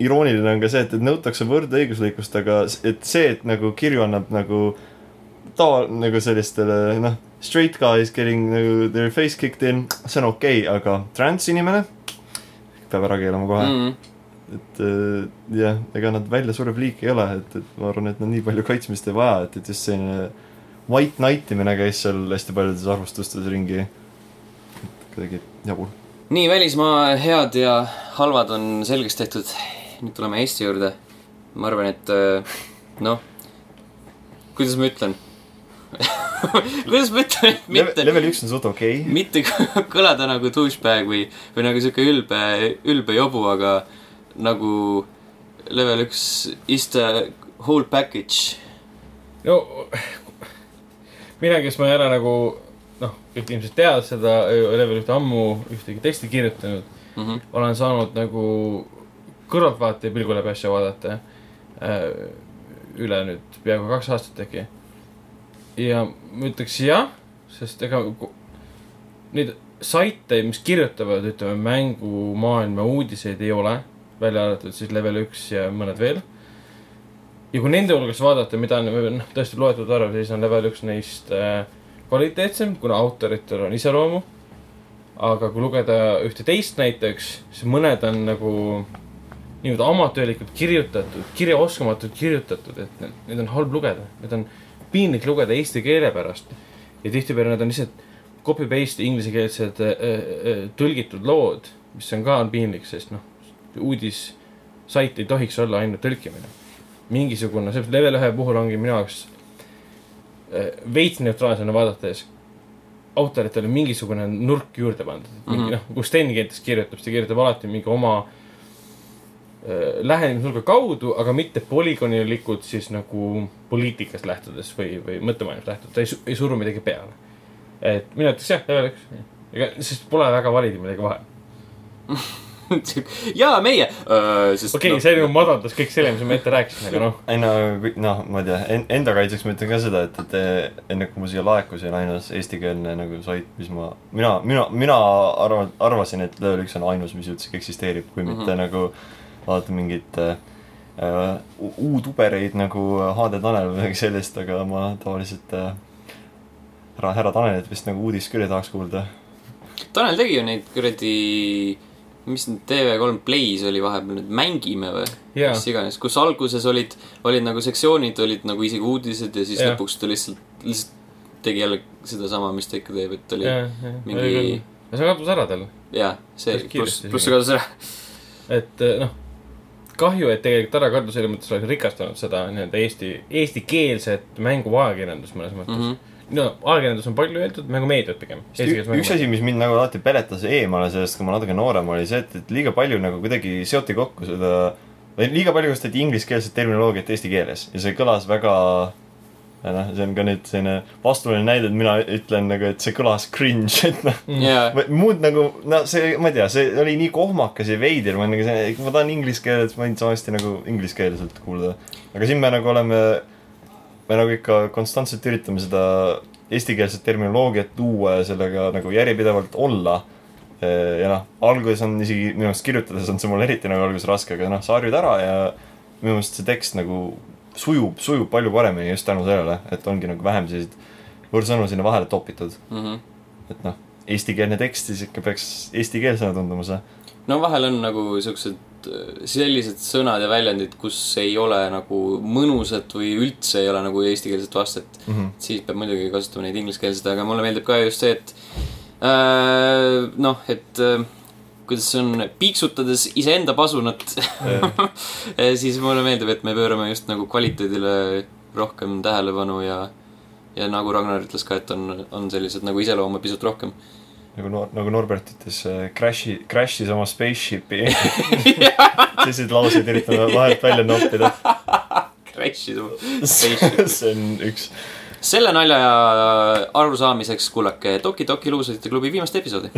irooniline 0.04 0.54
on 0.54 0.62
ka 0.62 0.70
see, 0.72 0.84
et, 0.86 0.94
et 0.96 1.04
nõutakse 1.04 1.46
võrdõiguslikkust, 1.48 2.36
aga 2.40 2.62
et 2.88 3.04
see, 3.08 3.30
et 3.34 3.44
nagu 3.48 3.72
kirju 3.76 4.04
annab 4.04 4.32
nagu 4.32 4.72
tava-, 5.58 5.88
nagu 5.88 6.20
sellistele 6.22 6.98
noh, 7.02 7.18
straight 7.42 7.78
guys 7.80 8.10
getting 8.10 8.50
nagu 8.52 8.92
their 8.92 9.10
face 9.10 9.36
kicked 9.36 9.62
in, 9.66 9.86
see 10.06 10.20
on 10.22 10.30
okei 10.30 10.62
okay,, 10.62 10.70
aga 10.70 11.02
trans 11.16 11.48
inimene 11.52 11.84
peab 12.92 13.06
ära 13.08 13.18
keelama 13.20 13.48
kohe 13.50 13.66
mm.. 13.66 13.88
mm.. 13.88 14.58
et 14.58 14.82
äh, 14.86 15.26
jah, 15.58 15.80
ega 15.98 16.12
nad 16.14 16.28
väljasurev 16.32 16.78
liik 16.80 17.02
ei 17.04 17.12
ole, 17.14 17.26
et, 17.40 17.58
et 17.60 17.80
ma 17.80 17.90
arvan, 17.90 18.12
et 18.12 18.22
nad 18.22 18.32
nii 18.32 18.44
palju 18.46 18.66
kaitsmist 18.68 19.08
ei 19.10 19.16
vaja, 19.16 19.46
et, 19.48 19.58
et 19.60 19.72
just 19.72 19.88
selline 19.88 20.30
white 20.90 21.18
knight 21.18 21.50
imine 21.54 21.74
käis 21.78 22.04
seal 22.04 22.24
hästi 22.32 22.54
paljudes 22.56 22.86
arvustustes 22.90 23.50
ringi. 23.50 23.86
kuidagi 25.14 25.42
jabur. 25.68 25.90
nii, 26.32 26.46
välismaa 26.50 27.16
head 27.20 27.58
ja 27.60 27.80
halvad 28.18 28.54
on 28.54 28.70
selgeks 28.88 29.18
tehtud. 29.18 29.56
nüüd 30.02 30.14
tuleme 30.16 30.40
Eesti 30.42 30.64
juurde. 30.64 30.94
ma 31.54 31.68
arvan, 31.68 31.92
et 31.92 32.10
äh, 32.10 32.56
noh, 33.04 33.20
kuidas 34.56 34.78
ma 34.80 34.88
ütlen 34.88 35.18
kuidas 36.86 37.10
ma 37.12 37.22
ütlen, 37.22 37.56
et 37.56 37.68
mitte, 37.72 38.04
level 38.08 38.28
üks 38.30 38.42
on 38.44 38.52
suht 38.52 38.66
okei 38.68 39.02
okay.. 39.02 39.12
mitte 39.12 39.42
kõlada 39.94 40.28
nagu 40.30 40.52
douchebag 40.54 41.08
või, 41.08 41.26
või 41.56 41.66
nagu 41.66 41.82
sihuke 41.82 42.04
ülbe, 42.08 42.40
ülbe 42.88 43.16
jobu, 43.16 43.44
aga 43.52 43.82
nagu 44.40 45.04
level 45.70 46.06
üks 46.06 46.22
is 46.66 46.88
the 46.94 47.28
whole 47.62 47.84
package. 47.84 48.56
no 49.44 49.86
mina, 51.42 51.60
kes 51.62 51.78
ma 51.78 51.90
ei 51.90 51.98
ole 51.98 52.08
nagu 52.16 52.34
noh, 53.02 53.14
kõik 53.34 53.54
ilmselt 53.56 53.76
teavad 53.76 54.06
seda 54.06 54.34
level 54.50 55.02
ühte 55.02 55.14
ammu 55.14 55.44
ühtegi 55.74 56.02
teksti 56.02 56.32
kirjutanud, 56.32 56.98
Mhm. 57.16 57.40
olen 57.52 57.74
saanud 57.76 58.14
nagu 58.16 58.42
kõrvaltvaataja 59.52 60.12
pilgu 60.14 60.32
läbi 60.32 60.48
asja 60.48 60.70
vaadata 60.72 61.18
äh, 61.82 62.06
üle 62.96 63.18
nüüd 63.28 63.58
peaaegu 63.64 63.90
kaks 63.90 64.08
aastat 64.14 64.40
äkki. 64.46 64.64
Ja 65.76 66.04
ma 66.06 66.48
ütleks 66.50 66.78
jah, 66.84 67.10
sest 67.52 67.82
ega 67.84 68.02
neid 69.32 69.54
saite, 69.82 70.42
mis 70.46 70.60
kirjutavad, 70.64 71.24
ütleme 71.26 71.56
mängumaailma 71.64 72.84
uudiseid 72.86 73.40
ei 73.42 73.52
ole, 73.52 73.78
välja 74.20 74.46
arvatud 74.46 74.74
siis 74.76 74.92
level 74.94 75.22
üks 75.24 75.48
ja 75.54 75.66
mõned 75.74 75.98
veel. 75.98 76.20
ja 77.52 77.60
kui 77.60 77.70
nende 77.72 77.96
hulgas 77.96 78.20
vaadata, 78.22 78.56
mida 78.60 78.78
on 78.80 78.90
noh, 79.18 79.30
tõesti 79.34 79.58
loetud 79.60 79.90
arv, 79.90 80.14
siis 80.16 80.30
on 80.32 80.44
level 80.44 80.70
üks 80.70 80.84
neist 80.88 81.32
äh, 81.34 81.64
kvaliteetsem, 82.08 82.76
kuna 82.80 83.00
autoritel 83.00 83.66
on 83.66 83.72
iseloomu. 83.72 84.22
aga 85.22 85.50
kui 85.52 85.62
lugeda 85.62 85.96
ühte 86.24 86.44
teist 86.44 86.78
näiteks, 86.80 87.32
siis 87.52 87.68
mõned 87.68 88.02
on 88.08 88.24
nagu 88.26 88.52
nii-öelda 89.62 89.86
amatöörlikult 89.86 90.50
kirjutatud, 90.56 91.26
kirjaoskamatult 91.38 92.14
kirjutatud, 92.18 92.78
et 92.82 93.02
need 93.28 93.42
on 93.44 93.50
halb 93.52 93.74
lugeda, 93.76 94.06
need 94.22 94.32
on 94.34 94.46
piinlik 94.92 95.26
lugeda 95.26 95.54
eesti 95.56 95.82
keele 95.82 96.10
pärast. 96.14 96.50
ja 97.04 97.10
tihtipeale 97.10 97.50
need 97.50 97.64
on 97.64 97.72
lihtsalt 97.72 98.02
copy-paste 98.46 99.02
inglisekeelsed 99.02 99.80
äh, 99.80 99.92
äh, 99.92 100.64
tõlgitud 100.78 101.24
lood, 101.26 101.68
mis 101.94 102.12
on 102.14 102.24
ka 102.26 102.38
on 102.42 102.50
piinlik, 102.50 102.86
sest 102.86 103.12
noh, 103.14 103.22
uudissait 103.78 105.18
ei 105.18 105.28
tohiks 105.28 105.58
olla 105.62 105.82
ainult 105.82 106.02
tõlkimine. 106.04 106.58
mingisugune, 107.12 107.72
see 107.72 107.82
level 107.92 108.16
ühe 108.16 108.30
puhul 108.36 108.56
ongi 108.56 108.76
minu 108.80 108.94
jaoks 108.94 109.26
äh, 110.54 110.70
veits 110.94 111.20
neutraalsena 111.20 111.72
vaadates 111.74 112.24
autoritele 113.16 113.68
mingisugune 113.68 114.24
nurk 114.30 114.78
juurde 114.78 115.04
pandud, 115.04 115.28
et 115.28 115.50
mingi 115.50 115.64
Mhm. 115.64 115.72
noh, 115.72 115.82
kui 115.94 116.04
Sten 116.04 116.32
Keentes 116.32 116.60
kirjutab, 116.60 116.98
siis 116.98 117.04
ta 117.04 117.10
kirjutab 117.10 117.38
alati 117.38 117.68
mingi 117.68 117.90
oma 117.90 118.14
äh, 118.18 118.41
lähenemisnurga 120.02 120.64
kaudu, 120.66 121.14
aga 121.18 121.32
mitte 121.32 121.60
polügoonilikult 121.62 122.64
siis 122.66 122.88
nagu 122.90 123.48
poliitikast 123.70 124.26
lähtudes 124.26 124.72
või, 124.78 124.96
või 125.06 125.20
mõttemaailmast 125.30 125.68
lähtudes, 125.70 125.94
ta 125.94 126.02
ei, 126.02 126.32
ei 126.32 126.38
suru 126.38 126.58
midagi 126.58 126.82
peale. 126.82 127.12
et 127.80 128.16
mina 128.18 128.32
ütleks 128.34 128.50
jah, 128.50 128.64
level 128.68 128.90
üks, 128.90 129.04
ega, 129.52 129.68
sest 129.78 130.08
pole 130.10 130.26
väga 130.34 130.52
valida 130.52 130.82
midagi 130.82 131.04
vahel. 131.04 131.28
jaa, 133.42 133.60
meie. 133.60 133.86
sest 134.56 134.74
okei 134.74 134.92
okay,, 134.92 135.04
see 135.04 135.14
nagu 135.18 135.30
madandas 135.32 135.74
kõik 135.76 135.94
selle, 135.94 136.12
mis 136.16 136.26
ma 136.26 136.36
ette 136.40 136.52
rääkisin, 136.52 136.90
aga 136.90 137.04
noh, 137.04 137.22
ei 137.30 137.40
no, 137.40 137.54
noh, 138.02 138.26
ma 138.32 138.42
ei 138.42 138.50
tea, 138.50 138.60
enda 138.98 139.14
kaitseks 139.16 139.46
ma 139.46 139.54
ütlen 139.56 139.72
ka 139.72 139.80
seda, 139.86 140.04
et, 140.08 140.20
et 140.26 140.92
enne 140.94 141.10
kui 141.12 141.22
ma 141.22 141.30
siia 141.30 141.46
laekusin, 141.46 141.94
ainus 142.02 142.30
eestikeelne 142.34 142.94
nagu 142.98 143.22
sait, 143.26 143.48
mis 143.60 143.70
ma, 143.72 143.92
mina, 144.10 144.34
mina, 144.42 144.68
mina 144.84 144.98
arvan, 145.46 145.74
arvasin, 145.82 146.26
et 146.26 146.38
level 146.42 146.64
üks 146.66 146.78
on 146.80 146.86
ainus, 146.90 147.14
mis 147.18 147.30
üldse 147.30 147.52
eksisteerib, 147.58 148.10
kui 148.14 148.26
mitte 148.26 148.42
mm 148.42 148.48
-hmm. 148.48 148.62
nagu 148.66 149.20
vaadata 149.46 149.72
mingit 149.76 150.18
äh, 150.22 150.36
uh, 151.02 151.38
uutubereid 151.78 152.54
nagu 152.58 152.82
HD 153.16 153.40
Tanel 153.42 153.70
või 153.70 153.78
midagi 153.80 153.98
sellist, 154.04 154.36
aga 154.42 154.62
ma 154.68 154.84
tavaliselt 155.02 155.54
äh, 155.58 155.72
härra, 156.98 157.14
härra 157.18 157.32
Tanelit 157.34 157.70
vist 157.70 157.88
nagu 157.88 158.04
uudist 158.08 158.32
küll 158.32 158.44
ei 158.46 158.50
tahaks 158.52 158.70
kuulda. 158.72 159.06
Tanel 159.92 160.16
tegi 160.20 160.36
ju 160.38 160.44
neid 160.46 160.66
kuradi, 160.74 161.12
mis 162.30 162.44
need 162.48 162.60
TV3 162.70 163.18
Play's 163.26 163.64
oli 163.68 163.80
vahepeal 163.82 164.20
nüüd, 164.20 164.28
Mängime 164.30 164.92
või? 164.94 165.06
Jaa. 165.34 165.54
mis 165.56 165.64
iganes, 165.72 165.96
kus 166.00 166.16
alguses 166.20 166.64
olid, 166.70 166.94
olid 167.26 167.42
nagu 167.46 167.60
sektsioonid, 167.64 168.18
olid 168.22 168.44
nagu 168.48 168.62
isegi 168.66 168.84
uudised 168.84 169.34
ja 169.36 169.44
siis 169.48 169.60
Jah. 169.62 169.72
lõpuks 169.72 169.96
ta 169.98 170.10
lihtsalt, 170.10 170.38
lihtsalt 170.62 170.98
tegi 171.42 171.64
jälle 171.64 171.80
sedasama, 172.06 172.52
mis 172.54 172.68
ta 172.70 172.76
ikka 172.78 172.94
teeb, 172.94 173.16
et 173.16 173.32
oli 173.34 173.48
jah, 173.48 173.64
jah, 173.82 173.96
mingi- 174.06 174.60
ja 174.92 174.98
see 175.00 175.08
kadus 175.08 175.30
ära 175.34 175.46
tal, 175.50 175.64
jaa, 175.96 176.12
see 176.38 176.54
pluss, 176.70 177.00
pluss 177.10 177.26
see 177.26 177.32
kadus 177.34 177.50
ära. 177.56 177.64
et 178.60 178.84
eh, 178.86 179.00
noh, 179.02 179.10
kahju, 180.02 180.30
et 180.32 180.44
tegelikult 180.44 180.78
ära 180.80 180.92
kadus, 180.96 181.16
selles 181.16 181.32
mõttes 181.32 181.52
oleks 181.52 181.68
rikastanud 181.70 182.20
seda 182.20 182.46
nii-öelda 182.52 182.80
eesti, 182.82 183.12
eestikeelset 183.42 184.40
mänguajakirjandust 184.42 185.38
mõnes 185.38 185.56
mõttes 185.56 185.78
mm. 185.78 185.90
-hmm. 185.90 186.30
no 186.38 186.46
ajakirjandus 186.74 187.10
on 187.10 187.18
palju 187.18 187.42
öeldud, 187.42 187.68
mängumeediat 187.72 188.20
pigem. 188.20 188.44
üks 188.58 189.12
asi, 189.16 189.28
mis 189.30 189.44
mind 189.44 189.62
nagu 189.62 189.78
alati 189.78 190.02
peletas 190.02 190.46
eemale 190.48 190.90
sellest, 190.94 191.18
kui 191.18 191.28
ma 191.28 191.36
natuke 191.36 191.56
noorem 191.56 191.88
olin, 191.94 192.08
see, 192.08 192.22
et, 192.24 192.40
et 192.42 192.54
liiga 192.54 192.74
palju 192.76 193.00
nagu 193.02 193.20
kuidagi 193.24 193.60
seoti 193.68 193.96
kokku 193.98 194.28
seda 194.28 194.72
või 195.16 195.28
liiga 195.32 195.52
palju 195.52 195.72
kasutati 195.72 196.00
ingliskeelset 196.06 196.54
terminoloogiat 196.56 197.10
eesti 197.12 197.30
keeles 197.32 197.68
ja 197.74 197.82
see 197.84 197.96
kõlas 197.96 198.28
väga 198.28 198.54
noh, 199.62 199.90
see 199.94 200.02
on 200.02 200.14
ka 200.16 200.24
nüüd 200.26 200.48
selline 200.48 200.72
vastuoluline 201.04 201.46
näide, 201.46 201.68
et 201.70 201.76
mina 201.78 201.92
ütlen 202.02 202.48
nagu, 202.50 202.66
et 202.72 202.82
see 202.82 202.94
kõlas 202.96 203.28
cringe, 203.30 203.76
et 203.92 204.00
noh 204.06 204.18
Ma- 204.74 204.86
muud 204.90 205.22
nagu, 205.22 205.44
no 205.70 205.82
see, 205.86 206.16
ma 206.18 206.32
ei 206.32 206.38
tea, 206.40 206.48
see 206.50 206.72
oli 206.82 206.96
nii 206.98 207.12
kohmakas 207.14 207.70
ja 207.70 207.78
veider, 207.78 208.18
ma 208.18 208.26
nagu 208.26 208.42
ma 208.42 208.94
tahan 208.96 209.12
inglise 209.14 209.44
keeles, 209.44 209.76
ma 209.78 209.86
võin 209.86 209.94
samasti 210.00 210.34
nagu 210.34 210.56
ingliskeelselt 210.66 211.38
kuulda. 211.44 211.76
aga 212.10 212.26
siin 212.26 212.42
me 212.42 212.50
nagu 212.50 212.72
oleme, 212.74 213.00
me 214.08 214.18
nagu 214.18 214.34
ikka 214.34 214.64
konstantselt 214.74 215.26
üritame 215.30 215.62
seda 215.62 215.84
eestikeelset 216.52 217.04
terminoloogiat 217.06 217.78
luua 217.78 218.18
ja 218.18 218.24
sellega 218.28 218.70
nagu 218.74 218.90
järjepidevalt 218.92 219.54
olla. 219.54 220.02
ja 220.62 221.08
noh, 221.10 221.22
alguses 221.42 221.80
on 221.82 221.96
isegi 222.02 222.32
minu 222.36 222.50
arust 222.50 222.62
kirjutades 222.66 223.08
on 223.10 223.16
see 223.18 223.30
mul 223.30 223.42
eriti 223.42 223.70
nagu 223.70 223.82
alguses 223.82 224.06
raske, 224.06 224.36
aga 224.36 224.50
noh, 224.52 224.60
sa 224.62 224.76
harjud 224.76 224.94
ära 224.94 225.14
ja 225.18 225.36
minu 226.02 226.18
meelest 226.18 226.38
see 226.38 226.46
tekst 226.46 226.76
nagu 226.78 227.16
sujub, 227.58 227.98
sujub 228.00 228.30
palju 228.30 228.52
paremini 228.54 228.90
just 228.90 229.06
tänu 229.06 229.24
sellele, 229.26 229.58
et 229.72 229.86
ongi 229.86 230.10
nagu 230.10 230.24
vähem 230.24 230.48
selliseid 230.50 230.76
võõrsõnu 231.32 231.68
sinna 231.68 231.86
vahele 231.86 232.08
topitud. 232.10 232.54
Mhm. 232.70 233.00
et 233.50 233.64
noh, 233.66 233.78
eestikeelne 234.08 234.56
tekst 234.60 234.90
siis 234.90 235.06
ikka 235.06 235.22
peaks 235.24 235.46
eestikeelsena 235.76 236.34
tunduma 236.36 236.64
see. 236.66 236.78
no 237.28 237.40
vahel 237.42 237.68
on 237.68 237.80
nagu 237.82 238.04
siuksed 238.24 238.88
äh, 238.88 239.22
sellised 239.28 239.80
sõnad 239.82 240.22
ja 240.24 240.28
väljendid, 240.30 240.76
kus 240.80 240.98
ei 241.22 241.36
ole 241.38 241.58
nagu 241.70 242.02
mõnusat 242.22 242.94
või 242.98 243.14
üldse 243.18 243.62
ei 243.62 243.70
ole 243.70 243.82
nagu 243.84 244.02
eestikeelset 244.02 244.54
vastet 244.54 245.00
Mm 245.06 245.14
-hmm. 245.14 245.30
siis 245.38 245.62
peab 245.66 245.76
muidugi 245.76 246.10
kasutama 246.10 246.46
neid 246.46 246.56
ingliskeelseid, 246.56 247.06
aga 247.12 247.24
mulle 247.24 247.42
meeldib 247.42 247.64
ka 247.64 247.78
just 247.82 248.00
see, 248.00 248.12
et 248.12 248.34
äh, 249.02 250.10
noh, 250.16 250.38
et 250.48 250.78
äh, 250.78 251.04
kuidas 251.72 251.88
see 251.88 252.02
on, 252.04 252.26
piiksutades 252.38 253.08
iseenda 253.18 253.56
pasunat 253.58 254.04
siis 255.62 255.80
mulle 255.82 256.04
meeldib, 256.06 256.30
et 256.36 256.46
me 256.46 256.54
pöörame 256.56 256.92
just 256.92 257.10
nagu 257.10 257.26
kvaliteedile 257.32 257.96
rohkem 258.54 259.00
tähelepanu 259.02 259.58
ja 259.64 259.80
ja 260.56 260.68
nagu 260.68 260.92
Ragnar 260.92 261.24
ütles 261.24 261.44
ka, 261.48 261.58
et 261.60 261.70
on, 261.74 262.04
on 262.12 262.30
sellised 262.32 262.64
nagu 262.66 262.80
iseloomu 262.82 263.20
pisut 263.24 263.42
rohkem. 263.44 263.72
nagu 264.36 264.52
Nor-, 264.52 264.72
nagu 264.76 264.92
Norbert 264.92 265.34
ütles, 265.34 265.62
crash'i, 265.96 266.38
crash'is 266.48 266.92
oma 266.92 267.06
spaceship'i. 267.08 267.86
selliseid 269.22 269.54
lauseid 269.54 269.92
üritame 269.92 270.26
vahelt 270.32 270.64
välja 270.64 270.84
noppida. 270.88 271.32
Crash'i 272.32 272.76
su. 272.76 272.90
see 273.28 274.12
on 274.12 274.26
üks. 274.48 274.68
selle 275.22 275.52
nalja 275.54 275.78
arusaamiseks 276.74 277.50
kuulake 277.54 277.98
Toki 278.02 278.24
Toki 278.26 278.50
luusade 278.50 278.90
klubi 278.90 279.12
viimast 279.14 279.36
episoodi. 279.38 279.72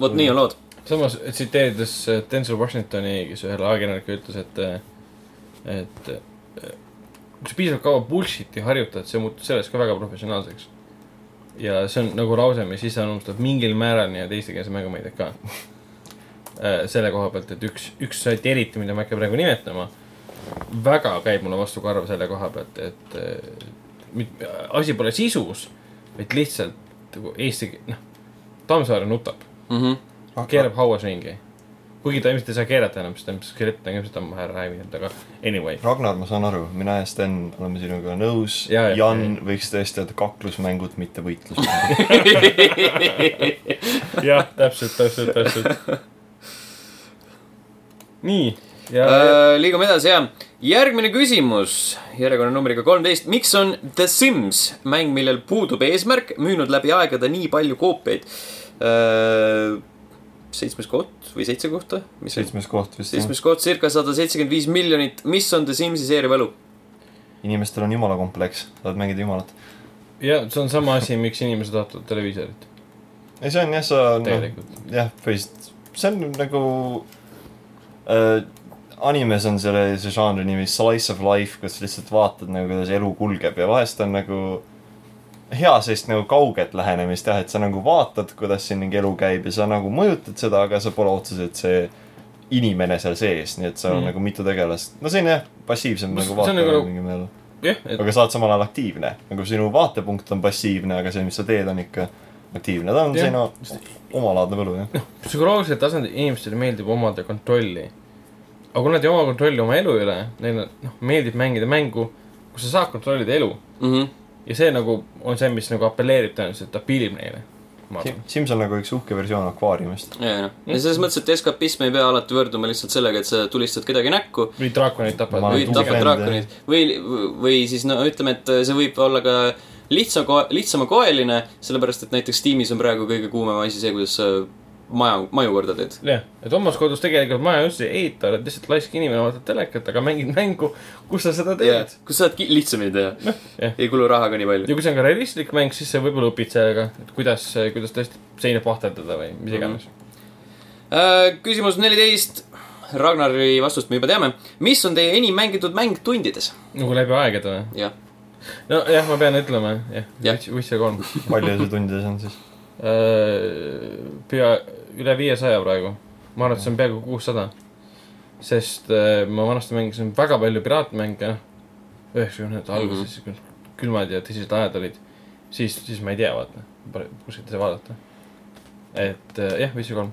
Vot 0.00 0.16
nii 0.16 0.30
on 0.32 0.36
lood. 0.36 0.56
samas 0.88 1.18
tsiteerides 1.30 1.94
äh, 2.08 2.22
Denzel 2.30 2.58
Washingtoni, 2.58 3.14
kes 3.30 3.44
ühele 3.46 3.66
ajakirjanikule 3.68 4.18
ütles, 4.18 4.38
et, 4.40 4.60
et 5.70 6.12
äh, 6.14 6.76
kui 7.40 7.52
sa 7.52 7.56
piisavalt 7.56 7.84
kaua 7.84 8.02
bullshit'i 8.08 8.64
harjutad, 8.64 9.08
see 9.08 9.20
muutub 9.22 9.44
sellest 9.46 9.72
ka 9.72 9.80
väga 9.80 9.96
professionaalseks. 10.00 10.68
ja 11.60 11.82
see 11.88 12.04
on 12.04 12.14
nagu 12.16 12.36
lause, 12.38 12.64
mis 12.68 12.84
iseloomustab 12.88 13.40
mingil 13.42 13.76
määral 13.78 14.10
nii-öelda 14.12 14.36
eestikeelse 14.38 14.72
mängumeediat 14.72 15.16
ka. 15.18 15.32
selle 16.92 17.08
koha 17.12 17.30
pealt, 17.32 17.52
et 17.54 17.62
üks, 17.64 17.90
üks 18.04 18.18
sait 18.20 18.44
eriti, 18.46 18.80
mida 18.80 18.92
ma 18.92 19.00
ei 19.00 19.06
hakka 19.06 19.16
praegu 19.16 19.38
nimetama, 19.38 19.86
väga 20.84 21.14
käib 21.24 21.44
mulle 21.46 21.56
vastu 21.60 21.80
karva 21.84 22.04
selle 22.08 22.28
koha 22.28 22.50
pealt, 22.52 22.80
et 22.84 23.16
äh, 23.20 23.68
mit- 24.16 24.44
asi 24.76 24.96
pole 24.98 25.12
sisus, 25.14 25.68
vaid 26.16 26.36
lihtsalt 26.36 27.14
nagu 27.16 27.34
eesti, 27.38 27.72
noh, 27.88 28.08
Tammsaare 28.70 29.06
nutab 29.08 29.49
Mhm. 29.70 29.96
keerab 30.48 30.74
hauas 30.76 31.02
ringi. 31.06 31.36
kuigi 32.02 32.20
ta 32.24 32.30
ilmselt 32.32 32.48
ei 32.48 32.54
saa 32.56 32.64
keerata 32.64 33.00
enam, 33.02 33.12
sest 33.14 33.26
ta 33.26 33.32
ilmselt 33.32 33.50
skript 33.54 33.86
on 33.86 33.92
ilmselt 33.98 34.14
ammu 34.16 34.36
ära 34.40 34.54
hävinud, 34.56 34.94
aga 34.96 35.10
anyway. 35.46 35.76
Ragnar, 35.84 36.16
ma 36.16 36.26
saan 36.26 36.46
aru, 36.48 36.62
mina 36.72 36.94
ja 36.96 37.04
Sten 37.04 37.52
oleme 37.58 37.82
sinuga 37.82 38.14
nõus. 38.16 38.62
Ja, 38.72 38.86
ja, 38.88 38.96
Jan 38.96 39.20
ja. 39.26 39.42
võiks 39.50 39.68
tõesti 39.68 40.00
öelda 40.00 40.16
kaklusmängud, 40.16 40.96
mitte 40.96 41.20
võitlusmängud. 41.20 42.00
jah, 44.30 44.48
täpselt, 44.56 44.96
täpselt, 44.96 45.34
täpselt. 45.36 46.00
nii, 48.24 48.56
ja 48.96 49.04
Äh, 49.06 49.60
liigume 49.60 49.84
edasi 49.86 50.08
ja 50.08 50.22
järgmine 50.60 51.10
küsimus 51.14 51.98
järjekonnanumbriga 52.18 52.82
kolmteist. 52.82 53.26
miks 53.26 53.54
on 53.54 53.76
The 53.94 54.06
Sims 54.06 54.74
mäng, 54.84 55.12
millel 55.14 55.38
puudub 55.46 55.82
eesmärk, 55.82 56.34
müünud 56.38 56.72
läbi 56.72 56.92
aegade 56.92 57.28
nii 57.28 57.48
palju 57.48 57.76
koopiaid? 57.76 58.26
Seitsmes 60.56 60.88
koht 60.90 61.30
või 61.34 61.46
seitse 61.46 61.70
kohta, 61.72 62.00
seitsmes 62.26 62.66
koht 62.70 62.96
vist 62.98 63.14
seitsmes 63.14 63.42
koht, 63.44 63.62
circa 63.62 63.90
sada 63.92 64.14
seitsekümmend 64.16 64.54
viis 64.54 64.66
miljonit, 64.72 65.22
mis 65.28 65.48
on 65.56 65.66
The 65.68 65.76
Simsi 65.76 66.06
seeria 66.08 66.30
võlu? 66.32 66.50
inimestel 67.46 67.86
on 67.86 67.94
jumala 67.94 68.16
kompleks, 68.20 68.66
tahavad 68.80 69.00
mängida 69.00 69.24
jumalat. 69.24 69.52
ja 70.20 70.42
see 70.48 70.62
on 70.62 70.72
sama 70.72 70.98
asi, 71.00 71.16
miks 71.20 71.40
inimesed 71.44 71.76
vaatavad 71.76 72.08
televiisorit 72.08 72.66
ei, 73.40 73.50
see 73.50 73.62
on 73.62 73.76
jah, 73.76 73.84
sa 73.86 74.00
tegelikult. 74.24 74.80
jah, 74.92 75.12
põhiliselt, 75.24 75.70
see 75.94 76.10
on 76.10 76.32
nagu 76.38 76.64
äh,. 78.08 78.42
animes 79.10 79.46
on 79.48 79.56
selle, 79.62 79.94
see 80.00 80.12
žanri 80.12 80.44
nimi 80.44 80.66
slice 80.68 81.12
of 81.14 81.22
life, 81.24 81.60
kus 81.62 81.78
lihtsalt 81.80 82.10
vaatad 82.12 82.50
nagu, 82.52 82.68
kuidas 82.68 82.92
elu 82.92 83.14
kulgeb 83.16 83.56
ja 83.60 83.68
vahest 83.70 84.02
on 84.04 84.12
nagu 84.18 84.40
hea 85.50 85.72
sellist 85.82 86.08
nagu 86.08 86.24
kauget 86.30 86.74
lähenemist 86.74 87.26
jah, 87.26 87.40
et 87.42 87.48
sa 87.50 87.58
nagu 87.58 87.82
vaatad, 87.84 88.32
kuidas 88.38 88.66
siin 88.68 88.78
mingi 88.78 88.96
elu 89.00 89.10
käib 89.18 89.46
ja 89.48 89.52
sa 89.52 89.66
nagu 89.66 89.90
mõjutad 89.90 90.36
seda, 90.38 90.62
aga 90.66 90.80
sa 90.80 90.90
pole 90.94 91.10
otseselt 91.10 91.54
see 91.58 91.88
inimene 92.50 92.98
seal 92.98 93.14
sees, 93.18 93.56
nii 93.58 93.68
et 93.70 93.78
sa 93.78 93.90
mm. 93.90 93.96
Mhm. 94.00 94.06
nagu 94.10 94.20
mitu 94.24 94.44
tegelast, 94.46 94.96
no 95.02 95.08
selline 95.12 95.30
jah, 95.36 95.44
passiivsem 95.66 96.10
See 96.14 96.20
nagu 96.22 96.32
on 96.32 96.38
vaataja 96.40 96.66
nagu- 96.66 96.84
mingil 96.86 97.02
määral. 97.06 97.28
jah, 97.62 97.76
et 97.86 98.00
aga 98.00 98.12
sa 98.12 98.22
oled 98.24 98.34
samal 98.34 98.50
ajal 98.50 98.64
aktiivne, 98.66 99.12
nagu 99.30 99.44
sinu 99.46 99.70
vaatepunkt 99.72 100.32
on 100.32 100.42
passiivne, 100.42 100.98
aga 100.98 101.12
see, 101.14 101.24
mis 101.24 101.34
sa 101.38 101.44
teed, 101.46 101.68
on 101.68 101.78
ikka 101.78 102.08
aktiivne, 102.56 102.92
ta 102.92 103.04
on 103.06 103.14
Jah. 103.14 103.26
selline 103.30 103.80
omalaadne 104.12 104.56
võlu 104.58 104.76
jah. 104.80 105.02
psühholoogilisel 105.26 105.78
tasandil 105.78 106.10
inimestele 106.14 106.56
meeldib 106.58 106.88
omada 106.90 107.22
kontrolli. 107.22 107.88
aga 108.74 108.82
kui 108.82 108.92
nad 108.92 109.04
ei 109.04 109.10
oma 109.10 109.24
kontrolli 109.28 109.60
oma 109.60 109.76
elu 109.76 109.94
üle, 110.00 110.16
neile 110.40 110.68
noh, 110.82 110.96
meeldib 111.00 111.34
mängida 111.38 111.66
mängu, 111.66 112.08
kus 112.52 112.62
sa 112.66 112.78
saad 112.80 112.90
kontrollida 112.94 113.32
elu. 113.38 113.52
mhmh, 113.80 114.08
ja 114.50 114.58
see 114.58 114.74
nagu 114.74 115.00
on 115.22 115.40
see, 115.40 115.48
mis 115.54 115.70
nagu 115.72 115.86
apelleerib 115.88 116.36
tõenäoliselt, 116.36 116.76
appiilib 116.76 117.16
neile. 117.16 117.42
arvan. 117.90 118.20
Sims 118.30 118.52
on 118.54 118.60
nagu 118.62 118.76
üks 118.78 118.92
uhke 118.94 119.16
versioon 119.18 119.48
akvaariumist. 119.50 120.18
ja, 120.22 120.34
ja 120.34 120.42
noh, 120.46 120.52
ja 120.66 120.78
selles 120.78 121.00
mõttes, 121.02 121.18
et 121.22 121.32
eskapism 121.34 121.86
ei 121.86 121.94
pea 121.94 122.04
alati 122.06 122.36
võrduma 122.36 122.70
lihtsalt 122.70 122.94
sellega, 122.94 123.22
et 123.22 123.26
sa 123.26 123.46
tulistad 123.50 123.86
kedagi 123.88 124.12
näkku 124.14 124.52
või 124.60 124.70
draakonid 124.74 125.18
tapavad 125.18 125.46
Ma 125.46 125.50
või 125.56 125.66
tapad 125.66 125.90
tugev 125.90 126.04
draakonid 126.04 126.54
või, 126.70 126.84
või 127.42 127.58
siis 127.70 127.86
no 127.90 127.98
ütleme, 128.06 128.36
et 128.38 128.54
see 128.62 128.78
võib 128.78 129.02
olla 129.02 129.22
ka 129.24 129.36
lihtsa, 129.90 130.22
lihtsamakoeline, 130.54 131.42
sellepärast 131.66 132.06
et 132.06 132.14
näiteks 132.14 132.42
Steamis 132.44 132.70
on 132.74 132.78
praegu 132.78 133.10
kõige 133.10 133.30
kuumem 133.32 133.58
asi 133.64 133.82
see, 133.82 133.94
kuidas 133.96 134.14
sa 134.20 134.30
maja, 134.90 135.20
maju 135.34 135.52
korda 135.54 135.76
teed. 135.78 135.96
jah, 136.06 136.24
et 136.42 136.56
omas 136.56 136.78
kodus 136.80 137.02
tegelikult 137.02 137.42
maja 137.44 137.62
üldse 137.66 137.86
ei 137.86 138.04
ehita, 138.04 138.30
oled 138.30 138.46
lihtsalt 138.48 138.68
laisk 138.72 138.94
inimene, 138.98 139.20
vaatad 139.22 139.44
telekat, 139.46 139.88
aga 139.92 140.02
mängid 140.04 140.32
mängu, 140.34 140.72
kus 141.10 141.26
sa 141.26 141.34
seda 141.36 141.56
teed., 141.60 141.94
kus 142.06 142.20
saad 142.22 142.38
lihtsamini 142.40 142.92
teha. 142.94 143.36
jah. 143.60 143.72
ei 143.76 143.88
kulu 143.92 144.08
raha 144.10 144.30
ka 144.32 144.40
nii 144.40 144.50
palju. 144.50 144.68
ja 144.70 144.78
kui 144.78 144.86
see 144.86 144.92
on 144.94 145.00
ka 145.00 145.06
realistlik 145.06 145.54
mäng, 145.56 145.74
siis 145.76 145.92
sa 145.92 146.02
võib-olla 146.02 146.32
õpid 146.32 146.52
sellega, 146.56 146.90
et 147.02 147.14
kuidas, 147.16 147.46
kuidas 147.76 147.96
tõesti 147.96 148.20
seina 148.42 148.62
pahterdada 148.64 149.18
või 149.20 149.32
mis 149.38 149.56
iganes 149.58 149.86
mm. 149.86 149.96
Äh, 150.90 151.36
küsimus 151.44 151.76
neliteist. 151.78 152.40
Ragnari 152.98 153.60
vastust 153.62 153.86
me 153.92 154.00
juba 154.00 154.08
teame. 154.10 154.32
mis 154.58 154.80
on 154.88 154.96
teie 154.96 155.12
enim 155.14 155.36
mängitud 155.38 155.76
mäng 155.76 156.00
tundides? 156.02 156.50
-hmm. 156.50 156.80
nagu 156.82 156.96
läbi 156.98 157.14
aegade 157.14 157.52
või? 157.52 157.78
jah, 157.78 157.92
nojah, 158.68 159.06
ma 159.06 159.16
pean 159.20 159.38
ütlema, 159.38 159.70
jah 159.94 160.08
Jah. 160.26 160.38
ja., 160.48 160.54
Witcher 160.56 160.82
kolm. 160.82 160.98
palju 161.30 161.58
see 161.60 161.70
tundides 161.70 162.08
on 162.10 162.18
siis? 162.18 162.38
pea 164.30 164.50
üle 164.98 165.16
viiesaja 165.18 165.60
praegu. 165.62 165.94
ma 166.36 166.46
arvan, 166.46 166.56
et 166.56 166.64
see 166.64 166.70
on 166.72 166.78
peaaegu 166.78 167.00
kuussada. 167.04 167.48
sest 168.40 168.90
äh, 168.90 169.28
ma 169.28 169.46
vanasti 169.46 169.76
mängisin 169.76 170.14
väga 170.16 170.38
palju 170.40 170.62
piraatmänge, 170.64 171.34
noh, 171.34 171.38
üheksakümnendate 172.14 172.72
alguses 172.72 173.20
mm, 173.20 173.32
-hmm. 173.32 173.76
külmad 173.76 174.10
ja 174.10 174.20
tõsised 174.20 174.52
ajad 174.56 174.76
olid. 174.80 174.98
siis, 175.50 175.76
siis 175.86 176.00
ma 176.00 176.10
ei 176.10 176.16
tea, 176.16 176.34
vaata, 176.34 176.64
kuskilt 177.26 177.46
ei 177.46 177.50
saa 177.50 177.60
vaadata. 177.60 177.94
et 178.94 179.38
äh, 179.38 179.60
jah, 179.60 179.76
Witcher 179.76 179.96
kolm. 179.96 180.12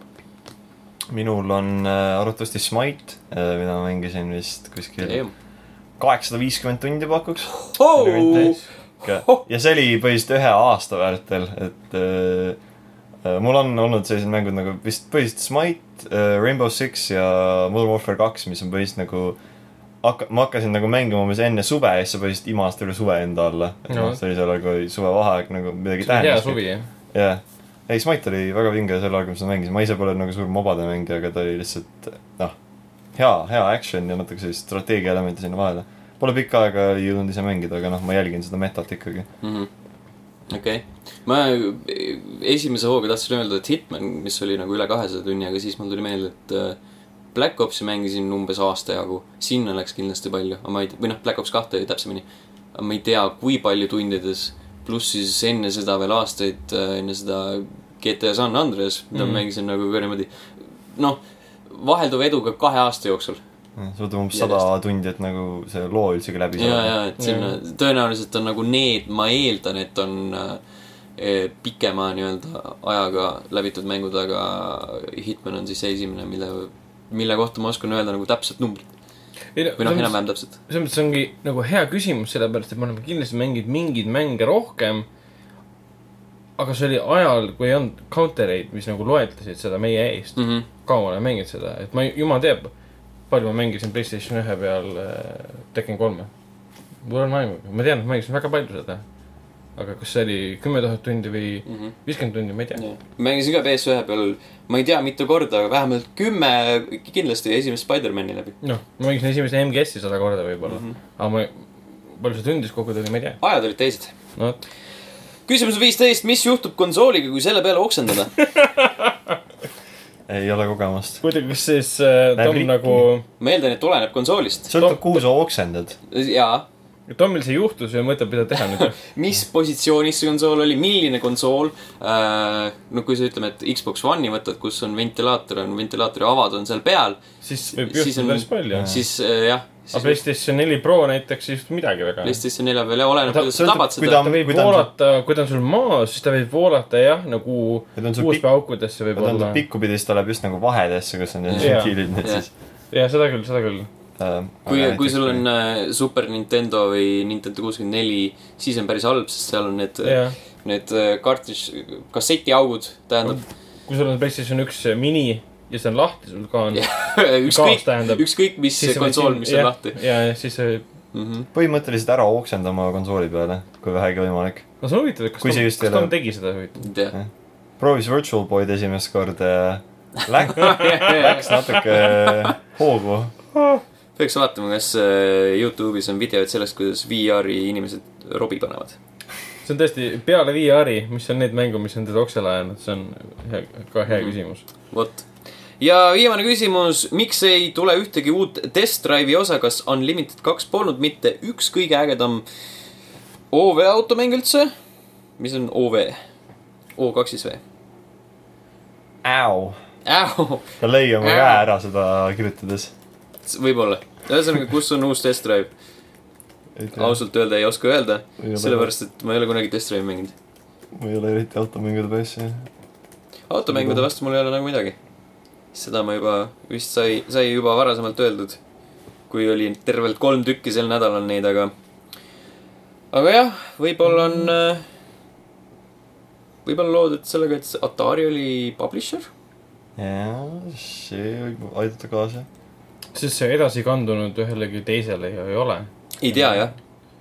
minul 1.12 1.52
on 1.52 1.86
äh, 1.86 2.20
arvatavasti 2.20 2.60
Smite, 2.60 3.22
mida 3.32 3.74
ma 3.74 3.84
mängisin 3.88 4.34
vist 4.34 4.74
kuskil 4.76 5.30
kaheksasada 6.02 6.40
viiskümmend 6.42 6.82
tundi 6.82 7.10
pakuks. 7.10 7.48
ja 9.50 9.60
see 9.60 9.74
oli 9.74 9.86
põhiliselt 10.02 10.36
ühe 10.38 10.52
aasta 10.52 11.00
vältel, 11.00 11.48
et 11.68 11.98
äh, 11.98 12.02
äh, 12.02 12.67
mul 13.44 13.56
on 13.60 13.74
olnud 13.80 14.06
sellised 14.08 14.30
mängud 14.32 14.56
nagu 14.58 14.74
vist 14.86 15.08
põhiliselt 15.14 15.44
Smite 15.44 16.08
äh,, 16.12 16.38
Rainbow 16.44 16.70
Six 16.74 17.10
ja 17.12 17.26
Modern 17.74 17.92
Warfare 17.96 18.18
kaks, 18.20 18.48
mis 18.52 18.62
on 18.66 18.72
põhiliselt 18.74 19.02
nagu 19.06 19.22
hakka-, 20.06 20.28
ma 20.30 20.46
hakkasin 20.46 20.72
nagu 20.76 20.88
mängima 20.92 21.24
umbes 21.26 21.40
enne 21.44 21.64
suve 21.66 21.90
ja 21.98 22.04
siis 22.06 22.16
sa 22.18 22.22
põhiliselt 22.24 22.50
imasid 22.54 22.86
üle 22.88 22.96
suve 22.98 23.20
enda 23.24 23.48
alla. 23.52 23.72
et 23.86 23.96
No. 23.96 24.08
noh, 24.10 24.16
see 24.18 24.30
oli 24.30 24.36
seal, 24.40 24.54
oli 24.56 24.90
suvevaheaeg 24.94 25.50
nagu 25.58 25.74
midagi 25.76 26.06
on 26.08 26.14
hea 26.16 26.24
tähendas. 26.24 26.44
suvi, 26.46 26.68
jah. 26.70 26.86
jah, 27.18 27.40
ei 27.90 28.00
Smite 28.04 28.30
oli 28.32 28.46
väga 28.56 28.72
vinge 28.76 29.00
sel 29.02 29.14
ajal, 29.16 29.26
kui 29.28 29.34
ma 29.36 29.42
seda 29.42 29.52
mängisin, 29.52 29.74
ma 29.74 29.84
ise 29.86 29.96
pole 30.00 30.14
nagu 30.20 30.34
suur 30.36 30.48
mobade 30.52 30.86
mängija, 30.88 31.18
aga 31.22 31.32
ta 31.36 31.44
oli 31.44 31.58
lihtsalt 31.62 32.10
noh, 32.40 32.56
hea, 33.18 33.34
hea 33.52 33.66
action 33.74 34.10
ja 34.12 34.16
natuke 34.20 34.44
sellist 34.44 34.68
strateegia 34.68 35.12
elementi 35.16 35.42
sinna 35.46 35.58
vahele. 35.60 35.84
Pole 36.20 36.34
pikka 36.34 36.64
aega 36.66 36.86
jõudnud 36.98 37.30
ise 37.30 37.44
mängida, 37.46 37.78
aga 37.78 37.92
noh, 37.94 38.02
ma 38.06 38.16
jälgin 38.18 38.42
seda 38.46 38.58
metat 38.62 38.90
ikkagi. 38.96 39.24
Mhm. 39.42 39.68
okei, 40.56 40.84
ma 41.28 41.40
esimese 42.42 42.88
hooga 42.88 43.12
tahtsin 43.12 43.40
öelda, 43.40 43.60
et 43.60 43.72
Hitman, 43.72 44.06
mis 44.24 44.38
oli 44.46 44.58
nagu 44.60 44.76
üle 44.76 44.88
kahesaja 44.90 45.26
tunni, 45.26 45.48
aga 45.48 45.60
siis 45.64 45.78
mul 45.80 45.92
tuli 45.92 46.06
meelde, 46.06 46.32
et 46.34 46.56
äh, 46.56 46.94
Black 47.38 47.60
Opsi 47.62 47.86
mängisin 47.86 48.32
umbes 48.34 48.60
aasta 48.64 48.96
jagu, 48.98 49.22
sinna 49.44 49.76
läks 49.78 49.94
kindlasti 49.98 50.32
palju, 50.34 50.60
aga 50.62 50.74
ma 50.74 50.84
ei 50.84 50.94
või 50.96 51.12
noh, 51.12 51.20
Black 51.24 51.42
Ops 51.42 51.54
kahte 51.54 51.82
täpsemini. 51.86 52.24
ma 52.82 52.94
ei 52.94 53.02
tea, 53.02 53.24
kui 53.42 53.58
palju 53.58 53.88
tundides, 53.90 54.52
pluss 54.86 55.16
siis 55.16 55.38
enne 55.50 55.72
seda 55.74 55.96
veel 55.98 56.14
aastaid, 56.14 56.74
enne 56.74 57.16
seda 57.18 57.40
GTA 58.04 58.34
San 58.38 58.56
Andreas, 58.56 59.04
mida 59.10 59.26
mm. 59.26 59.32
Ma 59.32 59.40
mängisin 59.40 59.66
nagu 59.70 59.90
ka 59.92 60.02
niimoodi, 60.04 60.28
noh, 61.02 61.18
vahelduva 61.90 62.28
eduga 62.28 62.54
kahe 62.60 62.80
aasta 62.86 63.10
jooksul. 63.10 63.40
See 63.78 64.06
võtab 64.06 64.22
umbes 64.24 64.40
sada 64.42 64.60
tundi, 64.82 65.10
et 65.12 65.20
nagu 65.22 65.46
see 65.70 65.86
loo 65.92 66.16
üldsegi 66.16 66.42
läbi 66.42 66.64
ja, 66.64 66.78
ja, 66.82 66.98
et 67.12 67.22
sinna 67.22 67.52
tõenäoliselt 67.78 68.34
on 68.40 68.48
nagu 68.50 68.66
need, 68.66 69.10
ma 69.14 69.28
eeldan, 69.30 69.78
et 69.84 70.00
on 70.02 70.34
äh, 70.34 70.78
pikema 71.64 72.10
nii-öelda 72.18 72.62
ajaga 72.90 73.28
läbitud 73.54 73.86
mängud, 73.90 74.16
aga 74.18 74.42
Hitman 75.14 75.62
on 75.62 75.68
siis 75.70 75.82
see 75.84 75.94
esimene, 75.96 76.26
mille, 76.30 76.50
mille 77.10 77.38
kohta 77.38 77.62
ma 77.62 77.74
oskan 77.74 77.94
öelda 77.94 78.16
nagu 78.16 78.26
täpset 78.30 78.62
numbrit. 78.64 78.96
või 79.58 79.86
noh, 79.86 79.94
enam-vähem 79.94 80.32
täpselt. 80.32 80.58
selles 80.70 80.88
mõttes 80.88 81.04
ongi 81.04 81.24
nagu 81.46 81.66
hea 81.66 81.86
küsimus, 81.92 82.34
sellepärast 82.34 82.74
et 82.74 82.82
me 82.82 82.90
oleme 82.90 83.06
kindlasti 83.06 83.38
mänginud 83.38 83.70
mingeid 83.78 84.10
mänge 84.18 84.50
rohkem. 84.50 85.04
aga 86.58 86.74
see 86.74 86.90
oli 86.90 87.00
ajal, 87.18 87.52
kui 87.58 87.70
ei 87.70 87.78
olnud 87.78 88.02
counter 88.14 88.50
eid, 88.50 88.74
mis 88.74 88.90
nagu 88.90 89.06
loetlesid 89.06 89.62
seda 89.62 89.78
meie 89.78 90.02
eest. 90.16 90.38
Mm 90.38 90.50
-hmm. 90.50 90.64
kaua 90.86 91.02
ma 91.02 91.14
olen 91.14 91.24
mänginud 91.24 91.50
seda, 91.50 91.78
et 91.82 91.94
ma, 91.94 92.10
jumal 92.10 92.42
teab, 92.42 92.70
palju 93.30 93.48
ma 93.52 93.54
mängisin 93.62 93.92
Playstation 93.92 94.40
ühe 94.42 94.56
peal 94.62 94.90
äh, 94.98 95.52
Tekken 95.74 95.98
kolme. 96.00 96.26
mul 97.08 97.22
on 97.24 97.34
aimu, 97.34 97.60
ma 97.72 97.84
tean, 97.84 98.00
et 98.00 98.06
ma 98.06 98.14
mängisin 98.16 98.36
väga 98.36 98.50
palju 98.52 98.82
seda. 98.82 98.98
aga 99.78 99.94
kas 100.00 100.10
see 100.16 100.24
oli 100.26 100.38
kümme 100.64 100.80
tuhat 100.82 101.04
tundi 101.06 101.30
või 101.30 101.50
Mhm. 101.62 101.92
viiskümmend 102.08 102.34
tundi, 102.34 102.54
ma 102.54 102.64
ei 102.64 102.68
tea. 102.72 102.94
mängisin 103.18 103.54
ka 103.54 103.62
PS1 103.68 104.04
peal, 104.08 104.36
ma 104.68 104.78
ei 104.82 104.84
tea, 104.84 105.02
mitu 105.06 105.28
korda, 105.30 105.60
aga 105.60 105.70
vähemalt 105.76 106.08
kümme 106.18 106.50
kindlasti 107.14 107.54
esimest 107.54 107.86
Spider-man'i 107.86 108.36
läbi. 108.36 108.54
noh, 108.62 108.80
ma 109.00 109.08
mängisin 109.12 109.30
esimest 109.30 109.54
MGS-i 109.54 110.00
sada 110.02 110.18
korda 110.20 110.44
võib-olla 110.48 110.80
mm. 110.80 110.92
-hmm. 110.92 110.96
aga 111.20 111.30
ma, 111.30 111.46
palju 112.24 112.36
see 112.40 112.44
tundis 112.52 112.72
kokku 112.72 112.94
tuli, 112.94 113.10
ma 113.12 113.18
ei 113.18 113.22
tea. 113.28 113.36
ajad 113.42 113.64
olid 113.70 113.78
teised. 113.78 114.10
no 114.38 114.56
küsimus 115.48 115.78
viisteist, 115.80 116.24
mis 116.28 116.42
juhtub 116.46 116.74
konsooliga, 116.76 117.30
kui 117.32 117.42
selle 117.42 117.62
peale 117.64 117.80
oksendada? 117.80 118.26
ei 120.30 120.50
ole 120.52 120.66
kogemust. 120.68 121.22
muidugi, 121.24 121.48
kas 121.54 121.66
siis 121.72 121.92
äh, 122.04 122.34
Läheb 122.36 122.50
Tom 122.50 122.56
rikki. 122.58 122.72
nagu, 122.72 122.96
ma 123.40 123.54
eeldan, 123.54 123.78
et 123.78 123.84
oleneb 123.88 124.12
konsoolist. 124.16 124.68
sõltub, 124.74 124.98
kuhu 125.04 125.22
sa 125.24 125.36
oksendad. 125.44 125.94
jaa 126.12 126.66
Tomil 127.16 127.40
see 127.46 127.56
juhtus 127.56 127.94
ja 127.96 128.02
mõtleb, 128.04 128.28
mida 128.34 128.44
teha 128.50 128.66
nüüd. 128.68 128.82
mis 129.24 129.46
positsioonis 129.54 130.18
see 130.20 130.28
konsool 130.28 130.60
oli, 130.66 130.76
milline 130.76 131.22
konsool 131.24 131.70
äh,. 132.04 132.74
no 132.92 133.04
kui 133.08 133.16
sa 133.16 133.30
ütleme, 133.30 133.54
et 133.54 133.64
Xbox 133.80 134.04
One'i 134.04 134.28
võtad, 134.34 134.58
kus 134.60 134.82
on 134.84 134.96
ventilaator, 134.98 135.62
on 135.64 135.78
ventilaatori 135.80 136.28
avad 136.28 136.58
on 136.60 136.68
seal 136.68 136.84
peal, 136.84 137.16
siis 137.40 137.70
võib 137.78 137.96
Siis 137.96 138.10
juhtuda 138.12 138.26
on- 138.26 138.34
päris 138.34 138.48
palju. 138.52 138.82
siis 138.92 139.14
äh, 139.24 139.48
jah. 139.54 139.64
Aga 139.94 140.02
PlayStation 140.04 140.58
neli 140.60 140.78
Pro 140.84 140.98
näiteks 141.08 141.50
ei 141.50 141.56
juhtu 141.56 141.74
midagi 141.78 142.04
väga. 142.04 142.24
PlayStation 142.28 142.66
nelja 142.68 142.84
peal 142.90 143.00
ja 143.00 143.08
oleneb, 143.08 143.34
Ta- 143.34 143.40
kuidas 143.46 143.56
sa 143.62 143.66
tabad 143.70 143.94
kui 143.96 144.08
seda 144.08 144.18
ta- 144.18 144.24
ta 144.24 144.34
võib 144.36 144.46
kui 144.50 144.54
ta 144.58 144.62
on- 144.66 144.68
voolata, 144.74 145.10
kui 145.26 145.36
ta 145.36 145.42
on 145.46 145.48
sul 145.48 145.62
maas, 145.62 146.10
siis 146.12 146.22
ta 146.26 146.32
võib 146.36 146.52
voolata 146.52 146.98
jah, 147.04 147.26
nagu 147.26 147.60
USB-aukudesse 147.98 149.04
kui 149.04 149.14
ta 149.14 149.22
on 149.22 149.28
võib-olla 149.38 149.52
pikkupidi, 149.56 149.98
siis 149.98 150.06
ta 150.10 150.14
läheb 150.18 150.28
just 150.34 150.44
nagu 150.44 150.60
vahedesse, 150.62 151.18
kus 151.22 151.36
on 151.40 151.44
need 151.48 151.62
Jaa. 151.62 151.84
et 151.86 152.28
Jah. 152.28 152.42
siis 152.42 152.52
jah, 152.92 153.10
seda 153.12 153.30
küll, 153.32 153.44
seda 153.48 153.62
küll. 153.64 153.80
äh,. 154.20 154.44
kui, 154.66 154.82
kui 154.98 155.10
sul 155.14 155.28
on 155.30 155.48
äh, 155.48 155.92
Super 155.94 156.28
Nintendo 156.30 156.88
või 156.92 157.24
Nintendo 157.28 157.62
kuuskümmend 157.62 157.94
neli, 158.00 158.34
siis 158.58 158.78
on 158.82 158.88
päris 158.90 159.04
halb, 159.06 159.28
sest 159.30 159.52
seal 159.54 159.68
on 159.70 159.78
need, 159.78 160.00
jah, 160.04 160.32
need 160.66 160.92
äh, 160.92 161.18
cartridge, 161.24 161.86
kassetiaugud, 162.12 162.88
tähendab 163.10 163.40
kui 163.88 163.96
sul 163.96 164.10
on 164.12 164.18
PlayStation 164.20 164.60
üks 164.66 164.82
mini 165.00 165.42
ja 165.72 165.80
see 165.80 165.90
on 165.92 165.98
lahti, 166.00 166.30
sul 166.32 166.46
ka 166.52 166.62
on. 166.70 166.78
ükskõik, 167.48 167.88
ükskõik 168.20 168.58
mis 168.64 168.78
konsool, 169.00 169.36
mis 169.42 169.52
on 169.58 169.66
lahti. 169.72 169.94
ja, 170.04 170.22
ja 170.30 170.36
siis 170.38 170.56
see, 170.62 170.80
Mhm. 171.18 171.46
põhimõtteliselt 171.56 172.10
ära 172.14 172.26
oksendama 172.30 172.90
konsooli 172.94 173.30
peale, 173.32 173.62
kui 173.82 173.94
vähegi 173.96 174.20
võimalik. 174.22 174.60
no 174.82 174.90
see 174.90 174.98
on 174.98 175.06
huvitav, 175.06 175.26
et 175.30 175.34
kas 175.34 175.42
Tom 175.42 175.52
kas 175.52 175.78
Tom 175.96 176.10
tegi 176.12 176.34
seda 176.36 176.52
huvitav? 176.54 176.84
ei 176.86 176.94
tea, 176.94 177.26
proovis 177.80 178.10
Virtual 178.12 178.44
Boy'd 178.46 178.70
esimest 178.76 179.12
korda 179.14 179.48
ja 179.54 179.70
Läks, 180.34 180.56
läks 180.58 181.50
natuke 181.52 181.96
hoogu. 182.80 183.18
peaks 184.18 184.36
vaatama, 184.40 184.72
kas 184.76 184.92
äh, 185.00 185.56
Youtube'is 185.62 186.10
on 186.12 186.20
videod 186.20 186.50
sellest, 186.52 186.76
kuidas 186.78 187.04
VR-i 187.10 187.58
inimesed 187.70 188.02
robi 188.42 188.58
panevad. 188.62 188.94
see 189.66 189.74
on 189.76 189.80
tõesti 189.82 190.10
peale 190.26 190.54
VR-i, 190.56 191.00
mis 191.12 191.30
on 191.34 191.40
need 191.44 191.54
mängu, 191.58 191.80
mis 191.82 191.98
on 192.00 192.06
teda 192.08 192.20
oksele 192.24 192.50
ajanud, 192.50 192.80
see 192.84 192.94
on 192.96 193.08
hea, 193.52 193.64
ka 193.94 194.06
hea 194.10 194.22
küsimus. 194.28 194.64
vot. 194.96 195.26
Ja 195.82 195.98
viimane 196.14 196.44
küsimus, 196.44 197.08
miks 197.12 197.44
ei 197.48 197.72
tule 197.76 197.98
ühtegi 198.02 198.34
uut 198.34 198.60
Test 198.74 199.06
Drive'i 199.06 199.36
osa, 199.38 199.60
kas 199.60 199.84
Unlimited 199.88 200.42
kaks 200.46 200.66
polnud 200.72 201.02
mitte 201.04 201.38
üks 201.46 201.70
kõige 201.74 201.98
ägedam 202.00 202.42
OV 203.52 203.84
automäng 203.86 204.36
üldse? 204.38 204.68
mis 205.40 205.54
on 205.54 205.70
OV? 205.72 206.00
O2 206.98 207.28
siis 207.30 207.46
V? 207.46 207.58
Äu. 209.28 209.74
Äu, 210.08 210.62
ta 210.80 210.88
lõi 210.90 211.12
oma 211.18 211.30
käe 211.30 211.48
ära 211.62 211.76
seda 211.84 212.04
kirjutades. 212.38 212.90
võib-olla. 213.60 214.00
ühesõnaga, 214.30 214.70
kus 214.72 214.92
on 214.96 215.04
uus 215.10 215.22
Test 215.22 215.46
Drive? 215.46 215.70
ausalt 217.02 217.36
öelda 217.36 217.58
ei 217.58 217.66
oska 217.66 217.90
öelda, 217.90 218.20
sellepärast 218.38 219.08
et 219.08 219.24
ma 219.26 219.34
ei 219.34 219.42
ole 219.42 219.50
kunagi 219.50 219.72
Test 219.74 219.92
Drive'i 219.92 220.08
mänginud. 220.08 220.32
ma 221.02 221.12
ei 221.12 221.20
ole 221.20 221.34
eriti 221.36 221.60
automängude 221.60 222.10
peas, 222.12 222.38
jah. 222.38 222.54
automängude 223.50 224.02
vastu 224.02 224.26
mul 224.26 224.38
ei 224.38 224.46
ole 224.46 224.54
nagu 224.54 224.66
midagi. 224.66 224.96
Seda 225.78 226.04
ma 226.04 226.16
juba 226.18 226.36
vist 226.70 226.96
sai, 226.98 227.22
sai 227.30 227.52
juba 227.52 227.76
varasemalt 227.78 228.20
öeldud. 228.20 228.58
kui 229.28 229.44
oli 229.52 229.74
tervelt 229.86 230.16
kolm 230.24 230.44
tükki 230.48 230.72
sel 230.72 230.88
nädalal 230.88 231.26
neid, 231.28 231.46
aga. 231.46 231.68
aga 233.12 233.34
jah, 233.34 233.66
võib-olla 233.80 234.28
on. 234.30 234.38
võib-olla 236.68 236.94
loodud 236.94 237.28
sellega, 237.28 237.60
et 237.60 237.84
Atari 237.84 238.28
oli 238.30 238.48
publisher. 238.78 239.22
jaa, 239.98 240.48
see 240.80 241.36
võib 241.44 241.70
aidata 241.84 242.12
kaasa. 242.12 242.44
sest 243.14 243.36
see 243.36 243.54
edasi 243.54 243.86
kandunud 243.86 244.38
ühelegi 244.38 244.84
teisele 244.88 245.34
ju 245.36 245.48
ei 245.52 245.62
ole. 245.66 245.80
ei 246.22 246.34
tea 246.34 246.54
jah. 246.64 246.76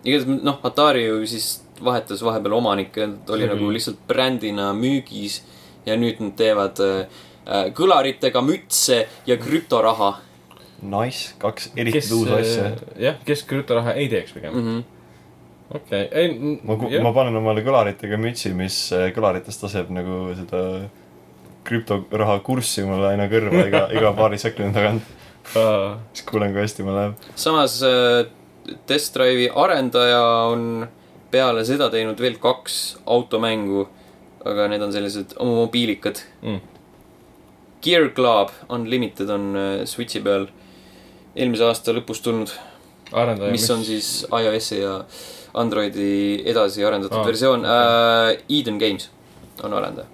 igatahes 0.05 0.45
noh, 0.45 0.61
Atari 0.65 1.07
ju 1.09 1.23
siis 1.27 1.53
vahetas 1.85 2.23
vahepeal 2.24 2.57
omanikke, 2.57 3.09
oli 3.28 3.45
See 3.45 3.53
nagu 3.53 3.70
lihtsalt 3.73 4.03
brändina 4.09 4.73
müügis. 4.73 5.43
ja 5.87 5.95
nüüd 5.95 6.19
nad 6.19 6.33
teevad 6.39 6.81
äh, 6.83 7.24
kõlaritega 7.47 8.43
mütse 8.43 9.05
ja 9.27 9.36
krüptoraha 9.39 10.14
Nice, 10.82 11.32
kaks 11.40 11.70
eriti 11.77 12.02
uus 12.12 12.28
asja. 12.36 12.70
jah, 13.01 13.16
kes 13.24 13.47
krüptoraha 13.48 13.94
ei 13.97 14.10
teeks 14.12 14.35
pigem. 14.36 14.55
mm. 14.55 14.66
-hmm. 14.66 15.77
okei, 15.78 16.09
ei. 16.12 16.60
ma, 16.62 16.77
ma 17.02 17.12
panen 17.16 17.36
omale 17.36 17.64
kõlaritega 17.64 18.18
mütsi, 18.20 18.52
mis 18.55 18.93
äh, 18.93 19.09
kõlaritest 19.16 19.62
laseb 19.64 19.90
nagu 19.90 20.35
seda 20.36 20.62
krüptoraha 21.66 22.39
kurssi 22.47 22.85
mulle 22.85 23.09
aina 23.14 23.28
kõrva 23.32 23.64
iga, 23.66 23.86
iga 23.97 24.12
paari 24.12 24.39
sekundi 24.39 24.77
tagant. 24.77 25.02
siis 26.12 26.27
kuulen, 26.27 26.52
kui 26.52 26.60
hästi 26.60 26.85
mul 26.85 26.98
läheb. 26.98 27.27
samas 27.35 27.81
äh, 27.86 28.27
Test 28.86 29.14
Drive'i 29.14 29.48
arendaja 29.55 30.23
on 30.51 30.89
peale 31.31 31.64
seda 31.64 31.89
teinud 31.90 32.20
veel 32.20 32.39
kaks 32.43 32.98
automängu, 33.06 33.89
aga 34.44 34.68
need 34.68 34.82
on 34.82 34.93
sellised 34.93 35.39
mobiilikad 35.40 36.20
Mm. 36.43 36.60
Gear 37.87 38.09
Club 38.15 38.51
Unlimited 38.69 39.31
on 39.31 39.57
äh, 39.57 39.85
Switchi 39.87 40.21
peal 40.25 40.49
eelmise 41.37 41.67
aasta 41.69 41.95
lõpus 41.95 42.23
tulnud, 42.25 42.51
arendaja, 43.13 43.53
mis 43.55 43.67
on 43.71 43.85
siis 43.87 44.09
iOS-i 44.27 44.81
ja 44.81 44.97
Androidi 45.57 46.43
edasi 46.51 46.85
arendatud 46.85 47.21
ah, 47.21 47.27
versioon 47.29 47.65
äh,. 47.65 48.33
Eden 48.59 48.81
Games 48.83 49.11
on 49.65 49.77
arendaja. 49.77 50.09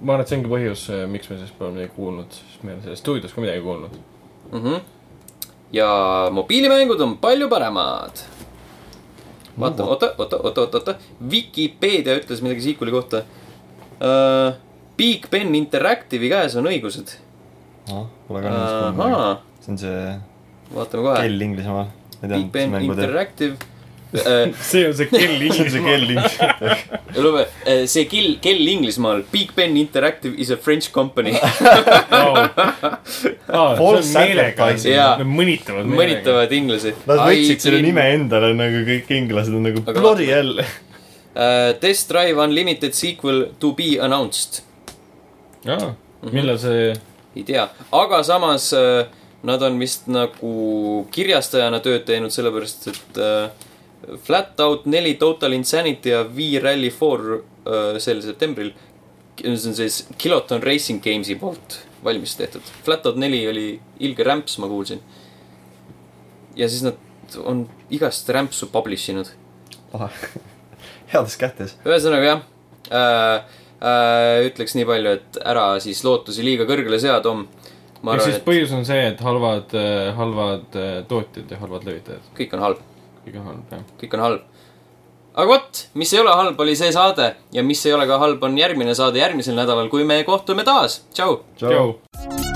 ma 0.00 0.12
arvan, 0.12 0.26
et 0.26 0.30
see 0.30 0.38
ongi 0.40 0.52
põhjus, 0.52 0.84
miks 1.08 1.30
me 1.30 1.38
sellest 1.38 1.56
pole 1.58 1.72
midagi 1.78 1.94
kuulnud, 1.96 2.36
sest 2.36 2.66
me 2.66 2.74
ei 2.74 2.76
ole 2.76 2.84
sellest 2.84 3.04
stuudios 3.04 3.32
ka 3.32 3.44
midagi 3.44 3.64
kuulnud. 3.64 3.96
mm. 4.52 4.60
-hmm. 4.66 4.84
ja 5.72 5.88
mobiilimängud 6.32 7.00
on 7.00 7.16
palju 7.22 7.48
paremad. 7.48 8.26
vaata, 9.60 9.84
oota, 9.84 10.12
oota, 10.18 10.36
oota, 10.36 10.60
oota, 10.60 10.78
oota, 10.78 10.94
Vikipeedia 11.30 12.20
ütles 12.20 12.42
midagi 12.44 12.68
sequel'i 12.68 12.92
kohta 12.92 13.24
uh,. 14.02 14.65
Big 14.96 15.28
Ben 15.30 15.54
Interactive'i 15.58 16.30
käes 16.32 16.56
on 16.56 16.68
õigused. 16.70 17.16
noh, 17.90 18.08
pole 18.28 18.42
ka 18.44 18.56
ahaa, 18.56 19.30
see 19.60 19.72
on 19.74 19.78
see 19.84 20.02
vaatame 20.74 21.02
kohe. 21.06 21.22
kell 21.22 21.48
Inglismaal. 21.50 21.88
Big 22.26 22.46
Ben. 22.52 22.74
Interactive 22.82 23.56
see 24.16 24.86
on 24.86 24.94
see 24.94 25.06
kell 25.10 25.34
see 25.52 25.64
on 25.64 25.70
see 25.70 25.82
kell 25.82 26.04
Inglismaal. 26.14 26.76
lube, 27.16 27.42
see 27.90 28.04
kell, 28.10 28.36
kell 28.42 28.68
Inglismaal, 28.74 29.22
Big 29.32 29.52
Ben 29.56 29.76
Interactive 29.76 30.34
is 30.38 30.50
a 30.50 30.56
French 30.56 30.90
company. 30.92 31.32
Jaa. 34.86 35.16
Nad 35.18 35.26
mõnitavad. 35.26 35.88
mõnitavad 35.90 36.52
inglasi. 36.56 36.94
Nad 37.08 37.22
võtsid 37.24 37.66
selle 37.66 37.82
nime 37.84 38.04
endale 38.14 38.52
nagu 38.56 38.84
kõik 38.86 39.10
inglased 39.18 39.54
on 39.56 39.66
nagu 39.70 39.82
bloody 39.86 40.30
hell. 40.30 40.60
uh,. 40.62 41.74
Test 41.82 42.10
Drive 42.12 42.40
Unlimited 42.42 42.94
sequel 42.96 43.48
to 43.60 43.74
be 43.76 43.96
announced. 44.02 44.62
aa, 45.68 45.92
millal 46.32 46.58
see, 46.60 46.90
ei 47.36 47.44
tea, 47.46 47.66
aga 47.94 48.22
samas 48.26 48.70
äh, 48.76 49.06
nad 49.46 49.62
on 49.62 49.78
vist 49.80 50.08
nagu 50.10 51.06
kirjastajana 51.14 51.80
tööd 51.84 52.06
teinud, 52.08 52.34
sellepärast 52.34 52.88
et 52.92 53.20
äh, 53.22 53.66
Flat 54.26 54.60
Out 54.62 54.86
neli 54.86 55.16
Total 55.18 55.54
Insanity 55.56 56.12
ja 56.12 56.22
V-Rally 56.30 56.90
Four 56.94 57.24
äh, 57.36 57.98
sel 58.02 58.22
septembril. 58.22 58.72
see 59.42 59.68
on 59.68 59.74
siis 59.76 60.06
Kiloton 60.18 60.62
Racing 60.62 61.02
Games'i 61.04 61.36
poolt 61.36 61.80
valmis 62.04 62.36
tehtud. 62.36 62.62
Flat 62.84 63.06
Out 63.06 63.16
neli 63.16 63.42
oli 63.48 63.80
ilge 64.00 64.24
rämps, 64.24 64.58
ma 64.58 64.68
kuulsin. 64.68 65.02
ja 66.56 66.68
siis 66.68 66.82
nad 66.82 66.96
on 67.44 67.68
igast 67.90 68.28
rämpsu 68.28 68.66
publish 68.72 69.10
inud. 69.10 69.28
heades 71.12 71.36
kätes. 71.36 71.76
ühesõnaga 71.84 72.30
jah 72.30 72.40
äh, 72.90 73.56
ütleks 73.80 74.76
nii 74.76 74.86
palju, 74.88 75.14
et 75.18 75.38
ära 75.44 75.66
siis 75.84 76.02
lootusi 76.06 76.44
liiga 76.44 76.64
kõrgele 76.68 77.00
sea, 77.02 77.20
Tom. 77.24 77.46
ehk 78.00 78.24
siis 78.24 78.42
põhjus 78.44 78.72
on 78.76 78.84
see, 78.88 79.02
et 79.12 79.20
halvad, 79.20 79.76
halvad 80.16 80.80
äh, 80.80 80.98
tootjad 81.08 81.50
ja 81.52 81.60
halvad 81.60 81.84
levitajad. 81.88 82.32
kõik 82.38 82.56
on 82.56 82.64
halb. 82.64 82.84
kõik 83.26 83.40
on 83.40 83.48
halb, 83.50 83.72
jah. 83.76 83.86
kõik 84.00 84.16
on 84.18 84.26
halb. 84.26 84.42
aga 85.36 85.48
vot, 85.52 85.86
mis 85.94 86.12
ei 86.16 86.24
ole 86.24 86.36
halb, 86.40 86.60
oli 86.60 86.76
see 86.76 86.92
saade 86.92 87.34
ja 87.52 87.62
mis 87.62 87.86
ei 87.86 87.92
ole 87.92 88.08
ka 88.08 88.20
halb, 88.22 88.42
on 88.42 88.58
järgmine 88.58 88.96
saade 88.96 89.20
järgmisel 89.20 89.58
nädalal, 89.58 89.92
kui 89.92 90.04
me 90.08 90.22
kohtume 90.24 90.64
taas. 90.64 91.02
tšau. 91.12 91.42
tšau. 91.60 92.54